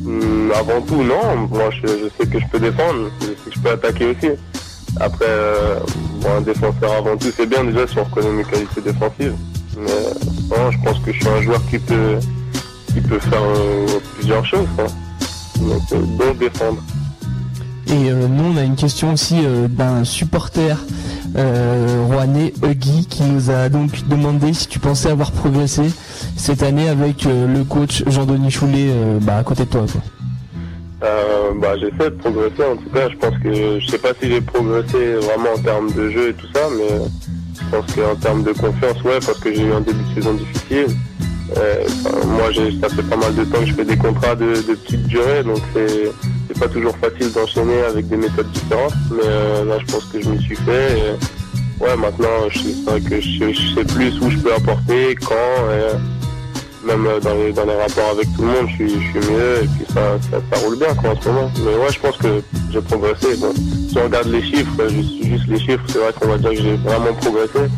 Hum, 0.05 0.51
avant 0.57 0.81
tout, 0.81 1.03
non. 1.03 1.47
Moi, 1.49 1.69
je, 1.81 1.87
je 1.87 2.07
sais 2.17 2.29
que 2.29 2.39
je 2.39 2.45
peux 2.51 2.59
défendre, 2.59 3.09
je 3.21 3.25
sais 3.25 3.33
que 3.45 3.55
je 3.55 3.59
peux 3.59 3.71
attaquer 3.71 4.05
aussi. 4.05 4.29
Après, 4.99 5.25
euh, 5.27 5.79
bon, 6.21 6.29
un 6.37 6.41
défenseur 6.41 6.93
avant 6.97 7.17
tout, 7.17 7.27
c'est 7.35 7.45
bien 7.47 7.63
déjà 7.65 7.85
si 7.87 7.97
on 7.97 8.03
reconnaît 8.05 8.31
mes 8.31 8.43
qualités 8.43 8.81
défensives. 8.81 9.35
Mais 9.77 9.89
euh, 9.91 10.13
non, 10.49 10.71
je 10.71 10.77
pense 10.83 10.99
que 10.99 11.11
je 11.11 11.19
suis 11.19 11.27
un 11.29 11.41
joueur 11.41 11.61
qui 11.69 11.79
peut, 11.79 12.19
qui 12.93 13.01
peut 13.01 13.19
faire 13.19 13.41
euh, 13.41 13.85
plusieurs 14.17 14.45
choses. 14.45 14.67
hein. 14.79 14.85
Donc, 15.61 15.81
euh, 15.91 15.97
dont 16.17 16.33
défendre. 16.39 16.81
Et 17.87 18.09
euh, 18.11 18.27
nous, 18.27 18.53
on 18.53 18.57
a 18.57 18.63
une 18.63 18.75
question 18.75 19.13
aussi 19.13 19.39
euh, 19.43 19.67
d'un 19.67 20.03
supporter 20.03 20.77
euh, 21.37 22.05
rouennais, 22.07 22.53
Huggy, 22.63 23.05
qui 23.05 23.23
nous 23.23 23.49
a 23.49 23.69
donc 23.69 24.07
demandé 24.07 24.53
si 24.53 24.67
tu 24.67 24.79
pensais 24.79 25.09
avoir 25.09 25.31
progressé 25.31 25.83
cette 26.35 26.63
année 26.63 26.89
avec 26.89 27.25
euh, 27.25 27.47
le 27.47 27.63
coach 27.63 28.03
Jean-Denis 28.07 28.51
Choulet 28.51 28.87
euh, 28.89 29.19
bah, 29.21 29.37
à 29.37 29.43
côté 29.43 29.65
de 29.65 29.69
toi. 29.69 29.85
Quoi. 29.91 30.01
Euh, 31.03 31.51
bah, 31.59 31.77
j'essaie 31.77 32.09
de 32.09 32.15
progresser 32.15 32.63
en 32.63 32.75
tout 32.75 32.89
cas. 32.89 33.09
Je 33.09 33.15
pense 33.17 33.37
que 33.39 33.79
je 33.79 33.87
sais 33.87 33.97
pas 33.97 34.11
si 34.21 34.29
j'ai 34.29 34.41
progressé 34.41 35.13
vraiment 35.15 35.53
en 35.55 35.61
termes 35.61 35.91
de 35.91 36.09
jeu 36.09 36.29
et 36.29 36.33
tout 36.33 36.47
ça, 36.53 36.61
mais 36.77 36.99
je 37.59 37.75
pense 37.75 37.93
qu'en 37.93 38.15
termes 38.15 38.43
de 38.43 38.51
confiance, 38.51 39.01
ouais, 39.03 39.19
parce 39.25 39.39
que 39.39 39.53
j'ai 39.53 39.63
eu 39.63 39.73
un 39.73 39.81
début 39.81 40.03
de 40.03 40.13
saison 40.15 40.33
difficile. 40.33 40.95
Euh, 41.57 41.83
moi, 42.27 42.49
ça 42.81 42.89
fait 42.95 43.03
pas 43.03 43.17
mal 43.17 43.35
de 43.35 43.43
temps 43.43 43.59
que 43.59 43.65
je 43.65 43.73
fais 43.73 43.85
des 43.85 43.97
contrats 43.97 44.35
de, 44.35 44.53
de 44.53 44.75
petite 44.75 45.07
durée, 45.07 45.43
donc 45.43 45.59
c'est 45.73 46.11
pas 46.61 46.69
toujours 46.69 46.95
facile 46.97 47.31
d'enchaîner 47.31 47.81
avec 47.81 48.07
des 48.07 48.17
méthodes 48.17 48.51
différentes. 48.51 48.93
Mais 49.09 49.23
euh, 49.25 49.65
là, 49.65 49.77
je 49.79 49.91
pense 49.91 50.05
que 50.05 50.21
je 50.21 50.29
m'y 50.29 50.39
suis 50.43 50.55
fait. 50.57 50.99
Et, 50.99 51.83
ouais, 51.83 51.97
maintenant, 51.97 52.49
je 52.49 52.59
vrai 52.85 53.01
que 53.01 53.19
je, 53.19 53.73
sais 53.75 53.83
plus 53.83 54.21
où 54.21 54.29
je 54.29 54.37
peux 54.37 54.53
apporter, 54.53 55.15
quand. 55.15 55.35
Et, 55.73 56.85
même 56.85 57.05
euh, 57.05 57.19
dans 57.19 57.33
les, 57.33 57.51
rapports 57.51 58.11
avec 58.11 58.27
tout 58.35 58.41
le 58.43 58.47
monde, 58.47 58.67
je 58.69 58.75
suis, 58.75 58.89
je 58.89 59.19
suis 59.19 59.31
mieux 59.31 59.63
et 59.63 59.67
puis 59.67 59.85
ça, 59.93 60.17
ça, 60.29 60.37
ça 60.51 60.65
roule 60.65 60.77
bien 60.77 60.93
quoi, 60.95 61.11
en 61.11 61.21
ce 61.21 61.27
moment. 61.29 61.51
Mais 61.63 61.75
ouais, 61.75 61.91
je 61.91 61.99
pense 61.99 62.17
que 62.17 62.41
j'ai 62.71 62.81
progressé. 62.81 63.37
Bon, 63.37 63.53
si 63.55 63.97
on 63.97 64.03
regarde 64.03 64.27
les 64.27 64.43
chiffres, 64.43 64.71
euh, 64.79 64.89
juste, 64.89 65.23
juste 65.23 65.47
les 65.47 65.59
chiffres, 65.59 65.83
c'est 65.87 65.99
vrai 65.99 66.13
qu'on 66.19 66.27
va 66.27 66.37
dire 66.37 66.49
que 66.51 66.57
j'ai 66.57 66.75
vraiment 66.77 67.13
progressé. 67.21 67.71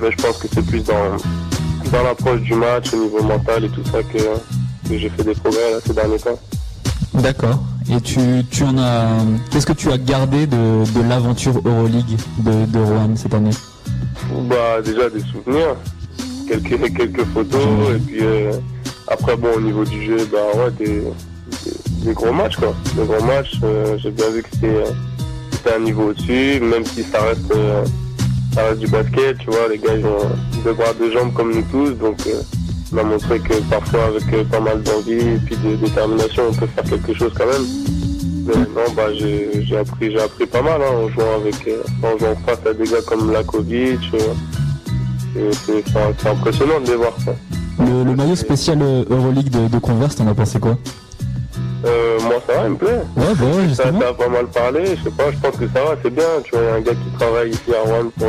Mais 0.00 0.10
je 0.10 0.22
pense 0.22 0.38
que 0.38 0.48
c'est 0.52 0.64
plus 0.64 0.84
dans, 0.84 1.16
dans 1.92 2.02
l'approche 2.02 2.40
du 2.40 2.54
match, 2.54 2.92
au 2.94 2.96
niveau 2.96 3.22
mental 3.22 3.64
et 3.66 3.68
tout 3.68 3.84
ça 3.84 4.02
que, 4.02 4.18
que 4.18 4.98
j'ai 4.98 5.10
fait 5.10 5.24
des 5.24 5.34
progrès 5.34 5.72
là, 5.72 5.78
ces 5.86 5.92
derniers 5.92 6.18
temps. 6.18 6.38
D'accord. 7.14 7.58
Et 7.90 8.00
tu, 8.00 8.20
tu 8.50 8.64
en 8.64 8.78
as. 8.78 9.08
Qu'est-ce 9.50 9.66
que 9.66 9.72
tu 9.72 9.90
as 9.90 9.98
gardé 9.98 10.46
de, 10.46 10.56
de 10.94 11.08
l'aventure 11.08 11.60
Euroleague 11.64 12.16
de, 12.38 12.64
de 12.66 12.78
Rouen 12.78 13.14
cette 13.14 13.34
année? 13.34 13.50
Bah 14.48 14.80
déjà 14.82 15.10
des 15.10 15.20
souvenirs, 15.20 15.76
quelques, 16.48 16.96
quelques 16.96 17.24
photos 17.26 17.90
et 17.94 17.98
puis 17.98 18.20
euh, 18.22 18.52
après 19.08 19.36
bon 19.36 19.48
au 19.56 19.60
niveau 19.60 19.84
du 19.84 20.02
jeu 20.04 20.16
bah 20.32 20.38
ouais 20.56 20.70
des, 20.78 21.02
des, 22.04 22.12
gros 22.14 22.32
matchs 22.32 22.56
quoi. 22.56 22.74
Des 22.96 23.04
gros 23.04 23.22
matchs, 23.24 23.60
euh, 23.62 23.98
j'ai 23.98 24.10
bien 24.10 24.30
vu 24.30 24.42
que 24.42 24.48
c'était 24.52 25.74
un 25.76 25.80
niveau 25.80 26.08
au-dessus, 26.10 26.58
même 26.60 26.86
si 26.86 27.02
ça 27.02 27.20
reste 27.22 27.50
euh, 27.54 27.84
ça 28.54 28.64
reste 28.64 28.80
du 28.80 28.86
basket, 28.86 29.38
tu 29.38 29.50
vois, 29.50 29.68
les 29.70 29.78
gars 29.78 29.94
ils 29.96 30.06
ont 30.06 30.62
deux 30.64 30.72
bras, 30.72 30.92
deux 30.98 31.12
jambes 31.12 31.32
comme 31.34 31.52
nous 31.54 31.64
tous, 31.70 31.90
donc 31.92 32.16
euh, 32.94 32.96
on 32.96 32.98
a 32.98 33.02
montré 33.02 33.38
que 33.40 33.54
parfois 33.70 34.04
avec 34.06 34.22
euh, 34.32 34.44
pas 34.44 34.60
mal 34.60 34.82
d'envie 34.82 35.12
et 35.12 35.38
puis 35.44 35.56
de 35.56 35.76
détermination 35.76 36.44
on 36.50 36.54
peut 36.54 36.66
faire 36.66 36.84
quelque 36.84 37.14
chose 37.14 37.32
quand 37.36 37.46
même. 37.46 37.66
Mais 38.46 38.54
non, 38.56 38.92
bah 38.94 39.04
j'ai 39.14 39.76
appris, 39.78 40.10
j'ai 40.12 40.20
appris 40.20 40.44
pas 40.46 40.60
mal 40.62 40.80
hein, 40.82 40.94
en 41.04 41.08
jouant 41.08 41.34
avec, 41.40 41.66
euh, 41.66 41.82
en 42.02 42.18
jouant 42.18 42.36
face 42.46 42.58
à 42.68 42.74
des 42.74 42.84
gars 42.84 43.00
comme 43.06 43.32
Lakovic. 43.32 44.00
euh, 44.14 45.50
c'est 45.66 46.28
impressionnant 46.28 46.80
de 46.80 46.86
les 46.90 46.96
voir. 46.96 47.12
quoi. 47.24 47.34
le, 47.78 48.04
le 48.04 48.14
maillot 48.14 48.36
spécial 48.36 48.78
Euroleague 49.10 49.48
de, 49.50 49.68
de 49.68 49.78
Converse, 49.78 50.16
t'en 50.16 50.26
as 50.28 50.34
pensé 50.34 50.60
quoi? 50.60 50.76
Euh, 51.86 52.18
moi 52.22 52.34
ça 52.46 52.54
va, 52.54 52.64
il 52.66 52.70
me 52.72 52.76
plaît. 52.76 53.00
Ouais, 53.16 53.34
bah 53.38 53.44
ouais, 53.56 53.74
Ça, 53.74 53.82
ça 53.84 54.08
a 54.08 54.12
pas 54.14 54.28
mal 54.28 54.46
parlé, 54.46 54.84
je 54.96 55.04
sais 55.04 55.10
pas, 55.16 55.30
je 55.30 55.38
pense 55.38 55.56
que 55.56 55.66
ça 55.68 55.84
va, 55.84 55.96
c'est 56.02 56.10
bien. 56.14 56.24
Tu 56.44 56.50
vois, 56.52 56.60
il 56.62 56.66
y 56.66 56.68
a 56.70 56.74
un 56.76 56.80
gars 56.80 56.92
qui 56.92 57.18
travaille 57.18 57.50
ici 57.50 57.74
à 57.74 57.80
Rouen 57.88 58.10
pour, 58.18 58.28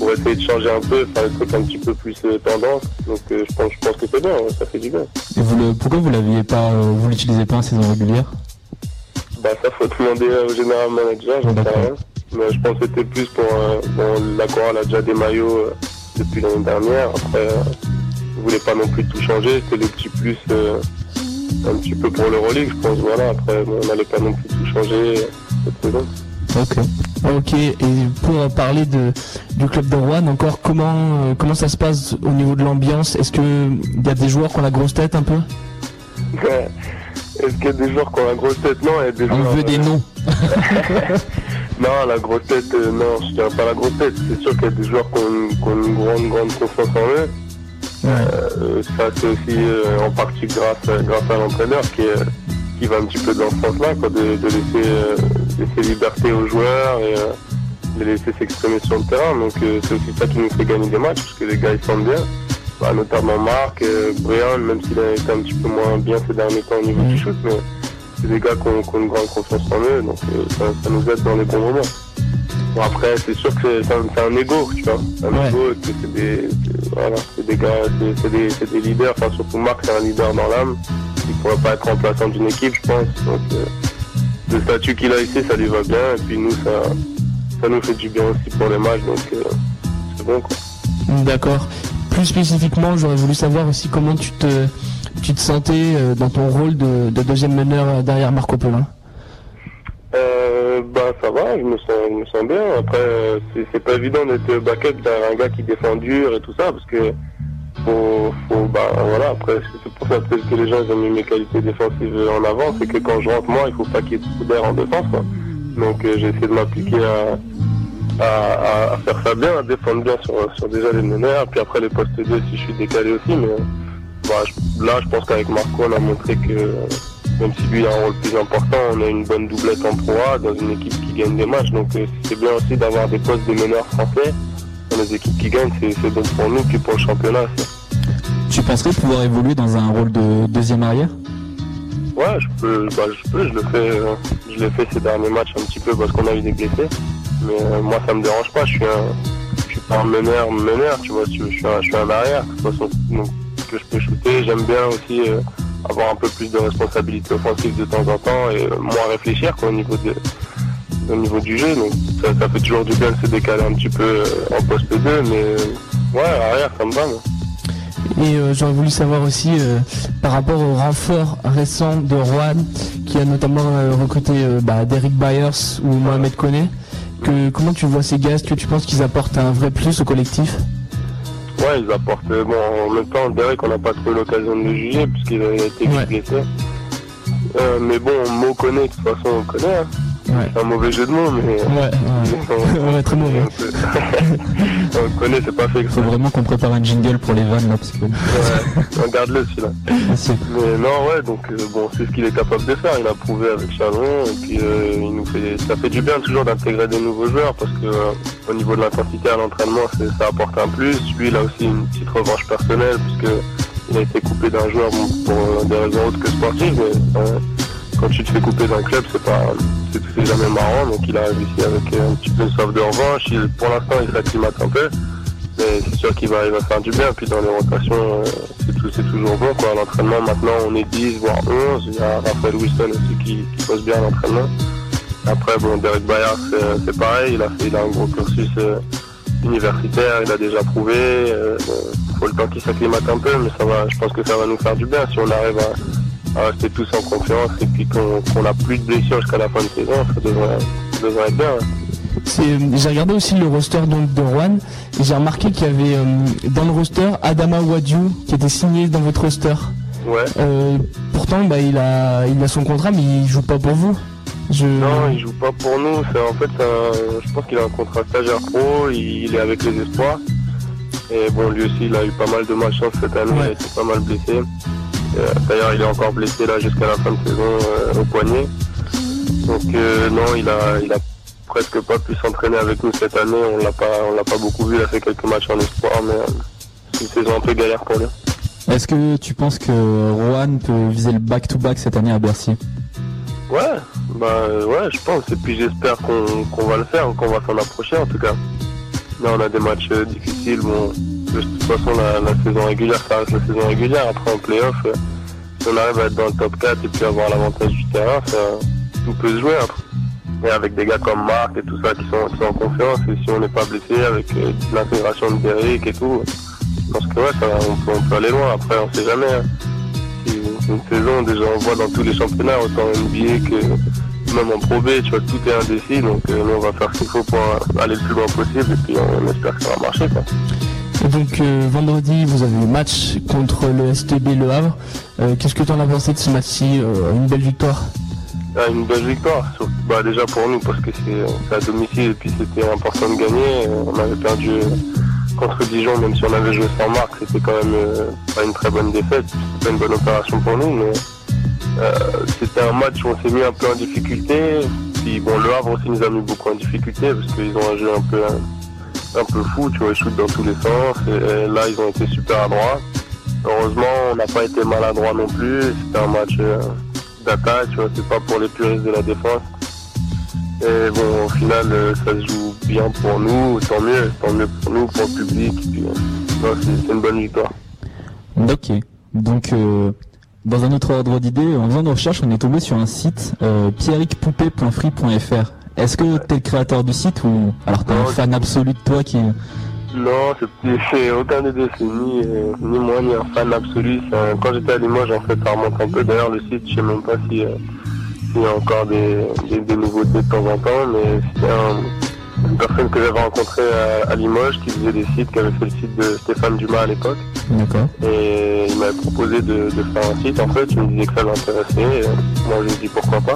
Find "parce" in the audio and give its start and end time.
61.22-61.34, 106.72-106.84, 145.96-146.12, 197.76-197.90, 207.54-207.70, 340.60-340.78, 357.14-357.32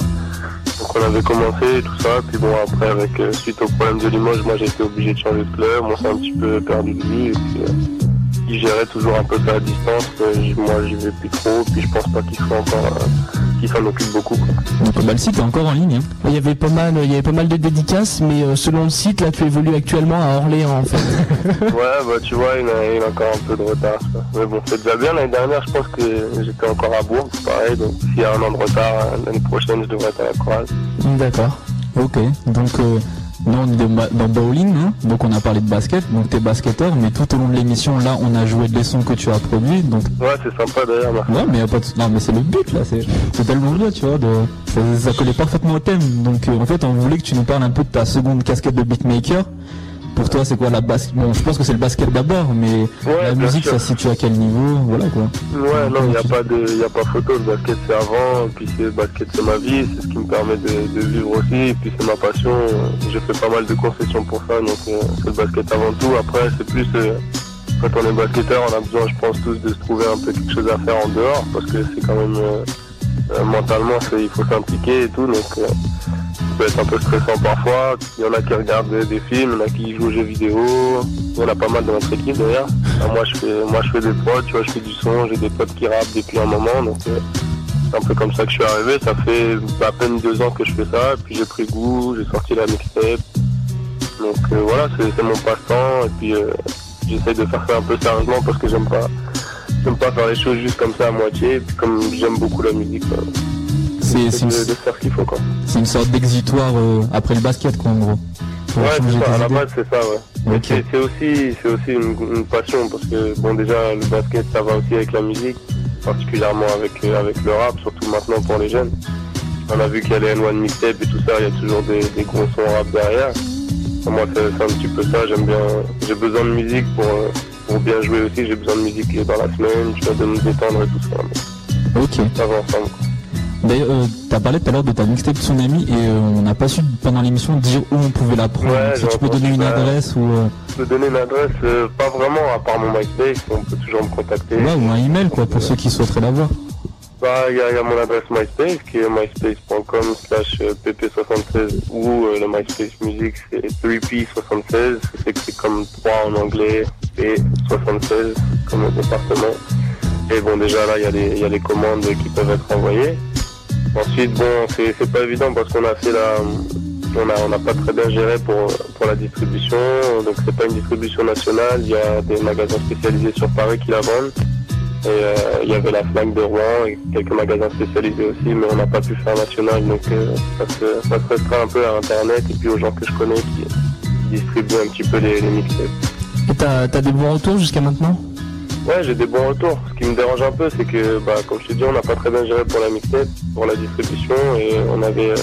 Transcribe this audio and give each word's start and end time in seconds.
Donc 0.85 0.97
on 0.97 1.03
avait 1.03 1.23
commencé 1.23 1.83
tout 1.83 1.99
ça, 1.99 2.21
puis 2.29 2.37
bon 2.37 2.53
après 2.63 2.89
avec 2.89 3.19
euh, 3.19 3.33
suite 3.33 3.63
au 3.63 3.67
problème 3.69 3.99
de 4.01 4.09
Limoges, 4.09 4.43
moi 4.43 4.59
j'ai 4.59 4.67
été 4.67 4.83
obligé 4.83 5.15
de 5.15 5.19
changer 5.19 5.43
de 5.43 5.57
club, 5.57 5.83
on 5.83 5.97
s'est 5.97 6.09
un 6.09 6.17
petit 6.17 6.33
peu 6.33 6.61
perdu 6.61 6.93
de 6.93 7.03
vue, 7.03 7.29
et 7.29 7.33
puis 7.33 7.63
euh, 7.63 8.04
il 8.49 8.61
gérait 8.61 8.87
toujours 8.87 9.17
un 9.19 9.25
peu 9.25 9.37
ça 9.47 9.55
à 9.57 9.61
distance, 9.61 10.11
euh, 10.21 10.35
moi 10.57 10.75
j'y 10.87 10.95
vais 10.97 11.11
plus 11.13 11.29
trop, 11.31 11.65
puis 11.73 11.83
je 11.83 11.89
pense 11.89 12.13
pas 12.13 12.23
qu'il 12.23 12.37
soit 12.37 12.59
encore 12.59 12.85
euh, 13.01 13.41
qu'il 13.61 13.69
qui 13.71 13.75
s'en 13.77 13.85
occupe 13.87 14.13
beaucoup. 14.13 14.37
Quoi. 14.37 15.03
Bah, 15.03 15.13
le 15.13 15.19
site 15.19 15.39
est 15.39 15.43
encore 15.43 15.67
en 15.69 15.73
ligne. 15.73 15.97
hein. 15.97 16.07
Il 16.27 16.33
y 16.33 16.37
avait 16.37 16.55
pas 16.55 16.69
mal, 16.69 16.95
il 17.03 17.11
y 17.11 17.15
avait 17.15 17.23
pas 17.23 17.33
mal 17.33 17.49
de 17.49 17.57
dédicaces, 17.57 18.21
mais 18.21 18.43
euh, 18.43 18.57
selon 18.57 18.85
le 18.85 18.91
site, 18.91 19.21
là, 19.23 19.31
tu 19.31 19.45
évolues 19.45 19.75
actuellement 19.75 20.21
à 20.21 20.37
Orléans, 20.37 20.79
en 20.81 20.85
fait. 20.85 20.97
Ouais, 21.61 22.01
bah 22.07 22.15
tu 22.23 22.35
vois, 22.35 22.55
il 22.61 22.67
a, 22.69 22.95
il 22.97 23.03
a 23.03 23.09
encore 23.09 23.33
un 23.35 23.39
peu 23.47 23.57
de 23.57 23.63
retard. 23.63 23.99
ça. 24.13 24.25
Mais 24.39 24.47
bon, 24.47 24.61
c'est 24.67 24.83
déjà 24.83 24.97
bien. 24.97 25.13
L'année 25.15 25.31
dernière, 25.31 25.63
je 25.67 25.73
pense 25.73 25.87
que 25.89 26.03
j'étais 26.43 26.69
encore 26.69 26.93
à 26.99 27.03
Bourg, 27.03 27.29
c'est 27.33 27.45
pareil. 27.45 27.77
Donc 27.77 27.93
s'il 28.01 28.21
y 28.21 28.25
a 28.25 28.33
un 28.33 28.43
an 28.43 28.51
de 28.51 28.57
retard, 28.57 28.93
l'année 29.27 29.41
prochaine, 29.41 29.83
je 29.83 29.89
devrais 29.89 30.09
être 30.09 30.21
à 30.21 30.25
la 30.25 30.33
chorale. 30.45 30.67
D'accord. 31.19 31.59
Ok, 32.01 32.19
donc 32.47 32.69
euh, 32.81 32.99
est 33.47 33.77
de 33.77 33.87
dans 34.17 34.29
bowling, 34.29 34.75
hein. 34.77 34.93
donc 35.05 35.25
on 35.25 35.33
a 35.33 35.41
parlé 35.41 35.61
de 35.61 35.69
basket, 35.69 36.05
donc 36.13 36.31
t'es 36.31 36.41
basketteur, 36.41 36.95
mais 36.95 37.11
tout 37.11 37.35
au 37.35 37.39
long 37.39 37.49
de 37.49 37.55
l'émission 37.55 37.99
là 37.99 38.17
on 38.23 38.35
a 38.35 38.47
joué 38.47 38.69
des 38.69 38.85
sons 38.85 39.03
que 39.03 39.13
tu 39.15 39.31
as 39.31 39.39
produits, 39.39 39.83
donc 39.83 40.03
Ouais, 40.21 40.29
c'est 40.43 40.57
sympa 40.57 40.87
d'ailleurs. 40.87 41.15
ouais 41.29 41.45
mais 41.51 41.59
y 41.59 41.63
a 41.63 41.67
pas 41.67 41.81
de... 41.81 41.85
non 41.99 42.09
mais 42.13 42.21
c'est 42.21 42.33
le 42.33 42.41
but 42.41 42.73
là, 42.73 42.81
c'est 42.85 43.05
c'est 43.33 43.45
tellement 43.45 43.73
bien 43.73 43.91
tu 43.91 44.07
vois, 44.07 44.19
de... 44.19 44.29
ça, 44.67 44.81
ça 45.11 45.13
collait 45.17 45.33
parfaitement 45.33 45.75
au 45.75 45.79
thème, 45.81 46.01
donc 46.23 46.47
euh, 46.49 46.59
en 46.59 46.67
fait 46.67 46.85
on 46.85 46.93
voulait 46.93 47.19
que 47.19 47.23
tu 47.23 47.35
nous 47.35 47.45
parles 47.45 47.63
un 47.65 47.71
peu 47.71 47.83
de 47.83 47.89
ta 47.89 48.05
seconde 48.05 48.43
casquette 48.45 48.75
de 48.75 48.83
beatmaker. 48.83 49.45
Pour 50.15 50.31
toi 50.31 50.45
c'est 50.45 50.57
quoi 50.57 50.71
la 50.71 50.81
basket 50.81 51.15
Bon 51.17 51.33
je 51.33 51.43
pense 51.43 51.59
que 51.59 51.65
c'est 51.65 51.73
le 51.73 51.79
basket 51.79 52.11
d'abord, 52.13 52.55
mais 52.55 52.83
Ouais, 53.07 53.23
la 53.25 53.35
musique 53.35 53.65
sûr. 53.65 53.73
ça 53.73 53.79
se 53.79 53.89
situe 53.89 54.09
à 54.09 54.17
quel 54.17 54.33
niveau, 54.33 54.77
voilà 54.89 55.07
quoi. 55.09 55.23
Ouais, 55.55 55.91
non, 55.91 56.01
il 56.05 56.11
n'y 56.11 56.17
a, 56.17 56.23
pas 56.23 56.43
de- 56.43 56.79
y 56.81 56.85
a 56.85 56.89
pas 56.89 57.05
photo. 57.05 57.33
Le 57.35 57.39
basket, 57.41 57.77
c'est 57.87 57.95
avant. 57.95 58.47
Et 58.47 58.49
puis, 58.55 58.67
c'est- 58.77 58.83
le 58.85 58.91
basket, 58.91 59.29
c'est 59.35 59.43
ma 59.43 59.57
vie. 59.57 59.85
C'est 59.95 60.03
ce 60.03 60.07
qui 60.09 60.19
me 60.19 60.25
permet 60.25 60.57
de, 60.57 61.01
de 61.01 61.07
vivre 61.07 61.31
aussi. 61.39 61.55
Et 61.71 61.75
puis, 61.75 61.93
c'est 61.99 62.07
ma 62.07 62.15
passion. 62.17 62.51
J'ai 63.13 63.21
fait 63.21 63.39
pas 63.41 63.49
mal 63.49 63.67
de 63.67 63.75
concessions 63.75 64.25
pour 64.25 64.39
ça. 64.49 64.59
Donc, 64.61 64.79
euh, 64.89 65.01
c'est 65.19 65.27
le 65.27 65.33
basket 65.33 65.73
avant 65.73 65.93
tout. 65.99 66.11
Après, 66.19 66.49
c'est 66.57 66.65
plus. 66.67 66.87
euh, 66.95 67.15
quand 67.81 67.89
on 68.01 68.09
est 68.09 68.13
basketteur, 68.13 68.63
on 68.71 68.77
a 68.77 68.81
besoin, 68.81 69.07
je 69.09 69.15
pense, 69.21 69.37
tous 69.43 69.57
de 69.59 69.69
se 69.69 69.79
trouver 69.81 70.05
un 70.07 70.17
peu 70.19 70.33
quelque 70.33 70.53
chose 70.53 70.69
à 70.69 70.79
faire 70.79 71.05
en 71.05 71.09
dehors. 71.09 71.45
Parce 71.53 71.67
que 71.67 71.79
c'est 71.95 72.07
quand 72.07 72.15
même. 72.15 72.37
euh, 72.37 72.65
euh, 73.35 73.45
mentalement, 73.45 73.99
il 74.19 74.29
faut 74.29 74.45
s'impliquer 74.45 75.03
et 75.05 75.09
tout. 75.09 75.27
Donc, 75.27 75.45
euh, 75.59 75.67
peut 76.55 76.65
être 76.67 76.79
un 76.79 76.85
peu 76.85 76.99
stressant 77.01 77.39
parfois. 77.43 77.97
Il 78.19 78.25
y 78.25 78.27
en 78.27 78.33
a 78.33 78.43
qui 78.43 78.55
regardent 78.55 79.07
des, 79.07 79.21
films, 79.21 79.53
il 79.53 79.59
y 79.59 79.63
en 79.63 79.65
a 79.65 79.69
qui 79.69 79.95
jouent 79.95 80.07
aux 80.07 80.11
jeux 80.11 80.23
vidéo. 80.23 80.59
Il 81.35 81.41
y 81.41 81.45
en 81.45 81.49
a 81.49 81.55
pas 81.55 81.69
mal 81.69 81.85
dans 81.85 81.95
notre 81.95 82.13
équipe 82.13 82.37
d'ailleurs. 82.37 82.67
Moi, 83.13 83.25
je 83.25 83.37
fais, 83.37 83.65
moi, 83.71 83.81
je 83.83 83.91
fais 83.91 84.01
des 84.01 84.13
prods, 84.23 84.43
tu 84.47 84.53
vois, 84.53 84.63
je 84.63 84.71
fais 84.73 84.81
du 84.81 84.93
son, 84.93 85.27
j'ai 85.29 85.37
des 85.37 85.51
potes 85.51 85.75
qui 85.75 85.87
rappent 85.87 86.15
depuis 86.15 86.39
un 86.39 86.47
moment. 86.47 86.83
Donc, 86.83 86.99
euh, 87.09 87.19
c'est 87.91 87.97
un 87.97 88.01
peu 88.01 88.15
comme 88.15 88.33
ça 88.33 88.45
que 88.45 88.51
je 88.51 88.55
suis 88.55 88.65
arrivé. 88.65 88.99
Ça 89.03 89.15
fait 89.15 89.59
à 89.85 89.93
peine 89.93 90.19
deux 90.21 90.41
ans 90.43 90.51
que 90.51 90.65
je 90.65 90.73
fais 90.73 90.85
ça. 90.85 91.15
Et 91.15 91.23
puis, 91.25 91.35
j'ai 91.35 91.45
pris 91.45 91.67
goût, 91.67 92.17
j'ai 92.17 92.25
sorti 92.31 92.55
la 92.55 92.67
mixtape. 92.67 93.21
Donc, 94.21 94.37
euh, 94.53 94.61
voilà, 94.63 94.89
c'est 94.99 95.23
mon 95.23 95.37
passe-temps. 95.37 96.07
Et 96.07 96.11
puis, 96.19 96.35
euh, 96.35 96.51
j'essaye 97.09 97.35
de 97.35 97.47
faire 97.47 97.65
ça 97.69 97.77
un 97.79 97.83
peu 97.83 97.97
sérieusement 98.01 98.43
parce 98.45 98.59
que 98.59 98.69
j'aime 98.69 98.89
pas. 98.89 99.09
J'aime 99.85 99.97
pas 99.97 100.11
faire 100.13 100.29
les 100.29 100.37
choses 100.37 100.57
juste 100.59 100.77
comme 100.77 100.95
ça 100.97 101.09
à 101.09 101.11
moitié. 101.11 101.55
Et 101.55 101.61
puis 101.61 101.77
comme 101.77 102.01
j'aime 102.15 102.39
beaucoup 102.39 102.63
la 102.63 102.73
musique. 102.73 103.05
C'est 104.31 104.41
une, 104.43 104.49
de 104.51 104.75
faire 104.75 104.95
ce 104.95 105.01
qu'il 105.01 105.11
faut 105.11 105.25
quoi. 105.25 105.39
c'est 105.67 105.79
une 105.81 105.87
sorte 105.87 106.09
d'exitoire 106.11 106.73
euh, 106.77 107.03
après 107.13 107.35
le 107.35 107.41
basket 107.41 107.77
quoi 107.77 107.91
en 107.91 107.95
gros. 107.97 108.19
Pour 108.73 108.83
Ouais, 108.83 108.89
c'est 108.97 109.25
ça, 109.25 109.35
à 109.35 109.39
la 109.39 109.45
idées. 109.47 109.55
base 109.55 109.69
c'est 109.75 109.89
ça, 109.91 110.01
ouais. 110.01 110.19
Mais 110.47 110.61
c'est- 110.63 110.97
aussi, 110.99 111.57
c'est 111.63 111.69
aussi 111.69 111.89
une, 111.93 112.17
une 112.37 112.45
passion 112.45 112.89
parce 112.89 113.05
que 113.07 113.39
bon 113.41 113.55
déjà 113.55 113.95
le 113.95 114.05
basket 114.07 114.47
ça 114.53 114.63
va 114.63 114.77
aussi 114.77 114.95
avec 114.95 115.13
la 115.13 115.23
musique, 115.23 115.57
particulièrement 116.05 116.67
avec 116.79 116.93
euh, 117.05 117.19
avec 117.21 117.37
le 117.45 117.53
rap, 117.53 117.79
surtout 117.81 118.09
maintenant 118.11 118.41
pour 118.43 118.59
les 118.59 118.69
jeunes. 118.69 118.91
On 119.75 119.81
a 119.81 119.87
vu 119.89 120.01
qu'il 120.03 120.13
y 120.13 120.15
a 120.15 120.19
les 120.19 120.35
N1 120.35 120.53
mixtape 120.53 121.03
et 121.03 121.07
tout 121.07 121.19
ça, 121.27 121.33
il 121.41 121.45
y 121.45 121.49
a 121.49 121.61
toujours 121.61 121.83
des, 121.83 122.01
des 122.17 122.23
gros 122.25 122.47
sons 122.55 122.71
rap 122.77 122.91
derrière. 122.93 123.33
Pour 124.03 124.13
moi 124.13 124.23
c'est 124.35 124.63
un 124.63 124.67
petit 124.67 124.89
peu 124.89 125.03
ça, 125.03 125.27
j'aime 125.27 125.47
bien, 125.47 125.57
j'ai 126.07 126.15
besoin 126.15 126.45
de 126.45 126.51
musique 126.51 126.85
pour 126.95 127.05
euh, 127.07 127.29
pour 127.67 127.81
bien 127.81 128.01
jouer 128.03 128.23
aussi, 128.23 128.47
j'ai 128.47 128.55
besoin 128.57 128.77
de 128.77 128.83
musique 128.83 129.25
dans 129.25 129.37
la 129.39 129.53
semaine, 129.57 129.95
tu 129.97 130.05
vois, 130.05 130.15
de 130.15 130.25
me 130.27 130.37
détendre 130.37 130.83
et 130.83 130.87
tout 130.89 131.09
ça. 131.09 132.01
Ok. 132.01 132.27
Ça 132.37 132.47
va 132.47 132.57
ensemble. 132.57 132.91
quoi. 132.91 133.04
D'ailleurs, 133.65 133.87
euh, 133.91 134.07
t'as 134.29 134.41
parlé 134.41 134.61
tout 134.61 134.69
à 134.69 134.73
l'heure 134.73 134.85
de 134.85 134.93
ta 134.93 135.05
mixtape 135.05 135.37
Tsunami 135.37 135.85
et 135.85 135.93
euh, 135.93 136.19
on 136.37 136.43
n'a 136.43 136.55
pas 136.55 136.69
su 136.69 136.83
pendant 137.03 137.23
l'émission 137.23 137.57
dire 137.57 137.81
où 137.91 137.97
on 137.97 138.11
pouvait 138.11 138.37
la 138.37 138.49
prendre. 138.49 138.71
Ouais, 138.73 138.93
si 138.97 139.07
tu 139.07 139.19
peux 139.19 139.27
entendu 139.27 139.43
donner 139.43 139.55
une 139.55 139.63
adresse 139.63 140.15
ou, 140.17 140.21
euh, 140.25 140.47
Je 140.71 140.75
peux 140.75 140.87
donner 140.87 141.07
une 141.07 141.17
adresse, 141.17 141.51
euh, 141.65 141.89
pas 141.97 142.11
vraiment 142.11 142.41
à 142.55 142.59
part 142.59 142.79
mon 142.79 142.91
MySpace, 142.99 143.43
on 143.51 143.63
peut 143.63 143.77
toujours 143.77 144.03
me 144.05 144.09
contacter. 144.15 144.57
ouais, 144.57 144.75
ou 144.75 144.91
un 144.91 144.97
email 144.97 145.29
quoi 145.31 145.47
pour 145.47 145.63
ceux 145.63 145.77
qui 145.77 145.89
souhaiteraient 145.91 146.21
l'avoir. 146.21 146.49
Bah, 147.23 147.29
il 147.49 147.57
y, 147.57 147.61
a- 147.61 147.71
il 147.71 147.77
y 147.77 147.79
a 147.79 147.83
mon 147.83 147.97
adresse 147.97 148.25
MySpace 148.31 148.83
qui 148.91 148.99
est 148.99 149.09
myspace.com 149.09 150.15
slash 150.27 150.59
euh, 150.61 150.75
pp76 150.85 151.85
ou 151.91 152.27
euh, 152.27 152.39
le 152.41 152.47
MySpace 152.49 153.01
Music 153.01 153.35
c'est 153.51 153.67
3p76, 153.83 154.99
c'est 155.25 155.31
écrit 155.31 155.53
comme 155.55 155.87
3 156.03 156.13
en 156.29 156.43
anglais 156.43 156.85
et 157.17 157.37
76 157.69 158.35
comme 158.69 158.91
département. 158.91 159.55
Et 160.35 160.41
bon, 160.41 160.57
déjà 160.59 160.85
là, 160.87 160.95
il 160.99 161.37
y, 161.37 161.41
y 161.41 161.45
a 161.45 161.49
les 161.49 161.61
commandes 161.61 162.01
qui 162.23 162.29
peuvent 162.31 162.51
être 162.51 162.77
envoyées. 162.77 163.19
Ensuite, 163.97 164.33
bon, 164.35 164.67
c'est 164.69 165.13
pas 165.13 165.21
évident 165.21 165.53
parce 165.55 165.73
qu'on 165.73 165.85
a 165.85 165.95
fait 165.95 166.13
la. 166.13 166.37
On 167.17 167.31
a, 167.31 167.35
on 167.45 167.49
n'a 167.49 167.61
pas 167.61 167.75
très 167.75 167.93
bien 167.93 168.11
géré 168.11 168.39
pour, 168.41 168.67
pour 168.67 169.07
la 169.07 169.15
distribution, 169.15 169.77
donc 170.25 170.35
c'est 170.45 170.55
pas 170.57 170.65
une 170.65 170.75
distribution 170.75 171.23
nationale, 171.23 171.81
il 171.83 171.91
y 171.91 171.95
a 171.95 172.21
des 172.23 172.43
magasins 172.43 172.79
spécialisés 172.87 173.33
sur 173.37 173.49
Paris 173.51 173.79
qui 173.79 173.93
la 173.93 174.01
vendent. 174.01 174.33
Et 175.05 175.09
euh, 175.09 175.35
il 175.63 175.69
y 175.69 175.75
avait 175.75 175.93
la 175.93 176.03
flaque 176.03 176.35
de 176.35 176.41
Rouen 176.41 176.87
et 176.89 176.99
quelques 177.13 177.33
magasins 177.33 177.69
spécialisés 177.71 178.25
aussi, 178.25 178.55
mais 178.55 178.67
on 178.69 178.75
n'a 178.75 178.87
pas 178.87 179.01
pu 179.01 179.15
faire 179.15 179.37
national, 179.37 179.87
donc 179.87 180.01
euh, 180.11 180.35
ça, 180.59 180.67
se, 180.75 181.09
ça 181.09 181.17
se 181.19 181.63
un 181.63 181.69
peu 181.69 181.87
à 181.87 181.99
Internet 181.99 182.43
et 182.51 182.55
puis 182.55 182.69
aux 182.69 182.79
gens 182.79 182.91
que 182.91 183.07
je 183.07 183.13
connais 183.13 183.35
qui, 183.35 183.65
distribuent 184.31 184.75
un 184.85 184.89
petit 184.89 185.09
peu 185.09 185.19
les, 185.19 185.41
les 185.41 185.51
mixtapes. 185.51 185.87
Et 186.51 186.55
t'as 186.55 186.89
t'as 186.89 187.01
des 187.01 187.13
bons 187.13 187.35
retours 187.35 187.59
jusqu'à 187.59 187.81
maintenant? 187.81 188.19
Ouais, 188.87 189.03
j'ai 189.03 189.15
des 189.15 189.27
bons 189.27 189.49
retours. 189.49 189.79
Ce 189.89 189.95
qui 189.95 190.11
me 190.11 190.15
dérange 190.15 190.43
un 190.43 190.53
peu, 190.53 190.69
c'est 190.69 190.85
que, 190.85 191.19
bah, 191.19 191.37
comme 191.47 191.59
je 191.63 191.69
te 191.69 191.73
dis, 191.73 191.85
on 191.85 191.93
n'a 191.93 192.03
pas 192.03 192.15
très 192.17 192.31
bien 192.31 192.45
géré 192.45 192.65
pour 192.65 192.81
la 192.81 192.91
mixtape, 192.91 193.29
pour 193.55 193.65
la 193.65 193.77
distribution, 193.77 194.35
et 194.59 194.77
on 194.95 195.03
avait, 195.03 195.31
euh, 195.31 195.37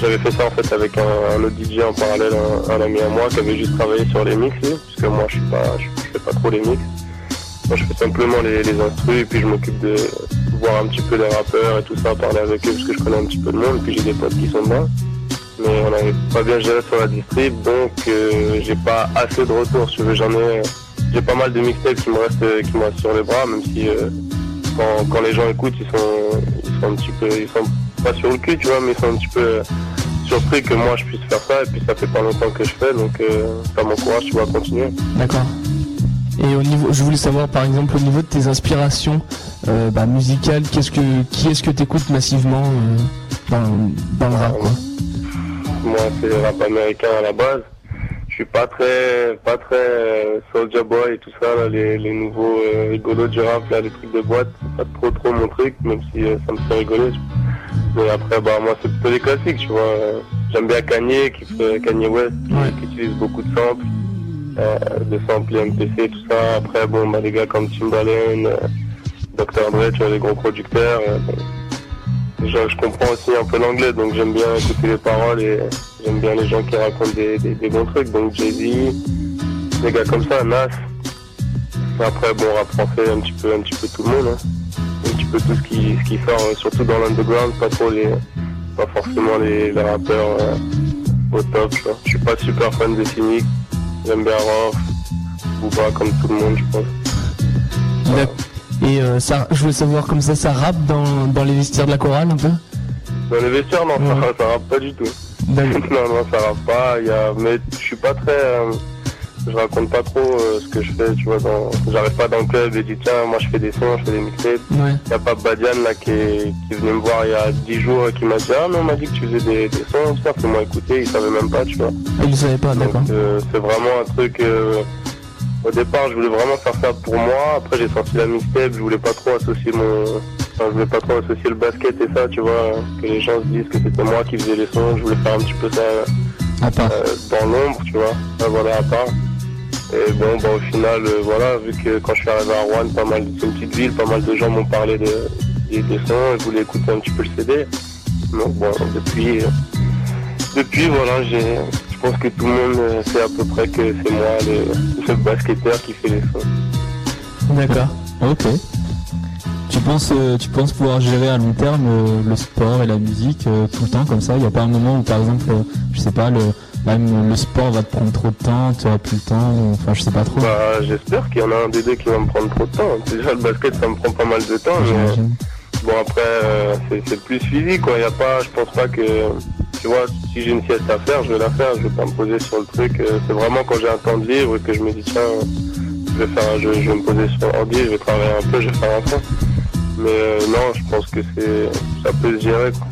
j'avais 0.00 0.18
fait 0.18 0.30
ça 0.30 0.46
en 0.46 0.50
fait 0.50 0.72
avec 0.72 0.96
un, 0.96 1.42
autre 1.42 1.56
DJ 1.60 1.80
en 1.80 1.92
parallèle, 1.92 2.32
un, 2.70 2.80
ami 2.80 3.00
à 3.00 3.08
moi 3.08 3.28
qui 3.30 3.40
avait 3.40 3.56
juste 3.56 3.76
travaillé 3.76 4.04
sur 4.06 4.24
les 4.24 4.36
mix, 4.36 4.54
lui, 4.62 4.76
puisque 4.86 5.08
moi 5.08 5.24
je 5.26 5.38
suis 5.38 5.50
pas, 5.50 5.76
je, 5.78 5.84
je 6.02 6.12
fais 6.12 6.18
pas 6.20 6.32
trop 6.32 6.50
les 6.50 6.60
mix. 6.60 6.80
Moi, 7.68 7.76
je 7.76 7.84
fais 7.84 7.94
simplement 7.94 8.40
les, 8.42 8.62
les 8.62 9.20
et 9.20 9.24
puis 9.26 9.40
je 9.40 9.46
m'occupe 9.46 9.78
de 9.80 9.94
voir 10.58 10.82
un 10.82 10.86
petit 10.86 11.02
peu 11.02 11.16
les 11.16 11.28
rappeurs 11.28 11.80
et 11.80 11.82
tout 11.82 11.96
ça, 11.96 12.14
parler 12.14 12.38
avec 12.38 12.66
eux, 12.66 12.72
parce 12.72 12.84
que 12.84 12.94
je 12.94 12.98
connais 12.98 13.18
un 13.18 13.24
petit 13.26 13.38
peu 13.38 13.52
de 13.52 13.58
monde, 13.58 13.76
et 13.76 13.80
puis 13.80 13.94
j'ai 13.94 14.04
des 14.04 14.14
potes 14.14 14.38
qui 14.38 14.48
sont 14.48 14.62
dedans. 14.62 14.88
Mais 15.58 15.82
on 15.84 15.90
n'avait 15.90 16.14
pas 16.32 16.42
bien 16.44 16.60
géré 16.60 16.80
sur 16.88 16.98
la 16.98 17.08
distrib, 17.08 17.60
donc 17.62 17.90
euh, 18.06 18.60
j'ai 18.62 18.76
pas 18.76 19.10
assez 19.16 19.44
de 19.44 19.52
retours. 19.52 19.90
Tu 19.90 20.02
veux, 20.02 20.14
j'en 20.14 20.30
ai, 20.30 20.62
j'ai 21.12 21.22
pas 21.22 21.34
mal 21.34 21.52
de 21.52 21.60
mixtapes 21.60 21.94
qui 21.94 22.10
me 22.10 22.18
restent, 22.18 22.42
euh, 22.42 22.62
qui 22.62 22.76
me 22.76 22.84
restent 22.84 23.00
sur 23.00 23.12
les 23.14 23.22
bras, 23.22 23.46
même 23.46 23.62
si 23.62 23.88
euh, 23.88 24.08
quand, 24.76 25.04
quand 25.10 25.22
les 25.22 25.32
gens 25.32 25.48
écoutent, 25.48 25.74
ils 25.80 25.86
sont, 25.86 26.40
ils 26.64 26.80
sont 26.80 26.86
un 26.92 26.94
petit 26.94 27.10
peu, 27.18 27.28
ils 27.28 27.48
sont 27.48 27.70
pas 28.02 28.14
sur 28.14 28.30
le 28.30 28.38
cul, 28.38 28.56
tu 28.58 28.66
vois, 28.66 28.80
mais 28.80 28.92
ils 28.92 29.00
sont 29.00 29.12
un 29.12 29.16
petit 29.16 29.28
peu 29.28 29.40
euh, 29.40 29.62
surpris 30.26 30.62
que 30.62 30.74
moi 30.74 30.96
je 30.96 31.04
puisse 31.04 31.20
faire 31.28 31.40
ça. 31.40 31.62
Et 31.62 31.66
puis 31.66 31.82
ça 31.86 31.94
fait 31.94 32.06
pas 32.06 32.20
longtemps 32.20 32.50
que 32.50 32.64
je 32.64 32.70
fais, 32.70 32.92
donc 32.92 33.20
euh, 33.20 33.62
ça 33.74 33.82
m'encourage, 33.82 34.24
tu 34.26 34.32
vois, 34.32 34.42
à 34.42 34.46
continuer. 34.46 34.88
D'accord. 35.16 35.46
Et 36.40 36.54
au 36.54 36.62
niveau, 36.62 36.92
je 36.92 37.02
voulais 37.02 37.16
savoir 37.16 37.48
par 37.48 37.64
exemple 37.64 37.96
au 37.96 38.00
niveau 38.00 38.22
de 38.22 38.26
tes 38.26 38.46
inspirations 38.46 39.20
euh, 39.66 39.90
bah, 39.90 40.06
musicales, 40.06 40.62
qu'est-ce 40.70 40.92
que, 40.92 41.22
qui 41.32 41.48
est-ce 41.48 41.64
que 41.64 41.70
t'écoutes 41.72 42.08
massivement 42.10 42.62
euh, 42.62 42.96
dans, 43.50 43.90
dans 44.20 44.28
le 44.28 44.36
rap 44.36 44.58
quoi? 44.58 44.70
Moi, 45.84 45.98
c'est 46.20 46.28
le 46.28 46.36
rap 46.36 46.60
américain 46.62 47.08
à 47.18 47.22
la 47.22 47.32
base. 47.32 47.62
Je 48.38 48.44
suis 48.44 48.52
pas 48.52 48.68
très, 48.68 49.36
pas 49.44 49.58
très 49.58 49.74
euh, 49.74 50.40
Soulja 50.54 50.84
Boy 50.84 51.14
et 51.14 51.18
tout 51.18 51.32
ça, 51.42 51.56
là, 51.56 51.68
les, 51.68 51.98
les 51.98 52.12
nouveaux 52.12 52.60
euh, 52.72 52.90
rigolos 52.90 53.26
du 53.26 53.40
rap, 53.40 53.68
là, 53.68 53.80
les 53.80 53.90
trucs 53.90 54.12
de 54.12 54.20
boîte, 54.20 54.46
c'est 54.62 54.76
pas 54.76 54.88
trop 54.94 55.10
trop 55.10 55.32
mon 55.32 55.48
truc, 55.48 55.74
même 55.82 56.00
si 56.12 56.22
euh, 56.24 56.36
ça 56.46 56.52
me 56.52 56.58
fait 56.68 56.74
rigoler. 56.74 57.10
Mais 57.96 58.08
après, 58.08 58.40
bah 58.40 58.60
moi, 58.62 58.76
c'est 58.80 58.92
plutôt 58.92 59.10
les 59.10 59.18
classiques, 59.18 59.56
tu 59.56 59.66
vois. 59.66 60.22
J'aime 60.52 60.68
bien 60.68 60.80
Kanye, 60.82 61.32
qui 61.32 61.46
fait 61.46 61.80
Kanye 61.80 62.06
West, 62.06 62.32
qui, 62.46 62.54
qui 62.54 62.84
utilise 62.92 63.16
beaucoup 63.16 63.42
de 63.42 63.48
samples, 63.56 63.84
euh, 64.60 64.78
de 65.00 65.18
samples 65.28 65.54
MPC, 65.54 66.08
tout 66.08 66.28
ça. 66.30 66.58
Après, 66.58 66.86
bon, 66.86 67.08
bah 67.08 67.20
les 67.20 67.32
gars 67.32 67.46
comme 67.46 67.68
Timbaland, 67.68 68.50
Dr. 69.36 69.72
Dre, 69.72 69.90
tu 69.90 69.98
vois, 69.98 70.10
les 70.10 70.20
gros 70.20 70.36
producteurs. 70.36 71.00
bon, 72.38 72.46
je 72.46 72.76
comprends 72.76 73.12
aussi 73.12 73.32
un 73.34 73.44
peu 73.44 73.58
l'anglais, 73.58 73.92
donc 73.92 74.14
j'aime 74.14 74.32
bien 74.32 74.54
écouter 74.54 74.86
les 74.86 74.98
paroles 74.98 75.42
et 75.42 75.58
j'aime 76.08 76.20
bien 76.20 76.34
les 76.34 76.48
gens 76.48 76.62
qui 76.62 76.74
racontent 76.74 77.10
des, 77.14 77.38
des, 77.38 77.54
des 77.54 77.68
bons 77.68 77.84
trucs. 77.84 78.10
Donc 78.10 78.32
Jay-Z, 78.34 78.94
des 79.82 79.92
gars 79.92 80.04
comme 80.08 80.24
ça, 80.26 80.42
Nas. 80.42 80.68
Après, 82.00 82.32
bon, 82.32 82.46
rap 82.56 82.68
français, 82.68 83.10
un 83.10 83.20
petit 83.20 83.32
peu, 83.32 83.52
un 83.54 83.60
petit 83.60 83.74
peu 83.78 83.88
tout 83.88 84.02
le 84.04 84.08
monde. 84.16 84.28
hein. 84.32 84.38
Un 85.06 85.10
petit 85.10 85.24
peu 85.26 85.38
tout 85.38 85.54
ce 85.54 85.68
qui, 85.68 85.96
ce 86.02 86.08
qui 86.08 86.18
sort, 86.26 86.40
euh, 86.40 86.54
surtout 86.56 86.84
dans 86.84 86.98
l'underground, 86.98 87.52
pas 87.60 87.68
trop 87.68 87.90
les, 87.90 88.08
pas 88.76 88.86
forcément 88.94 89.36
les, 89.40 89.72
les 89.72 89.82
rappeurs 89.82 90.36
euh, 90.40 90.56
au 91.32 91.42
top. 91.42 91.74
Je 92.04 92.08
suis 92.10 92.18
pas 92.18 92.36
super 92.38 92.72
fan 92.74 92.96
de 92.96 93.04
Cynic. 93.04 93.44
J'aime 94.06 94.24
bien 94.24 94.32
Rof, 94.36 94.76
Booba, 95.60 95.90
comme 95.92 96.10
tout 96.22 96.28
le 96.28 96.34
monde, 96.34 96.56
je 96.56 96.64
pense. 96.72 98.28
Et 98.88 99.02
euh, 99.02 99.20
ça, 99.20 99.46
je 99.50 99.60
voulais 99.60 99.72
savoir 99.72 100.06
comme 100.06 100.22
ça, 100.22 100.34
ça 100.34 100.52
rappe 100.52 100.86
dans, 100.86 101.26
dans 101.26 101.44
les 101.44 101.54
vestiaires 101.54 101.84
de 101.86 101.90
la 101.90 101.98
chorale 101.98 102.30
un 102.30 102.36
peu? 102.36 102.48
Dans 103.28 103.42
les 103.42 103.50
vestiaires, 103.50 103.84
non, 103.84 103.98
ça, 103.98 104.28
ça 104.38 104.46
rappe 104.52 104.68
pas 104.70 104.78
du 104.78 104.94
tout. 104.94 105.04
Non, 105.48 106.08
non, 106.08 106.26
ça 106.30 106.38
rappe 106.46 106.64
pas. 106.66 106.96
Il 107.00 107.06
y 107.06 107.10
a... 107.10 107.32
Mais 107.36 107.58
je 107.72 107.76
suis 107.76 107.96
pas 107.96 108.14
très. 108.14 108.32
euh, 108.32 108.72
je 109.46 109.56
raconte 109.56 109.88
pas 109.88 110.02
trop 110.02 110.20
euh, 110.20 110.60
ce 110.60 110.68
que 110.68 110.82
je 110.82 110.92
fais, 110.92 111.14
tu 111.14 111.24
vois. 111.24 111.38
Dans... 111.38 111.70
J'arrive 111.90 112.12
pas 112.16 112.28
dans 112.28 112.38
le 112.40 112.44
club 112.44 112.76
et 112.76 112.82
dis 112.82 112.96
tiens, 113.02 113.24
moi 113.26 113.38
je 113.40 113.48
fais 113.48 113.58
des 113.58 113.72
sons, 113.72 113.96
je 113.98 114.04
fais 114.04 114.10
des 114.12 114.20
mixtapes. 114.20 114.60
Ouais. 114.72 114.92
Y 115.08 115.12
a 115.14 115.18
pas 115.18 115.34
Badian 115.34 115.82
là 115.84 115.94
qui 115.94 116.10
est, 116.10 116.52
qui 116.68 116.74
venu 116.74 116.92
me 116.92 116.98
voir 116.98 117.24
il 117.24 117.30
y 117.30 117.34
a 117.34 117.50
10 117.52 117.80
jours 117.80 118.08
et 118.08 118.12
qui 118.12 118.24
m'a 118.26 118.36
dit 118.36 118.52
ah 118.52 118.66
mais 118.70 118.76
on 118.78 118.84
m'a 118.84 118.96
dit 118.96 119.06
que 119.06 119.12
tu 119.14 119.26
faisais 119.26 119.40
des, 119.40 119.68
des 119.70 119.84
sons, 119.90 120.16
ça 120.22 120.32
fais-moi 120.38 120.62
écouter, 120.62 121.00
il 121.00 121.06
savait 121.08 121.30
même 121.30 121.48
pas, 121.48 121.64
tu 121.64 121.76
vois. 121.76 121.90
Il 122.24 122.30
ne 122.30 122.36
savait 122.36 122.58
pas, 122.58 122.74
d'accord. 122.74 123.00
Euh, 123.10 123.40
c'est 123.50 123.58
vraiment 123.58 124.00
un 124.02 124.12
truc. 124.14 124.42
au 125.64 125.70
départ, 125.70 126.08
je 126.10 126.14
voulais 126.14 126.28
vraiment 126.28 126.56
faire 126.62 126.74
ça 126.82 126.92
pour 126.92 127.14
moi. 127.14 127.54
Après, 127.56 127.78
j'ai 127.78 127.88
sorti 127.88 128.16
la 128.16 128.26
mixtape. 128.26 128.72
Je 128.74 128.80
voulais 128.80 128.98
pas 128.98 129.14
trop 129.14 129.30
associer 129.36 129.72
mon. 129.72 130.20
Enfin, 130.60 130.64
je 130.70 130.72
voulais 130.72 130.86
pas 130.86 130.98
trop 131.00 131.12
associer 131.18 131.50
le 131.50 131.54
basket 131.54 132.00
et 132.00 132.08
ça, 132.14 132.26
tu 132.28 132.40
vois. 132.40 132.72
Que 133.00 133.06
les 133.06 133.20
gens 133.20 133.40
se 133.40 133.46
disent 133.46 133.68
que 133.70 133.78
c'était 133.78 134.02
moi 134.02 134.24
qui 134.28 134.36
faisais 134.38 134.56
les 134.56 134.66
sons. 134.66 134.96
Je 134.96 135.02
voulais 135.02 135.16
faire 135.22 135.34
un 135.34 135.38
petit 135.38 135.52
peu 135.60 135.70
ça 135.70 135.82
À 136.66 136.70
part. 136.70 136.90
euh, 136.90 137.04
dans 137.30 137.46
l'ombre, 137.46 137.78
tu 137.86 137.92
vois. 137.92 138.12
Voilà, 138.48 138.78
à 138.78 138.82
part. 138.82 139.06
Et 139.92 140.12
bon, 140.12 140.36
bah, 140.42 140.48
au 140.56 140.58
final, 140.70 141.00
euh, 141.06 141.20
voilà, 141.22 141.56
vu 141.58 141.72
que 141.72 141.98
quand 142.00 142.14
je 142.14 142.20
suis 142.22 142.28
arrivé 142.30 142.52
à 142.52 142.62
Rouen, 142.62 142.88
pas 142.94 143.04
mal, 143.04 143.24
c'est 143.38 143.46
une 143.46 143.52
petite 143.52 143.74
ville, 143.76 143.92
pas 143.92 144.04
mal 144.04 144.22
de 144.24 144.34
gens 144.34 144.50
m'ont 144.50 144.64
parlé 144.64 144.98
de, 144.98 145.06
des, 145.70 145.80
des 145.82 145.98
sons 146.06 146.34
et 146.34 146.42
voulaient 146.42 146.62
écouter 146.62 146.90
un 146.92 146.98
petit 146.98 147.10
peu 147.12 147.22
le 147.22 147.28
CD. 147.36 147.66
Donc 148.32 148.52
bon, 148.54 148.70
depuis, 148.94 149.38
euh, 149.40 149.48
depuis 150.56 150.88
voilà, 150.88 151.22
j'ai, 151.22 151.40
je 151.40 151.98
pense 152.02 152.16
que 152.18 152.28
tout 152.28 152.46
le 152.46 152.52
monde 152.52 153.02
sait 153.06 153.22
à 153.22 153.28
peu 153.34 153.44
près 153.44 153.66
que 153.68 153.94
c'est 154.04 154.10
moi 154.12 154.36
le, 154.46 155.06
le 155.08 155.14
basketteur 155.14 155.80
qui 155.82 155.92
fait 155.94 156.08
les 156.08 156.20
sons. 156.20 157.54
D'accord. 157.54 157.88
Ok. 158.20 158.44
Tu 159.88 159.92
penses, 159.94 160.12
euh, 160.12 160.36
tu 160.36 160.48
penses 160.50 160.72
pouvoir 160.72 161.00
gérer 161.00 161.28
à 161.28 161.38
long 161.38 161.54
terme 161.54 161.86
euh, 161.88 162.20
le 162.28 162.36
sport 162.36 162.82
et 162.82 162.86
la 162.86 162.98
musique 162.98 163.46
euh, 163.46 163.66
tout 163.68 163.84
le 163.84 163.88
temps 163.88 164.04
comme 164.04 164.20
ça? 164.20 164.34
Il 164.36 164.40
n'y 164.40 164.46
a 164.46 164.50
pas 164.50 164.60
un 164.60 164.66
moment 164.66 164.98
où 164.98 165.02
par 165.02 165.18
exemple, 165.18 165.46
je 165.94 165.98
sais 165.98 166.12
pas, 166.12 166.28
le, 166.28 166.40
même 166.84 167.30
le 167.30 167.34
sport 167.36 167.70
va 167.70 167.82
te 167.82 167.96
prendre 167.96 168.12
trop 168.12 168.28
de 168.28 168.34
temps, 168.34 168.74
tu 168.78 168.86
auras 168.86 168.98
plus 168.98 169.14
le 169.14 169.22
temps, 169.22 169.54
enfin 169.72 169.94
je 169.94 170.02
sais 170.02 170.10
pas 170.10 170.24
trop. 170.24 170.42
Bah, 170.42 170.82
j'espère 170.82 171.30
qu'il 171.30 171.40
y 171.40 171.42
en 171.42 171.50
a 171.52 171.64
un 171.64 171.68
des 171.70 171.82
deux 171.82 171.94
qui 171.94 172.04
va 172.04 172.18
me 172.18 172.26
prendre 172.26 172.50
trop 172.50 172.66
de 172.66 172.76
temps. 172.76 172.98
Déjà, 173.10 173.32
le 173.32 173.38
basket, 173.38 173.76
ça 173.76 173.88
me 173.88 173.94
prend 173.94 174.12
pas 174.12 174.26
mal 174.26 174.40
de 174.44 174.58
temps, 174.58 174.78
mais 174.84 175.22
bon, 175.84 175.92
après, 176.02 176.20
euh, 176.44 176.74
c'est, 177.06 177.24
plus 177.24 177.40
suivi, 177.40 177.78
quoi. 177.78 177.98
Y 177.98 178.02
a 178.02 178.10
pas, 178.10 178.40
je 178.42 178.48
pense 178.50 178.70
pas 178.74 178.88
que, 178.88 179.00
tu 179.80 179.86
vois, 179.86 180.04
si 180.34 180.42
j'ai 180.42 180.50
une 180.50 180.62
sieste 180.64 180.90
à 180.90 180.98
faire, 180.98 181.24
je 181.24 181.32
vais 181.32 181.38
la 181.38 181.48
faire, 181.48 181.68
je 181.78 181.84
vais 181.84 181.96
pas 181.96 182.04
me 182.04 182.10
poser 182.10 182.38
sur 182.40 182.58
le 182.60 182.66
truc. 182.66 183.02
C'est 183.26 183.32
vraiment 183.32 183.64
quand 183.66 183.76
j'ai 183.80 183.88
un 183.88 183.96
temps 183.96 184.18
de 184.18 184.26
libre 184.30 184.56
et 184.56 184.60
que 184.60 184.74
je 184.74 184.82
me 184.82 184.92
dis, 184.92 185.02
tiens, 185.02 185.22
je 186.12 186.24
vais 186.24 186.26
faire, 186.26 186.58
je, 186.58 186.74
je 186.74 186.90
vais 186.90 186.94
me 186.94 187.02
poser 187.02 187.26
sur 187.38 187.50
l'ordi, 187.50 187.78
je 187.78 187.88
vais 187.88 187.98
travailler 187.98 188.32
un 188.38 188.50
peu, 188.50 188.60
je 188.60 188.68
vais 188.68 188.74
faire 188.74 188.98
un 188.98 189.08
son. 189.08 189.47
Mais 189.98 190.10
euh, 190.10 190.38
non, 190.48 190.72
je 190.74 190.82
pense 190.90 191.06
que 191.06 191.20
c'est, 191.34 191.68
ça 192.04 192.12
peut 192.22 192.38
se 192.38 192.42
gérer, 192.44 192.72
quoi. 192.72 192.86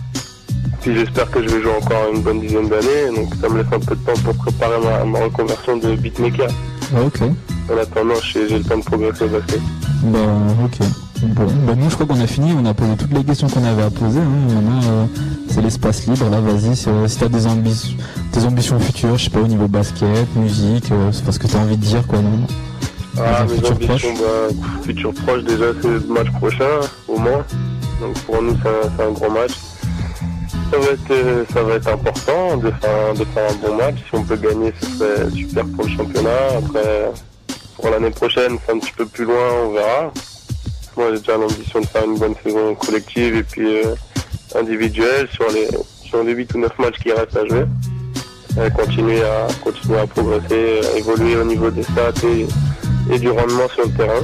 Puis 0.80 0.94
j'espère 0.94 1.30
que 1.30 1.42
je 1.42 1.48
vais 1.48 1.62
jouer 1.62 1.72
encore 1.80 2.12
une 2.14 2.22
bonne 2.22 2.40
dizaine 2.40 2.68
d'années, 2.68 3.16
donc 3.16 3.34
ça 3.40 3.48
me 3.48 3.58
laisse 3.58 3.72
un 3.72 3.80
peu 3.80 3.96
de 3.96 4.00
temps 4.04 4.20
pour 4.24 4.34
préparer 4.36 4.76
ma, 4.84 5.04
ma 5.04 5.24
reconversion 5.24 5.76
de 5.76 5.96
beatmaker. 5.96 6.48
Ah, 6.94 7.02
ok. 7.04 7.22
En 7.72 7.78
attendant, 7.78 8.14
j'ai 8.22 8.48
le 8.48 8.62
temps 8.62 8.78
de 8.78 8.84
progresser 8.84 9.24
au 9.24 9.28
basket. 9.28 9.60
Bah 10.04 10.18
ok. 10.64 10.86
Bon, 11.22 11.46
bah 11.66 11.74
nous 11.74 11.88
je 11.88 11.94
crois 11.94 12.06
qu'on 12.06 12.20
a 12.20 12.26
fini, 12.26 12.52
on 12.52 12.64
a 12.66 12.74
posé 12.74 12.94
toutes 12.96 13.12
les 13.12 13.24
questions 13.24 13.48
qu'on 13.48 13.64
avait 13.64 13.82
à 13.82 13.90
poser. 13.90 14.20
Hein. 14.20 14.54
Maintenant 14.54 14.80
euh, 14.84 15.06
c'est 15.48 15.62
l'espace 15.62 16.06
libre. 16.06 16.28
Là 16.30 16.40
vas-y, 16.40 16.76
si, 16.76 16.88
euh, 16.88 17.08
si 17.08 17.18
t'as 17.18 17.28
des 17.28 17.46
ambitions, 17.46 17.96
des 18.32 18.44
ambitions 18.44 18.78
futures, 18.78 19.16
je 19.16 19.24
sais 19.24 19.30
pas 19.30 19.40
au 19.40 19.46
niveau 19.46 19.66
basket, 19.66 20.36
musique, 20.36 20.92
c'est 21.10 21.24
parce 21.24 21.38
que 21.38 21.46
t'as 21.46 21.58
envie 21.58 21.76
de 21.76 21.82
dire 21.82 22.06
quoi 22.06 22.18
non? 22.20 22.46
Ah, 23.18 23.44
mes 23.44 23.54
futur 23.56 23.72
ambitions, 23.72 24.14
bah, 24.14 24.82
futur 24.84 25.14
proche, 25.14 25.42
déjà, 25.44 25.66
c'est 25.80 25.88
le 25.88 26.00
match 26.00 26.30
prochain, 26.32 26.80
au 27.08 27.18
moins. 27.18 27.44
Donc 28.00 28.18
pour 28.24 28.42
nous, 28.42 28.56
c'est 28.62 29.02
un, 29.02 29.10
gros 29.10 29.30
match. 29.30 29.52
Ça 30.70 30.78
va 30.78 30.86
être, 30.86 31.10
euh, 31.10 31.44
ça 31.52 31.62
va 31.62 31.74
être 31.74 31.88
important 31.88 32.56
de 32.56 32.70
faire, 32.70 33.10
un, 33.10 33.14
de 33.14 33.24
faire 33.24 33.50
un 33.50 33.54
bon 33.66 33.76
match. 33.76 33.96
Si 33.96 34.14
on 34.14 34.22
peut 34.22 34.36
gagner, 34.36 34.72
ce 34.80 34.86
serait 34.98 35.30
super 35.30 35.64
pour 35.74 35.84
le 35.84 35.90
championnat. 35.90 36.58
Après, 36.58 37.10
pour 37.76 37.90
l'année 37.90 38.10
prochaine, 38.10 38.58
c'est 38.64 38.72
un 38.72 38.78
petit 38.78 38.92
peu 38.92 39.06
plus 39.06 39.24
loin, 39.24 39.52
on 39.64 39.72
verra. 39.72 40.12
Moi, 40.96 41.06
j'ai 41.12 41.18
déjà 41.18 41.36
l'ambition 41.36 41.80
de 41.80 41.86
faire 41.86 42.04
une 42.04 42.18
bonne 42.18 42.34
saison 42.42 42.74
collective 42.74 43.36
et 43.36 43.42
puis 43.42 43.84
euh, 43.84 43.94
individuelle 44.54 45.28
sur 45.32 45.50
les, 45.52 45.68
sur 46.04 46.22
les 46.22 46.32
8 46.32 46.54
ou 46.54 46.58
9 46.58 46.78
matchs 46.78 46.98
qui 47.02 47.12
restent 47.12 47.36
à 47.36 47.46
jouer. 47.46 47.64
Et 48.64 48.70
continuer 48.70 49.22
à, 49.22 49.46
continuer 49.62 49.98
à 49.98 50.06
progresser, 50.06 50.80
à 50.94 50.98
évoluer 50.98 51.36
au 51.36 51.44
niveau 51.44 51.70
des 51.70 51.82
stats 51.82 52.26
et, 52.26 52.46
et 53.10 53.18
du 53.18 53.30
rendement 53.30 53.68
sur 53.74 53.84
le 53.84 53.92
terrain. 53.92 54.22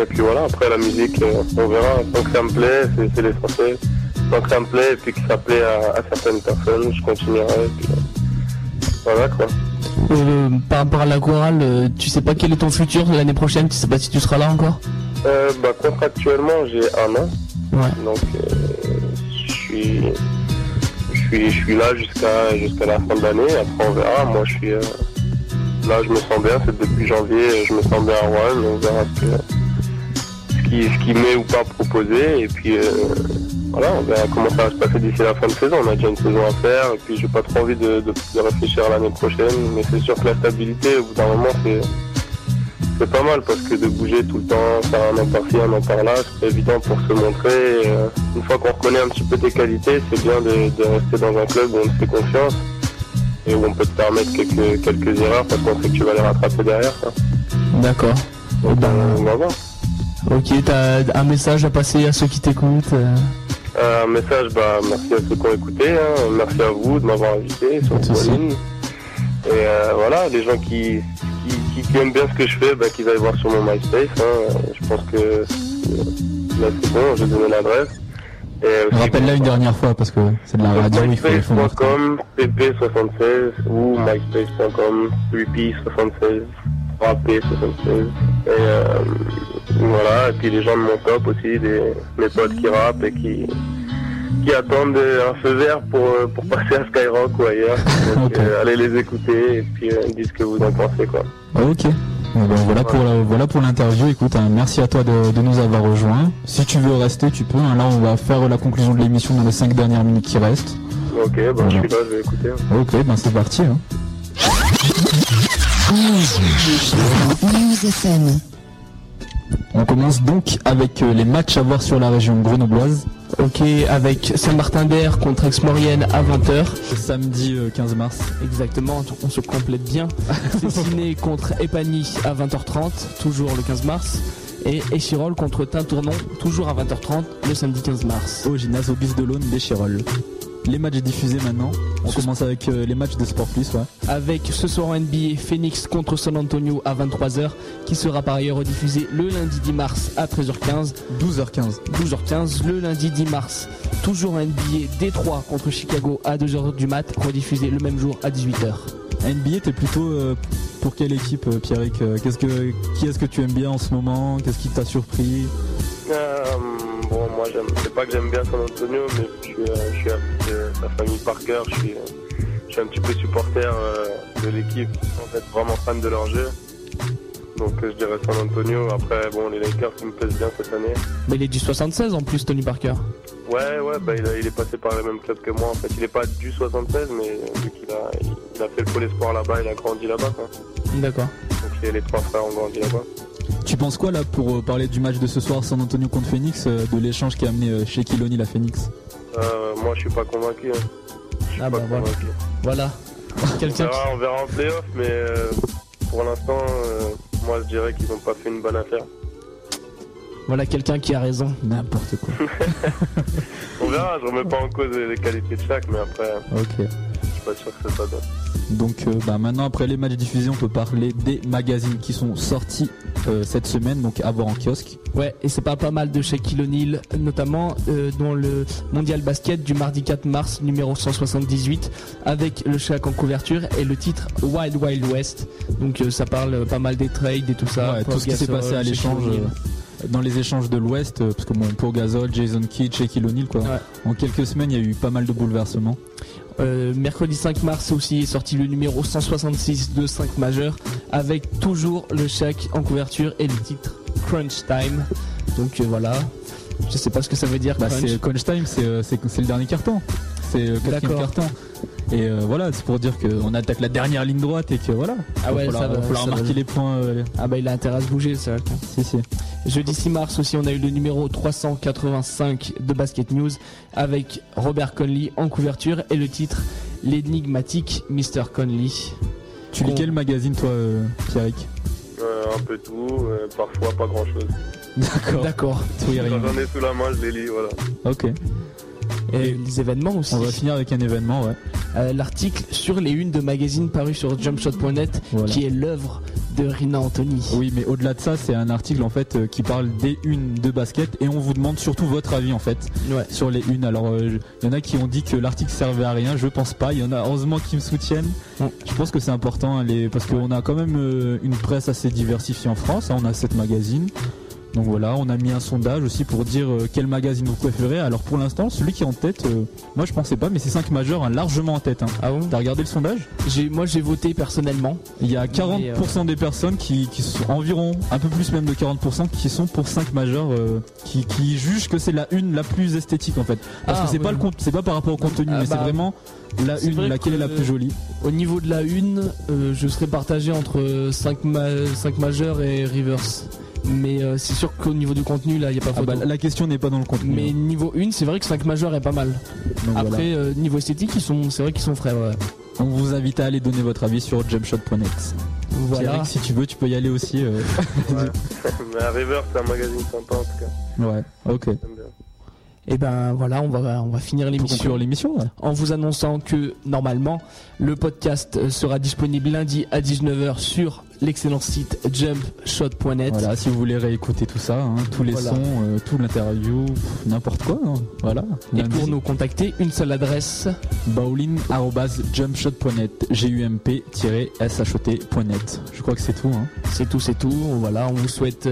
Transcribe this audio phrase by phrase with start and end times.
[0.00, 2.00] Et puis voilà, après la musique, euh, on verra.
[2.12, 3.76] Tant que ça me plaît, c'est c'est l'essentiel.
[4.30, 7.02] Tant que ça me plaît et puis que ça plaît à, à certaines personnes, je
[7.02, 7.64] continuerai.
[7.64, 8.00] Et puis, euh,
[9.04, 9.46] voilà quoi.
[10.10, 13.34] Euh, par rapport à la chorale, euh, tu sais pas quel est ton futur l'année
[13.34, 14.80] prochaine, tu sais pas si tu seras là encore?
[15.26, 17.28] Euh, bah, contractuellement, j'ai un an.
[17.72, 18.04] Ouais.
[18.04, 18.54] Donc, euh,
[19.46, 20.00] je suis,
[21.12, 23.56] je suis, je suis là jusqu'à jusqu'à la fin de l'année.
[23.56, 24.24] Après, on verra.
[24.24, 24.80] Moi, je suis euh,
[25.88, 26.60] là, je me sens bien.
[26.64, 28.62] C'est depuis janvier, je me sens bien à Rouen.
[28.64, 29.26] On verra ce
[30.56, 32.40] ce qui, ce qui m'est ou pas proposé.
[32.40, 32.82] Et puis, euh,
[33.70, 35.76] voilà, on verra comment ça va se passer d'ici la fin de saison.
[35.84, 36.92] On a déjà une saison à faire.
[36.94, 39.72] Et puis, j'ai pas trop envie de, de, réfléchir à l'année prochaine.
[39.74, 41.80] Mais c'est sûr que la stabilité, au bout d'un moment, c'est
[42.98, 45.72] c'est pas mal parce que de bouger tout le temps, faire un an par-ci, un
[45.72, 47.86] an par-là, c'est évident pour se montrer.
[47.86, 48.06] Euh,
[48.36, 51.36] une fois qu'on reconnaît un petit peu tes qualités, c'est bien de, de rester dans
[51.36, 52.54] un club où on te fait confiance
[53.46, 56.14] et où on peut te permettre quelques, quelques erreurs parce qu'on sait que tu vas
[56.14, 56.94] les rattraper derrière.
[57.82, 58.14] D'accord.
[58.62, 59.50] Donc, euh, on va voir.
[60.30, 63.16] Ok, t'as un message à passer à ceux qui t'écoutent euh,
[64.04, 66.30] un message, bah, merci à ceux qui ont écouté, hein.
[66.36, 68.28] merci à vous de m'avoir invité sur souci.
[68.28, 68.50] Pauline.
[68.50, 71.00] Et euh, voilà, les gens qui,
[71.74, 74.08] qui, aiment bien ce que je fais, bah, qu'ils aillent voir sur mon MySpace.
[74.18, 74.54] hein.
[74.80, 75.44] Je pense que
[76.60, 77.88] là c'est bon, j'ai donné l'adresse.
[78.62, 81.42] Et aussi, Rappelle-la une dernière fois parce que c'est de la radio, il faut, il
[81.42, 81.84] faut marquer.
[81.84, 86.42] MySpace.com, pp76 ou myspace.com, 8p76,
[87.00, 88.06] 3p76.
[88.46, 88.84] Et euh,
[89.80, 93.12] voilà, et puis les gens de mon top aussi, des, mes potes qui rappent et
[93.12, 93.46] qui,
[94.44, 97.78] qui attendent euh, un feu vert pour, euh, pour passer à Skyrock ou ailleurs.
[98.14, 101.06] Donc, euh, allez les écouter et puis euh, ils disent ce que vous en pensez
[101.06, 101.24] quoi.
[101.54, 101.86] Ok.
[102.34, 104.06] Bon, ben, voilà pour la- voilà pour l'interview.
[104.08, 106.32] Écoute, hein, merci à toi de, de nous avoir rejoints.
[106.46, 107.58] Si tu veux rester, tu peux.
[107.58, 107.74] hein.
[107.76, 110.76] Là, on va faire la conclusion de l'émission dans les 5 dernières minutes qui restent.
[111.24, 112.48] Ok, ben, je suis là, je vais écouter.
[112.50, 112.76] hein.
[112.80, 113.62] Ok, ben c'est parti.
[113.62, 113.78] hein.
[119.74, 123.06] On commence donc avec euh, les matchs à voir sur la région grenobloise.
[123.38, 126.66] Ok, avec Saint-Martin d'Air contre Aix-Maurienne à 20h.
[126.96, 128.18] Samedi euh, 15 mars.
[128.44, 130.08] Exactement, on se complète bien.
[130.68, 132.90] Ciné contre Epany à 20h30,
[133.20, 134.18] toujours le 15 mars.
[134.64, 138.46] Et Échirol contre Tintournon, toujours à 20h30, le samedi 15 mars.
[138.46, 139.98] Au gymnase Auguste Delaune d'Échirol.
[140.66, 141.72] Les matchs diffusés maintenant.
[142.04, 143.82] On commence avec euh, les matchs de Sport Plus, ouais.
[144.08, 147.50] Avec ce soir en NBA, Phoenix contre San Antonio à 23h,
[147.84, 150.94] qui sera par ailleurs rediffusé le lundi 10 mars à 13h15.
[151.20, 151.80] 12h15.
[151.92, 153.68] 12h15, le lundi 10 mars,
[154.04, 158.30] toujours en NBA, Détroit contre Chicago à 2h du mat, rediffusé le même jour à
[158.30, 158.74] 18h.
[159.24, 160.36] NBA, t'es plutôt euh,
[160.80, 163.94] pour quelle équipe, euh, Pierrick Qu'est-ce que, qui est-ce que tu aimes bien en ce
[163.94, 164.36] moment?
[164.38, 165.46] Qu'est-ce qui t'a surpris?
[166.10, 166.44] Euh,
[167.12, 170.10] bon, moi, j'aime, c'est pas que j'aime bien San Antonio, mais je suis, je suis
[170.10, 171.96] avec la famille Parker, je suis, euh,
[172.68, 174.06] je suis un petit peu supporter euh,
[174.42, 174.88] de l'équipe,
[175.22, 176.48] en fait, vraiment fan de leur jeu.
[177.58, 178.88] Donc euh, je dirais San Antonio.
[178.92, 180.94] Après, bon, les Lakers, ils me plaisent bien cette année.
[181.28, 182.94] Mais il est du 76 en plus, Tony Parker.
[183.50, 185.68] Ouais, ouais, bah, il, a- il est passé par le même club que moi.
[185.70, 188.80] En fait, il est pas du 76, mais vu qu'il a, il, il a fait
[188.80, 190.32] le pôle espoir là-bas, il a grandi là-bas.
[190.34, 190.48] Quoi.
[190.94, 191.26] D'accord.
[191.50, 193.04] Donc les trois frères ont grandi là-bas.
[193.64, 196.26] Tu penses quoi là pour euh, parler du match de ce soir San Antonio contre
[196.28, 198.90] Phoenix, euh, de l'échange qui a amené Shaquille O'Neal à Phoenix?
[199.38, 200.70] Euh, moi, je suis pas convaincu.
[200.70, 200.78] hein.
[201.48, 202.04] Je suis Ah pas bah voilà.
[202.04, 202.26] convaincu.
[202.62, 202.90] Voilà.
[203.42, 205.50] On Quelqu'un verra, on verra en playoff, mais euh,
[206.10, 207.00] pour l'instant, euh,
[207.46, 209.04] moi, je dirais qu'ils n'ont pas fait une bonne affaire.
[210.48, 211.54] Voilà quelqu'un qui a raison.
[211.62, 212.34] N'importe quoi.
[213.80, 214.18] On verra.
[214.20, 216.86] Je remets pas en cause les qualités de chaque, mais après, Ok.
[217.50, 218.76] Je suis pas sûr que ça soit donne.
[218.78, 222.36] Donc euh, bah, maintenant après les matchs diffusés on peut parler des magazines qui sont
[222.36, 222.88] sortis
[223.28, 224.98] euh, cette semaine donc à voir en kiosque.
[225.14, 229.62] Ouais, et c'est pas pas mal de Shaquille O'Neal, notamment euh, dans le Mondial Basket
[229.62, 231.90] du mardi 4 mars, numéro 178,
[232.24, 235.48] avec le Shaq en couverture et le titre Wild Wild West.
[235.80, 237.92] Donc euh, ça parle pas mal des trades et tout ça.
[237.92, 239.46] Ouais, tout ce qui s'est passé à l'échange euh,
[240.08, 243.46] dans les échanges de l'Ouest euh, parce que bon Pau Gasol, Jason Kidd, Shaquille O'Neal
[243.46, 243.62] quoi.
[244.04, 245.96] En quelques semaines il y a eu pas mal de bouleversements.
[246.60, 250.76] Euh, mercredi 5 mars aussi est sorti le numéro 166 de 5 majeurs
[251.10, 253.94] avec toujours le Shaq en couverture et le titre
[254.26, 255.04] Crunch Time.
[255.56, 256.12] Donc euh, voilà.
[256.90, 257.76] Je sais pas ce que ça veut dire.
[257.78, 258.18] Bah, crunch.
[258.18, 260.00] Crunch Time, c'est le dernier carton.
[260.50, 261.42] C'est le quatrième carton.
[262.10, 265.14] Et euh, voilà, c'est pour dire qu'on attaque la dernière ligne droite et que voilà.
[265.46, 266.36] Ah ouais, il va ça falloir, va, va falloir ça va.
[266.36, 266.96] marquer les points.
[266.96, 268.56] euh, Ah bah il a intérêt à se bouger ça.
[268.94, 269.16] Si si.
[269.66, 273.50] Jeudi 6 mars aussi on a eu le numéro 385 de Basket News
[273.94, 276.62] avec Robert Conley en couverture et le titre
[277.04, 278.44] L'énigmatique Mr.
[278.52, 278.88] Conley.
[279.72, 281.54] Tu lis quel magazine toi euh, Pierrick?
[282.20, 284.46] Euh, un peu tout, euh, parfois pas grand chose.
[284.96, 285.42] D'accord.
[285.42, 285.84] D'accord.
[286.06, 287.68] Quand j'en ai sous la main, je les lis, voilà.
[288.04, 288.26] Ok.
[289.32, 290.34] Et les événements aussi.
[290.34, 291.54] On va finir avec un événement ouais.
[291.96, 295.48] Euh, L'article sur les unes de magazines paru sur jumpshot.net Voilà.
[295.48, 296.22] qui est l'œuvre
[296.56, 297.42] de Rina Anthony.
[297.56, 300.54] Oui, mais au-delà de ça, c'est un article en fait euh, qui parle des unes
[300.54, 302.78] de basket et on vous demande surtout votre avis en fait
[303.10, 303.24] Ouais.
[303.30, 303.84] sur les unes.
[303.84, 306.36] Alors, euh, il y en a qui ont dit que l'article servait à rien.
[306.36, 306.92] Je pense pas.
[306.92, 308.30] Il y en a heureusement qui me soutiennent.
[308.60, 310.08] Je pense que c'est important hein, les...
[310.08, 313.10] parce qu'on a quand même euh, une presse assez diversifiée en France.
[313.10, 313.16] hein.
[313.20, 314.08] On a sept magazines.
[314.74, 317.98] Donc voilà, on a mis un sondage aussi pour dire euh, quel magazine vous préférez.
[317.98, 319.64] Alors pour l'instant, celui qui est en tête, euh,
[319.96, 322.02] moi je pensais pas, mais c'est 5 majeurs hein, largement en tête.
[322.02, 322.06] hein.
[322.22, 322.40] Ah bon?
[322.50, 323.28] T'as regardé le sondage?
[323.48, 324.96] J'ai, moi j'ai voté personnellement.
[325.20, 328.50] Il y a 40% Mais, euh, des personnes qui, qui sont environ, un peu plus
[328.52, 332.26] même de 40% qui sont pour 5 majeurs, euh, qui, qui jugent que c'est la
[332.32, 333.58] une la plus esthétique en fait.
[333.84, 334.22] Parce Ah, que c'est ouais.
[334.24, 336.14] pas le compte, c'est pas par rapport au contenu, Ah, mais c'est bah, vraiment
[336.66, 337.92] la une, laquelle que- est la plus jolie?
[338.24, 341.44] Au niveau de la une, euh, je serais partagé entre 5,
[342.18, 343.18] majeurs et Rivers.
[343.84, 346.12] Mais euh, c'est sûr qu'au niveau du contenu, là, il n'y a pas Ah photo.
[346.18, 347.34] bah, la question n'est pas dans le contenu.
[347.34, 347.52] Mais hein.
[347.52, 349.28] niveau 1, c'est vrai que 5 majeurs est pas mal.
[349.86, 350.20] Donc Après, voilà.
[350.36, 352.12] euh, niveau esthétique, ils sont, c'est vrai qu'ils sont frais.
[352.12, 352.30] Ouais.
[352.78, 355.08] On vous invite à aller donner votre avis sur jumpshot.net.
[355.88, 356.10] Voilà.
[356.10, 357.44] Pierrick, si tu veux, tu peux y aller aussi.
[357.44, 357.60] euh.
[358.94, 361.04] Mais à River, c'est un magazine sympa en tout cas.
[361.04, 361.68] ouais, ok.
[362.88, 364.96] Et ben voilà, on va, on va finir l'émission.
[364.96, 365.44] l'émission, ouais.
[365.60, 367.40] en vous annonçant que normalement
[367.78, 373.32] le podcast euh, sera disponible lundi à 19h sur l'excellent site jumpshot.net.
[373.32, 375.50] Voilà, si vous voulez réécouter tout ça, hein, tous les Voilà.
[375.50, 376.84] sons, euh, tout l'interview,
[377.26, 377.94] n'importe quoi, hein.
[378.22, 378.44] voilà.
[378.76, 380.68] Et pour nous contacter, une seule adresse.
[381.06, 386.50] bowling.jumpshot.net G-U-M-P-S-H-O-T.net Je crois que c'est tout.
[386.54, 386.66] Hein.
[386.92, 387.50] C'est tout, c'est tout.
[387.50, 388.68] Voilà, on vous souhaite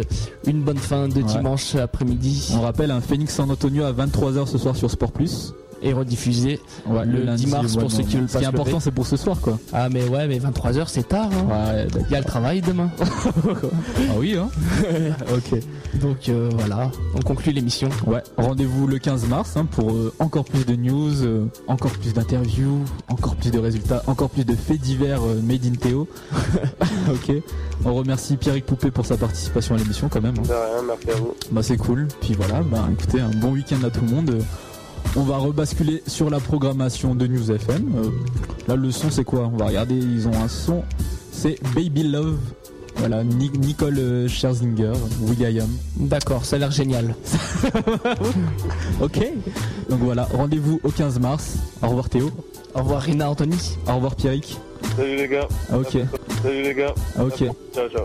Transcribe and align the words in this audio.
une 0.47 0.63
bonne 0.63 0.77
fin 0.79 1.09
de 1.09 1.21
Ouais. 1.21 1.23
dimanche 1.23 1.75
après-midi 1.77 2.53
On 2.57 2.61
rappelle 2.63 2.91
un 2.91 3.01
Phoenix 3.01 3.35
San 3.35 3.51
Antonio 3.51 3.85
à 3.85 3.93
23h 3.93 4.47
ce 4.47 4.59
soir 4.59 4.75
sur 4.77 4.91
Sport 4.91 5.13
Plus. 5.13 5.53
Et 5.83 5.93
rediffusé 5.93 6.61
Ouais, 6.87 7.05
le, 7.05 7.23
lundi, 7.25 7.45
10 7.47 7.51
mars 7.51 7.75
ouais, 7.75 7.81
pour 7.81 7.91
ceux 7.93 8.03
qui 8.03 8.17
veulent 8.17 8.29
Ce 8.29 8.33
pas 8.35 8.39
qui 8.41 8.45
est 8.45 8.49
important, 8.49 8.81
c'est 8.81 8.91
pour 8.91 9.07
ce 9.07 9.17
soir 9.17 9.41
quoi. 9.41 9.59
Ah 9.73 9.89
mais 9.89 10.07
ouais, 10.09 10.27
mais 10.29 10.39
23h 10.39 10.85
c'est 10.89 11.09
tard. 11.09 11.31
hein. 11.33 11.75
Ouais, 11.75 11.87
Il 12.09 12.13
y 12.13 12.15
a 12.17 12.19
le 12.19 12.25
travail 12.25 12.61
demain. 12.61 12.91
ah 13.01 14.13
oui, 14.19 14.37
hein. 14.37 14.49
ok. 15.35 15.61
Donc 16.01 16.29
euh, 16.29 16.49
voilà, 16.57 16.91
on 17.15 17.21
conclut 17.21 17.53
l'émission. 17.53 17.89
Ouais, 18.07 18.23
rendez-vous 18.37 18.87
le 18.87 18.99
15 18.99 19.27
mars 19.29 19.57
hein, 19.57 19.67
pour 19.67 19.91
euh, 19.93 20.13
encore 20.19 20.45
plus 20.45 20.65
de 20.65 20.75
news, 20.77 21.23
euh, 21.25 21.47
encore 21.67 21.93
plus 21.93 22.13
d'interviews, 22.13 22.85
encore 23.09 23.37
plus 23.37 23.51
de 23.51 23.59
résultats, 23.59 24.03
encore 24.07 24.31
plus 24.31 24.45
de 24.45 24.55
faits 24.55 24.81
divers 24.81 25.23
euh, 25.23 25.41
made 25.43 25.65
in 25.67 25.75
Théo. 25.75 26.09
ok. 27.11 27.33
On 27.85 27.95
remercie 27.95 28.37
Pierrick 28.37 28.67
Poupé 28.67 28.91
pour 28.91 29.07
sa 29.07 29.17
participation 29.17 29.75
à 29.75 29.79
l'émission 29.79 30.09
quand 30.09 30.21
même. 30.21 30.35
hein. 30.39 30.43
De 30.43 30.49
rien, 30.53 30.83
merci 30.87 31.11
à 31.11 31.15
vous. 31.21 31.35
Bah 31.51 31.63
c'est 31.63 31.77
cool. 31.77 32.09
Puis 32.21 32.35
voilà, 32.35 32.63
bah 32.63 32.87
écoutez, 32.93 33.21
un 33.21 33.31
bon 33.31 33.53
week-end 33.53 33.83
à 33.85 33.91
tout 33.91 34.03
le 34.05 34.11
monde. 34.15 34.43
On 35.17 35.23
va 35.23 35.39
rebasculer 35.39 36.03
sur 36.07 36.31
la 36.31 36.39
programmation 36.41 37.15
de 37.15 37.27
News 37.27 37.51
FM. 37.51 37.93
Euh, 37.97 38.09
là 38.69 38.77
le 38.77 38.91
son 38.93 39.11
c'est 39.11 39.25
quoi? 39.25 39.51
On 39.53 39.57
va 39.57 39.67
regarder, 39.67 39.95
ils 39.97 40.29
ont 40.29 40.35
un 40.43 40.49
son. 40.49 40.83
C'est 41.33 41.59
Baby 41.75 42.05
Love. 42.05 42.37
Voilà, 42.97 43.25
Ni- 43.25 43.51
Nicole 43.59 43.99
euh, 43.99 44.29
Scherzinger, 44.29 44.93
Will.i.am. 45.23 45.69
D'accord, 45.97 46.45
ça 46.45 46.57
a 46.57 46.59
l'air 46.59 46.71
génial. 46.71 47.15
Ok. 49.01 49.19
Donc 49.89 50.01
voilà, 50.01 50.25
rendez-vous 50.33 50.81
au 50.85 50.91
15 50.91 51.19
mars. 51.19 51.55
Au 51.83 51.89
revoir 51.89 52.09
Théo. 52.09 52.31
Au 52.75 52.81
revoir 52.81 53.01
Rina 53.03 53.31
Anthony. 53.31 53.57
Au 53.89 53.95
revoir 53.97 54.15
Pierrick. 54.15 54.59
Salut 54.97 55.17
les 55.17 55.29
gars. 55.29 55.49
Ah, 55.73 55.79
ok. 55.79 55.97
Salut 56.43 56.63
les 56.63 56.75
gars. 56.75 56.95
Ah, 57.17 57.25
ok. 57.25 57.39
Ciao, 57.75 57.89
ciao. 57.89 58.05